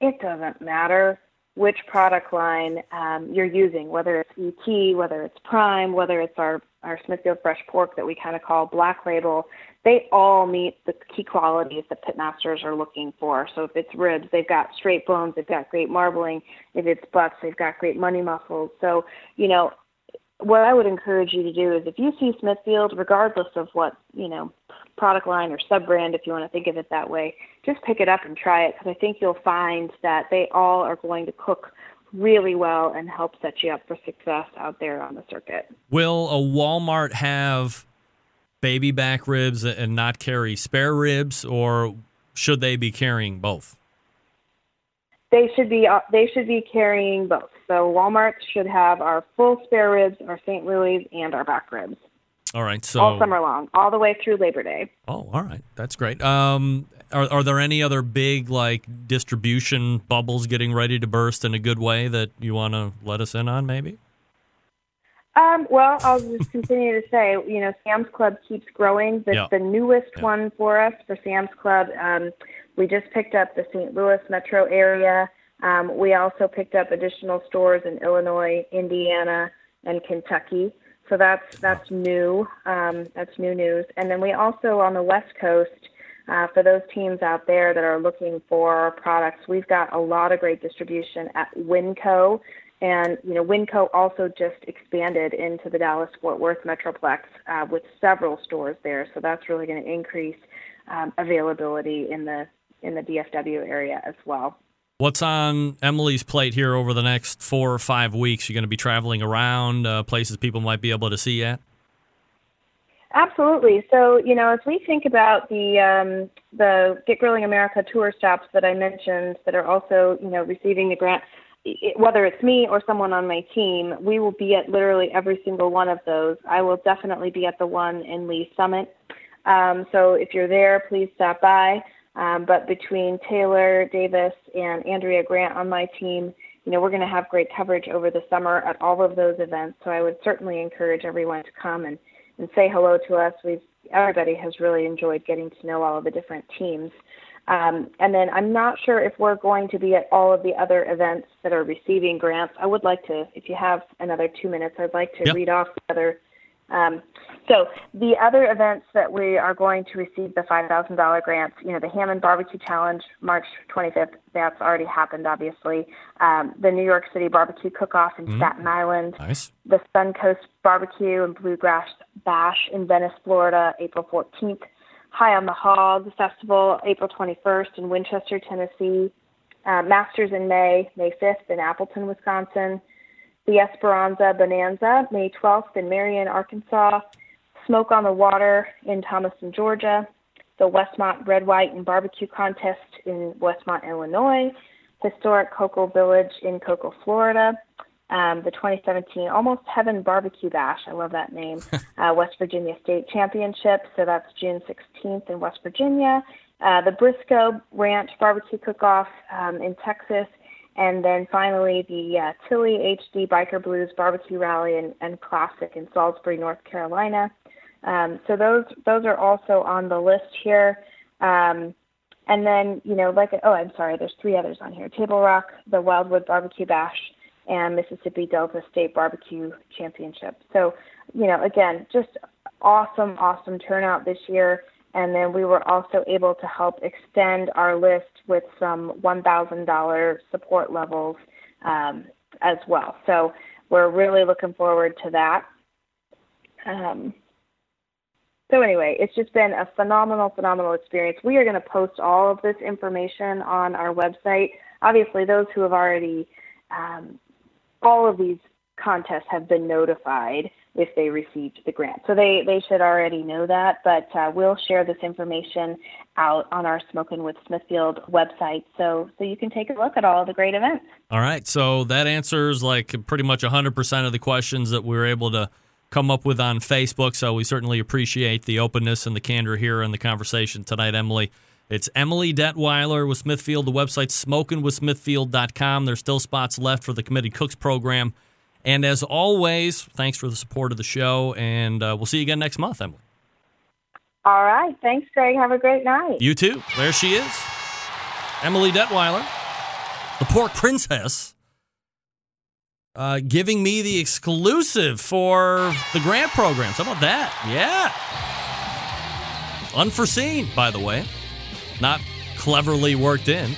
it 0.00 0.20
doesn't 0.20 0.60
matter 0.60 1.18
which 1.54 1.76
product 1.86 2.32
line 2.32 2.82
um, 2.92 3.28
you're 3.30 3.44
using, 3.44 3.88
whether 3.88 4.20
it's 4.20 4.30
ET, 4.38 4.96
whether 4.96 5.22
it's 5.22 5.36
Prime, 5.44 5.92
whether 5.92 6.20
it's 6.22 6.38
our, 6.38 6.62
our 6.82 6.98
Smithfield 7.04 7.38
Fresh 7.42 7.60
Pork 7.68 7.94
that 7.96 8.06
we 8.06 8.16
kind 8.20 8.34
of 8.34 8.42
call 8.42 8.66
Black 8.66 9.04
Label, 9.04 9.44
they 9.84 10.08
all 10.12 10.46
meet 10.46 10.78
the 10.86 10.94
key 11.14 11.24
qualities 11.24 11.84
that 11.90 12.02
pitmasters 12.04 12.64
are 12.64 12.74
looking 12.74 13.12
for. 13.20 13.48
So 13.54 13.64
if 13.64 13.72
it's 13.74 13.94
ribs, 13.94 14.28
they've 14.32 14.48
got 14.48 14.70
straight 14.76 15.04
bones, 15.06 15.34
they've 15.36 15.46
got 15.46 15.68
great 15.70 15.90
marbling. 15.90 16.40
If 16.74 16.86
it's 16.86 17.04
butts, 17.12 17.34
they've 17.42 17.56
got 17.56 17.78
great 17.78 17.98
money 17.98 18.22
muscles. 18.22 18.70
So, 18.80 19.04
you 19.36 19.48
know, 19.48 19.72
what 20.42 20.60
I 20.60 20.74
would 20.74 20.86
encourage 20.86 21.32
you 21.32 21.42
to 21.42 21.52
do 21.52 21.74
is 21.74 21.82
if 21.86 21.98
you 21.98 22.12
see 22.18 22.32
Smithfield, 22.40 22.94
regardless 22.96 23.48
of 23.56 23.68
what, 23.72 23.96
you 24.14 24.28
know, 24.28 24.52
product 24.96 25.26
line 25.26 25.52
or 25.52 25.58
sub 25.68 25.86
brand, 25.86 26.14
if 26.14 26.22
you 26.26 26.32
want 26.32 26.44
to 26.44 26.48
think 26.48 26.66
of 26.66 26.76
it 26.76 26.88
that 26.90 27.08
way, 27.08 27.34
just 27.64 27.82
pick 27.82 28.00
it 28.00 28.08
up 28.08 28.20
and 28.24 28.36
try 28.36 28.64
it 28.64 28.74
because 28.78 28.94
I 28.96 28.98
think 29.00 29.18
you'll 29.20 29.38
find 29.44 29.90
that 30.02 30.26
they 30.30 30.48
all 30.52 30.82
are 30.82 30.96
going 30.96 31.26
to 31.26 31.32
cook 31.32 31.72
really 32.12 32.54
well 32.54 32.92
and 32.94 33.08
help 33.08 33.34
set 33.40 33.62
you 33.62 33.72
up 33.72 33.80
for 33.86 33.96
success 34.04 34.46
out 34.58 34.78
there 34.80 35.02
on 35.02 35.14
the 35.14 35.24
circuit. 35.30 35.66
Will 35.90 36.28
a 36.28 36.34
Walmart 36.34 37.12
have 37.12 37.86
baby 38.60 38.90
back 38.90 39.26
ribs 39.26 39.64
and 39.64 39.96
not 39.96 40.18
carry 40.18 40.54
spare 40.56 40.94
ribs, 40.94 41.44
or 41.44 41.96
should 42.34 42.60
they 42.60 42.76
be 42.76 42.92
carrying 42.92 43.40
both? 43.40 43.76
They 45.32 45.50
should 45.56 45.68
be 45.68 45.86
uh, 45.86 46.00
they 46.12 46.30
should 46.32 46.46
be 46.46 46.64
carrying 46.72 47.26
both. 47.26 47.50
So 47.66 47.92
Walmart 47.92 48.34
should 48.52 48.66
have 48.66 49.00
our 49.00 49.24
full 49.36 49.60
spare 49.64 49.90
ribs, 49.90 50.18
our 50.28 50.38
St. 50.46 50.64
Louis, 50.64 51.08
and 51.10 51.34
our 51.34 51.42
back 51.42 51.72
ribs. 51.72 51.96
All 52.54 52.62
right. 52.62 52.84
So 52.84 53.00
all 53.00 53.18
summer 53.18 53.40
long, 53.40 53.68
all 53.72 53.90
the 53.90 53.98
way 53.98 54.14
through 54.22 54.36
Labor 54.36 54.62
Day. 54.62 54.92
Oh, 55.08 55.28
all 55.32 55.42
right. 55.42 55.64
That's 55.74 55.96
great. 55.96 56.22
Um, 56.22 56.86
are, 57.10 57.32
are 57.32 57.42
there 57.42 57.58
any 57.58 57.82
other 57.82 58.02
big 58.02 58.50
like 58.50 58.86
distribution 59.06 59.98
bubbles 60.06 60.46
getting 60.46 60.72
ready 60.74 60.98
to 60.98 61.06
burst 61.06 61.44
in 61.44 61.54
a 61.54 61.58
good 61.58 61.78
way 61.78 62.08
that 62.08 62.30
you 62.38 62.54
want 62.54 62.74
to 62.74 62.92
let 63.02 63.22
us 63.22 63.34
in 63.34 63.48
on, 63.48 63.64
maybe? 63.64 63.98
Um, 65.34 65.66
well, 65.70 65.96
I'll 66.02 66.20
just 66.20 66.50
continue 66.50 67.00
to 67.00 67.08
say, 67.08 67.32
you 67.32 67.60
know, 67.60 67.72
Sam's 67.84 68.08
Club 68.12 68.36
keeps 68.46 68.66
growing. 68.74 69.24
Yeah. 69.26 69.46
the 69.50 69.58
newest 69.58 70.10
yeah. 70.16 70.22
one 70.22 70.52
for 70.58 70.78
us 70.78 70.92
for 71.06 71.16
Sam's 71.24 71.48
Club. 71.60 71.86
Um, 71.98 72.32
we 72.76 72.86
just 72.86 73.10
picked 73.12 73.34
up 73.34 73.54
the 73.54 73.66
St. 73.72 73.94
Louis 73.94 74.20
metro 74.30 74.64
area. 74.64 75.28
Um, 75.62 75.96
we 75.96 76.14
also 76.14 76.48
picked 76.48 76.74
up 76.74 76.90
additional 76.90 77.42
stores 77.46 77.82
in 77.84 77.98
Illinois, 77.98 78.64
Indiana, 78.72 79.50
and 79.84 80.02
Kentucky. 80.04 80.72
So 81.08 81.16
that's 81.16 81.58
that's 81.58 81.90
new. 81.90 82.46
Um, 82.64 83.08
that's 83.14 83.38
new 83.38 83.54
news. 83.54 83.84
And 83.96 84.10
then 84.10 84.20
we 84.20 84.32
also 84.32 84.80
on 84.80 84.94
the 84.94 85.02
West 85.02 85.32
Coast, 85.40 85.70
uh, 86.28 86.46
for 86.54 86.62
those 86.62 86.82
teams 86.94 87.20
out 87.22 87.46
there 87.46 87.74
that 87.74 87.84
are 87.84 88.00
looking 88.00 88.40
for 88.48 88.92
products, 89.02 89.48
we've 89.48 89.66
got 89.66 89.92
a 89.92 89.98
lot 89.98 90.32
of 90.32 90.40
great 90.40 90.62
distribution 90.62 91.28
at 91.34 91.48
Winco. 91.56 92.40
And 92.80 93.18
you 93.24 93.34
know, 93.34 93.44
Winco 93.44 93.88
also 93.92 94.28
just 94.28 94.56
expanded 94.66 95.34
into 95.34 95.68
the 95.70 95.78
Dallas 95.78 96.10
Fort 96.20 96.40
Worth 96.40 96.64
Metroplex 96.64 97.20
uh, 97.46 97.66
with 97.70 97.82
several 98.00 98.38
stores 98.44 98.76
there. 98.82 99.06
So 99.14 99.20
that's 99.20 99.48
really 99.48 99.66
going 99.66 99.82
to 99.82 99.88
increase 99.88 100.36
um, 100.88 101.12
availability 101.18 102.10
in 102.10 102.24
the 102.24 102.46
in 102.82 102.94
the 102.94 103.02
DFW 103.02 103.66
area 103.66 104.00
as 104.04 104.14
well. 104.24 104.58
What's 104.98 105.22
on 105.22 105.76
Emily's 105.82 106.22
plate 106.22 106.54
here 106.54 106.74
over 106.74 106.94
the 106.94 107.02
next 107.02 107.42
four 107.42 107.72
or 107.72 107.78
five 107.78 108.14
weeks? 108.14 108.48
You're 108.48 108.54
going 108.54 108.62
to 108.62 108.68
be 108.68 108.76
traveling 108.76 109.20
around 109.20 109.86
uh, 109.86 110.04
places 110.04 110.36
people 110.36 110.60
might 110.60 110.80
be 110.80 110.90
able 110.90 111.10
to 111.10 111.18
see 111.18 111.42
at. 111.42 111.60
Absolutely. 113.14 113.84
So, 113.90 114.18
you 114.24 114.34
know, 114.34 114.50
as 114.50 114.60
we 114.66 114.82
think 114.86 115.04
about 115.04 115.48
the 115.48 115.78
um, 115.78 116.30
the 116.56 117.02
Get 117.06 117.18
Grilling 117.18 117.44
America 117.44 117.84
tour 117.92 118.12
stops 118.16 118.46
that 118.52 118.64
I 118.64 118.74
mentioned 118.74 119.36
that 119.44 119.54
are 119.54 119.66
also, 119.66 120.18
you 120.22 120.30
know, 120.30 120.44
receiving 120.44 120.88
the 120.88 120.96
grant, 120.96 121.22
it, 121.64 121.98
whether 121.98 122.24
it's 122.24 122.42
me 122.42 122.66
or 122.70 122.82
someone 122.86 123.12
on 123.12 123.26
my 123.26 123.44
team, 123.54 123.94
we 124.00 124.18
will 124.18 124.32
be 124.32 124.54
at 124.54 124.68
literally 124.68 125.10
every 125.12 125.40
single 125.44 125.70
one 125.70 125.88
of 125.88 125.98
those. 126.06 126.36
I 126.48 126.62
will 126.62 126.80
definitely 126.84 127.30
be 127.30 127.44
at 127.44 127.58
the 127.58 127.66
one 127.66 128.02
in 128.02 128.28
Lee 128.28 128.50
Summit. 128.56 128.94
Um, 129.44 129.86
so 129.92 130.14
if 130.14 130.32
you're 130.32 130.48
there, 130.48 130.84
please 130.88 131.10
stop 131.14 131.40
by. 131.40 131.82
Um, 132.14 132.44
but 132.44 132.66
between 132.66 133.18
Taylor 133.28 133.88
Davis 133.92 134.34
and 134.54 134.84
Andrea 134.86 135.22
Grant 135.22 135.56
on 135.56 135.68
my 135.68 135.86
team, 135.98 136.34
you 136.64 136.70
know, 136.72 136.80
we're 136.80 136.90
going 136.90 137.00
to 137.00 137.06
have 137.06 137.28
great 137.28 137.48
coverage 137.56 137.88
over 137.88 138.10
the 138.10 138.22
summer 138.30 138.58
at 138.58 138.80
all 138.80 139.02
of 139.02 139.16
those 139.16 139.36
events. 139.38 139.78
So 139.82 139.90
I 139.90 140.02
would 140.02 140.16
certainly 140.22 140.60
encourage 140.60 141.04
everyone 141.04 141.42
to 141.44 141.50
come 141.60 141.84
and, 141.86 141.98
and 142.38 142.48
say 142.54 142.68
hello 142.68 142.98
to 143.08 143.16
us. 143.16 143.32
We've 143.44 143.60
everybody 143.92 144.34
has 144.34 144.52
really 144.60 144.86
enjoyed 144.86 145.24
getting 145.26 145.50
to 145.50 145.66
know 145.66 145.82
all 145.82 145.98
of 145.98 146.04
the 146.04 146.10
different 146.10 146.44
teams. 146.58 146.90
Um, 147.48 147.90
and 147.98 148.14
then 148.14 148.30
I'm 148.30 148.52
not 148.52 148.78
sure 148.84 149.02
if 149.02 149.12
we're 149.18 149.34
going 149.34 149.68
to 149.70 149.78
be 149.78 149.94
at 149.96 150.06
all 150.12 150.32
of 150.32 150.42
the 150.42 150.52
other 150.54 150.84
events 150.88 151.26
that 151.42 151.52
are 151.52 151.64
receiving 151.64 152.16
grants. 152.16 152.54
I 152.60 152.66
would 152.66 152.84
like 152.84 153.04
to, 153.06 153.26
if 153.34 153.48
you 153.48 153.56
have 153.58 153.82
another 153.98 154.28
two 154.40 154.48
minutes, 154.48 154.76
I'd 154.78 154.94
like 154.94 155.12
to 155.14 155.24
Yep. 155.26 155.34
read 155.34 155.48
off 155.48 155.68
the 155.74 155.92
other. 155.92 156.20
Um, 156.72 157.02
so 157.48 157.68
the 157.92 158.14
other 158.20 158.50
events 158.50 158.86
that 158.94 159.12
we 159.12 159.36
are 159.36 159.54
going 159.54 159.84
to 159.92 159.98
receive 159.98 160.34
the 160.34 160.42
$5,000 160.42 161.22
grants, 161.22 161.56
you 161.62 161.72
know, 161.72 161.80
the 161.80 161.88
Hammond 161.88 162.20
Barbecue 162.20 162.58
Challenge, 162.58 163.02
March 163.20 163.44
25th, 163.74 164.14
that's 164.32 164.60
already 164.60 164.84
happened, 164.84 165.26
obviously. 165.26 165.86
Um, 166.20 166.54
the 166.58 166.70
New 166.70 166.84
York 166.84 167.04
City 167.12 167.28
Barbecue 167.28 167.70
Cook-Off 167.70 168.12
in 168.18 168.26
Mhm. 168.26 168.36
Staten 168.38 168.66
Island 168.66 169.16
Nice. 169.18 169.52
the 169.66 169.80
Suncoast 169.94 170.38
Barbecue 170.62 171.22
and 171.24 171.34
Bluegrass 171.34 171.88
Bash 172.24 172.68
in 172.72 172.86
Venice, 172.86 173.12
Florida, 173.24 173.74
April 173.78 174.04
14th. 174.04 174.62
High 175.10 175.34
on 175.36 175.44
the 175.44 175.52
Hog 175.52 176.10
Festival, 176.14 176.80
April 176.84 177.08
21st 177.08 177.76
in 177.76 177.90
Winchester, 177.90 178.38
Tennessee. 178.38 179.12
Uh, 179.66 179.82
Masters 179.82 180.32
in 180.32 180.48
May, 180.48 180.90
May 180.96 181.12
5th 181.20 181.48
in 181.48 181.60
Appleton, 181.60 182.06
Wisconsin. 182.06 182.80
The 183.46 183.58
Esperanza 183.58 184.34
Bonanza, 184.36 185.08
May 185.10 185.30
12th 185.42 185.76
in 185.76 185.88
Marion, 185.88 186.28
Arkansas. 186.28 187.00
Smoke 187.66 187.90
on 187.90 188.04
the 188.04 188.12
Water 188.12 188.68
in 188.84 189.02
Thomaston, 189.02 189.52
Georgia. 189.52 190.06
The 190.58 190.68
Westmont 190.68 191.26
Red, 191.26 191.46
White, 191.46 191.72
and 191.72 191.84
Barbecue 191.84 192.26
Contest 192.26 192.78
in 193.04 193.34
Westmont, 193.40 193.88
Illinois. 193.88 194.52
Historic 195.02 195.52
Cocoa 195.52 195.88
Village 195.88 196.32
in 196.42 196.60
Cocoa, 196.60 196.94
Florida 197.04 197.58
um, 198.12 198.42
the 198.44 198.50
2017 198.50 199.28
Almost 199.28 199.62
Heaven 199.66 200.02
Barbecue 200.02 200.50
Bash. 200.50 200.80
I 200.86 200.92
love 200.92 201.12
that 201.12 201.32
name. 201.32 201.60
uh, 201.98 202.12
West 202.14 202.36
Virginia 202.38 202.76
State 202.82 203.08
Championship. 203.08 203.82
So 203.96 204.04
that's 204.04 204.26
June 204.38 204.60
16th 204.68 205.30
in 205.30 205.40
West 205.40 205.60
Virginia. 205.62 206.22
Uh, 206.60 206.82
the 206.82 206.92
Briscoe 206.92 207.60
Ranch 207.72 208.10
Barbecue 208.20 208.58
Cook-Off 208.58 209.08
um, 209.36 209.60
in 209.62 209.74
Texas. 209.84 210.26
And 210.76 211.04
then 211.04 211.26
finally 211.30 211.84
the 211.88 212.18
uh, 212.18 212.32
Tilly 212.48 212.96
HD 213.14 213.28
Biker 213.28 213.62
Blues 213.62 213.90
Barbecue 213.96 214.38
Rally 214.38 214.78
and, 214.78 214.94
and 215.00 215.20
Classic 215.20 215.72
in 215.74 215.86
Salisbury, 215.92 216.38
North 216.38 216.64
Carolina. 216.64 217.30
Um, 217.84 218.20
so 218.26 218.36
those 218.36 218.64
those 218.86 219.04
are 219.04 219.16
also 219.16 219.62
on 219.62 219.88
the 219.88 220.00
list 220.00 220.32
here. 220.42 220.78
Um, 221.20 221.74
and 222.28 222.46
then, 222.46 222.80
you 222.84 222.94
know, 222.94 223.10
like, 223.10 223.30
oh, 223.42 223.52
I'm 223.52 223.72
sorry, 223.76 223.96
there's 223.98 224.14
three 224.20 224.36
others 224.36 224.58
on 224.60 224.72
here 224.72 224.88
Table 224.88 225.20
Rock, 225.20 225.46
the 225.70 225.80
Wildwood 225.80 226.24
Barbecue 226.24 226.66
Bash, 226.66 226.96
and 227.48 227.74
Mississippi 227.74 228.26
Delta 228.26 228.62
State 228.70 228.94
Barbecue 228.94 229.50
Championship. 229.76 230.36
So, 230.52 230.74
you 231.14 231.26
know, 231.26 231.42
again, 231.42 231.86
just 231.92 232.08
awesome, 232.60 233.16
awesome 233.18 233.58
turnout 233.58 234.04
this 234.04 234.18
year. 234.28 234.64
And 234.94 235.14
then 235.14 235.32
we 235.32 235.44
were 235.44 235.66
also 235.68 236.04
able 236.06 236.34
to 236.36 236.46
help 236.46 236.78
extend 236.82 237.50
our 237.54 237.76
list 237.76 238.11
with 238.26 238.44
some 238.58 238.92
$1,000 239.02 240.16
support 240.30 240.72
levels 240.72 241.16
um, 241.64 242.04
as 242.40 242.58
well. 242.68 242.96
So 243.06 243.32
we're 243.70 243.90
really 243.90 244.24
looking 244.24 244.54
forward 244.54 244.94
to 245.04 245.10
that. 245.10 245.44
Um, 246.66 247.14
so 248.50 248.60
anyway, 248.60 248.96
it's 249.00 249.14
just 249.14 249.32
been 249.32 249.52
a 249.52 249.68
phenomenal, 249.76 250.28
phenomenal 250.28 250.74
experience. 250.74 251.18
We 251.24 251.36
are 251.38 251.44
going 251.44 251.54
to 251.54 251.60
post 251.60 251.98
all 251.98 252.30
of 252.30 252.38
this 252.42 252.56
information 252.64 253.40
on 253.42 253.74
our 253.74 253.94
website. 253.94 254.50
Obviously, 254.82 255.24
those 255.24 255.46
who 255.54 255.62
have 255.62 255.72
already, 255.72 256.28
um, 256.70 257.18
all 257.80 258.06
of 258.08 258.18
these 258.18 258.36
contests 258.76 259.26
have 259.30 259.48
been 259.48 259.66
notified 259.66 260.50
if 260.74 260.88
they 260.96 261.10
received 261.10 261.60
the 261.66 261.72
grant. 261.72 262.00
So 262.06 262.14
they, 262.14 262.42
they 262.46 262.62
should 262.66 262.80
already 262.80 263.22
know 263.22 263.46
that, 263.46 263.78
but 263.84 264.08
uh, 264.16 264.30
we'll 264.34 264.56
share 264.68 264.84
this 264.84 264.96
information 265.02 265.76
out 266.16 266.46
on 266.50 266.64
our 266.64 266.80
Smoking 266.90 267.22
with 267.22 267.36
Smithfield 267.46 268.00
website 268.10 268.64
so, 268.78 269.10
so 269.18 269.24
you 269.24 269.36
can 269.36 269.50
take 269.50 269.70
a 269.70 269.74
look 269.74 269.96
at 269.96 270.04
all 270.04 270.24
the 270.24 270.32
great 270.32 270.54
events. 270.54 270.84
All 271.10 271.20
right. 271.20 271.46
So 271.46 271.84
that 271.84 272.06
answers 272.06 272.62
like 272.62 272.94
pretty 273.06 273.24
much 273.24 273.42
100% 273.42 274.06
of 274.06 274.12
the 274.12 274.18
questions 274.18 274.70
that 274.70 274.82
we 274.82 274.96
were 274.96 275.06
able 275.06 275.30
to 275.32 275.50
come 275.90 276.10
up 276.10 276.24
with 276.24 276.40
on 276.40 276.58
Facebook. 276.58 277.14
So 277.16 277.34
we 277.34 277.44
certainly 277.44 277.78
appreciate 277.78 278.46
the 278.46 278.58
openness 278.58 279.06
and 279.06 279.14
the 279.14 279.20
candor 279.20 279.56
here 279.56 279.82
in 279.82 279.90
the 279.90 279.98
conversation 279.98 280.64
tonight, 280.64 280.94
Emily. 280.94 281.30
It's 281.68 281.88
Emily 281.94 282.34
Detwiler 282.34 283.06
with 283.06 283.18
Smithfield. 283.18 283.66
The 283.66 283.72
website's 283.72 284.22
smokingwithsmithfield.com. 284.24 285.86
There's 285.86 286.00
still 286.00 286.20
spots 286.20 286.58
left 286.58 286.82
for 286.82 286.92
the 286.92 287.02
Committed 287.02 287.34
Cooks 287.34 287.54
program. 287.54 288.14
And 288.64 288.84
as 288.84 289.02
always, 289.02 289.82
thanks 289.82 290.16
for 290.18 290.28
the 290.28 290.36
support 290.36 290.72
of 290.72 290.78
the 290.78 290.84
show. 290.84 291.34
And 291.34 291.82
uh, 291.82 291.96
we'll 291.98 292.06
see 292.06 292.18
you 292.18 292.22
again 292.22 292.38
next 292.38 292.58
month, 292.58 292.80
Emily. 292.80 293.00
All 294.24 294.44
right. 294.44 294.76
Thanks, 294.80 295.08
Greg. 295.12 295.34
Have 295.36 295.50
a 295.50 295.58
great 295.58 295.84
night. 295.84 296.20
You 296.20 296.34
too. 296.34 296.62
There 296.76 296.92
she 296.92 297.14
is. 297.14 297.40
Emily 298.42 298.70
Detwiler, 298.70 299.24
the 300.18 300.24
pork 300.26 300.52
princess, 300.54 301.34
uh, 302.94 303.20
giving 303.26 303.62
me 303.62 303.82
the 303.82 303.98
exclusive 303.98 305.00
for 305.00 305.72
the 305.92 306.00
grant 306.00 306.32
programs. 306.32 306.76
How 306.76 306.84
about 306.84 307.00
that? 307.00 307.32
Yeah. 307.48 307.92
Unforeseen, 309.80 310.48
by 310.54 310.70
the 310.70 310.80
way. 310.80 311.04
Not 311.80 312.00
cleverly 312.36 312.94
worked 312.94 313.28
in. 313.28 313.52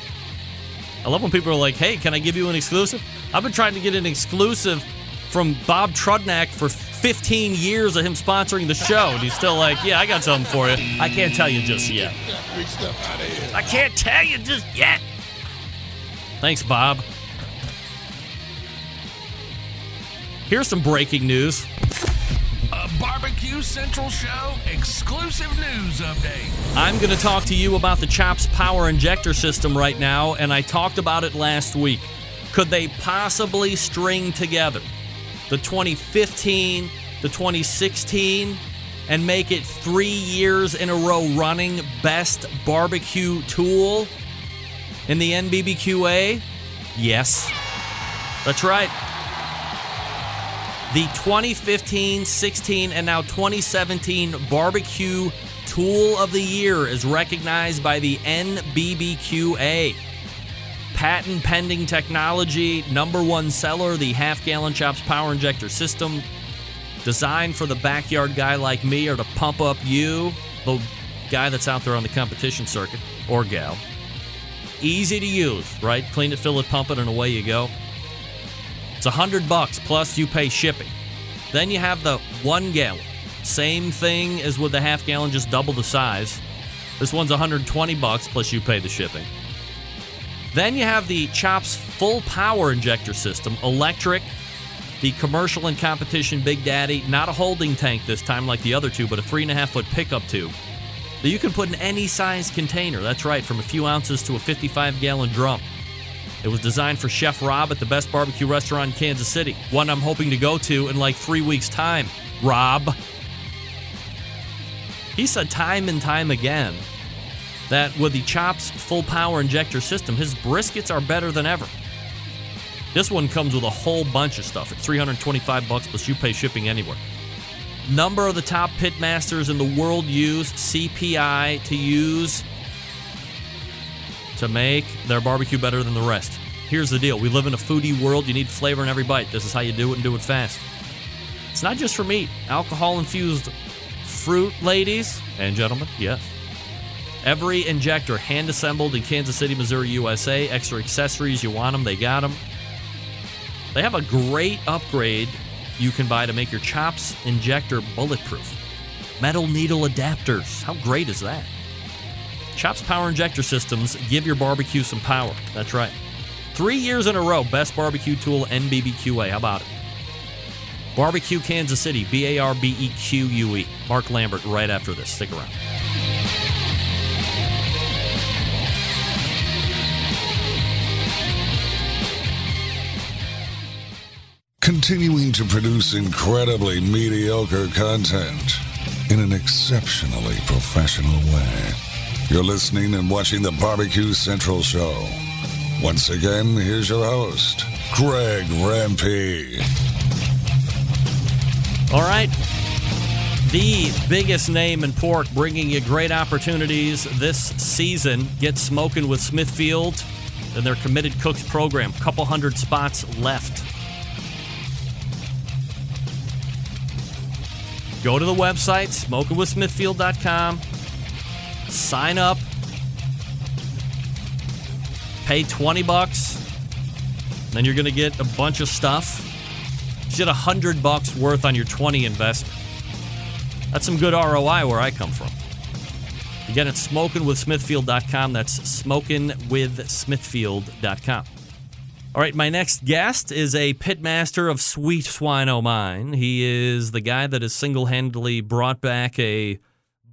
I 1.04 1.08
love 1.08 1.22
when 1.22 1.30
people 1.30 1.50
are 1.52 1.56
like, 1.56 1.74
hey, 1.74 1.96
can 1.96 2.14
I 2.14 2.18
give 2.18 2.36
you 2.36 2.48
an 2.48 2.54
exclusive? 2.54 3.02
I've 3.34 3.42
been 3.42 3.50
trying 3.50 3.74
to 3.74 3.80
get 3.80 3.96
an 3.96 4.06
exclusive 4.06 4.80
from 5.28 5.56
Bob 5.66 5.90
Trudnak 5.90 6.46
for 6.46 6.68
15 6.68 7.54
years 7.56 7.96
of 7.96 8.06
him 8.06 8.14
sponsoring 8.14 8.68
the 8.68 8.74
show. 8.74 9.08
And 9.08 9.20
he's 9.20 9.34
still 9.34 9.56
like, 9.56 9.82
yeah, 9.82 9.98
I 9.98 10.06
got 10.06 10.22
something 10.22 10.48
for 10.48 10.68
you. 10.68 10.76
I 11.00 11.08
can't 11.08 11.34
tell 11.34 11.48
you 11.48 11.60
just 11.60 11.90
yet. 11.90 12.14
I 13.52 13.62
can't 13.62 13.96
tell 13.96 14.22
you 14.22 14.38
just 14.38 14.64
yet. 14.76 15.00
Thanks, 16.40 16.62
Bob. 16.62 16.98
Here's 20.46 20.68
some 20.68 20.80
breaking 20.80 21.26
news. 21.26 21.66
A 22.72 22.88
Barbecue 23.00 23.62
Central 23.62 24.10
Show 24.10 24.54
exclusive 24.70 25.50
news 25.58 26.00
update. 26.00 26.76
I'm 26.76 26.98
going 26.98 27.10
to 27.10 27.20
talk 27.20 27.42
to 27.46 27.54
you 27.56 27.74
about 27.74 27.98
the 27.98 28.06
CHOPS 28.06 28.46
power 28.52 28.88
injector 28.88 29.34
system 29.34 29.76
right 29.76 29.98
now, 29.98 30.34
and 30.34 30.52
I 30.52 30.60
talked 30.60 30.98
about 30.98 31.24
it 31.24 31.34
last 31.34 31.74
week. 31.74 31.98
Could 32.54 32.68
they 32.68 32.86
possibly 32.86 33.74
string 33.74 34.32
together 34.32 34.80
the 35.50 35.56
2015, 35.56 36.88
the 37.20 37.28
2016, 37.28 38.56
and 39.08 39.26
make 39.26 39.50
it 39.50 39.64
three 39.64 40.06
years 40.06 40.76
in 40.76 40.88
a 40.88 40.94
row 40.94 41.26
running 41.34 41.80
best 42.00 42.46
barbecue 42.64 43.42
tool 43.42 44.06
in 45.08 45.18
the 45.18 45.32
NBBQA? 45.32 46.40
Yes. 46.96 47.50
That's 48.44 48.62
right. 48.62 48.88
The 50.94 51.06
2015, 51.24 52.24
16, 52.24 52.92
and 52.92 53.04
now 53.04 53.22
2017 53.22 54.36
Barbecue 54.48 55.28
Tool 55.66 56.16
of 56.18 56.30
the 56.30 56.40
Year 56.40 56.86
is 56.86 57.04
recognized 57.04 57.82
by 57.82 57.98
the 57.98 58.14
NBBQA. 58.18 60.13
Patent 61.04 61.44
pending 61.44 61.84
technology, 61.84 62.82
number 62.90 63.22
one 63.22 63.50
seller, 63.50 63.98
the 63.98 64.14
half 64.14 64.42
gallon 64.42 64.72
chops 64.72 65.02
power 65.02 65.32
injector 65.32 65.68
system, 65.68 66.22
designed 67.04 67.54
for 67.54 67.66
the 67.66 67.74
backyard 67.74 68.34
guy 68.34 68.54
like 68.54 68.82
me 68.84 69.06
or 69.06 69.14
to 69.14 69.24
pump 69.36 69.60
up 69.60 69.76
you, 69.84 70.32
the 70.64 70.80
guy 71.30 71.50
that's 71.50 71.68
out 71.68 71.82
there 71.82 71.94
on 71.94 72.02
the 72.02 72.08
competition 72.08 72.66
circuit, 72.66 73.00
or 73.28 73.44
gal. 73.44 73.76
Easy 74.80 75.20
to 75.20 75.26
use, 75.26 75.70
right? 75.82 76.06
Clean 76.12 76.32
it, 76.32 76.38
fill 76.38 76.58
it, 76.58 76.66
pump 76.70 76.88
it, 76.88 76.98
and 76.98 77.10
away 77.10 77.28
you 77.28 77.42
go. 77.42 77.68
It's 78.96 79.04
a 79.04 79.10
hundred 79.10 79.46
bucks 79.46 79.78
plus 79.78 80.16
you 80.16 80.26
pay 80.26 80.48
shipping. 80.48 80.88
Then 81.52 81.70
you 81.70 81.80
have 81.80 82.02
the 82.02 82.16
one 82.42 82.72
gallon. 82.72 83.04
Same 83.42 83.90
thing 83.90 84.40
as 84.40 84.58
with 84.58 84.72
the 84.72 84.80
half 84.80 85.04
gallon, 85.04 85.32
just 85.32 85.50
double 85.50 85.74
the 85.74 85.84
size. 85.84 86.40
This 86.98 87.12
one's 87.12 87.28
120 87.28 87.94
bucks 87.96 88.26
plus 88.26 88.54
you 88.54 88.62
pay 88.62 88.78
the 88.78 88.88
shipping. 88.88 89.26
Then 90.54 90.76
you 90.76 90.84
have 90.84 91.08
the 91.08 91.26
Chops 91.28 91.74
full 91.74 92.20
power 92.22 92.72
injector 92.72 93.12
system, 93.12 93.56
electric, 93.64 94.22
the 95.00 95.10
commercial 95.12 95.66
and 95.66 95.76
competition 95.76 96.40
Big 96.40 96.64
Daddy, 96.64 97.02
not 97.08 97.28
a 97.28 97.32
holding 97.32 97.74
tank 97.74 98.06
this 98.06 98.22
time 98.22 98.46
like 98.46 98.62
the 98.62 98.72
other 98.72 98.88
two, 98.88 99.08
but 99.08 99.18
a 99.18 99.22
three 99.22 99.42
and 99.42 99.50
a 99.50 99.54
half 99.54 99.70
foot 99.70 99.84
pickup 99.86 100.22
tube 100.28 100.52
that 101.22 101.28
you 101.28 101.38
can 101.40 101.52
put 101.52 101.68
in 101.68 101.74
any 101.76 102.06
size 102.06 102.50
container. 102.50 103.00
That's 103.00 103.24
right, 103.24 103.42
from 103.42 103.58
a 103.58 103.62
few 103.62 103.84
ounces 103.84 104.22
to 104.24 104.36
a 104.36 104.38
55 104.38 105.00
gallon 105.00 105.30
drum. 105.30 105.60
It 106.44 106.48
was 106.48 106.60
designed 106.60 106.98
for 106.98 107.08
Chef 107.08 107.42
Rob 107.42 107.72
at 107.72 107.80
the 107.80 107.86
best 107.86 108.12
barbecue 108.12 108.46
restaurant 108.46 108.92
in 108.92 108.96
Kansas 108.96 109.26
City, 109.26 109.56
one 109.70 109.90
I'm 109.90 110.00
hoping 110.00 110.30
to 110.30 110.36
go 110.36 110.58
to 110.58 110.88
in 110.88 110.98
like 110.98 111.16
three 111.16 111.40
weeks' 111.40 111.68
time. 111.68 112.06
Rob. 112.42 112.94
He 115.16 115.26
said 115.26 115.50
time 115.50 115.88
and 115.88 116.00
time 116.00 116.30
again 116.30 116.74
that 117.70 117.96
with 117.98 118.12
the 118.12 118.22
Chops 118.22 118.70
full 118.70 119.02
power 119.02 119.40
injector 119.40 119.80
system, 119.80 120.16
his 120.16 120.34
briskets 120.34 120.94
are 120.94 121.00
better 121.00 121.32
than 121.32 121.46
ever. 121.46 121.66
This 122.92 123.10
one 123.10 123.28
comes 123.28 123.54
with 123.54 123.64
a 123.64 123.70
whole 123.70 124.04
bunch 124.04 124.38
of 124.38 124.44
stuff. 124.44 124.70
It's 124.70 124.84
325 124.84 125.68
bucks 125.68 125.86
plus 125.86 126.06
you 126.06 126.14
pay 126.14 126.32
shipping 126.32 126.68
anywhere. 126.68 126.96
Number 127.90 128.28
of 128.28 128.34
the 128.34 128.42
top 128.42 128.70
pitmasters 128.70 129.50
in 129.50 129.58
the 129.58 129.80
world 129.80 130.04
use 130.04 130.52
CPI 130.52 131.62
to 131.64 131.76
use 131.76 132.42
to 134.38 134.48
make 134.48 134.84
their 135.06 135.20
barbecue 135.20 135.58
better 135.58 135.82
than 135.82 135.94
the 135.94 136.00
rest. 136.00 136.32
Here's 136.68 136.90
the 136.90 136.98
deal 136.98 137.18
we 137.18 137.28
live 137.28 137.46
in 137.46 137.54
a 137.54 137.58
foodie 137.58 138.00
world. 138.00 138.26
You 138.26 138.34
need 138.34 138.48
flavor 138.48 138.82
in 138.82 138.88
every 138.88 139.04
bite. 139.04 139.30
This 139.30 139.44
is 139.44 139.52
how 139.52 139.60
you 139.60 139.72
do 139.72 139.90
it 139.90 139.94
and 139.94 140.02
do 140.02 140.14
it 140.14 140.22
fast. 140.22 140.58
It's 141.50 141.62
not 141.62 141.76
just 141.76 141.94
for 141.94 142.04
meat, 142.04 142.28
alcohol 142.48 142.98
infused 142.98 143.50
fruit, 144.04 144.52
ladies 144.62 145.20
and 145.38 145.54
gentlemen. 145.54 145.88
Yes. 145.98 146.20
Every 147.24 147.66
injector 147.66 148.18
hand 148.18 148.50
assembled 148.50 148.94
in 148.94 149.02
Kansas 149.02 149.34
City, 149.34 149.54
Missouri, 149.54 149.88
USA. 149.88 150.46
Extra 150.50 150.78
accessories, 150.78 151.42
you 151.42 151.50
want 151.50 151.72
them, 151.72 151.82
they 151.82 151.96
got 151.96 152.20
them. 152.20 152.34
They 153.72 153.80
have 153.80 153.94
a 153.94 154.02
great 154.02 154.60
upgrade 154.68 155.30
you 155.78 155.90
can 155.90 156.06
buy 156.06 156.26
to 156.26 156.32
make 156.34 156.52
your 156.52 156.60
chops 156.60 157.16
injector 157.24 157.80
bulletproof. 157.96 158.60
Metal 159.22 159.46
needle 159.46 159.80
adapters. 159.80 160.62
How 160.62 160.74
great 160.74 161.08
is 161.08 161.20
that? 161.20 161.44
Chops 162.56 162.82
Power 162.82 163.08
Injector 163.08 163.42
Systems 163.42 163.96
give 164.08 164.26
your 164.26 164.36
barbecue 164.36 164.82
some 164.82 165.00
power. 165.00 165.34
That's 165.54 165.74
right. 165.74 165.92
Three 166.52 166.76
years 166.76 167.06
in 167.06 167.16
a 167.16 167.20
row, 167.20 167.42
best 167.42 167.74
barbecue 167.74 168.16
tool 168.16 168.44
NBBQA. 168.46 169.30
How 169.30 169.38
about 169.38 169.62
it? 169.62 169.66
Barbecue 170.94 171.40
Kansas 171.40 171.80
City, 171.80 172.06
B 172.10 172.26
A 172.26 172.38
R 172.38 172.54
B 172.54 172.76
E 172.78 172.88
Q 172.90 173.26
U 173.26 173.56
E. 173.56 173.66
Mark 173.88 174.10
Lambert 174.10 174.44
right 174.44 174.70
after 174.70 174.92
this. 174.92 175.10
Stick 175.10 175.32
around. 175.32 175.50
Continuing 184.64 185.30
to 185.32 185.44
produce 185.44 185.92
incredibly 185.92 186.80
mediocre 186.80 187.66
content 187.66 188.56
in 189.10 189.20
an 189.20 189.30
exceptionally 189.30 190.36
professional 190.46 191.18
way. 191.34 191.70
You're 192.30 192.44
listening 192.44 192.94
and 192.94 193.10
watching 193.10 193.42
the 193.42 193.52
Barbecue 193.60 194.14
Central 194.14 194.62
Show. 194.62 195.06
Once 195.82 196.08
again, 196.08 196.56
here's 196.56 196.88
your 196.88 197.04
host, 197.04 197.66
Greg 197.94 198.46
Rempe. 198.46 199.60
All 201.92 202.00
right. 202.00 202.30
The 203.50 203.92
biggest 204.08 204.48
name 204.48 204.82
in 204.82 204.94
pork 204.94 205.26
bringing 205.34 205.68
you 205.68 205.82
great 205.82 206.10
opportunities 206.10 207.04
this 207.18 207.54
season. 207.62 208.26
Get 208.40 208.56
smoking 208.56 209.08
with 209.08 209.20
Smithfield 209.20 210.02
and 210.56 210.64
their 210.64 210.76
Committed 210.76 211.20
Cooks 211.20 211.46
program. 211.46 211.92
Couple 211.92 212.24
hundred 212.24 212.56
spots 212.56 213.04
left. 213.18 213.73
Go 218.04 218.18
to 218.18 218.24
the 218.26 218.34
website, 218.34 218.88
smokingwithsmithfield.com. 218.88 220.60
Sign 221.70 222.18
up. 222.18 222.36
Pay 225.24 225.44
20 225.44 225.82
bucks. 225.84 226.38
Then 227.52 227.64
you're 227.64 227.72
going 227.72 227.86
to 227.86 227.90
get 227.90 228.20
a 228.20 228.24
bunch 228.36 228.60
of 228.60 228.68
stuff. 228.68 229.22
You 230.10 230.18
get 230.18 230.26
100 230.26 230.82
bucks 230.82 231.16
worth 231.16 231.46
on 231.46 231.54
your 231.54 231.64
20 231.64 232.04
investment. 232.04 232.54
That's 233.72 233.86
some 233.86 233.96
good 233.96 234.12
ROI 234.12 234.66
where 234.66 234.80
I 234.80 234.90
come 234.90 235.10
from. 235.10 235.30
Again, 236.50 236.68
it's 236.68 236.86
smokingwithsmithfield.com. 236.86 238.34
That's 238.34 238.82
smokingwithsmithfield.com. 238.82 241.24
All 242.14 242.20
right, 242.20 242.34
my 242.34 242.48
next 242.48 242.84
guest 242.84 243.32
is 243.32 243.56
a 243.56 243.74
pitmaster 243.74 244.48
of 244.48 244.60
Sweet 244.60 245.04
Swine 245.04 245.48
O' 245.48 245.60
Mine. 245.60 246.12
He 246.12 246.44
is 246.44 246.92
the 246.92 247.00
guy 247.00 247.26
that 247.26 247.42
has 247.42 247.52
single 247.52 247.86
handedly 247.86 248.40
brought 248.40 248.80
back 248.80 249.18
a 249.18 249.58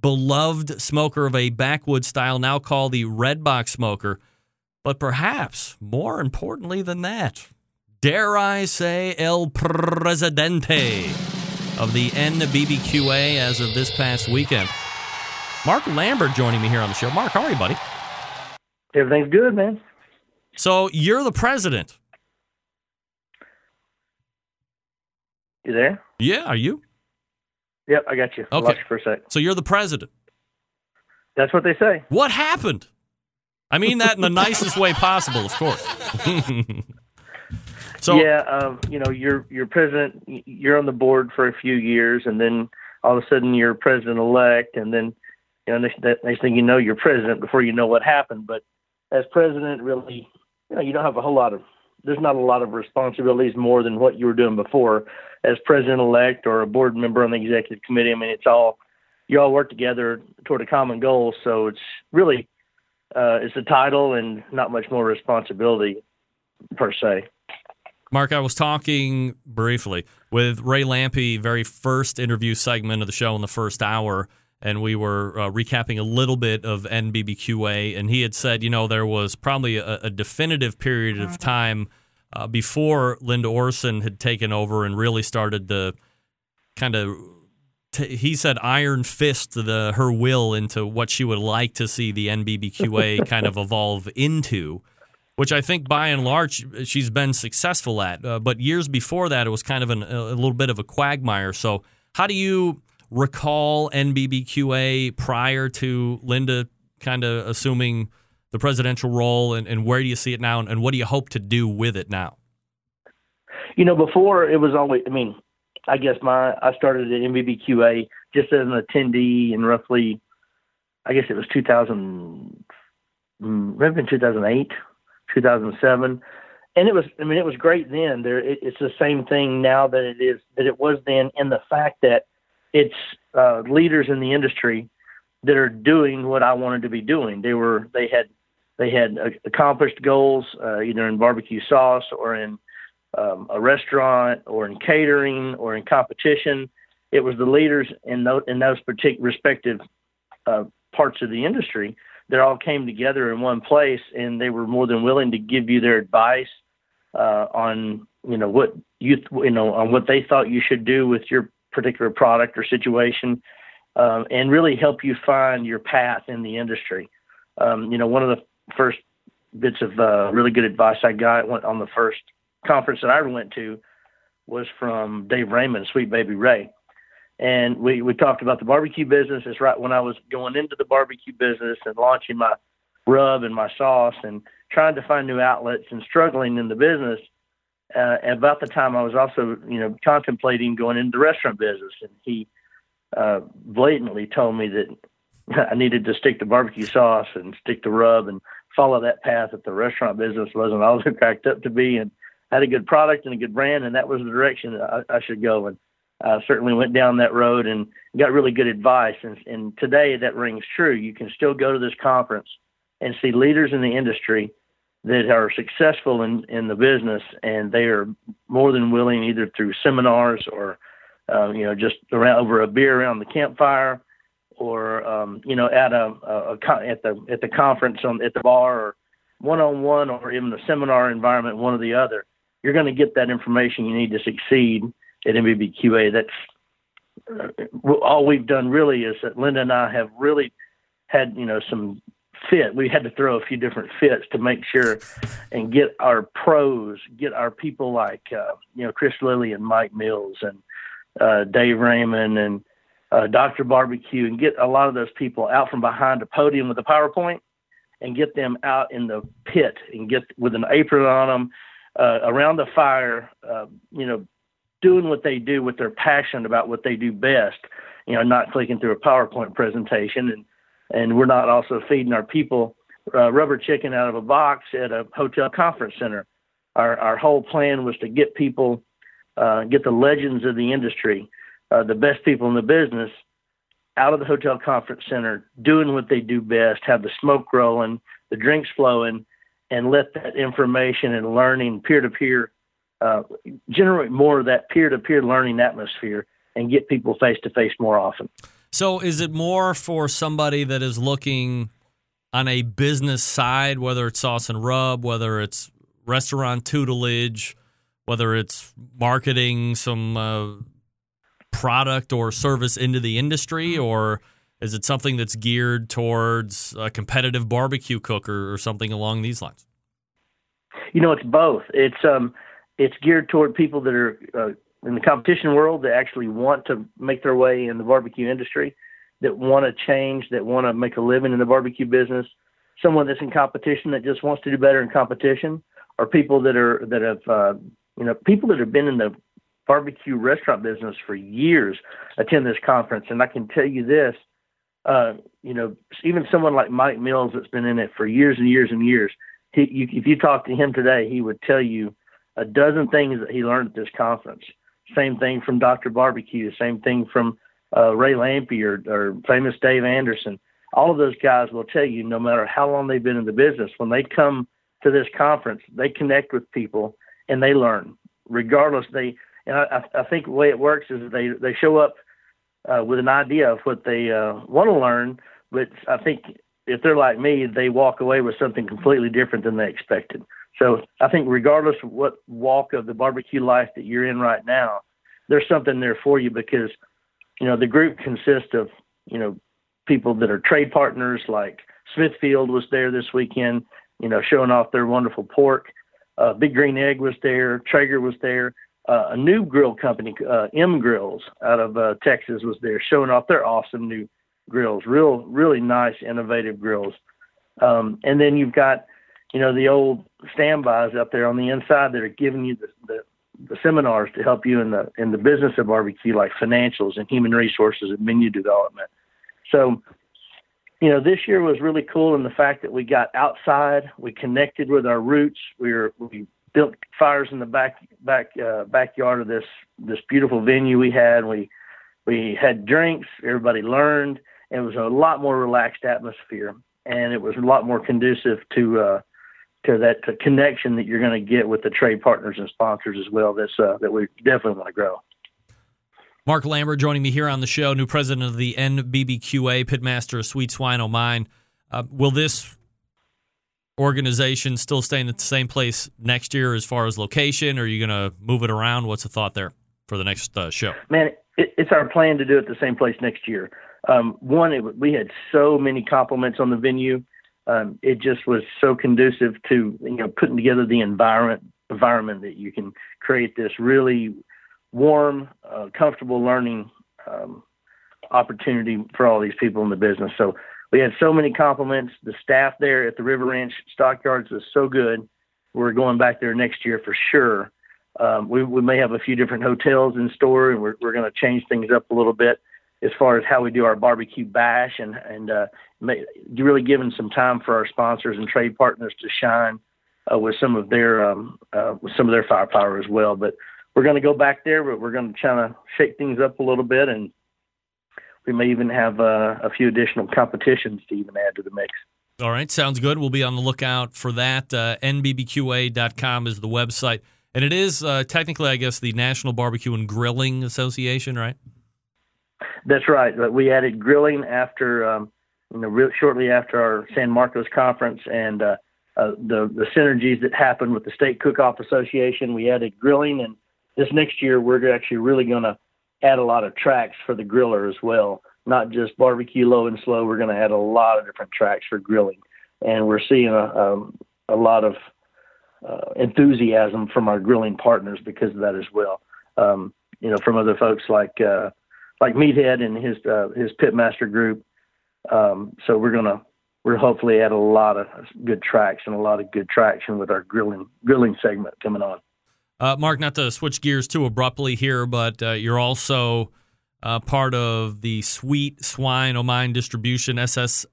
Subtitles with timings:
[0.00, 4.18] beloved smoker of a backwood style, now called the Red Box Smoker.
[4.82, 7.46] But perhaps more importantly than that,
[8.00, 11.04] dare I say, El Presidente
[11.78, 14.68] of the NBBQA as of this past weekend.
[15.64, 17.10] Mark Lambert joining me here on the show.
[17.12, 17.76] Mark, how are you, buddy?
[18.92, 19.80] Everything's good, man.
[20.56, 21.98] So you're the president.
[25.64, 26.02] You there?
[26.18, 26.82] Yeah, are you?
[27.88, 28.46] Yep, I got you.
[28.50, 28.66] I Okay.
[28.66, 29.22] lost you for a sec.
[29.28, 30.10] So you're the president.
[31.36, 32.04] That's what they say.
[32.08, 32.88] What happened?
[33.70, 35.80] I mean that in the nicest way possible, of course.
[38.00, 40.22] so yeah, um, you know, you're you're president.
[40.26, 42.68] You're on the board for a few years, and then
[43.02, 45.14] all of a sudden you're president elect, and then
[45.66, 48.46] you know next, next thing you know you're president before you know what happened.
[48.46, 48.62] But
[49.10, 50.28] as president, really,
[50.72, 51.62] you know, you don't have a whole lot of.
[52.04, 55.04] There's not a lot of responsibilities more than what you were doing before
[55.44, 58.10] as president elect or a board member on the executive committee.
[58.10, 58.78] I mean, it's all
[59.28, 61.34] you all work together toward a common goal.
[61.44, 61.78] So it's
[62.10, 62.48] really
[63.14, 66.02] uh, it's a title and not much more responsibility
[66.76, 67.28] per se.
[68.10, 73.34] Mark, I was talking briefly with Ray Lampe, very first interview segment of the show
[73.34, 74.28] in the first hour,
[74.62, 78.70] and we were uh, recapping a little bit of NBBQA, and he had said, you
[78.70, 81.88] know, there was probably a, a definitive period of time
[82.32, 85.94] uh, before Linda Orrison had taken over and really started to
[86.76, 87.16] kind of.
[87.90, 92.10] T- he said iron fist the her will into what she would like to see
[92.10, 94.80] the NBBQA kind of evolve into
[95.36, 98.24] which I think by and large she's been successful at.
[98.24, 100.84] Uh, but years before that, it was kind of an, a little bit of a
[100.84, 101.52] quagmire.
[101.52, 101.82] So,
[102.14, 102.82] how do you
[103.12, 106.66] recall NBBQA prior to Linda
[107.00, 108.08] kind of assuming
[108.52, 110.98] the presidential role, and, and where do you see it now, and, and what do
[110.98, 112.36] you hope to do with it now?
[113.76, 115.02] You know, before it was always.
[115.06, 115.34] I mean,
[115.88, 120.20] I guess my I started at NBBQA just as an attendee in roughly,
[121.06, 122.64] I guess it was 2000,
[123.42, 124.70] mm, maybe in 2008,
[125.34, 126.20] 2007,
[126.76, 127.04] and it was.
[127.18, 128.22] I mean, it was great then.
[128.22, 131.48] There, it, it's the same thing now that it is that it was then, in
[131.48, 132.24] the fact that
[132.72, 132.94] it's
[133.34, 134.88] uh, leaders in the industry
[135.44, 137.42] that are doing what I wanted to be doing.
[137.42, 138.28] They were they had
[138.78, 142.58] they had accomplished goals uh, either in barbecue sauce or in
[143.18, 146.70] um, a restaurant or in catering or in competition.
[147.10, 149.80] It was the leaders in those in those particular respective
[150.46, 151.96] uh, parts of the industry
[152.28, 155.68] that all came together in one place, and they were more than willing to give
[155.68, 156.48] you their advice
[157.14, 161.06] uh, on you know what you you know on what they thought you should do
[161.06, 163.42] with your particular product or situation,
[163.96, 167.08] um, and really help you find your path in the industry.
[167.58, 168.44] Um, you know, one of the
[168.76, 168.98] first
[169.58, 172.20] bits of uh, really good advice I got went on the first
[172.66, 173.78] conference that I went to
[174.46, 176.70] was from Dave Raymond, Sweet Baby Ray.
[177.38, 179.42] And we, we talked about the barbecue business.
[179.46, 182.54] It's right when I was going into the barbecue business and launching my
[183.06, 187.18] rub and my sauce and trying to find new outlets and struggling in the business.
[187.94, 191.92] Uh, about the time I was also, you know, contemplating going into the restaurant business,
[192.00, 192.48] and he
[193.16, 197.90] uh, blatantly told me that I needed to stick to barbecue sauce and stick to
[197.90, 198.40] rub and
[198.74, 202.10] follow that path that the restaurant business wasn't all it cracked up to be, and
[202.50, 205.20] had a good product and a good brand, and that was the direction I, I
[205.20, 205.66] should go.
[205.66, 205.76] And
[206.22, 207.86] uh, certainly went down that road and
[208.16, 209.16] got really good advice.
[209.22, 210.94] And, and today that rings true.
[210.94, 212.48] You can still go to this conference
[213.00, 214.52] and see leaders in the industry
[215.04, 218.06] that are successful in, in the business, and they are
[218.48, 220.78] more than willing, either through seminars or
[221.32, 224.00] uh, you know just around over a beer around the campfire,
[224.56, 228.34] or um, you know at a, a, a at the at the conference on at
[228.34, 228.96] the bar, or
[229.40, 232.24] one on one, or even a seminar environment, one or the other.
[232.62, 234.84] You're going to get that information you need to succeed
[235.26, 236.12] at NBBQA.
[236.12, 236.28] That's
[237.28, 240.52] uh, all we've done really is that Linda and I have really
[241.06, 242.00] had you know some
[242.48, 242.74] fit.
[242.74, 244.98] We had to throw a few different fits to make sure
[245.50, 249.94] and get our pros, get our people like uh, you know Chris Lilly and Mike
[249.94, 250.58] Mills and
[251.20, 252.64] uh, Dave Raymond and
[253.10, 253.64] uh, Dr.
[253.64, 256.82] Barbecue, and get a lot of those people out from behind a podium with a
[256.82, 257.40] PowerPoint
[258.00, 261.50] and get them out in the pit and get with an apron on them
[261.98, 264.26] uh, around the fire, uh, you know,
[264.80, 267.58] doing what they do with their passion about what they do best.
[268.06, 270.44] You know, not clicking through a PowerPoint presentation, and
[270.92, 272.76] and we're not also feeding our people
[273.14, 276.26] uh, rubber chicken out of a box at a hotel conference center.
[276.76, 278.82] Our our whole plan was to get people,
[279.36, 281.28] uh, get the legends of the industry,
[281.70, 283.10] uh, the best people in the business,
[283.96, 288.00] out of the hotel conference center, doing what they do best, have the smoke rolling,
[288.30, 289.26] the drinks flowing,
[289.70, 292.52] and let that information and learning peer to peer
[293.68, 296.24] generate more of that peer to peer learning atmosphere
[296.54, 298.28] and get people face to face more often.
[298.72, 301.70] So, is it more for somebody that is looking
[302.32, 305.70] on a business side, whether it's sauce and rub, whether it's
[306.06, 307.54] restaurant tutelage,
[308.06, 310.54] whether it's marketing some uh,
[311.50, 314.22] product or service into the industry, or
[314.62, 319.66] is it something that's geared towards a competitive barbecue cooker or something along these lines?
[320.94, 321.64] You know, it's both.
[321.74, 322.32] It's um,
[322.78, 324.48] it's geared toward people that are uh,
[324.84, 328.74] in the competition world that actually want to make their way in the barbecue industry,
[329.20, 332.26] that want to change, that want to make a living in the barbecue business.
[332.82, 335.62] Someone that's in competition that just wants to do better in competition,
[335.98, 337.54] or people that are that have uh,
[337.96, 339.14] you know people that have been in the
[339.66, 341.76] barbecue restaurant business for years
[342.18, 344.14] attend this conference, and I can tell you this.
[344.84, 345.12] Uh,
[345.44, 348.70] you know, even someone like Mike Mills that's been in it for years and years
[348.72, 349.12] and years.
[349.52, 351.94] He, you, if you talk to him today, he would tell you
[352.36, 354.42] a dozen things that he learned at this conference.
[354.96, 355.90] Same thing from Dr.
[355.90, 357.38] Barbecue, same thing from
[357.76, 360.38] uh, Ray Lampe or, or famous Dave Anderson.
[360.74, 363.32] All of those guys will tell you, no matter how long they've been in the
[363.32, 364.46] business, when they come
[364.82, 366.96] to this conference, they connect with people
[367.28, 367.96] and they learn.
[368.28, 371.94] Regardless, they and I, I think the way it works is they they show up
[372.68, 375.18] uh, with an idea of what they uh, want to learn,
[375.50, 376.22] but I think
[376.66, 380.22] if they're like me, they walk away with something completely different than they expected.
[380.62, 384.44] So I think regardless of what walk of the barbecue life that you're in right
[384.46, 384.80] now,
[385.28, 386.70] there's something there for you because,
[387.40, 388.68] you know, the group consists of,
[389.06, 389.36] you know,
[389.86, 391.58] people that are trade partners like
[391.96, 393.64] Smithfield was there this weekend,
[393.98, 395.66] you know, showing off their wonderful pork.
[396.16, 397.60] Uh, Big Green Egg was there.
[397.66, 398.54] Traeger was there.
[398.88, 403.10] Uh, a new grill company, uh, M Grills out of uh, Texas was there showing
[403.10, 404.08] off their awesome new
[404.48, 404.84] grills.
[404.86, 406.94] Real, really nice, innovative grills.
[407.60, 408.84] Um, and then you've got
[409.32, 410.04] you know, the old
[410.34, 413.04] standbys up there on the inside that are giving you the, the,
[413.48, 417.08] the seminars to help you in the in the business of barbecue, like financials and
[417.08, 418.88] human resources and menu development.
[419.50, 419.82] So,
[420.80, 424.12] you know, this year was really cool in the fact that we got outside, we
[424.12, 425.40] connected with our roots.
[425.58, 429.44] We were we built fires in the back back uh, backyard of this
[429.78, 431.24] this beautiful venue we had.
[431.24, 431.48] We
[432.06, 433.08] we had drinks.
[433.24, 434.20] Everybody learned.
[434.50, 436.54] It was a lot more relaxed atmosphere,
[436.84, 439.00] and it was a lot more conducive to uh,
[439.64, 442.96] to that to connection that you're going to get with the trade partners and sponsors
[442.98, 443.32] as well.
[443.32, 445.02] That's uh, that we definitely want to grow.
[446.26, 450.26] Mark Lambert joining me here on the show, new president of the NBBQA, pitmaster of
[450.26, 451.26] Sweet Swine O' Mine.
[451.70, 452.56] Uh, will this
[453.80, 457.66] organization still stay in the same place next year as far as location, or are
[457.66, 458.86] you going to move it around?
[458.86, 459.52] What's the thought there
[459.88, 460.74] for the next uh, show?
[460.90, 463.50] Man, it, it's our plan to do it the same place next year.
[463.88, 467.02] Um, one, it, we had so many compliments on the venue
[467.46, 472.36] um, it just was so conducive to you know putting together the environment environment that
[472.36, 474.14] you can create this really
[474.72, 476.70] warm, uh, comfortable learning
[477.06, 477.42] um,
[478.10, 480.12] opportunity for all these people in the business.
[480.18, 480.34] So
[480.70, 481.92] we had so many compliments.
[482.02, 485.08] The staff there at the River Ranch Stockyards was so good.
[485.54, 487.52] We're going back there next year for sure.
[488.00, 491.10] Um, we, we may have a few different hotels in store, and we're, we're going
[491.10, 492.40] to change things up a little bit
[492.82, 495.46] as far as how we do our barbecue bash and and uh,
[496.36, 499.58] really giving some time for our sponsors and trade partners to shine
[500.12, 503.16] uh, with some of their um, uh, with some of their firepower as well.
[503.16, 503.34] But
[503.74, 506.38] we're going to go back there, but we're going to try to shake things up
[506.40, 507.10] a little bit, and
[508.26, 511.72] we may even have uh, a few additional competitions to even add to the mix.
[512.20, 512.98] All right, sounds good.
[512.98, 514.52] We'll be on the lookout for that.
[514.52, 517.00] Uh, NBBQA.com is the website.
[517.34, 521.36] And it is uh, technically, I guess, the National Barbecue and Grilling Association, right?
[522.66, 523.32] That's right.
[523.32, 525.10] We added grilling after, um,
[525.52, 528.56] you know, re- shortly after our San Marcos conference and uh,
[528.96, 532.34] uh, the the synergies that happened with the State Cook-Off Association.
[532.34, 533.36] We added grilling, and
[533.76, 535.56] this next year we're actually really going to
[536.02, 538.22] add a lot of tracks for the griller as well.
[538.44, 540.04] Not just barbecue low and slow.
[540.04, 542.18] We're going to add a lot of different tracks for grilling,
[542.64, 543.96] and we're seeing a um,
[544.28, 544.74] a lot of
[545.66, 549.00] uh, enthusiasm from our grilling partners because of that as well.
[549.36, 551.50] Um, you know, from other folks like uh,
[552.02, 554.44] like Meathead and his uh, his Pitmaster group.
[555.10, 556.20] Um, so we're gonna
[556.64, 557.86] we're hopefully add a lot of
[558.24, 562.00] good tracks and a lot of good traction with our grilling grilling segment coming on.
[562.58, 566.32] Uh, Mark, not to switch gears too abruptly here, but uh, you're also
[566.82, 570.66] uh, part of the Sweet Swine O' Mine distribution, SSMOD.com,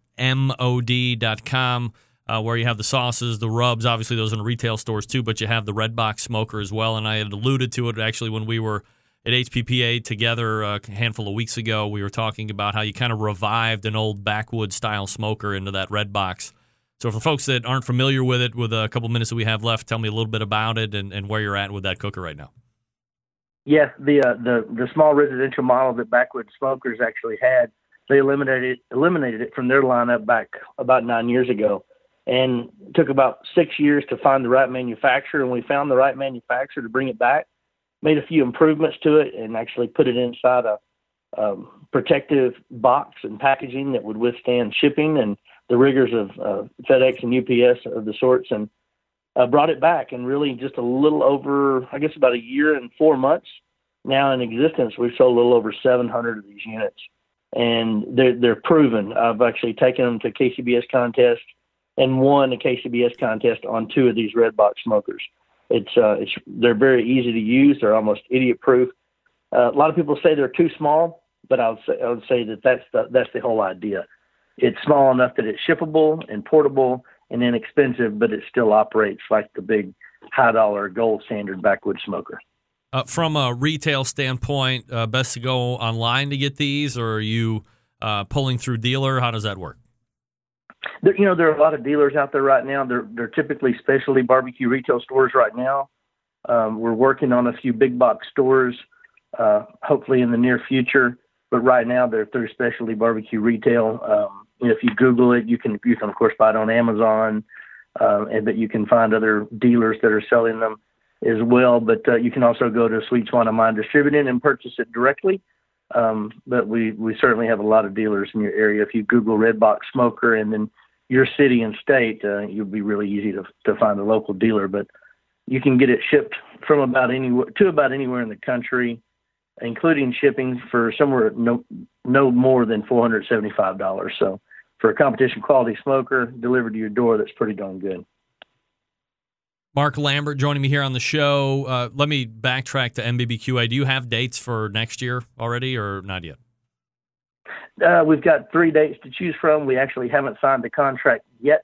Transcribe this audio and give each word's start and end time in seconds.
uh, 2.27 2.41
where 2.41 2.57
you 2.57 2.65
have 2.65 2.77
the 2.77 2.84
sauces, 2.84 3.38
the 3.38 3.49
rubs. 3.51 3.85
Obviously, 3.85 4.15
those 4.18 4.34
in 4.34 4.41
retail 4.41 4.77
stores 4.77 5.06
too, 5.06 5.22
but 5.22 5.39
you 5.41 5.47
have 5.47 5.68
the 5.68 5.73
Red 5.73 5.95
Box 5.95 6.23
Smoker 6.23 6.60
as 6.60 6.73
well. 6.73 6.97
And 6.97 7.07
I 7.07 7.18
had 7.18 7.31
alluded 7.31 7.72
to 7.73 7.88
it 7.89 7.99
actually 7.99 8.31
when 8.31 8.47
we 8.47 8.57
were 8.60 8.84
at 9.26 9.34
HPBA 9.34 10.04
together 10.04 10.64
uh, 10.64 10.80
a 10.88 10.91
handful 10.91 11.28
of 11.28 11.34
weeks 11.34 11.58
ago. 11.58 11.88
We 11.88 12.02
were 12.02 12.10
talking 12.10 12.50
about 12.50 12.74
how 12.74 12.82
you 12.82 12.94
kind 12.94 13.12
of 13.12 13.20
revived 13.20 13.86
an 13.86 13.96
old 13.96 14.24
backwood 14.24 14.74
style 14.74 15.08
smoker 15.08 15.54
into 15.54 15.72
that 15.72 15.91
Red 15.91 16.14
Box. 16.14 16.54
So, 17.00 17.12
for 17.12 17.20
folks 17.20 17.46
that 17.46 17.66
aren't 17.66 17.86
familiar 17.86 18.24
with 18.24 18.41
it, 18.41 18.56
with 18.56 18.74
a 18.74 18.90
couple 18.90 19.08
minutes 19.10 19.30
that 19.30 19.36
we 19.36 19.46
have 19.46 19.64
left, 19.64 19.88
tell 19.88 20.00
me 20.00 20.10
a 20.10 20.12
little 20.12 20.26
bit 20.26 20.41
about 20.41 20.78
it 20.78 20.94
and, 20.94 21.14
and 21.14 21.30
where 21.30 21.40
you're 21.40 21.56
at 21.56 21.72
with 21.72 21.84
that 21.84 22.00
cooker 22.00 22.22
right 22.22 22.36
now. 22.36 22.52
Yeah, 23.66 23.91
the 24.00 24.22
uh, 24.22 24.34
the 24.44 24.66
the 24.74 24.88
small 24.94 25.14
residential 25.14 25.64
model 25.64 25.94
that 25.94 26.10
Backwood 26.10 26.50
Smokers 26.58 27.00
actually 27.06 27.38
had, 27.41 27.72
they 28.10 28.18
eliminated 28.18 28.80
eliminated 28.91 29.41
it 29.41 29.54
from 29.54 29.68
their 29.68 29.84
lineup 29.84 30.26
back 30.26 30.50
about 30.78 31.06
nine 31.06 31.30
years 31.30 31.50
ago, 31.50 31.86
and 32.26 32.70
took 32.96 33.10
about 33.10 33.40
six 33.56 33.80
years 33.80 34.04
to 34.10 34.18
find 34.18 34.44
the 34.44 34.50
right 34.50 34.70
manufacturer. 34.70 35.41
And 35.41 35.52
we 35.52 35.62
found 35.62 35.91
the 35.91 35.96
right 35.96 36.18
manufacturer 36.18 36.84
to 36.84 36.90
bring 36.90 37.10
it 37.10 37.20
back. 37.20 37.48
Made 38.01 38.17
a 38.17 38.26
few 38.26 38.43
improvements 38.43 38.97
to 39.03 39.17
it, 39.17 39.34
and 39.35 39.57
actually 39.57 39.88
put 39.88 40.07
it 40.07 40.17
inside 40.17 40.65
a 40.65 40.77
um, 41.38 41.85
protective 41.91 42.53
box 42.71 43.17
and 43.23 43.39
packaging 43.39 43.91
that 43.93 44.03
would 44.03 44.17
withstand 44.17 44.73
shipping 44.80 45.17
and 45.17 45.38
the 45.69 45.77
rigors 45.77 46.11
of 46.13 46.30
uh, 46.39 46.67
FedEx 46.89 47.21
and 47.21 47.35
UPS 47.35 47.81
of 47.85 48.05
the 48.05 48.13
sorts, 48.19 48.49
and 48.49 48.69
uh, 49.35 49.45
brought 49.45 49.69
it 49.69 49.80
back. 49.80 50.11
And 50.11 50.26
really, 50.26 50.53
just 50.53 50.77
a 50.77 50.81
little 50.81 51.23
over, 51.23 51.88
I 51.91 51.99
guess, 51.99 52.15
about 52.15 52.34
a 52.34 52.41
year 52.41 52.76
and 52.76 52.89
four 52.97 53.17
months 53.17 53.47
now 54.05 54.31
in 54.31 54.41
existence, 54.41 54.97
we've 54.97 55.11
sold 55.17 55.35
a 55.35 55.39
little 55.39 55.53
over 55.53 55.73
700 55.84 56.38
of 56.38 56.43
these 56.45 56.65
units, 56.65 56.99
and 57.55 58.05
they're 58.17 58.35
they're 58.35 58.61
proven. 58.63 59.13
I've 59.13 59.41
actually 59.41 59.73
taken 59.73 60.05
them 60.05 60.19
to 60.19 60.31
KCBS 60.31 60.84
contests 60.91 61.45
and 61.97 62.19
won 62.19 62.53
a 62.53 62.57
KCBS 62.57 63.19
contest 63.19 63.65
on 63.65 63.89
two 63.93 64.07
of 64.07 64.15
these 64.15 64.34
red 64.35 64.55
box 64.55 64.81
smokers. 64.84 65.21
It's 65.70 65.90
uh, 65.98 66.18
it's 66.20 66.32
they're 66.48 66.76
very 66.76 67.04
easy 67.04 67.32
to 67.32 67.40
use. 67.40 67.78
They're 67.80 67.96
almost 67.96 68.22
idiot 68.30 68.60
proof. 68.60 68.90
Uh, 69.56 69.72
a 69.72 69.78
lot 69.78 69.90
of 69.90 69.96
people 69.96 70.18
say 70.24 70.36
they're 70.36 70.48
too 70.48 70.70
small, 70.78 71.24
but 71.48 71.60
I 71.60 71.70
would 71.70 71.80
say 71.88 71.94
I 72.04 72.10
would 72.10 72.24
say 72.28 72.44
that 72.44 72.62
that's 72.64 72.84
the 72.91 73.08
that's 73.12 73.30
the 73.34 73.40
whole 73.40 73.62
idea. 73.62 74.06
It's 74.58 74.78
small 74.84 75.12
enough 75.12 75.36
that 75.38 75.46
it's 75.46 75.60
shippable 75.68 76.22
and 76.32 76.44
portable 76.44 77.06
and 77.30 77.44
inexpensive, 77.44 78.20
but 78.20 78.32
it 78.32 78.41
still 78.50 78.74
operates 78.74 79.22
like 79.30 79.50
the 79.54 79.62
big 79.62 79.94
high 80.34 80.52
dollar 80.52 80.90
gold 80.90 81.24
standard 81.26 81.62
backwood 81.62 82.00
smoker. 82.06 82.40
Uh, 82.91 83.04
from 83.04 83.36
a 83.36 83.54
retail 83.54 84.04
standpoint, 84.04 84.91
uh, 84.91 85.06
best 85.06 85.36
to 85.36 85.40
go 85.40 85.76
online 85.76 86.32
to 86.32 86.38
get 86.38 86.56
these, 86.56 86.98
or 86.98 87.14
are 87.14 87.22
you 87.22 87.64
uh, 88.02 88.24
pulling 88.24 88.58
through 88.58 88.78
dealer? 88.78 89.20
How 89.20 89.30
does 89.30 89.44
that 89.44 89.60
work? 89.60 89.78
There, 91.01 91.15
you 91.15 91.26
know, 91.26 91.35
there 91.35 91.51
are 91.51 91.56
a 91.56 91.61
lot 91.61 91.73
of 91.73 91.84
dealers 91.84 92.15
out 92.15 92.31
there 92.31 92.43
right 92.43 92.65
now. 92.65 92.85
They're 92.85 93.07
they're 93.11 93.27
typically 93.27 93.76
specialty 93.80 94.22
barbecue 94.22 94.69
retail 94.69 94.99
stores 94.99 95.34
right 95.35 95.56
now. 95.56 95.89
Um, 96.47 96.80
we're 96.80 96.93
working 96.93 97.31
on 97.34 97.47
a 97.47 97.53
few 97.53 97.73
big 97.73 97.99
box 97.99 98.27
stores, 98.31 98.76
uh, 99.38 99.65
hopefully 99.84 100.22
in 100.22 100.31
the 100.31 100.38
near 100.38 100.61
future. 100.68 101.18
But 101.51 101.60
right 101.60 101.88
now, 101.88 102.07
they're 102.07 102.27
through 102.27 102.49
specialty 102.49 102.93
barbecue 102.93 103.39
retail. 103.39 103.99
Um, 104.03 104.47
you 104.61 104.68
know, 104.68 104.73
if 104.73 104.84
you 104.84 104.93
Google 104.95 105.34
it, 105.34 105.45
you 105.45 105.57
can 105.57 105.80
you 105.84 105.95
can 105.95 106.10
of 106.10 106.15
course 106.15 106.34
buy 106.38 106.51
it 106.51 106.56
on 106.56 106.69
Amazon, 106.69 107.43
uh, 107.99 108.26
and 108.26 108.45
but 108.45 108.57
you 108.57 108.69
can 108.69 108.85
find 108.85 109.14
other 109.14 109.47
dealers 109.57 109.97
that 110.01 110.11
are 110.11 110.23
selling 110.30 110.60
them 110.60 110.77
as 111.26 111.41
well. 111.43 111.80
But 111.80 112.07
uh, 112.07 112.15
you 112.15 112.31
can 112.31 112.43
also 112.43 112.69
go 112.69 112.88
to 112.88 113.01
Sweet 113.10 113.27
Swine 113.27 113.47
O' 113.47 113.51
Mine 113.51 113.76
Distributing 113.76 114.27
and 114.27 114.41
purchase 114.41 114.73
it 114.77 114.91
directly. 114.91 115.41
Um, 115.95 116.41
but 116.45 116.68
we 116.68 116.91
we 116.91 117.18
certainly 117.20 117.48
have 117.48 117.60
a 117.60 117.68
lot 117.68 117.86
of 117.86 117.95
dealers 117.95 118.30
in 118.34 118.41
your 118.41 118.53
area. 118.53 118.84
If 118.84 118.94
you 118.94 119.03
Google 119.03 119.38
Red 119.38 119.60
Box 119.60 119.88
Smoker 119.91 120.36
and 120.36 120.53
then 120.53 120.70
your 121.07 121.28
city 121.38 121.64
and 121.64 121.76
state, 121.82 122.22
uh, 122.24 122.41
you'll 122.48 122.66
be 122.66 122.82
really 122.82 123.10
easy 123.10 123.32
to 123.32 123.44
to 123.66 123.76
find 123.76 123.99
a 123.99 124.03
local 124.03 124.34
dealer. 124.34 124.68
But 124.68 124.88
you 125.48 125.60
can 125.60 125.78
get 125.78 125.90
it 125.90 125.99
shipped 126.10 126.36
from 126.68 126.80
about 126.80 127.11
anywhere 127.11 127.48
to 127.57 127.68
about 127.68 127.91
anywhere 127.91 128.22
in 128.22 128.30
the 128.30 128.36
country, 128.36 129.02
including 129.61 130.14
shipping 130.20 130.61
for 130.70 130.94
somewhere 130.98 131.32
no 131.36 131.66
no 132.06 132.30
more 132.30 132.66
than 132.66 132.84
four 132.84 133.02
hundred 133.02 133.26
seventy 133.28 133.52
five 133.57 133.80
dollars. 133.80 134.14
So 134.20 134.40
for 134.78 134.91
a 134.91 134.95
competition 134.95 135.41
quality 135.41 135.78
smoker 135.82 136.28
delivered 136.28 136.74
to 136.74 136.80
your 136.80 136.90
door, 136.90 137.18
that's 137.18 137.32
pretty 137.36 137.53
darn 137.53 137.80
good. 137.80 138.06
Mark 139.80 139.97
Lambert 139.97 140.38
joining 140.38 140.61
me 140.61 140.68
here 140.68 140.84
on 140.84 140.91
the 140.91 140.99
show. 140.99 141.64
Uh, 141.64 141.89
let 141.95 142.10
me 142.10 142.26
backtrack 142.26 142.95
to 142.95 143.01
NBBQA. 143.01 143.69
Do 143.69 143.77
you 143.77 143.85
have 143.85 144.10
dates 144.10 144.38
for 144.38 144.68
next 144.68 145.01
year 145.01 145.23
already, 145.39 145.77
or 145.77 146.01
not 146.01 146.26
yet? 146.26 146.35
Uh, 147.81 148.03
we've 148.06 148.22
got 148.22 148.51
three 148.51 148.72
dates 148.72 148.99
to 149.03 149.10
choose 149.10 149.34
from. 149.39 149.65
We 149.65 149.77
actually 149.77 150.10
haven't 150.10 150.35
signed 150.41 150.65
the 150.65 150.69
contract 150.69 151.23
yet, 151.39 151.64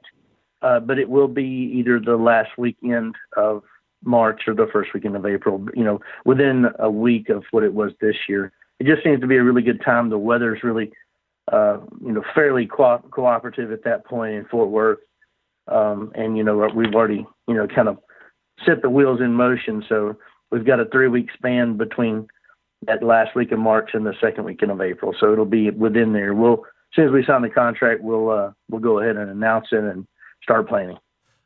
uh, 0.61 0.79
but 0.79 0.97
it 0.97 1.09
will 1.09 1.27
be 1.27 1.43
either 1.75 1.99
the 1.99 2.15
last 2.15 2.51
weekend 2.57 3.15
of 3.35 3.63
March 4.05 4.43
or 4.47 4.53
the 4.53 4.67
first 4.71 4.93
weekend 4.93 5.17
of 5.17 5.25
April. 5.25 5.67
You 5.73 5.83
know, 5.83 5.99
within 6.23 6.67
a 6.79 6.89
week 6.89 7.27
of 7.27 7.43
what 7.51 7.65
it 7.65 7.73
was 7.73 7.91
this 7.99 8.15
year. 8.29 8.53
It 8.79 8.87
just 8.87 9.03
seems 9.03 9.19
to 9.19 9.27
be 9.27 9.35
a 9.35 9.43
really 9.43 9.61
good 9.61 9.81
time. 9.83 10.09
The 10.09 10.17
weather's 10.17 10.63
really, 10.63 10.93
uh, 11.51 11.79
you 12.01 12.13
know, 12.13 12.23
fairly 12.33 12.65
co- 12.65 13.03
cooperative 13.11 13.73
at 13.73 13.83
that 13.83 14.05
point 14.05 14.35
in 14.35 14.45
Fort 14.45 14.69
Worth. 14.69 14.99
Um, 15.67 16.11
and 16.15 16.37
you 16.37 16.43
know 16.43 16.69
we've 16.75 16.93
already 16.93 17.25
you 17.47 17.55
know 17.55 17.67
kind 17.67 17.87
of 17.87 17.97
set 18.65 18.81
the 18.81 18.89
wheels 18.89 19.19
in 19.21 19.33
motion. 19.33 19.83
So 19.87 20.17
we've 20.51 20.65
got 20.65 20.79
a 20.79 20.85
three 20.85 21.07
week 21.07 21.29
span 21.33 21.77
between 21.77 22.27
that 22.87 23.03
last 23.03 23.35
week 23.35 23.51
of 23.51 23.59
March 23.59 23.91
and 23.93 24.05
the 24.05 24.13
second 24.21 24.45
weekend 24.45 24.71
of 24.71 24.81
April. 24.81 25.13
So 25.19 25.33
it'll 25.33 25.45
be 25.45 25.69
within 25.71 26.13
there. 26.13 26.33
We'll 26.33 26.63
as 26.63 26.95
soon 26.95 27.07
as 27.07 27.11
we 27.11 27.25
sign 27.25 27.41
the 27.41 27.49
contract, 27.49 28.01
we'll 28.01 28.29
uh, 28.29 28.51
we'll 28.69 28.81
go 28.81 28.99
ahead 28.99 29.17
and 29.17 29.29
announce 29.29 29.67
it 29.71 29.83
and 29.83 30.07
start 30.43 30.67
planning. 30.67 30.97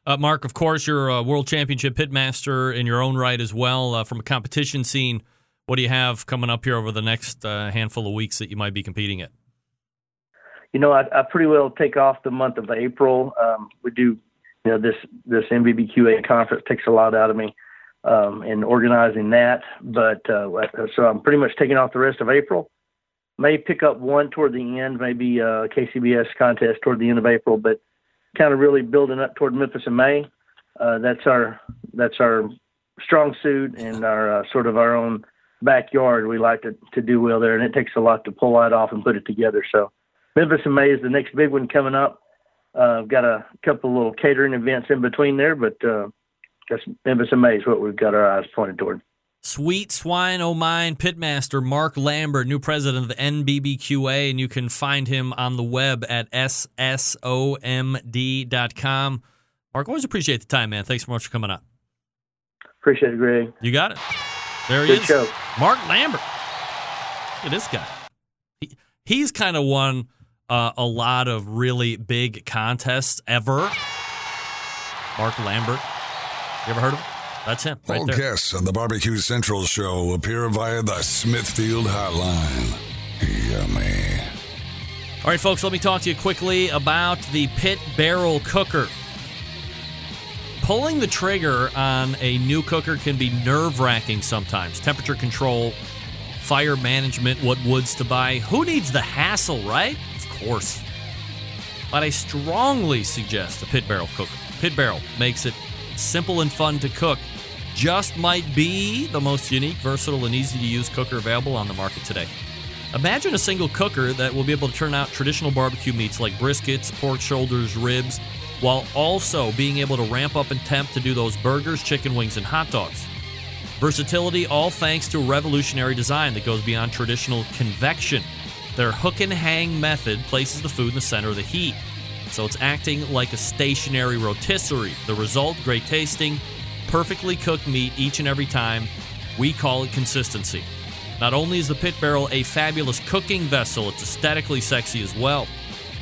Uh, 0.06 0.18
Mark, 0.18 0.46
of 0.46 0.54
course, 0.54 0.88
you're 0.88 1.10
a 1.10 1.22
world 1.22 1.48
championship 1.48 1.96
pitmaster 1.96 2.76
in 2.76 2.86
your 2.86 3.02
own 3.02 3.16
right 3.16 3.40
as 3.40 3.54
well. 3.54 3.96
Uh, 3.96 4.04
from 4.04 4.20
a 4.20 4.24
competition 4.24 4.84
scene, 4.84 5.22
what 5.66 5.76
do 5.76 5.82
you 5.82 5.90
have 5.90 6.26
coming 6.26 6.50
up 6.50 6.66
here 6.66 6.76
over 6.76 6.92
the 6.92 7.02
next 7.02 7.46
uh, 7.46 7.70
handful 7.72 8.08
of 8.08 8.14
weeks 8.14 8.40
that 8.40 8.50
you 8.50 8.56
might 8.56 8.74
be 8.74 8.82
competing 8.82 9.22
at? 9.22 9.32
you 10.74 10.80
know, 10.80 10.92
I, 10.92 11.02
I 11.12 11.24
pretty 11.30 11.48
well 11.48 11.70
take 11.72 11.98
off 11.98 12.24
the 12.24 12.32
month 12.32 12.58
of 12.58 12.70
April. 12.70 13.34
Um, 13.42 13.70
we 13.84 13.92
do, 13.92 14.18
you 14.66 14.72
know, 14.72 14.78
this 14.78 14.96
this 15.26 15.46
NBBQA 15.52 16.28
conference 16.28 16.64
takes 16.68 16.84
a 16.88 16.92
lot 16.92 17.16
out 17.16 17.30
of 17.30 17.36
me 17.36 17.56
um, 18.04 18.44
in 18.44 18.64
organizing 18.64 19.30
that. 19.32 19.62
But 19.82 20.30
uh, 20.30 20.50
so 20.96 21.04
I'm 21.04 21.22
pretty 21.22 21.38
much 21.38 21.52
taking 21.58 21.78
off 21.78 21.94
the 21.94 22.00
rest 22.00 22.22
of 22.22 22.30
April. 22.30 22.70
may 23.38 23.58
pick 23.58 23.84
up 23.84 24.00
one 24.00 24.30
toward 24.30 24.54
the 24.54 24.80
end, 24.80 25.00
maybe 25.00 25.40
a 25.40 25.68
KCBS 25.70 26.28
contest 26.38 26.80
toward 26.84 27.00
the 27.00 27.10
end 27.10 27.20
of 27.20 27.26
April, 27.26 27.58
but 27.58 27.82
kind 28.38 28.54
of 28.54 28.60
really 28.60 28.82
building 28.82 29.20
up 29.20 29.36
toward 29.36 29.54
Memphis 29.54 29.84
in 29.86 29.96
May. 29.96 30.26
Uh, 30.80 31.00
that's 31.00 31.26
our 31.26 31.60
that's 31.94 32.20
our 32.20 32.50
strong 33.02 33.36
suit 33.42 33.78
and 33.78 34.04
our 34.04 34.40
uh, 34.40 34.44
sort 34.52 34.68
of 34.68 34.78
our 34.78 34.96
own 34.96 35.24
backyard. 35.62 36.28
We 36.28 36.38
like 36.38 36.62
to 36.64 36.76
to 36.94 37.02
do 37.02 37.22
well 37.22 37.40
there, 37.40 37.56
and 37.56 37.64
it 37.64 37.74
takes 37.74 37.94
a 37.96 38.02
lot 38.02 38.26
to 38.26 38.32
pull 38.32 38.60
that 38.60 38.74
off 38.74 38.92
and 38.92 39.04
put 39.04 39.16
it 39.16 39.26
together. 39.26 39.64
So 39.72 39.92
Memphis 40.36 40.62
in 40.66 40.74
May 40.74 40.92
is 40.92 41.02
the 41.02 41.10
next 41.10 41.36
big 41.36 41.50
one 41.50 41.68
coming 41.68 41.96
up. 41.96 42.22
I've 42.76 42.82
uh, 42.82 43.02
got 43.04 43.26
a 43.26 43.46
couple 43.66 43.94
little 43.96 44.14
catering 44.14 44.54
events 44.54 44.88
in 44.90 45.02
between 45.02 45.38
there, 45.38 45.56
but 45.56 45.84
uh, 45.84 46.08
that's 46.70 46.84
May 47.06 47.56
is 47.56 47.66
what 47.66 47.82
we've 47.82 47.96
got 47.96 48.14
our 48.14 48.30
eyes 48.30 48.46
pointed 48.56 48.78
toward. 48.78 49.02
Sweet 49.42 49.92
Swine 49.92 50.42
O' 50.42 50.54
Mine 50.54 50.96
Pitmaster 50.96 51.64
Mark 51.64 51.96
Lambert, 51.96 52.46
new 52.46 52.60
president 52.60 53.04
of 53.04 53.08
the 53.08 53.16
NBBQA, 53.16 54.30
and 54.30 54.40
you 54.40 54.48
can 54.50 54.68
find 54.68 55.08
him 55.08 55.34
on 55.34 55.56
the 55.56 55.64
web 55.64 56.06
at 56.10 56.30
ssomd.com. 56.32 57.64
Mark, 59.74 59.88
always 59.88 60.04
appreciate 60.04 60.42
the 60.42 60.48
time, 60.48 60.72
man. 60.72 60.84
Thanks 60.84 61.06
so 61.06 61.12
much 61.12 61.26
for 61.26 61.32
coming 61.32 61.52
up. 61.52 61.64
Appreciate 62.82 63.14
it, 63.14 63.18
Greg. 63.18 63.54
You 63.62 63.72
got 63.72 63.92
it. 63.92 63.98
There 64.68 64.82
he 64.86 64.88
Good 64.94 65.02
is. 65.02 65.06
show. 65.06 65.28
Mark 65.60 65.80
Lambert. 65.88 66.22
Look 67.44 67.46
at 67.46 67.52
this 67.52 67.68
guy. 67.70 67.88
He, 68.60 68.76
he's 69.06 69.32
kind 69.32 69.56
of 69.56 69.64
won 69.64 70.08
uh, 70.50 70.72
a 70.78 70.86
lot 70.86 71.28
of 71.28 71.48
really 71.50 71.96
big 71.96 72.46
contests 72.46 73.22
ever. 73.28 73.70
Mark 75.18 75.38
Lambert. 75.40 75.80
You 76.66 76.72
ever 76.72 76.82
heard 76.82 76.94
of 76.94 77.00
him? 77.00 77.06
That's 77.46 77.64
him 77.64 77.80
right 77.88 78.00
All 78.00 78.06
there. 78.06 78.18
guests 78.18 78.54
on 78.54 78.66
the 78.66 78.72
Barbecue 78.72 79.18
Central 79.18 79.64
show 79.64 80.14
appear 80.14 80.48
via 80.50 80.84
the 80.84 81.02
Smithfield 81.02 81.86
Hotline. 81.86 82.78
Yummy. 83.50 84.22
All 85.24 85.32
right, 85.32 85.40
folks, 85.40 85.64
let 85.64 85.72
me 85.74 85.80
talk 85.80 86.02
to 86.04 86.10
you 86.10 86.16
quickly 86.16 86.70
about 86.70 87.20
the 87.32 87.48
Pit 87.58 87.80
Barrel 87.98 88.40
Cooker. 88.46 88.88
Pulling 90.62 91.00
the 91.00 91.08
trigger 91.08 91.70
on 91.76 92.16
a 92.22 92.38
new 92.40 92.62
cooker 92.62 92.96
can 92.96 93.18
be 93.18 93.30
nerve 93.44 93.80
wracking 93.80 94.22
sometimes. 94.22 94.80
Temperature 94.80 95.16
control, 95.16 95.72
fire 96.42 96.78
management, 96.78 97.42
what 97.44 97.58
woods 97.66 97.96
to 97.96 98.06
buy. 98.06 98.40
Who 98.40 98.64
needs 98.64 98.92
the 98.92 99.02
hassle, 99.02 99.60
right? 99.64 99.98
Course. 100.40 100.82
But 101.92 102.04
I 102.04 102.10
strongly 102.10 103.04
suggest 103.04 103.64
a 103.64 103.66
Pit 103.66 103.88
Barrel 103.88 104.10
Cooker. 104.16 104.32
Pit 104.60 104.76
Barrel 104.76 105.02
makes 105.18 105.46
it 105.46 105.54
simple 105.96 106.42
and 106.42 106.52
fun 106.52 106.80
to 106.80 106.90
cook. 106.90 107.20
Just 107.76 108.18
might 108.18 108.44
be 108.56 109.08
the 109.08 109.22
most 109.22 109.52
unique, 109.52 109.78
versatile, 109.78 110.26
and 110.26 110.36
easy 110.36 110.60
to 110.60 110.66
use 110.66 110.90
cooker 110.90 111.18
available 111.18 111.56
on 111.56 111.68
the 111.68 111.74
market 111.74 112.04
today. 112.04 112.28
Imagine 112.94 113.36
a 113.36 113.40
single 113.40 113.70
cooker 113.70 114.14
that 114.14 114.34
will 114.34 114.44
be 114.44 114.52
able 114.52 114.68
to 114.68 114.74
turn 114.74 114.94
out 114.94 115.10
traditional 115.10 115.52
barbecue 115.52 115.94
meats 115.94 116.20
like 116.20 116.34
briskets, 116.34 116.92
pork 117.00 117.22
shoulders, 117.22 117.78
ribs, 117.78 118.20
while 118.62 118.86
also 118.96 119.52
being 119.54 119.78
able 119.78 119.96
to 119.96 120.04
ramp 120.04 120.36
up 120.36 120.52
in 120.52 120.58
temp 120.60 120.90
to 120.92 121.00
do 121.00 121.14
those 121.14 121.38
burgers, 121.38 121.84
chicken 121.84 122.16
wings, 122.16 122.36
and 122.38 122.46
hot 122.46 122.70
dogs. 122.72 123.06
Versatility, 123.80 124.46
all 124.48 124.70
thanks 124.70 125.08
to 125.08 125.20
a 125.20 125.24
revolutionary 125.24 125.96
design 125.96 126.34
that 126.34 126.46
goes 126.46 126.62
beyond 126.62 126.92
traditional 126.92 127.46
convection. 127.54 128.24
Their 128.80 128.94
hook 128.94 129.20
and 129.20 129.34
hang 129.34 129.78
method 129.78 130.20
places 130.28 130.62
the 130.62 130.70
food 130.70 130.88
in 130.88 130.96
the 130.96 131.02
center 131.02 131.28
of 131.28 131.36
the 131.36 131.42
heat, 131.42 131.76
so 132.32 132.46
it's 132.46 132.56
acting 132.62 133.12
like 133.12 133.34
a 133.34 133.38
stationary 133.38 134.16
rotisserie. 134.16 134.94
The 135.06 135.16
result, 135.16 135.58
great 135.66 135.86
tasting, 135.86 136.40
perfectly 136.88 137.36
cooked 137.36 137.68
meat 137.68 137.92
each 137.98 138.20
and 138.20 138.28
every 138.30 138.46
time. 138.46 138.88
We 139.38 139.52
call 139.52 139.84
it 139.84 139.92
consistency. 139.92 140.64
Not 141.20 141.34
only 141.34 141.60
is 141.60 141.68
the 141.68 141.76
pit 141.76 141.94
barrel 142.00 142.30
a 142.32 142.44
fabulous 142.44 143.02
cooking 143.02 143.42
vessel, 143.42 143.90
it's 143.90 144.02
aesthetically 144.02 144.62
sexy 144.62 145.04
as 145.04 145.14
well. 145.14 145.46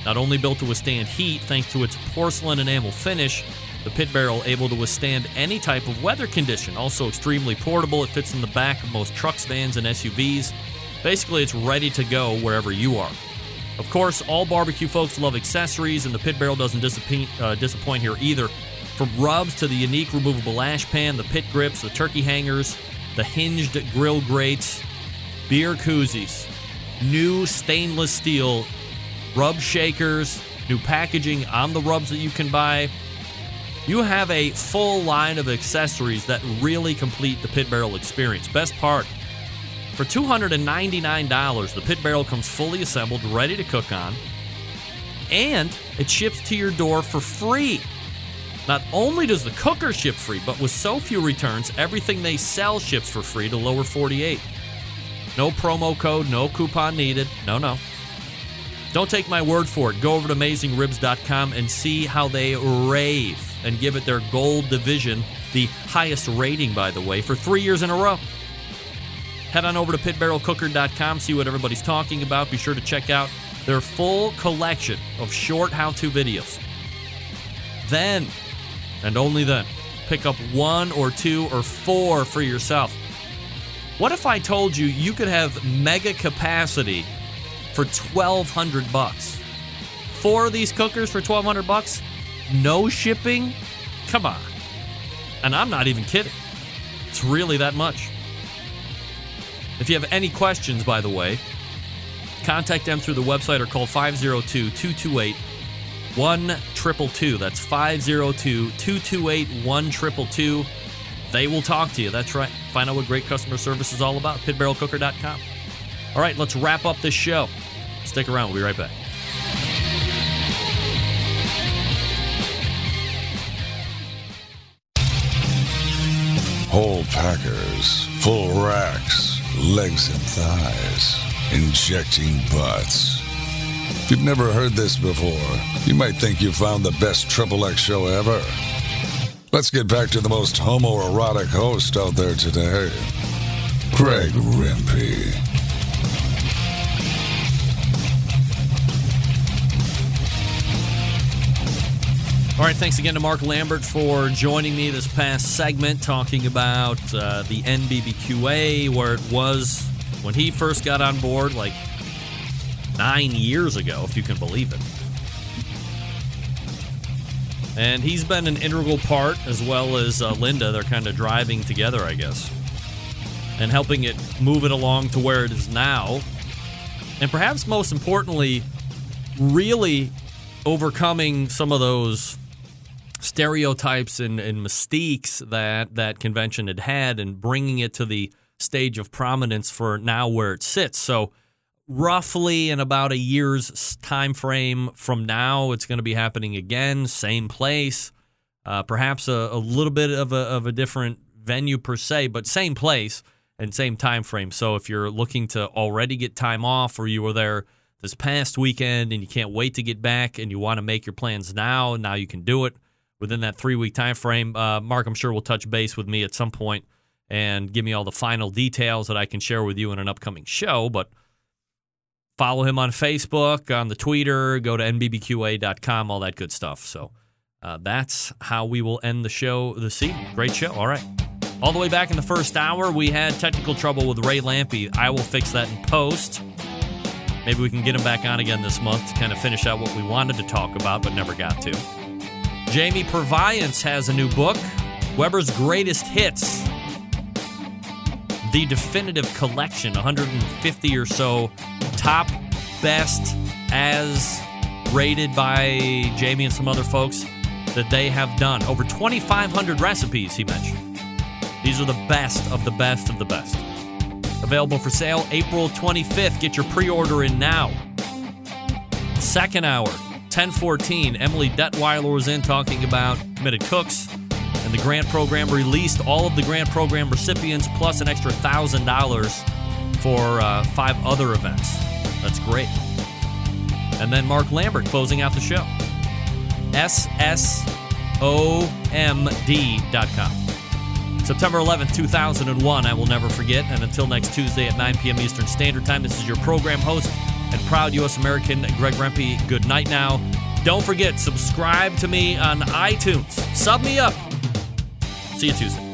Not 0.06 0.16
only 0.16 0.38
built 0.38 0.60
to 0.60 0.66
withstand 0.66 1.08
heat 1.08 1.42
thanks 1.42 1.72
to 1.72 1.84
its 1.84 1.98
porcelain 2.14 2.60
enamel 2.60 2.92
finish, 2.92 3.44
the 3.86 3.90
pit 3.90 4.14
barrel 4.14 4.44
able 4.46 4.70
to 4.70 4.76
withstand 4.76 5.28
any 5.36 5.58
type 5.58 5.88
of 5.88 6.04
weather 6.04 6.28
condition. 6.28 6.78
Also 6.78 7.08
extremely 7.08 7.56
portable, 7.56 8.04
it 8.04 8.10
fits 8.10 8.36
in 8.36 8.42
the 8.42 8.46
back 8.46 8.84
of 8.84 8.92
most 8.92 9.16
trucks, 9.16 9.46
vans, 9.46 9.78
and 9.78 9.88
SUVs. 9.88 10.54
Basically, 11.04 11.44
it's 11.44 11.56
ready 11.56 11.90
to 11.92 12.04
go 12.04 12.38
wherever 12.40 12.72
you 12.72 12.98
are. 12.98 13.12
Of 13.80 13.90
course, 13.90 14.24
all 14.28 14.46
barbecue 14.46 14.88
folks 14.88 15.20
love 15.20 15.36
accessories, 15.36 16.06
and 16.06 16.14
the 16.14 16.20
pit 16.20 16.40
barrel 16.40 16.56
doesn't 16.56 16.80
disappoint, 16.80 17.30
uh, 17.40 17.56
disappoint 17.56 18.02
here 18.02 18.16
either. 18.20 18.48
From 18.98 19.10
rubs 19.18 19.56
to 19.56 19.68
the 19.68 19.76
unique 19.76 20.12
removable 20.14 20.60
ash 20.60 20.90
pan, 20.90 21.18
the 21.18 21.24
pit 21.26 21.46
grips, 21.52 21.82
the 21.84 21.90
turkey 21.90 22.22
hangers, 22.22 22.76
the 23.16 23.24
hinged 23.24 23.80
grill 23.94 24.22
grates, 24.22 24.82
beer 25.48 25.76
koozies, 25.76 26.50
new 27.04 27.46
stainless 27.46 28.12
steel 28.12 28.66
rub 29.36 29.60
shakers, 29.60 30.42
new 30.68 30.80
packaging 30.80 31.46
on 31.46 31.74
the 31.74 31.82
rubs 31.82 32.10
that 32.10 32.18
you 32.18 32.32
can 32.32 32.50
buy. 32.50 32.90
You 33.86 34.02
have 34.02 34.32
a 34.32 34.50
full 34.50 35.04
line 35.04 35.38
of 35.38 35.48
accessories 35.48 36.26
that 36.26 36.42
really 36.60 36.96
complete 36.96 37.42
the 37.44 37.48
pit 37.48 37.70
barrel 37.70 37.96
experience. 37.96 38.48
Best 38.48 38.76
part 38.78 39.06
for 39.98 40.04
$299, 40.04 41.74
the 41.74 41.82
pit 41.82 41.98
barrel 42.04 42.24
comes 42.24 42.48
fully 42.48 42.84
assembled, 42.84 43.24
ready 43.24 43.58
to 43.58 43.64
cook 43.64 43.92
on, 43.92 44.14
and 45.32 45.76
it 45.98 46.08
ships 46.08 46.40
to 46.50 46.56
your 46.56 46.70
door 46.70 47.02
for 47.02 47.20
free. 47.20 47.82
Not 48.68 48.84
only 48.94 49.26
does 49.26 49.44
the 49.44 49.50
cooker 49.52 49.92
ship 49.92 50.14
free, 50.14 50.40
but 50.46 50.60
with 50.60 50.70
so 50.70 51.00
few 51.00 51.20
returns, 51.20 51.72
everything 51.80 52.22
they 52.22 52.38
sell 52.38 52.78
ships 52.78 53.10
for 53.10 53.24
free 53.24 53.50
to 53.50 53.58
lower 53.58 53.84
48. 53.84 54.40
No 55.36 55.50
promo 55.50 55.98
code, 55.98 56.30
no 56.30 56.48
coupon 56.50 56.96
needed. 56.96 57.28
No, 57.48 57.58
no. 57.58 57.80
Don't 58.94 59.10
take 59.10 59.28
my 59.28 59.42
word 59.42 59.68
for 59.68 59.92
it. 59.92 60.00
Go 60.00 60.14
over 60.14 60.28
to 60.28 60.36
AmazingRibs.com 60.36 61.54
and 61.54 61.70
see 61.70 62.06
how 62.06 62.28
they 62.28 62.56
rave 62.56 63.40
and 63.64 63.80
give 63.80 63.96
it 63.96 64.06
their 64.06 64.22
gold 64.32 64.70
division, 64.70 65.24
the 65.54 65.66
highest 65.88 66.28
rating, 66.28 66.74
by 66.74 66.92
the 66.92 67.02
way, 67.02 67.22
for 67.22 67.36
three 67.36 67.62
years 67.62 67.82
in 67.82 67.90
a 67.90 67.96
row. 67.96 68.20
Head 69.52 69.66
on 69.66 69.78
over 69.78 69.92
to 69.92 69.98
pitbarrelcooker.com, 69.98 71.20
see 71.20 71.34
what 71.34 71.48
everybody's 71.48 71.82
talking 71.82 72.22
about. 72.22 72.52
Be 72.52 72.58
sure 72.58 72.76
to 72.76 72.82
check 72.82 73.10
out 73.10 73.30
their 73.66 73.82
full 73.82 74.32
collection 74.34 75.00
of 75.20 75.32
short 75.32 75.72
how 75.72 75.92
to 75.92 76.10
videos. 76.10 76.60
Then, 77.88 78.28
and 79.04 79.18
only 79.18 79.44
then, 79.44 79.66
pick 80.08 80.26
up 80.26 80.36
one 80.54 80.92
or 80.92 81.12
two 81.12 81.48
or 81.54 81.64
four 81.64 82.26
for 82.26 82.42
yourself. 82.42 82.94
What 83.98 84.12
if 84.12 84.26
I 84.26 84.38
told 84.40 84.76
you 84.76 84.86
you 84.86 85.14
could 85.14 85.28
have 85.28 85.64
mega 85.66 86.14
capacity 86.14 87.04
for 87.74 87.86
1200 87.86 88.92
bucks? 88.92 89.42
Four 90.20 90.48
of 90.48 90.54
these 90.54 90.72
cookers 90.72 91.10
for 91.10 91.20
1200 91.20 91.66
bucks? 91.66 92.02
No 92.54 92.90
shipping? 92.90 93.54
Come 94.08 94.26
on. 94.26 94.40
And 95.44 95.56
I'm 95.56 95.70
not 95.70 95.88
even 95.88 96.04
kidding. 96.04 96.32
It's 97.08 97.24
really 97.24 97.58
that 97.58 97.74
much. 97.74 98.10
If 99.80 99.90
you 99.90 100.00
have 100.00 100.12
any 100.12 100.30
questions, 100.30 100.84
by 100.84 101.02
the 101.02 101.10
way, 101.10 101.40
contact 102.44 102.86
them 102.86 103.00
through 103.00 103.16
the 103.16 103.22
website 103.22 103.60
or 103.60 103.66
call 103.66 103.86
502 103.86 104.70
228 104.72 105.36
1222. 106.16 107.38
That's 107.38 107.60
502 107.60 108.72
228 108.72 109.48
1222. 109.66 110.66
They 111.32 111.48
will 111.48 111.62
talk 111.62 111.92
to 111.94 112.02
you. 112.02 112.10
That's 112.10 112.34
right. 112.36 112.50
Find 112.72 112.90
out 112.90 112.96
what 112.96 113.06
great 113.06 113.26
customer 113.26 113.58
service 113.58 113.94
is 113.94 114.02
all 114.02 114.18
about. 114.18 114.38
Pitbarrelcooker.com. 114.40 115.40
All 116.16 116.22
right, 116.22 116.38
let's 116.38 116.56
wrap 116.56 116.86
up 116.86 116.98
this 116.98 117.14
show. 117.14 117.48
Stick 118.06 118.30
around. 118.30 118.54
We'll 118.54 118.62
be 118.62 118.64
right 118.64 118.78
back. 118.78 118.92
Whole 126.70 127.04
packers, 127.06 128.06
full 128.22 128.64
racks, 128.64 129.27
legs 129.58 130.10
and 130.10 130.22
thighs, 130.22 131.20
injecting 131.52 132.38
butts. 132.52 133.22
If 134.04 134.12
you've 134.12 134.22
never 134.22 134.52
heard 134.52 134.74
this 134.74 134.98
before, 134.98 135.32
you 135.86 135.96
might 135.96 136.16
think 136.16 136.42
you 136.42 136.52
found 136.52 136.84
the 136.84 136.96
best 137.00 137.30
Triple 137.30 137.66
X 137.66 137.80
show 137.80 138.06
ever. 138.06 138.42
Let's 139.52 139.70
get 139.70 139.88
back 139.88 140.10
to 140.10 140.22
the 140.22 140.30
most 140.30 140.58
homoerotic 140.58 141.48
host 141.48 141.98
out 141.98 142.16
there 142.16 142.36
today, 142.36 142.92
Greg 143.96 144.32
Rempe. 144.32 145.47
All 152.60 152.64
right, 152.64 152.76
thanks 152.76 152.98
again 152.98 153.14
to 153.14 153.20
Mark 153.20 153.44
Lambert 153.44 153.86
for 153.86 154.30
joining 154.30 154.76
me 154.76 154.90
this 154.90 155.06
past 155.06 155.56
segment 155.56 156.02
talking 156.02 156.48
about 156.48 156.98
uh, 157.14 157.44
the 157.44 157.62
NBBQA, 157.62 158.90
where 158.90 159.14
it 159.14 159.22
was 159.32 159.88
when 160.24 160.34
he 160.34 160.50
first 160.50 160.84
got 160.84 161.00
on 161.00 161.20
board, 161.20 161.54
like 161.54 161.72
nine 162.98 163.30
years 163.30 163.76
ago, 163.76 164.02
if 164.06 164.18
you 164.18 164.24
can 164.24 164.38
believe 164.38 164.74
it. 164.74 164.82
And 167.78 168.02
he's 168.02 168.24
been 168.24 168.48
an 168.48 168.58
integral 168.58 168.98
part, 168.98 169.38
as 169.46 169.62
well 169.62 169.96
as 169.98 170.24
uh, 170.24 170.32
Linda. 170.32 170.72
They're 170.72 170.82
kind 170.82 171.06
of 171.06 171.16
driving 171.16 171.62
together, 171.62 172.02
I 172.02 172.16
guess, 172.16 172.52
and 173.60 173.70
helping 173.70 174.04
it 174.04 174.16
move 174.42 174.64
it 174.64 174.72
along 174.72 175.10
to 175.10 175.20
where 175.20 175.46
it 175.46 175.52
is 175.52 175.70
now. 175.70 176.22
and 177.22 177.30
perhaps 177.30 177.68
most 177.68 177.92
importantly, 177.92 178.64
really 179.40 180.10
overcoming 180.66 181.50
some 181.50 181.72
of 181.72 181.80
those 181.80 182.36
stereotypes 183.20 184.20
and, 184.20 184.40
and 184.40 184.60
mystiques 184.60 185.48
that 185.50 185.96
that 185.96 186.20
convention 186.20 186.68
had 186.68 186.82
had 186.82 187.20
and 187.20 187.40
bringing 187.40 187.80
it 187.80 187.94
to 187.96 188.06
the 188.06 188.32
stage 188.60 188.98
of 188.98 189.12
prominence 189.12 189.70
for 189.70 189.98
now 189.98 190.28
where 190.28 190.54
it 190.54 190.64
sits. 190.64 190.98
So 190.98 191.32
roughly 191.88 192.70
in 192.70 192.80
about 192.80 193.12
a 193.12 193.18
year's 193.18 193.96
time 193.98 194.34
frame 194.34 194.90
from 194.94 195.26
now, 195.26 195.72
it's 195.72 195.86
going 195.86 196.00
to 196.00 196.04
be 196.04 196.14
happening 196.14 196.56
again, 196.56 197.08
same 197.08 197.48
place, 197.48 198.12
uh, 198.66 198.84
perhaps 198.84 199.28
a, 199.28 199.50
a, 199.52 199.58
little 199.58 199.92
bit 199.92 200.12
of 200.12 200.34
a, 200.34 200.36
of 200.36 200.66
a 200.66 200.72
different 200.72 201.20
venue 201.42 201.78
per 201.78 201.96
se, 201.96 202.28
but 202.28 202.46
same 202.46 202.76
place 202.76 203.24
and 203.60 203.74
same 203.74 203.96
time 203.96 204.24
frame. 204.24 204.52
So 204.52 204.76
if 204.76 204.90
you're 204.90 205.10
looking 205.10 205.48
to 205.50 205.68
already 205.68 206.18
get 206.18 206.36
time 206.36 206.66
off 206.66 207.00
or 207.00 207.08
you 207.08 207.22
were 207.22 207.34
there 207.34 207.66
this 208.02 208.14
past 208.14 208.58
weekend 208.58 209.14
and 209.14 209.22
you 209.22 209.28
can't 209.28 209.52
wait 209.52 209.76
to 209.76 209.84
get 209.84 210.02
back 210.02 210.38
and 210.38 210.52
you 210.52 210.60
want 210.60 210.78
to 210.80 210.82
make 210.82 211.06
your 211.06 211.14
plans 211.14 211.54
now, 211.54 211.96
now 211.96 212.16
you 212.16 212.28
can 212.28 212.42
do 212.42 212.66
it 212.66 212.76
within 213.20 213.42
that 213.42 213.56
three 213.56 213.76
week 213.76 213.94
time 213.94 214.16
frame. 214.16 214.56
Uh, 214.56 214.82
Mark, 214.82 215.08
I'm 215.08 215.14
sure 215.14 215.34
will 215.34 215.42
touch 215.42 215.70
base 215.70 215.98
with 215.98 216.08
me 216.08 216.24
at 216.24 216.34
some 216.34 216.52
point 216.52 216.86
and 217.30 217.72
give 217.72 217.84
me 217.84 217.94
all 217.94 218.04
the 218.04 218.12
final 218.12 218.50
details 218.50 219.08
that 219.08 219.18
I 219.18 219.26
can 219.26 219.40
share 219.40 219.64
with 219.64 219.78
you 219.78 219.92
in 219.92 220.00
an 220.00 220.08
upcoming 220.08 220.46
show. 220.46 220.90
But 220.90 221.10
follow 222.38 222.64
him 222.64 222.80
on 222.80 222.92
Facebook, 222.92 223.76
on 223.76 223.88
the 223.88 223.96
Twitter, 223.96 224.60
go 224.60 224.78
to 224.78 224.84
nbbqa.com, 224.84 226.12
all 226.12 226.20
that 226.22 226.36
good 226.36 226.52
stuff. 226.52 226.86
So 226.86 227.12
uh, 227.62 227.78
that's 227.82 228.32
how 228.42 228.66
we 228.66 228.82
will 228.82 229.00
end 229.04 229.26
the 229.26 229.30
show 229.30 229.74
this 229.74 230.02
evening. 230.02 230.28
Great 230.36 230.56
show. 230.56 230.72
All 230.74 230.88
right. 230.88 231.04
All 231.62 231.72
the 231.72 231.80
way 231.80 231.90
back 231.90 232.12
in 232.12 232.16
the 232.16 232.22
first 232.22 232.56
hour, 232.56 232.92
we 232.92 233.10
had 233.10 233.34
technical 233.40 233.74
trouble 233.74 234.08
with 234.08 234.24
Ray 234.26 234.42
Lampe. 234.42 234.96
I 234.96 235.10
will 235.10 235.18
fix 235.18 235.52
that 235.54 235.68
in 235.72 235.84
post. 235.86 236.44
Maybe 237.48 237.62
we 237.62 237.70
can 237.70 237.84
get 237.84 237.96
him 237.96 238.04
back 238.04 238.26
on 238.26 238.40
again 238.40 238.62
this 238.62 238.80
month 238.80 239.08
to 239.12 239.20
kind 239.20 239.32
of 239.32 239.40
finish 239.40 239.66
out 239.66 239.80
what 239.80 239.96
we 239.96 240.04
wanted 240.04 240.36
to 240.38 240.44
talk 240.44 240.76
about 240.76 241.02
but 241.02 241.14
never 241.14 241.34
got 241.34 241.60
to. 241.64 242.07
Jamie 242.70 243.04
Purviance 243.06 243.82
has 243.82 244.10
a 244.10 244.14
new 244.14 244.30
book, 244.32 244.58
Weber's 245.18 245.50
Greatest 245.52 246.06
Hits. 246.06 246.64
The 248.52 248.66
definitive 248.68 249.34
collection, 249.36 249.94
150 249.94 250.98
or 250.98 251.06
so 251.06 251.50
top 251.94 252.28
best 252.82 253.36
as 253.72 254.42
rated 254.94 255.36
by 255.36 255.80
Jamie 256.18 256.46
and 256.46 256.54
some 256.54 256.68
other 256.68 256.84
folks 256.84 257.24
that 257.74 257.88
they 257.90 258.10
have 258.10 258.38
done. 258.40 258.62
Over 258.64 258.84
2,500 258.84 259.80
recipes, 259.82 260.36
he 260.36 260.44
mentioned. 260.44 261.00
These 261.64 261.82
are 261.82 261.86
the 261.86 262.06
best 262.08 262.52
of 262.52 262.64
the 262.66 262.72
best 262.72 263.10
of 263.10 263.18
the 263.18 263.26
best. 263.26 263.56
Available 264.44 264.78
for 264.78 264.90
sale 264.90 265.26
April 265.32 265.70
25th. 265.70 266.40
Get 266.40 266.56
your 266.56 266.66
pre 266.68 266.90
order 266.90 267.24
in 267.24 267.40
now. 267.40 267.72
Second 269.20 269.66
hour, 269.66 269.90
1014. 270.28 271.16
Emily 271.16 271.50
Detwiler 271.50 272.14
was 272.14 272.28
in 272.28 272.42
talking 272.42 272.84
about 272.84 273.18
committed 273.36 273.62
cooks. 273.62 274.08
And 274.34 274.74
the 274.74 274.82
grant 274.84 275.08
program 275.08 275.50
released 275.50 276.06
all 276.06 276.28
of 276.28 276.36
the 276.36 276.44
grant 276.44 276.70
program 276.70 277.10
recipients 277.10 277.68
plus 277.78 278.02
an 278.02 278.08
extra 278.08 278.32
$1,000 278.32 280.02
for 280.02 280.42
uh, 280.42 280.64
five 280.66 280.98
other 281.06 281.34
events. 281.34 281.78
That's 282.22 282.40
great. 282.40 282.68
And 284.00 284.12
then 284.12 284.26
Mark 284.26 284.52
Lambert 284.52 284.86
closing 284.86 285.22
out 285.22 285.34
the 285.34 285.40
show. 285.40 285.66
SSOMD.com. 286.74 287.48
September 291.26 291.58
11th, 291.58 291.96
2001. 291.96 292.86
I 292.86 292.94
will 292.94 293.06
never 293.06 293.30
forget. 293.30 293.66
And 293.66 293.84
until 293.84 294.08
next 294.08 294.34
Tuesday 294.34 294.68
at 294.68 294.78
9 294.78 294.98
p.m. 294.98 295.20
Eastern 295.20 295.48
Standard 295.48 295.86
Time, 295.86 296.04
this 296.04 296.18
is 296.18 296.28
your 296.28 296.38
program 296.38 296.80
host 296.80 297.10
and 297.52 297.62
proud 297.68 297.94
U.S. 297.94 298.18
American 298.18 298.62
Greg 298.78 298.94
Rempe. 298.96 299.48
Good 299.48 299.68
night 299.68 299.90
now. 299.90 300.20
Don't 300.64 300.84
forget, 300.84 301.20
subscribe 301.20 301.96
to 301.98 302.08
me 302.08 302.38
on 302.38 302.60
iTunes. 302.62 303.32
Sub 303.56 303.82
me 303.82 304.00
up. 304.00 304.14
See 305.38 305.48
you 305.48 305.54
Tuesday. 305.54 305.87